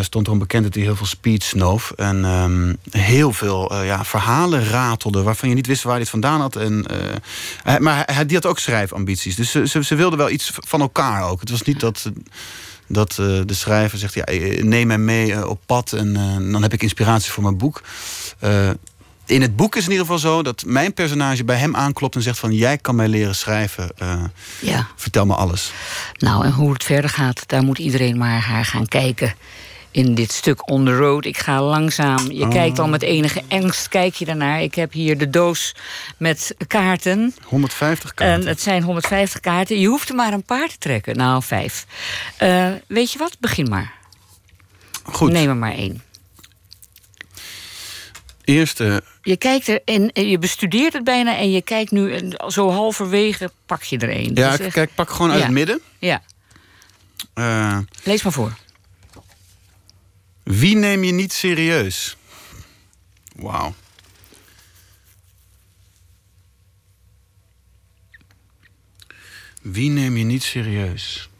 stond 0.00 0.26
erom 0.26 0.38
bekend 0.38 0.64
dat 0.64 0.74
hij 0.74 0.82
heel 0.82 0.96
veel 0.96 1.06
speed 1.06 1.42
snoof. 1.42 1.90
En 1.96 2.24
um, 2.24 2.76
heel 2.90 3.32
veel 3.32 3.84
ja, 3.84 4.04
verhalen 4.04 4.68
ratelde 4.68 5.22
waarvan 5.22 5.48
je 5.48 5.54
niet 5.54 5.66
wist 5.66 5.82
waar 5.82 5.92
hij 5.92 6.00
het 6.00 6.10
vandaan 6.10 6.40
had. 6.40 6.56
En, 6.56 6.86
hij, 7.62 7.80
maar 7.80 8.02
hij, 8.12 8.26
die 8.26 8.36
had 8.36 8.46
ook 8.46 8.58
schrijfambities. 8.58 9.36
Dus 9.36 9.50
ze, 9.50 9.66
ze, 9.66 9.84
ze 9.84 9.94
wilden 9.94 10.18
wel 10.18 10.30
iets 10.30 10.52
van 10.54 10.80
elkaar 10.80 11.28
ook. 11.28 11.40
Het 11.40 11.50
was 11.50 11.62
niet 11.62 11.80
dat 11.80 12.10
dat 12.86 13.16
uh, 13.20 13.40
de 13.46 13.54
schrijver 13.54 13.98
zegt: 13.98 14.14
ja, 14.14 14.24
neem 14.62 14.86
mij 14.86 14.98
mee 14.98 15.30
uh, 15.30 15.48
op 15.48 15.60
pad 15.66 15.92
en 15.92 16.08
uh, 16.08 16.52
dan 16.52 16.62
heb 16.62 16.72
ik 16.72 16.82
inspiratie 16.82 17.32
voor 17.32 17.42
mijn 17.42 17.56
boek. 17.56 17.82
in 19.26 19.42
het 19.42 19.56
boek 19.56 19.76
is 19.76 19.84
het 19.84 19.92
in 19.92 19.98
ieder 19.98 20.12
geval 20.12 20.30
zo 20.30 20.42
dat 20.42 20.64
mijn 20.66 20.94
personage 20.94 21.44
bij 21.44 21.56
hem 21.56 21.76
aanklopt 21.76 22.14
en 22.14 22.22
zegt: 22.22 22.38
van 22.38 22.52
jij 22.52 22.78
kan 22.78 22.94
mij 22.94 23.08
leren 23.08 23.34
schrijven. 23.34 23.90
ja. 24.60 24.88
Vertel 24.96 25.26
me 25.26 25.34
alles. 25.34 25.72
Nou, 26.18 26.44
en 26.44 26.52
hoe 26.52 26.72
het 26.72 26.84
verder 26.84 27.10
gaat, 27.10 27.42
daar 27.46 27.62
moet 27.62 27.78
iedereen 27.78 28.18
maar 28.18 28.40
haar 28.40 28.64
gaan 28.64 28.86
kijken. 28.86 29.34
In 29.92 30.14
dit 30.14 30.32
stuk 30.32 30.70
on 30.70 30.84
the 30.84 30.96
road. 30.96 31.24
Ik 31.24 31.38
ga 31.38 31.62
langzaam. 31.62 32.30
Je 32.30 32.44
Oh. 32.44 32.50
kijkt 32.50 32.78
al 32.78 32.88
met 32.88 33.02
enige 33.02 33.42
angst. 33.48 33.88
Kijk 33.88 34.14
je 34.14 34.24
daarnaar. 34.24 34.62
Ik 34.62 34.74
heb 34.74 34.92
hier 34.92 35.18
de 35.18 35.30
doos 35.30 35.74
met 36.16 36.54
kaarten. 36.66 37.34
150 37.44 38.14
kaarten. 38.14 38.40
En 38.42 38.48
het 38.48 38.60
zijn 38.60 38.82
150 38.82 39.40
kaarten. 39.40 39.80
Je 39.80 39.86
hoeft 39.86 40.08
er 40.08 40.14
maar 40.14 40.32
een 40.32 40.42
paar 40.42 40.68
te 40.68 40.78
trekken. 40.78 41.16
Nou, 41.16 41.42
vijf. 41.42 41.86
Uh, 42.42 42.68
weet 42.86 43.12
je 43.12 43.18
wat? 43.18 43.36
Begin 43.40 43.68
maar. 43.68 43.92
Goed. 45.02 45.32
Neem 45.32 45.48
er 45.48 45.56
maar 45.56 45.74
één. 45.74 46.02
Eerste. 48.44 49.02
Je 49.22 49.36
kijkt 49.36 49.68
er 49.68 49.80
en 49.84 50.10
je 50.12 50.38
bestudeert 50.38 50.92
het 50.92 51.04
bijna 51.04 51.36
en 51.36 51.50
je 51.50 51.62
kijkt 51.62 51.90
nu 51.90 52.14
en 52.14 52.34
zo 52.48 52.70
halverwege 52.70 53.50
pak 53.66 53.82
je 53.82 53.98
er 53.98 54.10
één. 54.10 54.34
Ja, 54.34 54.58
echt... 54.58 54.72
kijk, 54.72 54.94
pak 54.94 55.10
gewoon 55.10 55.30
uit 55.30 55.38
ja. 55.38 55.44
het 55.44 55.54
midden. 55.54 55.80
Ja. 55.98 56.22
Uh, 57.34 57.78
Lees 58.02 58.22
maar 58.22 58.32
voor. 58.32 58.52
Wie 60.42 60.76
neem 60.76 61.04
je 61.04 61.12
niet 61.12 61.32
serieus? 61.32 62.16
Wauw. 63.36 63.74
Wie 69.62 69.90
neem 69.90 70.16
je 70.16 70.24
niet 70.24 70.42
serieus? 70.42 71.30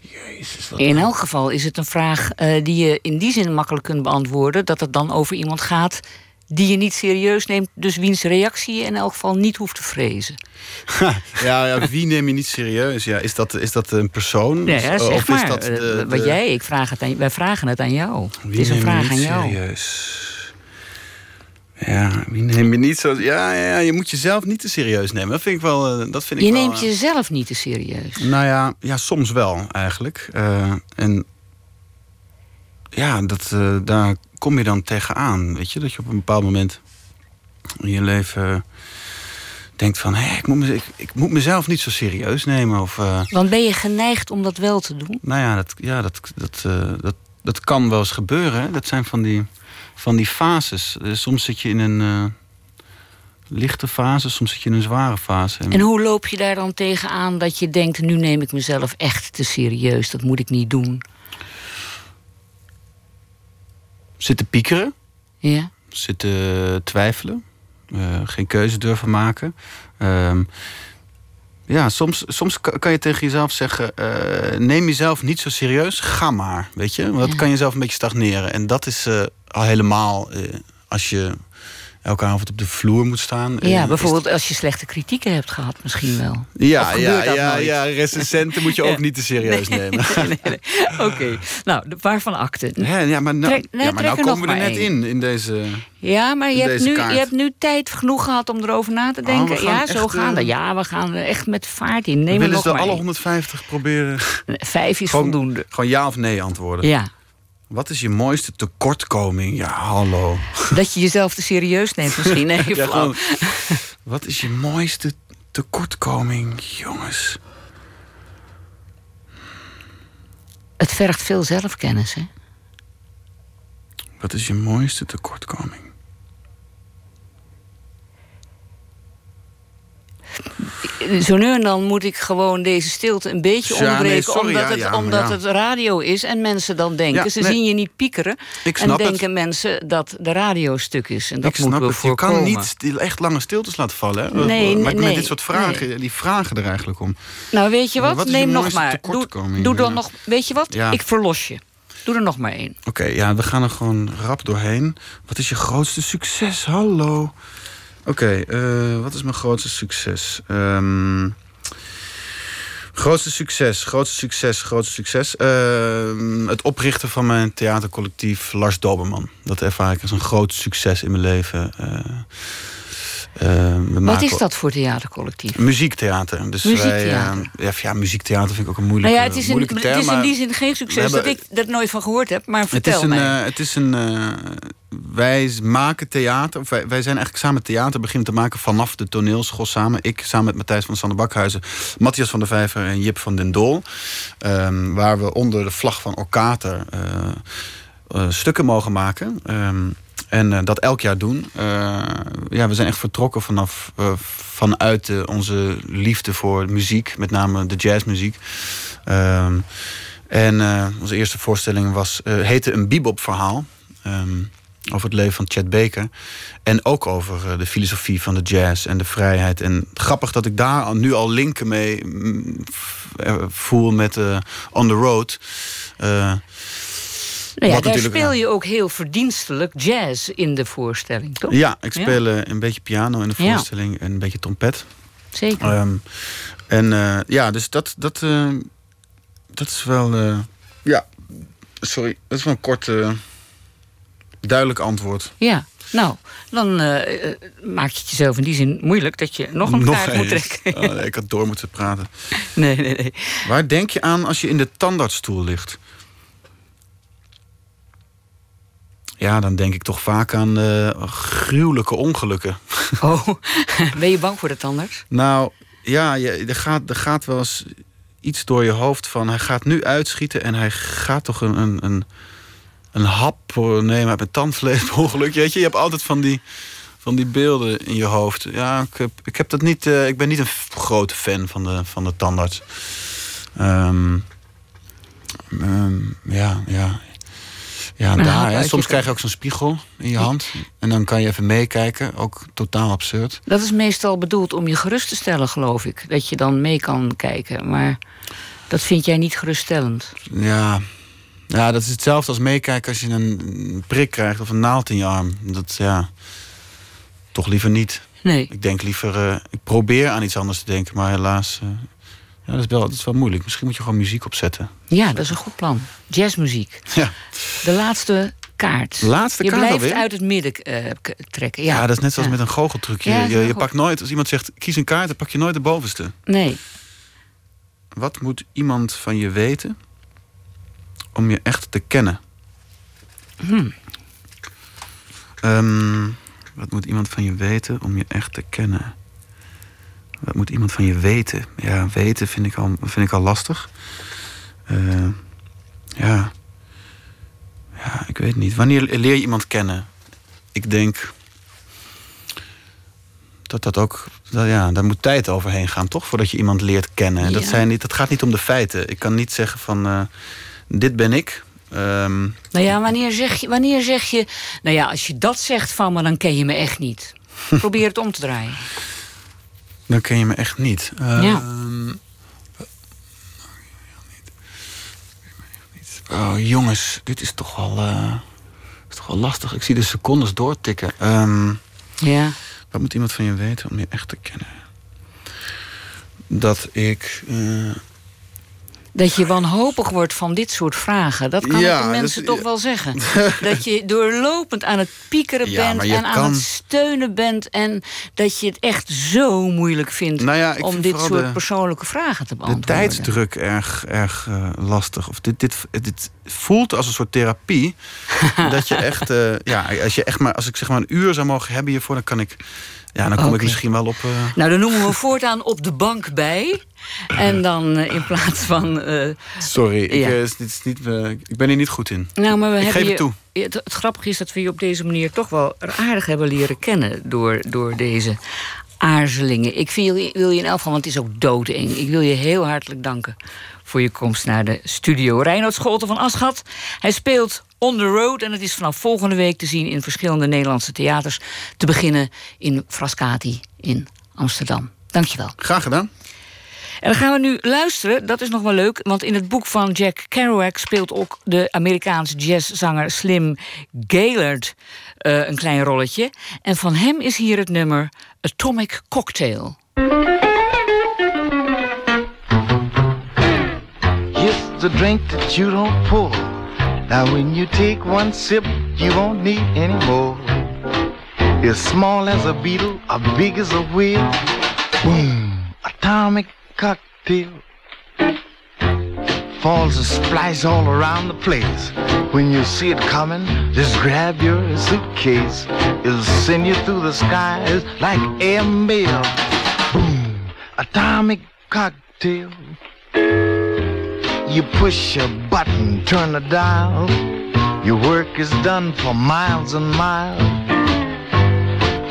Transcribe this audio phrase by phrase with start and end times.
[0.00, 3.54] Jezus, wat in elk geval is het een vraag uh, die je in die zin
[3.54, 4.64] makkelijk kunt beantwoorden...
[4.64, 6.00] dat het dan over iemand gaat
[6.52, 7.68] die je niet serieus neemt...
[7.74, 10.34] dus wiens reactie je in elk geval niet hoeft te vrezen.
[11.42, 13.04] ja, ja, wie neem je niet serieus?
[13.04, 14.64] Ja, is, dat, is dat een persoon?
[14.64, 15.42] Nee, ja, of maar.
[15.42, 16.06] is dat de, de...
[16.08, 18.28] Wat jij, ik vraag het aan, wij vragen het aan jou.
[18.42, 19.52] Wie het is een vraag neem je niet aan jou.
[19.52, 20.28] serieus?
[21.86, 23.20] Ja, wie neem je niet zo...
[23.20, 25.30] Ja, ja, je moet jezelf niet te serieus nemen.
[25.30, 26.10] Dat vind ik wel...
[26.10, 28.16] Dat vind ik je wel, neemt jezelf niet te serieus.
[28.18, 30.28] Nou ja, ja soms wel eigenlijk.
[30.32, 31.24] Uh, en
[32.90, 35.54] ja, dat, uh, daar kom je dan tegenaan.
[35.54, 36.80] Weet je, dat je op een bepaald moment
[37.80, 38.64] in je leven
[39.76, 40.14] denkt van...
[40.14, 42.80] Hé, ik, moet me, ik, ik, moet mezelf niet zo serieus nemen.
[42.80, 45.18] Of, uh, Want ben je geneigd om dat wel te doen?
[45.22, 48.60] Nou ja, dat, ja, dat, dat, uh, dat, dat kan wel eens gebeuren.
[48.60, 48.70] Hè?
[48.70, 49.44] Dat zijn van die,
[49.94, 50.96] van die fases.
[51.02, 52.24] Eh, soms zit je in een uh,
[53.48, 55.58] lichte fase, soms zit je in een zware fase.
[55.68, 58.00] En hoe loop je daar dan tegenaan dat je denkt...
[58.00, 61.02] nu neem ik mezelf echt te serieus, dat moet ik niet doen?
[64.22, 64.94] Zitten piekeren.
[65.38, 65.70] Ja.
[65.88, 67.44] Zitten twijfelen.
[67.88, 69.54] Uh, geen keuze durven maken.
[69.98, 70.38] Uh,
[71.66, 76.30] ja, soms, soms kan je tegen jezelf zeggen: uh, neem jezelf niet zo serieus, ga
[76.30, 76.68] maar.
[76.74, 78.52] Weet je, want dat kan jezelf een beetje stagneren.
[78.52, 80.54] En dat is uh, al helemaal uh,
[80.88, 81.32] als je
[82.10, 83.56] elke avond op de vloer moet staan.
[83.60, 86.44] Ja, bijvoorbeeld als je slechte kritieken hebt gehad, misschien wel.
[86.52, 90.04] Ja, ja, ja, ja, recensenten moet je ook niet te serieus nemen.
[90.16, 90.58] Nee, nee,
[91.08, 92.70] Oké, nou, waarvan akte?
[92.74, 95.64] Ja, ja, maar nou, ja, maar nou komen we er net in, in deze.
[95.98, 99.22] Ja, maar je hebt, nu, je hebt nu tijd genoeg gehad om erover na te
[99.22, 99.56] denken.
[99.56, 100.46] Oh, ja, zo gaan we.
[100.46, 102.24] Ja, we gaan er echt met vaart in.
[102.24, 102.96] Neem willen ze alle één.
[102.96, 104.18] 150 proberen?
[104.46, 105.66] Vijf is gewoon, voldoende.
[105.68, 106.88] Gewoon ja of nee antwoorden.
[106.88, 107.08] Ja.
[107.70, 109.56] Wat is je mooiste tekortkoming?
[109.56, 110.38] Ja, hallo.
[110.74, 112.46] Dat je jezelf te serieus neemt misschien.
[112.46, 112.88] Nee, Ja, flauw.
[112.88, 113.16] gewoon,
[114.02, 115.12] wat is je mooiste
[115.50, 117.38] tekortkoming, jongens?
[120.76, 122.26] Het vergt veel zelfkennis, hè?
[124.20, 125.89] Wat is je mooiste tekortkoming?
[131.22, 134.22] Zo nu en dan moet ik gewoon deze stilte een beetje Ja, nee, onderbreken.
[134.22, 137.30] sorry, omdat ja, het, ja, omdat het radio is en mensen dan denken.
[137.30, 137.52] Ze nee.
[137.52, 138.36] zien je niet piekeren.
[138.64, 138.98] Ik en het.
[138.98, 141.30] denken mensen dat de radio stuk is.
[141.30, 142.02] En dat ik moeten snap we het.
[142.02, 144.24] Je kan niet echt lange stiltes laten vallen.
[144.24, 144.44] Hè?
[144.44, 147.16] Nee, maar nee, met dit soort vragen, die vragen er eigenlijk om.
[147.50, 148.26] Nou, weet je wat?
[148.26, 148.98] Neem nog maar.
[149.10, 149.26] Doe,
[149.62, 150.10] doe dan nog.
[150.24, 150.74] Weet je wat?
[150.90, 151.58] Ik verlos je.
[152.04, 152.76] Doe er nog maar één.
[152.84, 154.96] Oké, ja, we gaan er gewoon rap doorheen.
[155.26, 156.64] Wat is je grootste succes?
[156.64, 157.32] Hallo.
[158.10, 160.40] Oké, eh, wat is mijn grootste succes?
[160.46, 161.28] Ehm,
[162.92, 165.36] grootste succes, grootste succes, grootste succes.
[165.36, 169.28] Ehm, het oprichten van mijn theatercollectief Lars Doberman.
[169.44, 171.72] Dat ervaar ik als een groot succes in mijn leven.
[171.76, 171.88] Eh,
[173.40, 175.58] Wat maken is dat voor theatercollectief?
[175.58, 176.50] Muziektheater.
[176.50, 177.48] Dus Muziektheater.
[177.52, 179.94] Wij, eh, ja, muziektheater vind ik ook een moeilijke, nou ja, het is, een, term.
[179.94, 182.46] het is in die zin geen succes hebben- dat ik er nooit van gehoord heb.
[182.46, 183.38] Maar het vertel is een, mij.
[183.38, 184.28] eh, het is een eh,
[185.12, 186.60] wij maken theater.
[186.60, 189.98] Of wij, wij zijn eigenlijk samen theater beginnen te maken vanaf de toneelschool samen.
[190.02, 191.60] Ik samen met Matthijs van Sander Bakhuizen,
[191.98, 193.82] Matthias van der Vijver en Jip van den Dool.
[194.38, 197.00] Ehm, waar we onder de vlag van Orkater eh,
[198.08, 199.40] eh, stukken mogen maken.
[199.44, 199.76] Ehm,
[200.30, 201.50] en eh, dat elk jaar doen.
[201.54, 202.02] Eh,
[202.48, 207.74] ja, we zijn echt vertrokken vanaf, eh, vanuit onze liefde voor muziek, met name de
[207.74, 208.36] jazzmuziek.
[209.04, 209.58] Ehm,
[210.26, 210.60] en
[211.00, 213.64] onze eerste voorstelling was, heette een bebop-verhaal.
[214.02, 214.42] ehm,
[214.92, 216.08] over het leven van Chet Baker.
[216.62, 219.60] En ook over de filosofie van de jazz en de vrijheid.
[219.60, 222.64] En grappig dat ik daar nu al linken mee mm,
[223.48, 224.18] voel met
[224.70, 225.38] On the Road.
[227.60, 231.52] Nou ja, daar speel je ook heel verdienstelijk jazz in de voorstelling, toch?
[231.52, 234.84] Ja, ik speel eh, een beetje piano in de voorstelling en een beetje trompet.
[235.30, 235.72] Zeker.
[235.72, 235.94] Ehm,
[236.66, 238.48] en eh, ja, dus dat, dat, eh,
[239.50, 240.36] dat is wel.
[240.82, 241.06] ja,
[241.80, 242.90] sorry, dat is wel een kort,
[244.40, 245.32] duidelijk antwoord.
[245.36, 246.14] Ja, nou,
[246.50, 246.76] dan
[247.64, 250.76] maak je het jezelf in die zin moeilijk dat je nog een kaart moet trekken.
[250.76, 252.06] Oh, nee, ik had door moeten praten.
[252.54, 253.12] Nee, nee, nee.
[253.48, 255.78] Waar denk je aan als je in de tandartsstoel ligt?
[259.20, 262.58] Ja, dan denk ik toch vaak aan eh, gruwelijke ongelukken.
[263.00, 263.28] Oh,
[264.00, 265.04] ben je bang voor de tandarts?
[265.08, 265.50] Nou,
[265.82, 267.64] ja, je, er, gaat, er gaat wel eens
[268.20, 269.28] iets door je hoofd van...
[269.28, 272.04] hij gaat nu uitschieten en hij gaat toch een, een, een,
[272.92, 275.34] een hap voor- nemen uit mijn tandvlees ongeluk.
[275.42, 276.40] Weet je, je hebt altijd van die,
[276.98, 278.46] van die beelden in je hoofd.
[278.52, 281.64] Ja, ik, heb, ik, heb dat niet, eh, ik ben niet een grote fan van
[281.64, 282.62] de, van de tandarts.
[283.56, 284.18] Ehm,
[285.60, 287.00] ehm, ja, ja.
[288.00, 288.50] Ja, daar.
[288.50, 288.62] Hè.
[288.62, 290.46] Soms krijg je ook zo'n spiegel in je hand.
[290.78, 292.14] En dan kan je even meekijken.
[292.14, 293.40] Ook totaal absurd.
[293.44, 296.04] Dat is meestal bedoeld om je gerust te stellen, geloof ik.
[296.08, 297.68] Dat je dan mee kan kijken.
[297.68, 297.98] Maar
[298.68, 300.12] dat vind jij niet geruststellend.
[300.32, 300.80] Ja.
[301.46, 304.96] ja, dat is hetzelfde als meekijken als je een prik krijgt of een naald in
[304.96, 305.32] je arm.
[305.40, 306.10] Dat ja,
[307.32, 308.00] toch liever niet.
[308.22, 308.46] Nee.
[308.50, 311.68] Ik denk liever, eh, ik probeer aan iets anders te denken, maar helaas, eh,
[312.44, 313.44] ja, dat, is wel, dat is wel moeilijk.
[313.44, 314.68] Misschien moet je gewoon muziek opzetten.
[314.88, 315.80] Ja, dat is een goed plan.
[316.06, 316.80] Jazzmuziek.
[316.94, 317.12] Ja,
[317.64, 319.02] De laatste kaart.
[319.02, 319.96] Laatste je kaart blijft alweer?
[319.98, 320.90] uit het midden eh,
[321.30, 321.62] trekken.
[321.62, 321.74] ja.
[321.74, 322.34] Ja, dat is net zoals Ja.
[322.36, 323.10] met een goocheltrucje.
[323.10, 325.54] Ja, je, je pakt nooit, als iemand zegt, kies een kaart, dan pak je nooit
[325.54, 326.10] de bovenste.
[326.24, 326.56] Nee.
[327.88, 329.78] Wat moet iemand van je weten
[331.12, 332.20] om je echt te kennen?
[333.36, 333.74] Hmm.
[335.40, 336.08] Ehm,
[336.54, 338.94] wat moet iemand van je weten om je echt te kennen?
[340.20, 341.44] Wat moet iemand van je weten?
[341.56, 343.70] Ja, weten vind ik al, vind ik al lastig.
[344.64, 345.06] Eh,
[345.86, 346.32] ja.
[348.12, 348.54] weet niet.
[348.54, 349.86] Wanneer leer je iemand kennen?
[350.52, 351.12] Ik denk
[353.42, 354.06] dat dat ook.
[354.30, 356.06] Dat, ja, daar moet tijd overheen gaan, toch?
[356.06, 357.24] Voordat je iemand leert kennen.
[357.24, 358.88] En dat, zijn niet, dat gaat niet om de feiten.
[358.88, 359.86] Ik kan niet zeggen van.
[359.86, 360.00] Uh,
[360.68, 361.44] dit ben ik.
[361.72, 364.26] Um, nou ja, wanneer zeg, je, wanneer zeg je.
[364.62, 367.12] Nou ja, als je dat zegt van me, dan ken je me echt niet.
[367.58, 368.54] Probeer het om te draaien.
[369.90, 370.92] Dan ken je me echt niet.
[371.00, 371.42] Uh, ja.
[376.10, 378.14] Oh, jongens, dit is toch wel, uh,
[378.88, 379.54] is toch wel lastig.
[379.54, 380.92] Ik zie de secondes doortikken.
[381.02, 381.60] Um,
[381.96, 382.32] ja.
[382.70, 384.46] Wat moet iemand van je weten om je echt te kennen?
[386.26, 387.22] Dat ik.
[387.28, 387.74] Uh,
[388.92, 391.30] dat je wanhopig wordt van dit soort vragen.
[391.30, 393.00] Dat kan ik de mensen toch wel zeggen.
[393.40, 397.48] dat je doorlopend aan het piekeren bent en aan het steunen bent.
[397.48, 397.82] En
[398.14, 402.66] dat je het echt zo moeilijk vindt nou om dit soort persoonlijke vragen te beantwoorden.
[402.66, 405.08] De tijdsdruk erg, erg uh, lastig.
[405.08, 407.74] Of dit, dit, dit voelt als een soort therapie.
[408.50, 411.14] dat je echt, uh, ja, als, je echt maar, als ik zeg maar een uur
[411.14, 412.36] zou mogen hebben hiervoor, dan kan ik
[412.92, 413.96] ja, dan kom ik misschien wel op.
[414.04, 414.10] Uh...
[414.34, 416.62] Nou, dan noemen we voortaan op de bank bij.
[417.08, 418.88] En dan uh, in plaats van.
[418.88, 420.78] Uh, Sorry, ik, is, dit is niet,
[421.26, 422.08] ik ben hier niet goed in.
[422.14, 423.12] Nou, maar we ik hebben geef het toe.
[423.32, 426.58] Het, het, grappige is dat we je op deze manier toch wel aardig hebben leren
[426.58, 428.16] kennen door, door deze
[428.80, 429.58] aarzelingen.
[429.58, 431.76] Ik wil je, wil je in elk geval, want het is ook doodeng.
[431.76, 433.16] Ik wil je heel hartelijk danken
[433.62, 435.20] voor je komst naar de studio.
[435.20, 436.42] Reinoud Scholten van Aschat.
[436.80, 440.26] Hij speelt On the Road en het is vanaf volgende week te zien in verschillende
[440.26, 441.20] Nederlandse theaters.
[441.56, 442.08] Te beginnen
[442.38, 444.70] in Frascati in Amsterdam.
[444.86, 445.30] Dankjewel.
[445.36, 445.90] Graag gedaan.
[446.80, 448.80] En dan gaan we nu luisteren, dat is nog wel leuk...
[448.82, 453.36] want in het boek van Jack Kerouac speelt ook de Amerikaanse jazzzanger Slim
[453.86, 454.54] Gaillard
[454.98, 456.10] uh, een klein rolletje.
[456.42, 457.88] En van hem is hier het nummer
[458.20, 459.56] Atomic Cocktail.
[464.12, 466.29] It's the drink that you don't pour.
[466.90, 468.44] Now when you take one sip,
[468.74, 470.18] you won't need any more.
[471.46, 474.10] As small as a beetle, as big as a whale.
[474.82, 476.26] Boom, atomic
[476.56, 477.30] cocktail.
[479.40, 481.70] Falls and splice all around the place.
[482.12, 485.46] When you see it coming, just grab your suitcase.
[485.84, 489.00] It'll send you through the skies like air mail.
[489.72, 492.32] Boom, atomic cocktail.
[494.30, 496.88] You push a button, turn a dial.
[497.66, 500.22] Your work is done for miles and miles.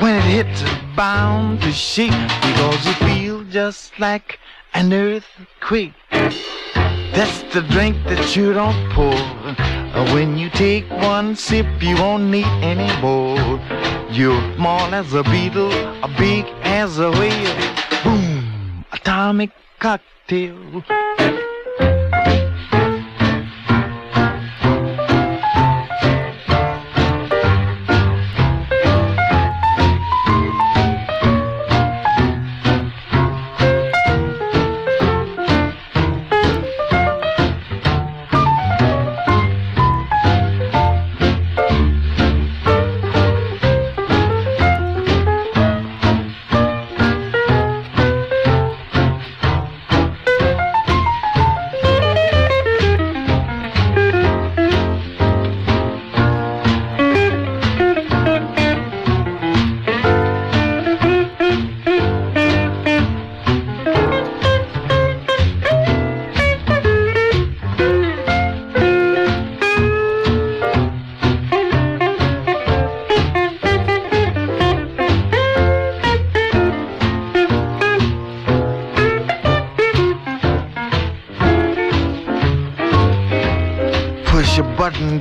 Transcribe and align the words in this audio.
When 0.02 0.16
it 0.16 0.24
hits, 0.24 0.62
it's 0.62 0.96
bound 0.96 1.62
to 1.64 1.74
shake 1.74 2.12
because 2.42 2.86
you 2.86 2.94
feel 2.94 3.44
just 3.44 4.00
like 4.00 4.40
an 4.74 4.94
earthquake. 4.94 5.92
That's 6.12 7.44
the 7.54 7.62
drink 7.70 7.98
that 8.06 8.34
you 8.38 8.54
don't 8.54 8.90
pour. 8.94 9.14
Uh, 9.14 10.14
when 10.14 10.38
you 10.38 10.50
take 10.50 10.90
one 10.92 11.36
sip, 11.36 11.68
you 11.82 11.96
won't 11.96 12.32
need 12.32 12.48
any 12.64 12.90
more. 13.02 13.60
You're 14.10 14.40
small 14.56 14.96
as 14.96 15.14
a 15.14 15.24
beetle, 15.24 15.74
a 16.02 16.08
big 16.18 16.46
as 16.64 17.00
a 17.00 17.12
whale. 17.12 17.74
Boom, 18.02 18.86
atomic 18.94 19.52
cocktail. 19.80 20.86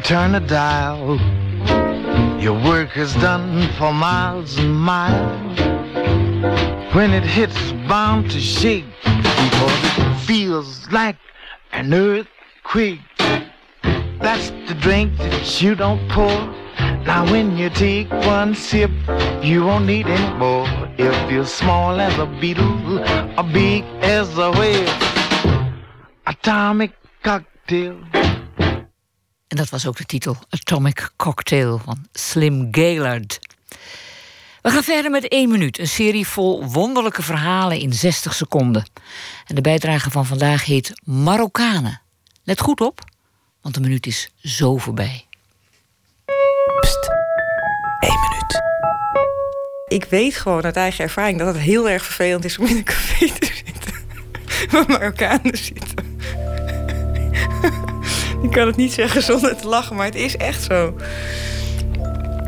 Turn 0.09 0.35
a 0.35 0.41
dial. 0.41 1.21
Your 2.41 2.55
work 2.65 2.97
is 2.97 3.13
done 3.17 3.69
for 3.75 3.93
miles 3.93 4.57
and 4.57 4.75
miles. 4.75 5.59
When 6.95 7.11
it 7.13 7.25
hits, 7.25 7.73
bound 7.87 8.31
to 8.31 8.41
shake 8.41 8.87
because 9.05 9.99
it 9.99 10.17
feels 10.21 10.91
like 10.91 11.17
an 11.73 11.93
earthquake. 11.93 13.01
That's 14.23 14.49
the 14.67 14.75
drink 14.81 15.15
that 15.19 15.61
you 15.61 15.75
don't 15.75 16.01
pour. 16.09 16.39
Now 17.05 17.31
when 17.31 17.59
you 17.59 17.69
take 17.69 18.11
one 18.11 18.55
sip, 18.55 18.91
you 19.43 19.67
won't 19.67 19.85
need 19.85 20.07
any 20.07 20.39
more. 20.39 20.67
If 20.97 21.31
you're 21.31 21.45
small 21.45 22.01
as 22.01 22.19
a 22.19 22.25
beetle 22.41 23.01
or 23.39 23.45
big 23.53 23.85
as 24.01 24.39
a 24.39 24.53
whale, 24.53 24.89
atomic 26.27 26.93
cocktail. 27.23 28.01
En 29.49 29.57
dat 29.57 29.69
was 29.69 29.87
ook 29.87 29.97
de 29.97 30.05
titel 30.05 30.37
Atomic 30.51 31.11
Cocktail 31.17 31.81
van 31.85 32.07
Slim 32.13 32.69
Gaillard. 32.71 33.39
We 34.63 34.71
gaan 34.71 34.83
verder 34.83 35.11
met 35.11 35.29
één 35.29 35.51
minuut. 35.51 35.79
Een 35.79 35.89
serie 35.89 36.27
vol 36.27 36.65
wonderlijke 36.65 37.23
verhalen 37.23 37.79
in 37.79 37.93
60 37.93 38.35
seconden. 38.35 38.87
En 39.47 39.55
de 39.55 39.61
bijdrage 39.61 40.11
van 40.11 40.27
vandaag 40.27 40.65
heet 40.65 40.93
Marokkanen. 41.05 42.01
Let 42.45 42.61
goed 42.61 42.81
op, 42.81 43.05
want 43.63 43.75
de 43.75 43.81
minuut 43.81 44.07
is 44.07 44.31
zo 44.43 44.77
voorbij. 44.77 45.27
Pst, 46.81 47.11
één 48.01 48.21
minuut. 48.21 48.63
Ik 49.89 50.05
weet 50.05 50.35
gewoon 50.35 50.65
uit 50.65 50.77
eigen 50.77 51.05
ervaring 51.05 51.39
dat 51.39 51.47
het 51.47 51.63
heel 51.63 51.89
erg 51.89 52.05
vervelend 52.05 52.45
is 52.45 52.59
om 52.59 52.67
in 52.67 52.77
een 52.77 52.85
café 52.85 53.29
te 53.29 53.63
zitten. 53.65 53.95
Waar 54.71 54.89
Marokkanen 54.89 55.59
zitten. 55.59 56.17
Ik 58.43 58.51
kan 58.51 58.67
het 58.67 58.77
niet 58.77 58.93
zeggen 58.93 59.23
zonder 59.23 59.57
te 59.57 59.69
lachen, 59.69 59.97
maar 59.97 60.07
het 60.07 60.15
is 60.15 60.37
echt 60.37 60.63
zo. 60.63 60.95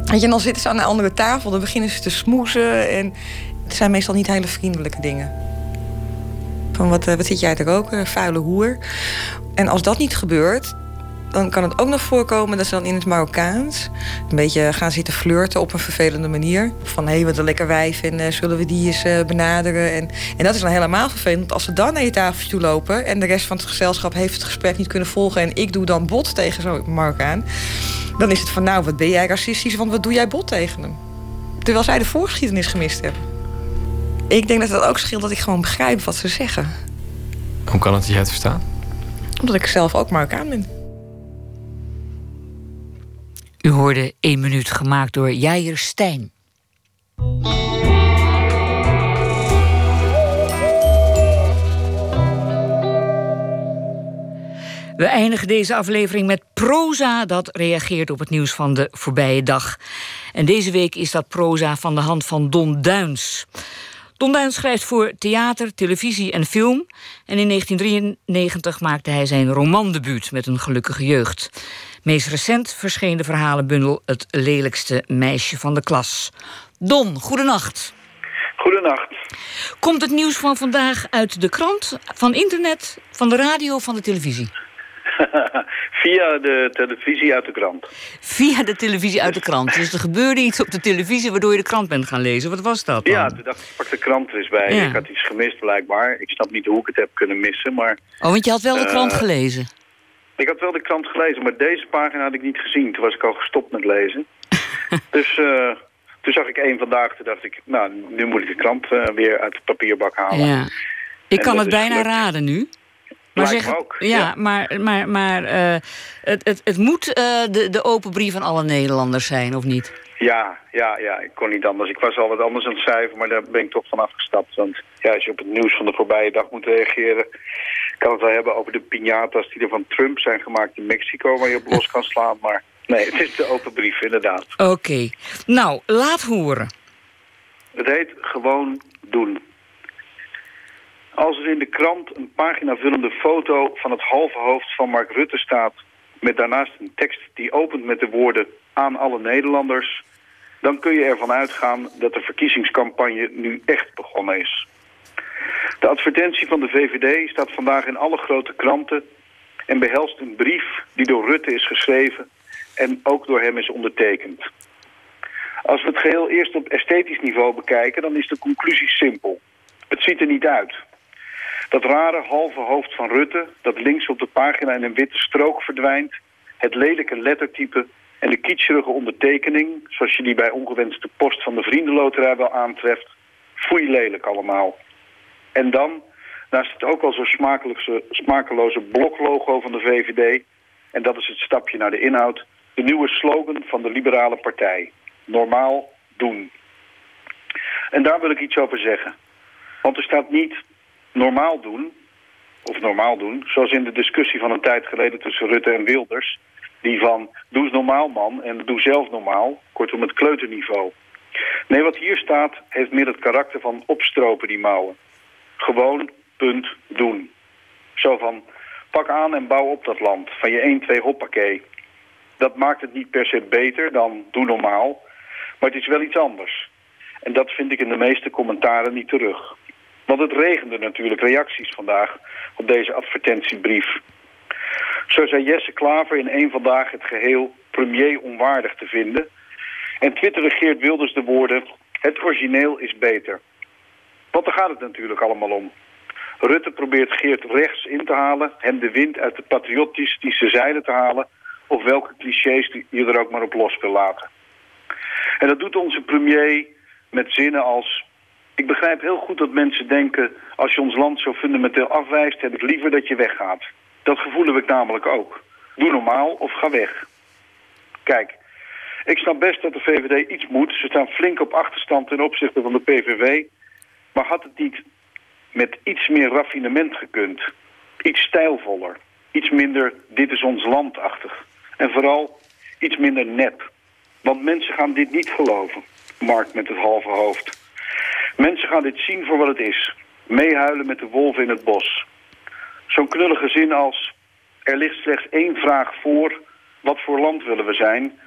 Weet 0.05 0.19
je, 0.19 0.25
en 0.25 0.31
dan 0.31 0.41
zitten 0.41 0.63
ze 0.63 0.69
aan 0.69 0.79
een 0.79 0.85
andere 0.85 1.13
tafel, 1.13 1.51
dan 1.51 1.61
beginnen 1.61 1.91
ze 1.91 2.01
te 2.01 2.11
smoezen. 2.11 2.89
En 2.89 3.15
het 3.65 3.75
zijn 3.75 3.91
meestal 3.91 4.15
niet 4.15 4.27
hele 4.27 4.47
vriendelijke 4.47 5.01
dingen. 5.01 5.33
Van 6.73 6.89
wat, 6.89 7.07
eh, 7.07 7.15
wat 7.15 7.27
zit 7.27 7.41
jij 7.41 7.55
te 7.55 7.63
roken, 7.63 8.07
vuile 8.07 8.39
hoer. 8.39 8.79
En 9.55 9.69
als 9.69 9.83
dat 9.83 9.99
niet 9.99 10.17
gebeurt, 10.17 10.75
dan 11.31 11.51
kan 11.51 11.63
het 11.63 11.79
ook 11.79 11.89
nog 11.89 12.01
voorkomen 12.01 12.57
dat 12.57 12.67
ze 12.67 12.75
dan 12.75 12.85
in 12.85 12.95
het 12.95 13.07
Marokkaans 13.07 13.89
een 14.29 14.37
beetje 14.37 14.73
gaan 14.73 14.91
zitten 14.91 15.15
flirten 15.15 15.61
op 15.61 15.73
een 15.73 15.79
vervelende 15.79 16.29
manier. 16.29 16.73
Van 16.83 17.07
hé, 17.07 17.15
hey, 17.15 17.25
wat 17.25 17.39
een 17.39 17.45
lekker 17.45 17.67
wijf 17.67 18.03
en 18.03 18.21
uh, 18.21 18.31
zullen 18.31 18.57
we 18.57 18.65
die 18.65 18.87
eens 18.87 19.05
uh, 19.05 19.25
benaderen. 19.25 19.93
En, 19.93 20.09
en 20.37 20.45
dat 20.45 20.55
is 20.55 20.61
dan 20.61 20.71
helemaal 20.71 21.09
vervelend. 21.09 21.53
Als 21.53 21.65
ze 21.65 21.73
dan 21.73 21.93
naar 21.93 22.03
je 22.03 22.11
tafeltje 22.11 22.49
toe 22.51 22.61
lopen 22.61 23.05
en 23.05 23.21
de 23.21 23.27
rest 23.27 23.47
van 23.47 23.57
het 23.57 23.67
gezelschap 23.67 24.15
heeft 24.15 24.35
het 24.35 24.45
gesprek 24.45 24.77
niet 24.77 24.87
kunnen 24.87 25.09
volgen 25.09 25.43
en 25.43 25.55
ik 25.55 25.73
doe 25.73 25.85
dan 25.85 26.07
bot 26.07 26.35
tegen 26.35 26.63
zo'n 26.63 26.83
Marokkaan, 26.87 27.45
dan 28.19 28.31
is 28.31 28.41
het 28.41 28.49
van 28.49 28.63
nou, 28.63 28.85
wat 28.85 28.97
ben 28.97 29.09
jij 29.09 29.27
racistisch, 29.27 29.75
want 29.75 29.91
wat 29.91 30.03
doe 30.03 30.13
jij 30.13 30.29
bot 30.29 30.47
tegen 30.47 30.83
hem? 30.83 30.97
Terwijl 31.63 31.85
zij 31.85 31.99
de 31.99 32.05
voorgeschiedenis 32.05 32.67
gemist 32.67 33.01
hebben. 33.01 33.21
Ik 34.29 34.49
denk 34.49 34.61
dat 34.61 34.69
het 34.69 34.83
ook 34.83 34.99
scheelt 34.99 35.23
dat 35.23 35.31
ik 35.31 35.39
gewoon 35.39 35.61
begrijp 35.61 36.03
wat 36.03 36.15
ze 36.15 36.29
zeggen. 36.29 36.71
Hoe 37.65 37.81
kan 37.81 37.93
het 37.93 38.03
dat 38.03 38.11
jij 38.11 38.19
het 38.19 38.29
verstaan? 38.29 38.63
Omdat 39.41 39.57
ik 39.57 39.67
zelf 39.67 39.95
ook 39.95 40.11
Marokkaan 40.11 40.49
ben. 40.49 40.80
U 43.61 43.71
hoorde 43.71 44.15
1 44.21 44.41
minuut 44.41 44.71
gemaakt 44.71 45.13
door 45.13 45.33
Jair 45.33 45.79
Stijn. 45.79 46.33
We 54.97 55.07
eindigen 55.07 55.47
deze 55.49 55.75
aflevering 55.75 56.27
met 56.27 56.45
proza 56.55 57.25
dat 57.25 57.57
reageert 57.57 58.11
op 58.11 58.19
het 58.19 58.31
nieuws 58.31 58.53
van 58.53 58.75
de 58.75 58.89
voorbije 58.91 59.43
dag. 59.43 59.79
En 60.33 60.45
deze 60.45 60.71
week 60.71 60.95
is 60.95 61.11
dat 61.11 61.29
proza 61.29 61.77
van 61.77 61.95
de 61.95 62.01
hand 62.01 62.25
van 62.25 62.51
Don 62.51 62.83
Duins. 62.83 63.47
Don 64.17 64.33
Duins 64.33 64.55
schrijft 64.55 64.85
voor 64.85 65.13
theater, 65.19 65.75
televisie 65.75 66.33
en 66.33 66.47
film. 66.47 66.87
En 67.27 67.39
in 67.39 67.49
1993 67.49 68.81
maakte 68.81 69.11
hij 69.11 69.27
zijn 69.27 69.53
romandebuut 69.53 70.33
met 70.33 70.47
een 70.47 70.59
gelukkige 70.59 71.07
jeugd. 71.07 71.51
Meest 72.03 72.29
recent 72.29 72.75
verscheen 72.75 73.17
de 73.17 73.25
verhalenbundel 73.25 74.03
Het 74.07 74.27
lelijkste 74.31 75.05
meisje 75.07 75.59
van 75.59 75.75
de 75.75 75.83
klas. 75.83 76.31
Don, 76.79 77.17
goedenacht. 77.21 77.93
Goedenacht. 78.57 79.09
Komt 79.79 80.03
het 80.03 80.11
nieuws 80.11 80.37
van 80.37 80.57
vandaag 80.57 81.07
uit 81.11 81.41
de 81.41 81.49
krant, 81.49 81.99
van 82.15 82.35
internet, 82.35 82.99
van 83.11 83.29
de 83.29 83.37
radio 83.37 83.79
van 83.79 83.95
de 83.95 84.01
televisie? 84.01 84.49
Via 86.03 86.39
de 86.39 86.69
televisie 86.73 87.35
uit 87.35 87.45
de 87.45 87.53
krant. 87.53 87.87
Via 88.21 88.63
de 88.63 88.77
televisie 88.77 89.23
uit 89.23 89.35
de 89.35 89.41
krant. 89.41 89.75
Dus 89.75 89.93
er 89.93 89.99
gebeurde 89.99 90.41
iets 90.41 90.61
op 90.61 90.71
de 90.71 90.81
televisie 90.81 91.31
waardoor 91.31 91.51
je 91.51 91.57
de 91.57 91.63
krant 91.63 91.89
bent 91.89 92.07
gaan 92.07 92.21
lezen. 92.21 92.51
Wat 92.51 92.61
was 92.61 92.85
dat 92.85 93.05
dan? 93.05 93.15
Ja, 93.15 93.29
toen 93.29 93.43
dacht 93.45 93.61
ik, 93.61 93.67
pak 93.77 93.91
de 93.91 93.97
krant 93.99 94.29
er 94.31 94.37
eens 94.37 94.49
bij. 94.49 94.75
Ja. 94.75 94.87
Ik 94.87 94.93
had 94.93 95.09
iets 95.09 95.27
gemist 95.27 95.59
blijkbaar. 95.59 96.17
Ik 96.21 96.31
snap 96.31 96.51
niet 96.51 96.67
hoe 96.67 96.79
ik 96.81 96.87
het 96.87 96.97
heb 96.97 97.11
kunnen 97.15 97.41
missen, 97.41 97.75
maar... 97.75 97.99
Oh, 98.21 98.31
want 98.31 98.45
je 98.45 98.51
had 98.51 98.61
wel 98.61 98.77
de 98.77 98.87
krant 98.87 99.13
Eh, 99.13 99.19
gelezen. 99.19 99.69
Ik 100.41 100.49
had 100.49 100.61
wel 100.61 100.73
de 100.73 100.81
krant 100.83 101.07
gelezen, 101.07 101.43
maar 101.43 101.57
deze 101.57 101.87
pagina 101.91 102.23
had 102.23 102.35
ik 102.35 102.43
niet 102.43 102.59
gezien. 102.59 102.93
Toen 102.93 103.05
was 103.05 103.15
ik 103.15 103.25
al 103.25 103.33
gestopt 103.33 103.73
met 103.73 103.85
lezen. 103.85 104.27
dus 105.11 105.39
eh, 105.39 105.71
toen 106.21 106.33
zag 106.33 106.47
ik 106.47 106.57
één 106.57 106.79
vandaag, 106.79 107.17
toen 107.17 107.25
dacht 107.25 107.45
ik... 107.45 107.61
Nou, 107.65 107.93
nu 108.09 108.27
moet 108.27 108.43
ik 108.43 108.47
de 108.49 108.55
krant 108.55 108.93
eh, 108.93 109.05
weer 109.15 109.41
uit 109.41 109.53
de 109.53 109.61
papierbak 109.65 110.17
halen. 110.17 110.47
Ja. 110.47 110.65
Ik 111.29 111.39
En 111.39 111.45
kan 111.45 111.59
het 111.59 111.69
bijna 111.69 111.89
gelukt. 111.89 112.07
raden 112.07 112.45
nu. 112.45 112.69
Maar 113.35 113.45
Lijkt 113.45 113.65
zeg, 113.65 113.79
ook, 113.79 113.97
ja, 113.99 114.19
ja. 114.19 114.35
maar, 114.37 114.81
maar, 114.81 115.09
maar 115.09 115.45
eh, 115.45 115.77
het, 116.23 116.45
het, 116.45 116.61
het 116.65 116.77
moet 116.77 117.05
de, 117.05 117.69
de 117.71 117.85
open 117.85 118.11
brief 118.11 118.33
van 118.33 118.43
alle 118.43 118.65
Nederlanders 118.65 119.27
zijn, 119.27 119.55
of 119.55 119.65
niet? 119.65 119.93
Ja, 120.19 120.59
ja, 120.73 120.99
ja, 120.99 121.19
ik 121.19 121.31
kon 121.35 121.49
niet 121.51 121.67
anders. 121.67 121.91
Ik 121.91 121.99
was 121.99 122.17
al 122.19 122.29
wat 122.29 122.41
anders 122.41 122.65
aan 122.65 122.75
het 122.75 122.83
cijfer, 122.83 123.17
maar 123.17 123.29
daar 123.29 123.43
ben 123.51 123.65
ik 123.65 123.71
toch 123.71 123.89
van 123.89 123.99
afgestapt. 123.99 124.55
Want 124.55 124.83
ja, 124.99 125.15
als 125.15 125.25
je 125.25 125.31
op 125.31 125.39
het 125.39 125.47
nieuws 125.47 125.77
van 125.77 125.87
de 125.87 125.93
voorbije 125.93 126.31
dag 126.31 126.51
moet 126.51 126.65
reageren... 126.65 127.27
kan 128.01 128.13
het 128.13 128.21
wel 128.21 128.33
hebben 128.33 128.57
over 128.57 128.73
de 128.73 128.83
piñatas 128.93 129.53
die 129.53 129.63
er 129.63 129.69
van 129.69 129.85
Trump 129.89 130.19
zijn 130.19 130.41
gemaakt 130.41 130.77
in 130.77 130.87
Mexico... 130.87 131.39
waar 131.39 131.49
je 131.49 131.57
op 131.57 131.67
los 131.67 131.87
kan 131.87 132.03
slaan, 132.03 132.39
maar 132.41 132.63
nee, 132.87 133.05
het 133.05 133.21
is 133.21 133.37
de 133.37 133.47
open 133.47 133.73
brief, 133.73 134.01
inderdaad. 134.03 134.47
Oké. 134.57 135.09
Nou, 135.47 135.81
laat 135.87 136.23
horen. 136.23 136.69
Het 137.71 137.87
heet 137.87 138.11
gewoon 138.21 138.81
doen. 139.01 139.39
Als 141.15 141.39
er 141.39 141.49
in 141.49 141.59
de 141.59 141.67
krant 141.67 142.17
een 142.17 142.33
paginavullende 142.35 143.11
foto 143.11 143.71
van 143.75 143.91
het 143.91 144.01
halve 144.01 144.39
hoofd 144.39 144.75
van 144.75 144.89
Mark 144.89 145.13
Rutte 145.13 145.39
staat... 145.39 145.75
met 146.21 146.37
daarnaast 146.37 146.73
een 146.79 146.93
tekst 146.95 147.21
die 147.35 147.53
opent 147.53 147.85
met 147.85 148.01
de 148.01 148.09
woorden 148.09 148.47
aan 148.73 148.97
alle 148.97 149.19
Nederlanders... 149.19 150.05
dan 150.61 150.79
kun 150.79 150.93
je 150.93 151.05
ervan 151.05 151.33
uitgaan 151.33 151.89
dat 151.99 152.13
de 152.13 152.21
verkiezingscampagne 152.21 153.31
nu 153.33 153.63
echt 153.65 153.95
begonnen 153.95 154.39
is. 154.39 154.69
De 155.79 155.89
advertentie 155.89 156.47
van 156.47 156.61
de 156.61 156.69
VVD 156.69 157.31
staat 157.31 157.53
vandaag 157.53 157.87
in 157.87 157.97
alle 157.97 158.17
grote 158.17 158.55
kranten... 158.57 159.03
en 159.67 159.79
behelst 159.79 160.21
een 160.21 160.35
brief 160.37 160.65
die 160.95 161.07
door 161.07 161.31
Rutte 161.31 161.55
is 161.55 161.67
geschreven 161.67 162.29
en 162.75 163.01
ook 163.03 163.27
door 163.27 163.41
hem 163.41 163.59
is 163.59 163.71
ondertekend. 163.71 164.51
Als 165.63 165.83
we 165.83 165.89
het 165.89 165.99
geheel 165.99 166.31
eerst 166.31 166.55
op 166.55 166.69
esthetisch 166.69 167.21
niveau 167.21 167.55
bekijken, 167.55 168.03
dan 168.03 168.17
is 168.17 168.29
de 168.29 168.39
conclusie 168.39 168.89
simpel. 168.89 169.41
Het 169.89 170.03
ziet 170.03 170.21
er 170.21 170.27
niet 170.27 170.47
uit. 170.47 170.75
Dat 171.69 171.85
rare 171.85 172.23
halve 172.29 172.61
hoofd 172.61 172.95
van 172.95 173.09
Rutte, 173.09 173.47
dat 173.63 173.81
links 173.81 174.07
op 174.07 174.19
de 174.19 174.27
pagina 174.27 174.73
in 174.73 174.83
een 174.83 174.95
witte 174.95 175.19
strook 175.19 175.63
verdwijnt, 175.63 176.15
het 176.57 176.75
lelijke 176.75 177.17
lettertype 177.17 177.87
en 178.19 178.31
de 178.31 178.37
kitscherige 178.37 178.91
ondertekening, 178.91 179.69
zoals 179.89 180.17
je 180.17 180.23
die 180.23 180.35
bij 180.35 180.51
ongewenste 180.51 181.09
post 181.17 181.43
van 181.43 181.55
de 181.55 181.63
vriendenloterij 181.63 182.37
wel 182.37 182.53
aantreft, 182.53 183.09
foei 183.55 183.91
lelijk 183.91 184.27
allemaal. 184.27 184.77
En 185.53 185.71
dan, 185.71 186.03
naast 186.51 186.73
het 186.73 186.85
ook 186.85 187.03
al 187.03 187.13
zo 187.13 187.25
smakeloze 188.11 188.81
bloklogo 188.81 189.61
van 189.61 189.73
de 189.73 189.81
VVD, 189.81 190.43
en 190.91 191.03
dat 191.03 191.17
is 191.17 191.27
het 191.27 191.39
stapje 191.39 191.79
naar 191.79 191.91
de 191.91 192.01
inhoud, 192.01 192.47
de 192.75 192.83
nieuwe 192.83 193.09
slogan 193.09 193.63
van 193.67 193.83
de 193.83 193.91
Liberale 193.91 194.37
Partij. 194.37 194.93
Normaal 195.25 195.93
doen. 196.17 196.51
En 197.91 198.03
daar 198.03 198.21
wil 198.21 198.31
ik 198.31 198.41
iets 198.41 198.57
over 198.57 198.79
zeggen. 198.79 199.15
Want 199.83 199.97
er 199.97 200.03
staat 200.03 200.31
niet 200.31 200.55
normaal 201.13 201.61
doen, 201.61 201.93
of 202.63 202.81
normaal 202.81 203.17
doen, 203.17 203.45
zoals 203.47 203.73
in 203.73 203.85
de 203.85 203.93
discussie 203.93 204.41
van 204.41 204.51
een 204.51 204.61
tijd 204.61 204.87
geleden 204.87 205.19
tussen 205.19 205.49
Rutte 205.49 205.71
en 205.71 205.85
Wilders. 205.85 206.39
Die 206.81 207.01
van 207.01 207.31
doe 207.49 207.63
eens 207.63 207.73
normaal 207.73 208.09
man 208.09 208.43
en 208.43 208.59
doe 208.65 208.81
zelf 208.81 209.11
normaal, 209.11 209.63
kortom 209.73 210.01
het 210.01 210.13
kleuterniveau. 210.13 210.93
Nee, 211.69 211.83
wat 211.83 211.97
hier 211.97 212.17
staat 212.17 212.55
heeft 212.69 212.93
meer 212.93 213.07
het 213.07 213.19
karakter 213.19 213.61
van 213.61 213.83
opstropen 213.87 214.49
die 214.49 214.59
mouwen. 214.59 214.97
Gewoon, 215.61 216.11
punt, 216.37 216.69
doen. 216.87 217.31
Zo 217.95 218.17
van, 218.17 218.45
pak 218.91 219.09
aan 219.09 219.35
en 219.35 219.47
bouw 219.47 219.65
op 219.65 219.85
dat 219.85 220.01
land, 220.01 220.31
van 220.31 220.51
je 220.51 220.81
1-2 220.99 221.03
hoppakee. 221.03 221.63
Dat 222.37 222.57
maakt 222.57 222.81
het 222.81 222.93
niet 222.93 223.11
per 223.11 223.27
se 223.27 223.41
beter 223.41 223.93
dan 223.93 224.25
doe 224.31 224.45
normaal, 224.45 225.03
maar 225.59 225.71
het 225.71 225.81
is 225.81 225.87
wel 225.87 226.03
iets 226.03 226.17
anders. 226.17 226.71
En 227.23 227.33
dat 227.33 227.51
vind 227.51 227.73
ik 227.73 227.81
in 227.81 227.89
de 227.89 227.97
meeste 227.97 228.31
commentaren 228.31 228.95
niet 228.95 229.09
terug. 229.09 229.57
Want 230.05 230.21
het 230.21 230.33
regende 230.33 230.79
natuurlijk 230.79 231.21
reacties 231.21 231.69
vandaag 231.69 232.19
op 232.57 232.69
deze 232.69 232.93
advertentiebrief. 232.93 233.99
Zo 235.07 235.27
zei 235.27 235.43
Jesse 235.43 235.73
Klaver 235.73 236.17
in 236.17 236.29
één 236.29 236.51
vandaag 236.51 236.91
het 236.91 237.05
geheel 237.05 237.55
premier 237.71 238.21
onwaardig 238.21 238.75
te 238.75 238.87
vinden. 238.87 239.29
En 239.99 240.15
Twitter 240.15 240.43
regeert 240.43 240.81
Wilders 240.81 241.15
de 241.15 241.23
woorden, 241.23 241.65
het 242.01 242.23
origineel 242.23 242.79
is 242.79 242.99
beter. 242.99 243.41
Want 244.31 244.45
daar 244.45 244.55
gaat 244.55 244.71
het 244.71 244.81
natuurlijk 244.81 245.21
allemaal 245.21 245.51
om. 245.51 245.73
Rutte 246.41 246.71
probeert 246.71 247.13
Geert 247.13 247.45
rechts 247.45 247.85
in 247.85 248.05
te 248.05 248.13
halen, 248.13 248.53
hem 248.59 248.79
de 248.79 248.91
wind 248.91 249.19
uit 249.19 249.37
de 249.37 249.43
patriotistische 249.43 250.49
zijde 250.49 250.83
te 250.83 250.93
halen, 250.93 251.27
of 251.67 251.85
welke 251.85 252.15
clichés 252.19 252.73
je 252.89 253.07
er 253.07 253.21
ook 253.21 253.31
maar 253.31 253.43
op 253.43 253.53
los 253.53 253.79
wil 253.81 253.93
laten. 253.93 254.31
En 255.39 255.49
dat 255.49 255.59
doet 255.59 255.77
onze 255.77 256.01
premier 256.01 256.67
met 257.11 257.33
zinnen 257.33 257.65
als... 257.65 258.05
Ik 258.55 258.67
begrijp 258.67 259.01
heel 259.01 259.17
goed 259.17 259.39
dat 259.39 259.51
mensen 259.51 259.89
denken... 259.89 260.33
als 260.57 260.75
je 260.75 260.81
ons 260.81 260.97
land 260.97 261.21
zo 261.21 261.33
fundamenteel 261.33 261.89
afwijst... 261.89 262.41
heb 262.41 262.55
ik 262.55 262.63
liever 262.63 262.91
dat 262.91 263.09
je 263.09 263.15
weggaat. 263.15 263.65
Dat 264.03 264.19
gevoel 264.19 264.47
heb 264.47 264.57
ik 264.57 264.67
namelijk 264.67 265.07
ook. 265.07 265.43
Doe 265.77 265.91
normaal 265.91 266.29
of 266.29 266.53
ga 266.53 266.71
weg. 266.71 267.05
Kijk, 268.03 268.35
ik 269.05 269.19
snap 269.19 269.41
best 269.41 269.63
dat 269.63 269.73
de 269.73 269.81
VVD 269.81 270.31
iets 270.31 270.47
moet. 270.47 270.73
Ze 270.73 270.87
staan 270.87 271.07
flink 271.07 271.41
op 271.41 271.53
achterstand 271.53 272.09
ten 272.09 272.21
opzichte 272.21 272.63
van 272.63 272.73
de 272.73 272.81
PVV. 272.81 273.45
Maar 274.13 274.25
had 274.25 274.43
het 274.43 274.59
niet 274.59 274.83
met 275.53 275.79
iets 275.85 276.09
meer 276.09 276.29
raffinement 276.29 276.97
gekund? 276.97 277.43
Iets 278.03 278.21
stijlvoller. 278.21 278.97
Iets 279.31 279.51
minder 279.51 279.95
dit 280.09 280.31
is 280.31 280.43
ons 280.43 280.65
landachtig. 280.65 281.47
En 281.77 281.91
vooral 281.91 282.39
iets 282.79 282.97
minder 282.97 283.27
nep. 283.27 283.71
Want 284.21 284.43
mensen 284.43 284.75
gaan 284.75 284.93
dit 284.93 285.11
niet 285.11 285.31
geloven. 285.31 285.83
Mark 286.19 286.55
met 286.55 286.69
het 286.69 286.77
halve 286.77 287.09
hoofd. 287.09 287.59
Mensen 288.37 288.69
gaan 288.69 288.83
dit 288.83 288.99
zien 288.99 289.27
voor 289.27 289.39
wat 289.39 289.49
het 289.49 289.59
is. 289.59 289.95
Meehuilen 290.27 290.87
met 290.87 290.99
de 290.99 291.07
wolven 291.07 291.43
in 291.43 291.49
het 291.49 291.65
bos. 291.65 292.05
Zo'n 292.87 293.09
knullige 293.09 293.49
zin 293.49 293.73
als... 293.73 294.13
Er 294.63 294.77
ligt 294.77 294.97
slechts 295.03 295.29
één 295.29 295.57
vraag 295.57 295.95
voor. 296.03 296.41
Wat 296.81 297.01
voor 297.01 297.21
land 297.21 297.45
willen 297.45 297.67
we 297.67 297.75
zijn? 297.75 298.19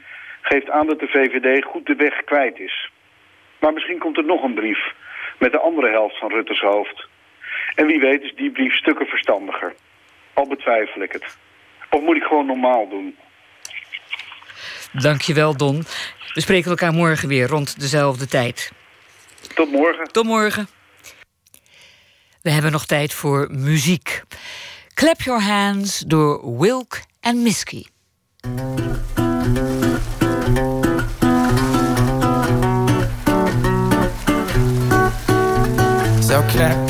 Geeft 0.41 0.69
aan 0.69 0.88
dat 0.88 0.99
de 0.99 1.07
VVD 1.07 1.64
goed 1.64 1.85
de 1.85 1.95
weg 1.95 2.23
kwijt 2.23 2.60
is. 2.60 2.89
Maar 3.60 3.73
misschien 3.73 3.99
komt 3.99 4.18
er 4.18 4.26
nog 4.26 4.43
een 4.43 4.53
brief 4.53 4.93
met 5.44 5.52
de 5.52 5.60
andere 5.60 5.90
helft 5.90 6.20
van 6.20 6.32
Rutte's 6.32 6.61
hoofd. 6.61 7.07
En 7.76 7.86
wie 7.86 7.99
weet 7.99 8.22
is 8.22 8.36
die 8.36 8.52
brief 8.52 8.74
stukken 8.74 9.06
verstandiger. 9.06 9.76
Al 10.34 10.48
betwijfel 10.48 11.02
ik 11.02 11.11
het. 11.11 11.38
Of 11.90 12.02
moet 12.02 12.15
ik 12.15 12.24
gewoon 12.24 12.45
normaal 12.45 12.90
doen? 12.90 13.15
Dankjewel, 14.91 15.57
Don. 15.57 15.84
We 16.34 16.41
spreken 16.41 16.70
elkaar 16.70 16.94
morgen 16.94 17.28
weer 17.28 17.48
rond 17.48 17.80
dezelfde 17.80 18.28
tijd. 18.28 18.72
Tot 19.56 19.72
morgen. 19.72 20.11
Tot 20.11 20.26
morgen. 20.26 20.68
We 22.41 22.52
hebben 22.52 22.72
nog 22.72 22.86
tijd 22.86 23.14
voor 23.14 23.48
muziek. 23.52 24.22
Clap 24.94 25.22
Your 25.22 25.41
Hands 25.41 25.99
door 25.99 26.60
Wilk 26.60 26.99
en 27.22 27.41
Misky. 27.41 27.84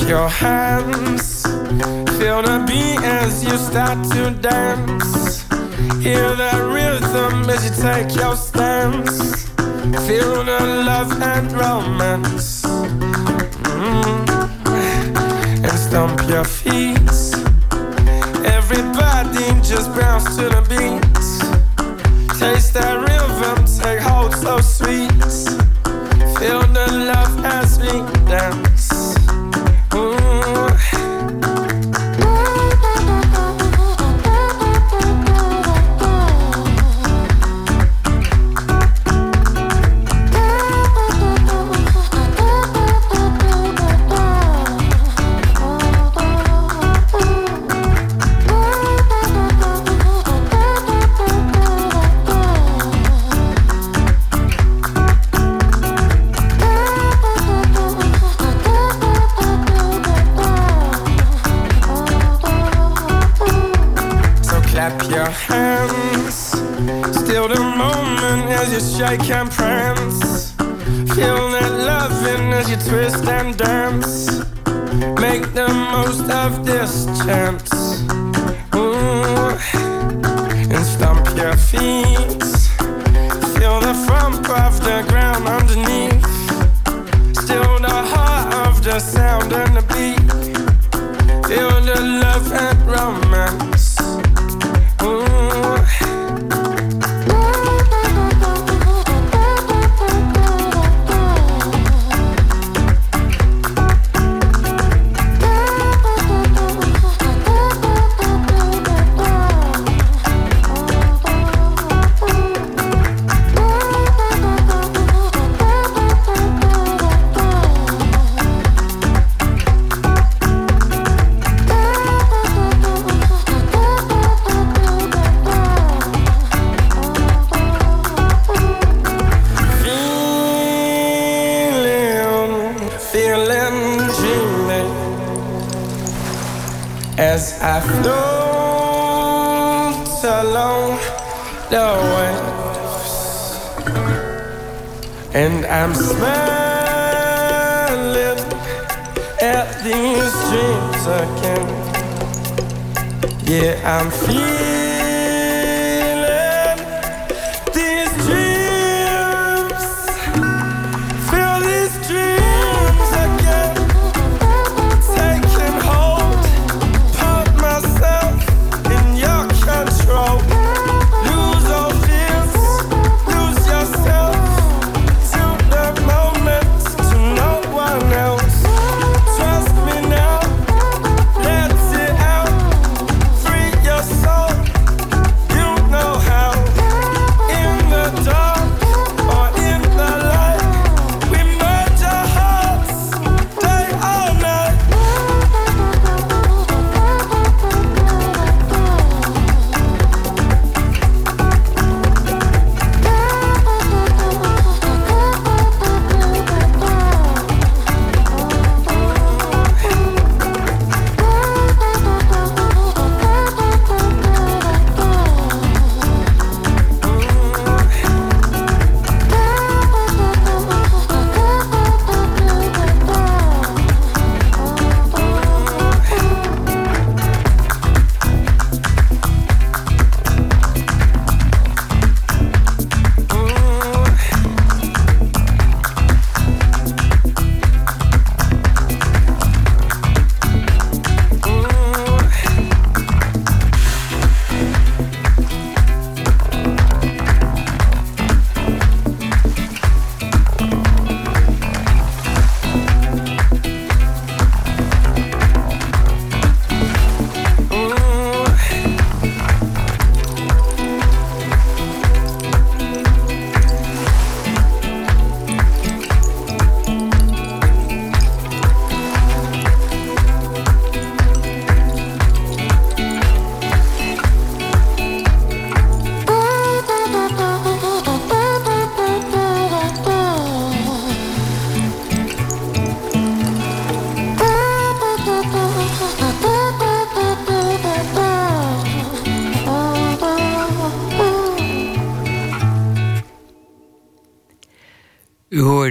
Your 0.08 0.30
hands, 0.30 1.44
feel 2.18 2.42
the 2.42 2.64
beat 2.68 3.02
as 3.04 3.44
you 3.44 3.58
start 3.58 4.04
to 4.12 4.32
dance. 4.42 5.44
Hear 6.02 6.36
that 6.36 6.60
rhythm 6.76 7.50
as 7.50 7.64
you 7.64 7.72
take 7.82 8.16
your 8.16 8.36
stance. 8.36 9.50
Feel 10.08 10.44
the 10.44 10.84
love 10.86 11.12
and 11.22 11.52
romance. 11.54 12.64
Mm. 13.74 14.28
And 15.64 15.80
stomp 15.80 16.28
your 16.30 16.46
feet. 16.46 16.98
Everybody 18.46 19.46
just 19.62 19.94
bounce 19.96 20.36
to 20.36 20.50
the 20.50 20.64
beat. 20.70 21.04
Taste 22.40 22.74
that 22.74 22.96
rhythm, 23.08 23.66
take 23.80 24.00
hold 24.00 24.34
so 24.36 24.60
sweet. 24.60 25.23
Shake 69.04 69.30
and 69.32 69.52
prance. 69.52 70.52
Feel 71.16 71.42
that 71.56 71.72
loving 71.92 72.54
as 72.54 72.70
you 72.70 72.78
twist 72.78 73.26
and 73.26 73.58
dance. 73.58 74.28
Make 75.26 75.46
the 75.60 75.68
most 75.92 76.28
of 76.44 76.66
this 76.66 76.94
chance. 77.26 77.72
Ooh. 78.74 79.50
And 80.74 80.86
stomp 80.94 81.26
your 81.36 81.58
feet. 81.70 82.44
Feel 83.56 83.78
the 83.90 83.96
front 84.08 84.48
of 84.64 84.74
the 84.88 84.98
ground 85.10 85.44
underneath. 85.58 86.24
Still 87.44 87.80
the 87.80 88.00
heart 88.14 88.54
of 88.68 88.84
the 88.86 89.00
sound 89.00 89.52
and 89.52 89.72
the 89.78 89.86
beat. 89.94 90.32
Feel 91.50 91.76
the 91.90 92.00
love 92.24 92.48
and 92.54 92.80
romance. 92.96 93.73
I'm 154.04 154.12
feeling. 154.12 154.43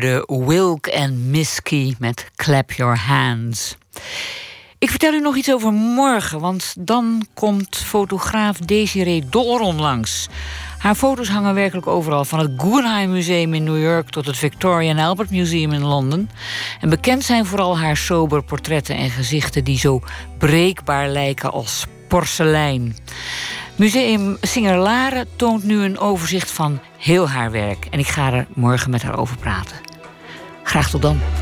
Hoorde 0.02 0.44
Wilk 0.46 0.86
en 0.86 1.30
Misky 1.30 1.94
met 1.98 2.30
Clap 2.36 2.72
Your 2.72 2.98
Hands. 2.98 3.76
Ik 4.78 4.90
vertel 4.90 5.12
u 5.12 5.20
nog 5.20 5.36
iets 5.36 5.52
over 5.52 5.72
morgen, 5.72 6.40
want 6.40 6.74
dan 6.78 7.26
komt 7.34 7.76
fotograaf 7.76 8.58
Desiree 8.58 9.24
Doron 9.30 9.80
langs. 9.80 10.28
Haar 10.78 10.94
foto's 10.94 11.28
hangen 11.28 11.54
werkelijk 11.54 11.86
overal, 11.86 12.24
van 12.24 12.38
het 12.38 12.50
Guggenheim 12.56 13.10
Museum 13.10 13.54
in 13.54 13.64
New 13.64 13.82
York 13.82 14.10
tot 14.10 14.26
het 14.26 14.36
Victoria 14.36 14.90
and 14.90 15.00
Albert 15.00 15.30
Museum 15.30 15.72
in 15.72 15.84
Londen. 15.84 16.30
En 16.80 16.88
bekend 16.88 17.24
zijn 17.24 17.46
vooral 17.46 17.78
haar 17.78 17.96
sober 17.96 18.42
portretten 18.42 18.96
en 18.96 19.10
gezichten 19.10 19.64
die 19.64 19.78
zo 19.78 20.00
breekbaar 20.38 21.08
lijken 21.08 21.52
als 21.52 21.86
porselein. 22.08 22.96
Museum 23.76 24.36
Singer 24.40 25.26
toont 25.36 25.64
nu 25.64 25.82
een 25.82 25.98
overzicht 25.98 26.50
van 26.50 26.80
heel 26.98 27.28
haar 27.28 27.50
werk. 27.50 27.86
En 27.90 27.98
ik 27.98 28.06
ga 28.06 28.32
er 28.32 28.46
morgen 28.54 28.90
met 28.90 29.02
haar 29.02 29.18
over 29.18 29.36
praten. 29.36 29.91
Graag 30.72 30.90
tot 30.90 31.02
dan. 31.02 31.41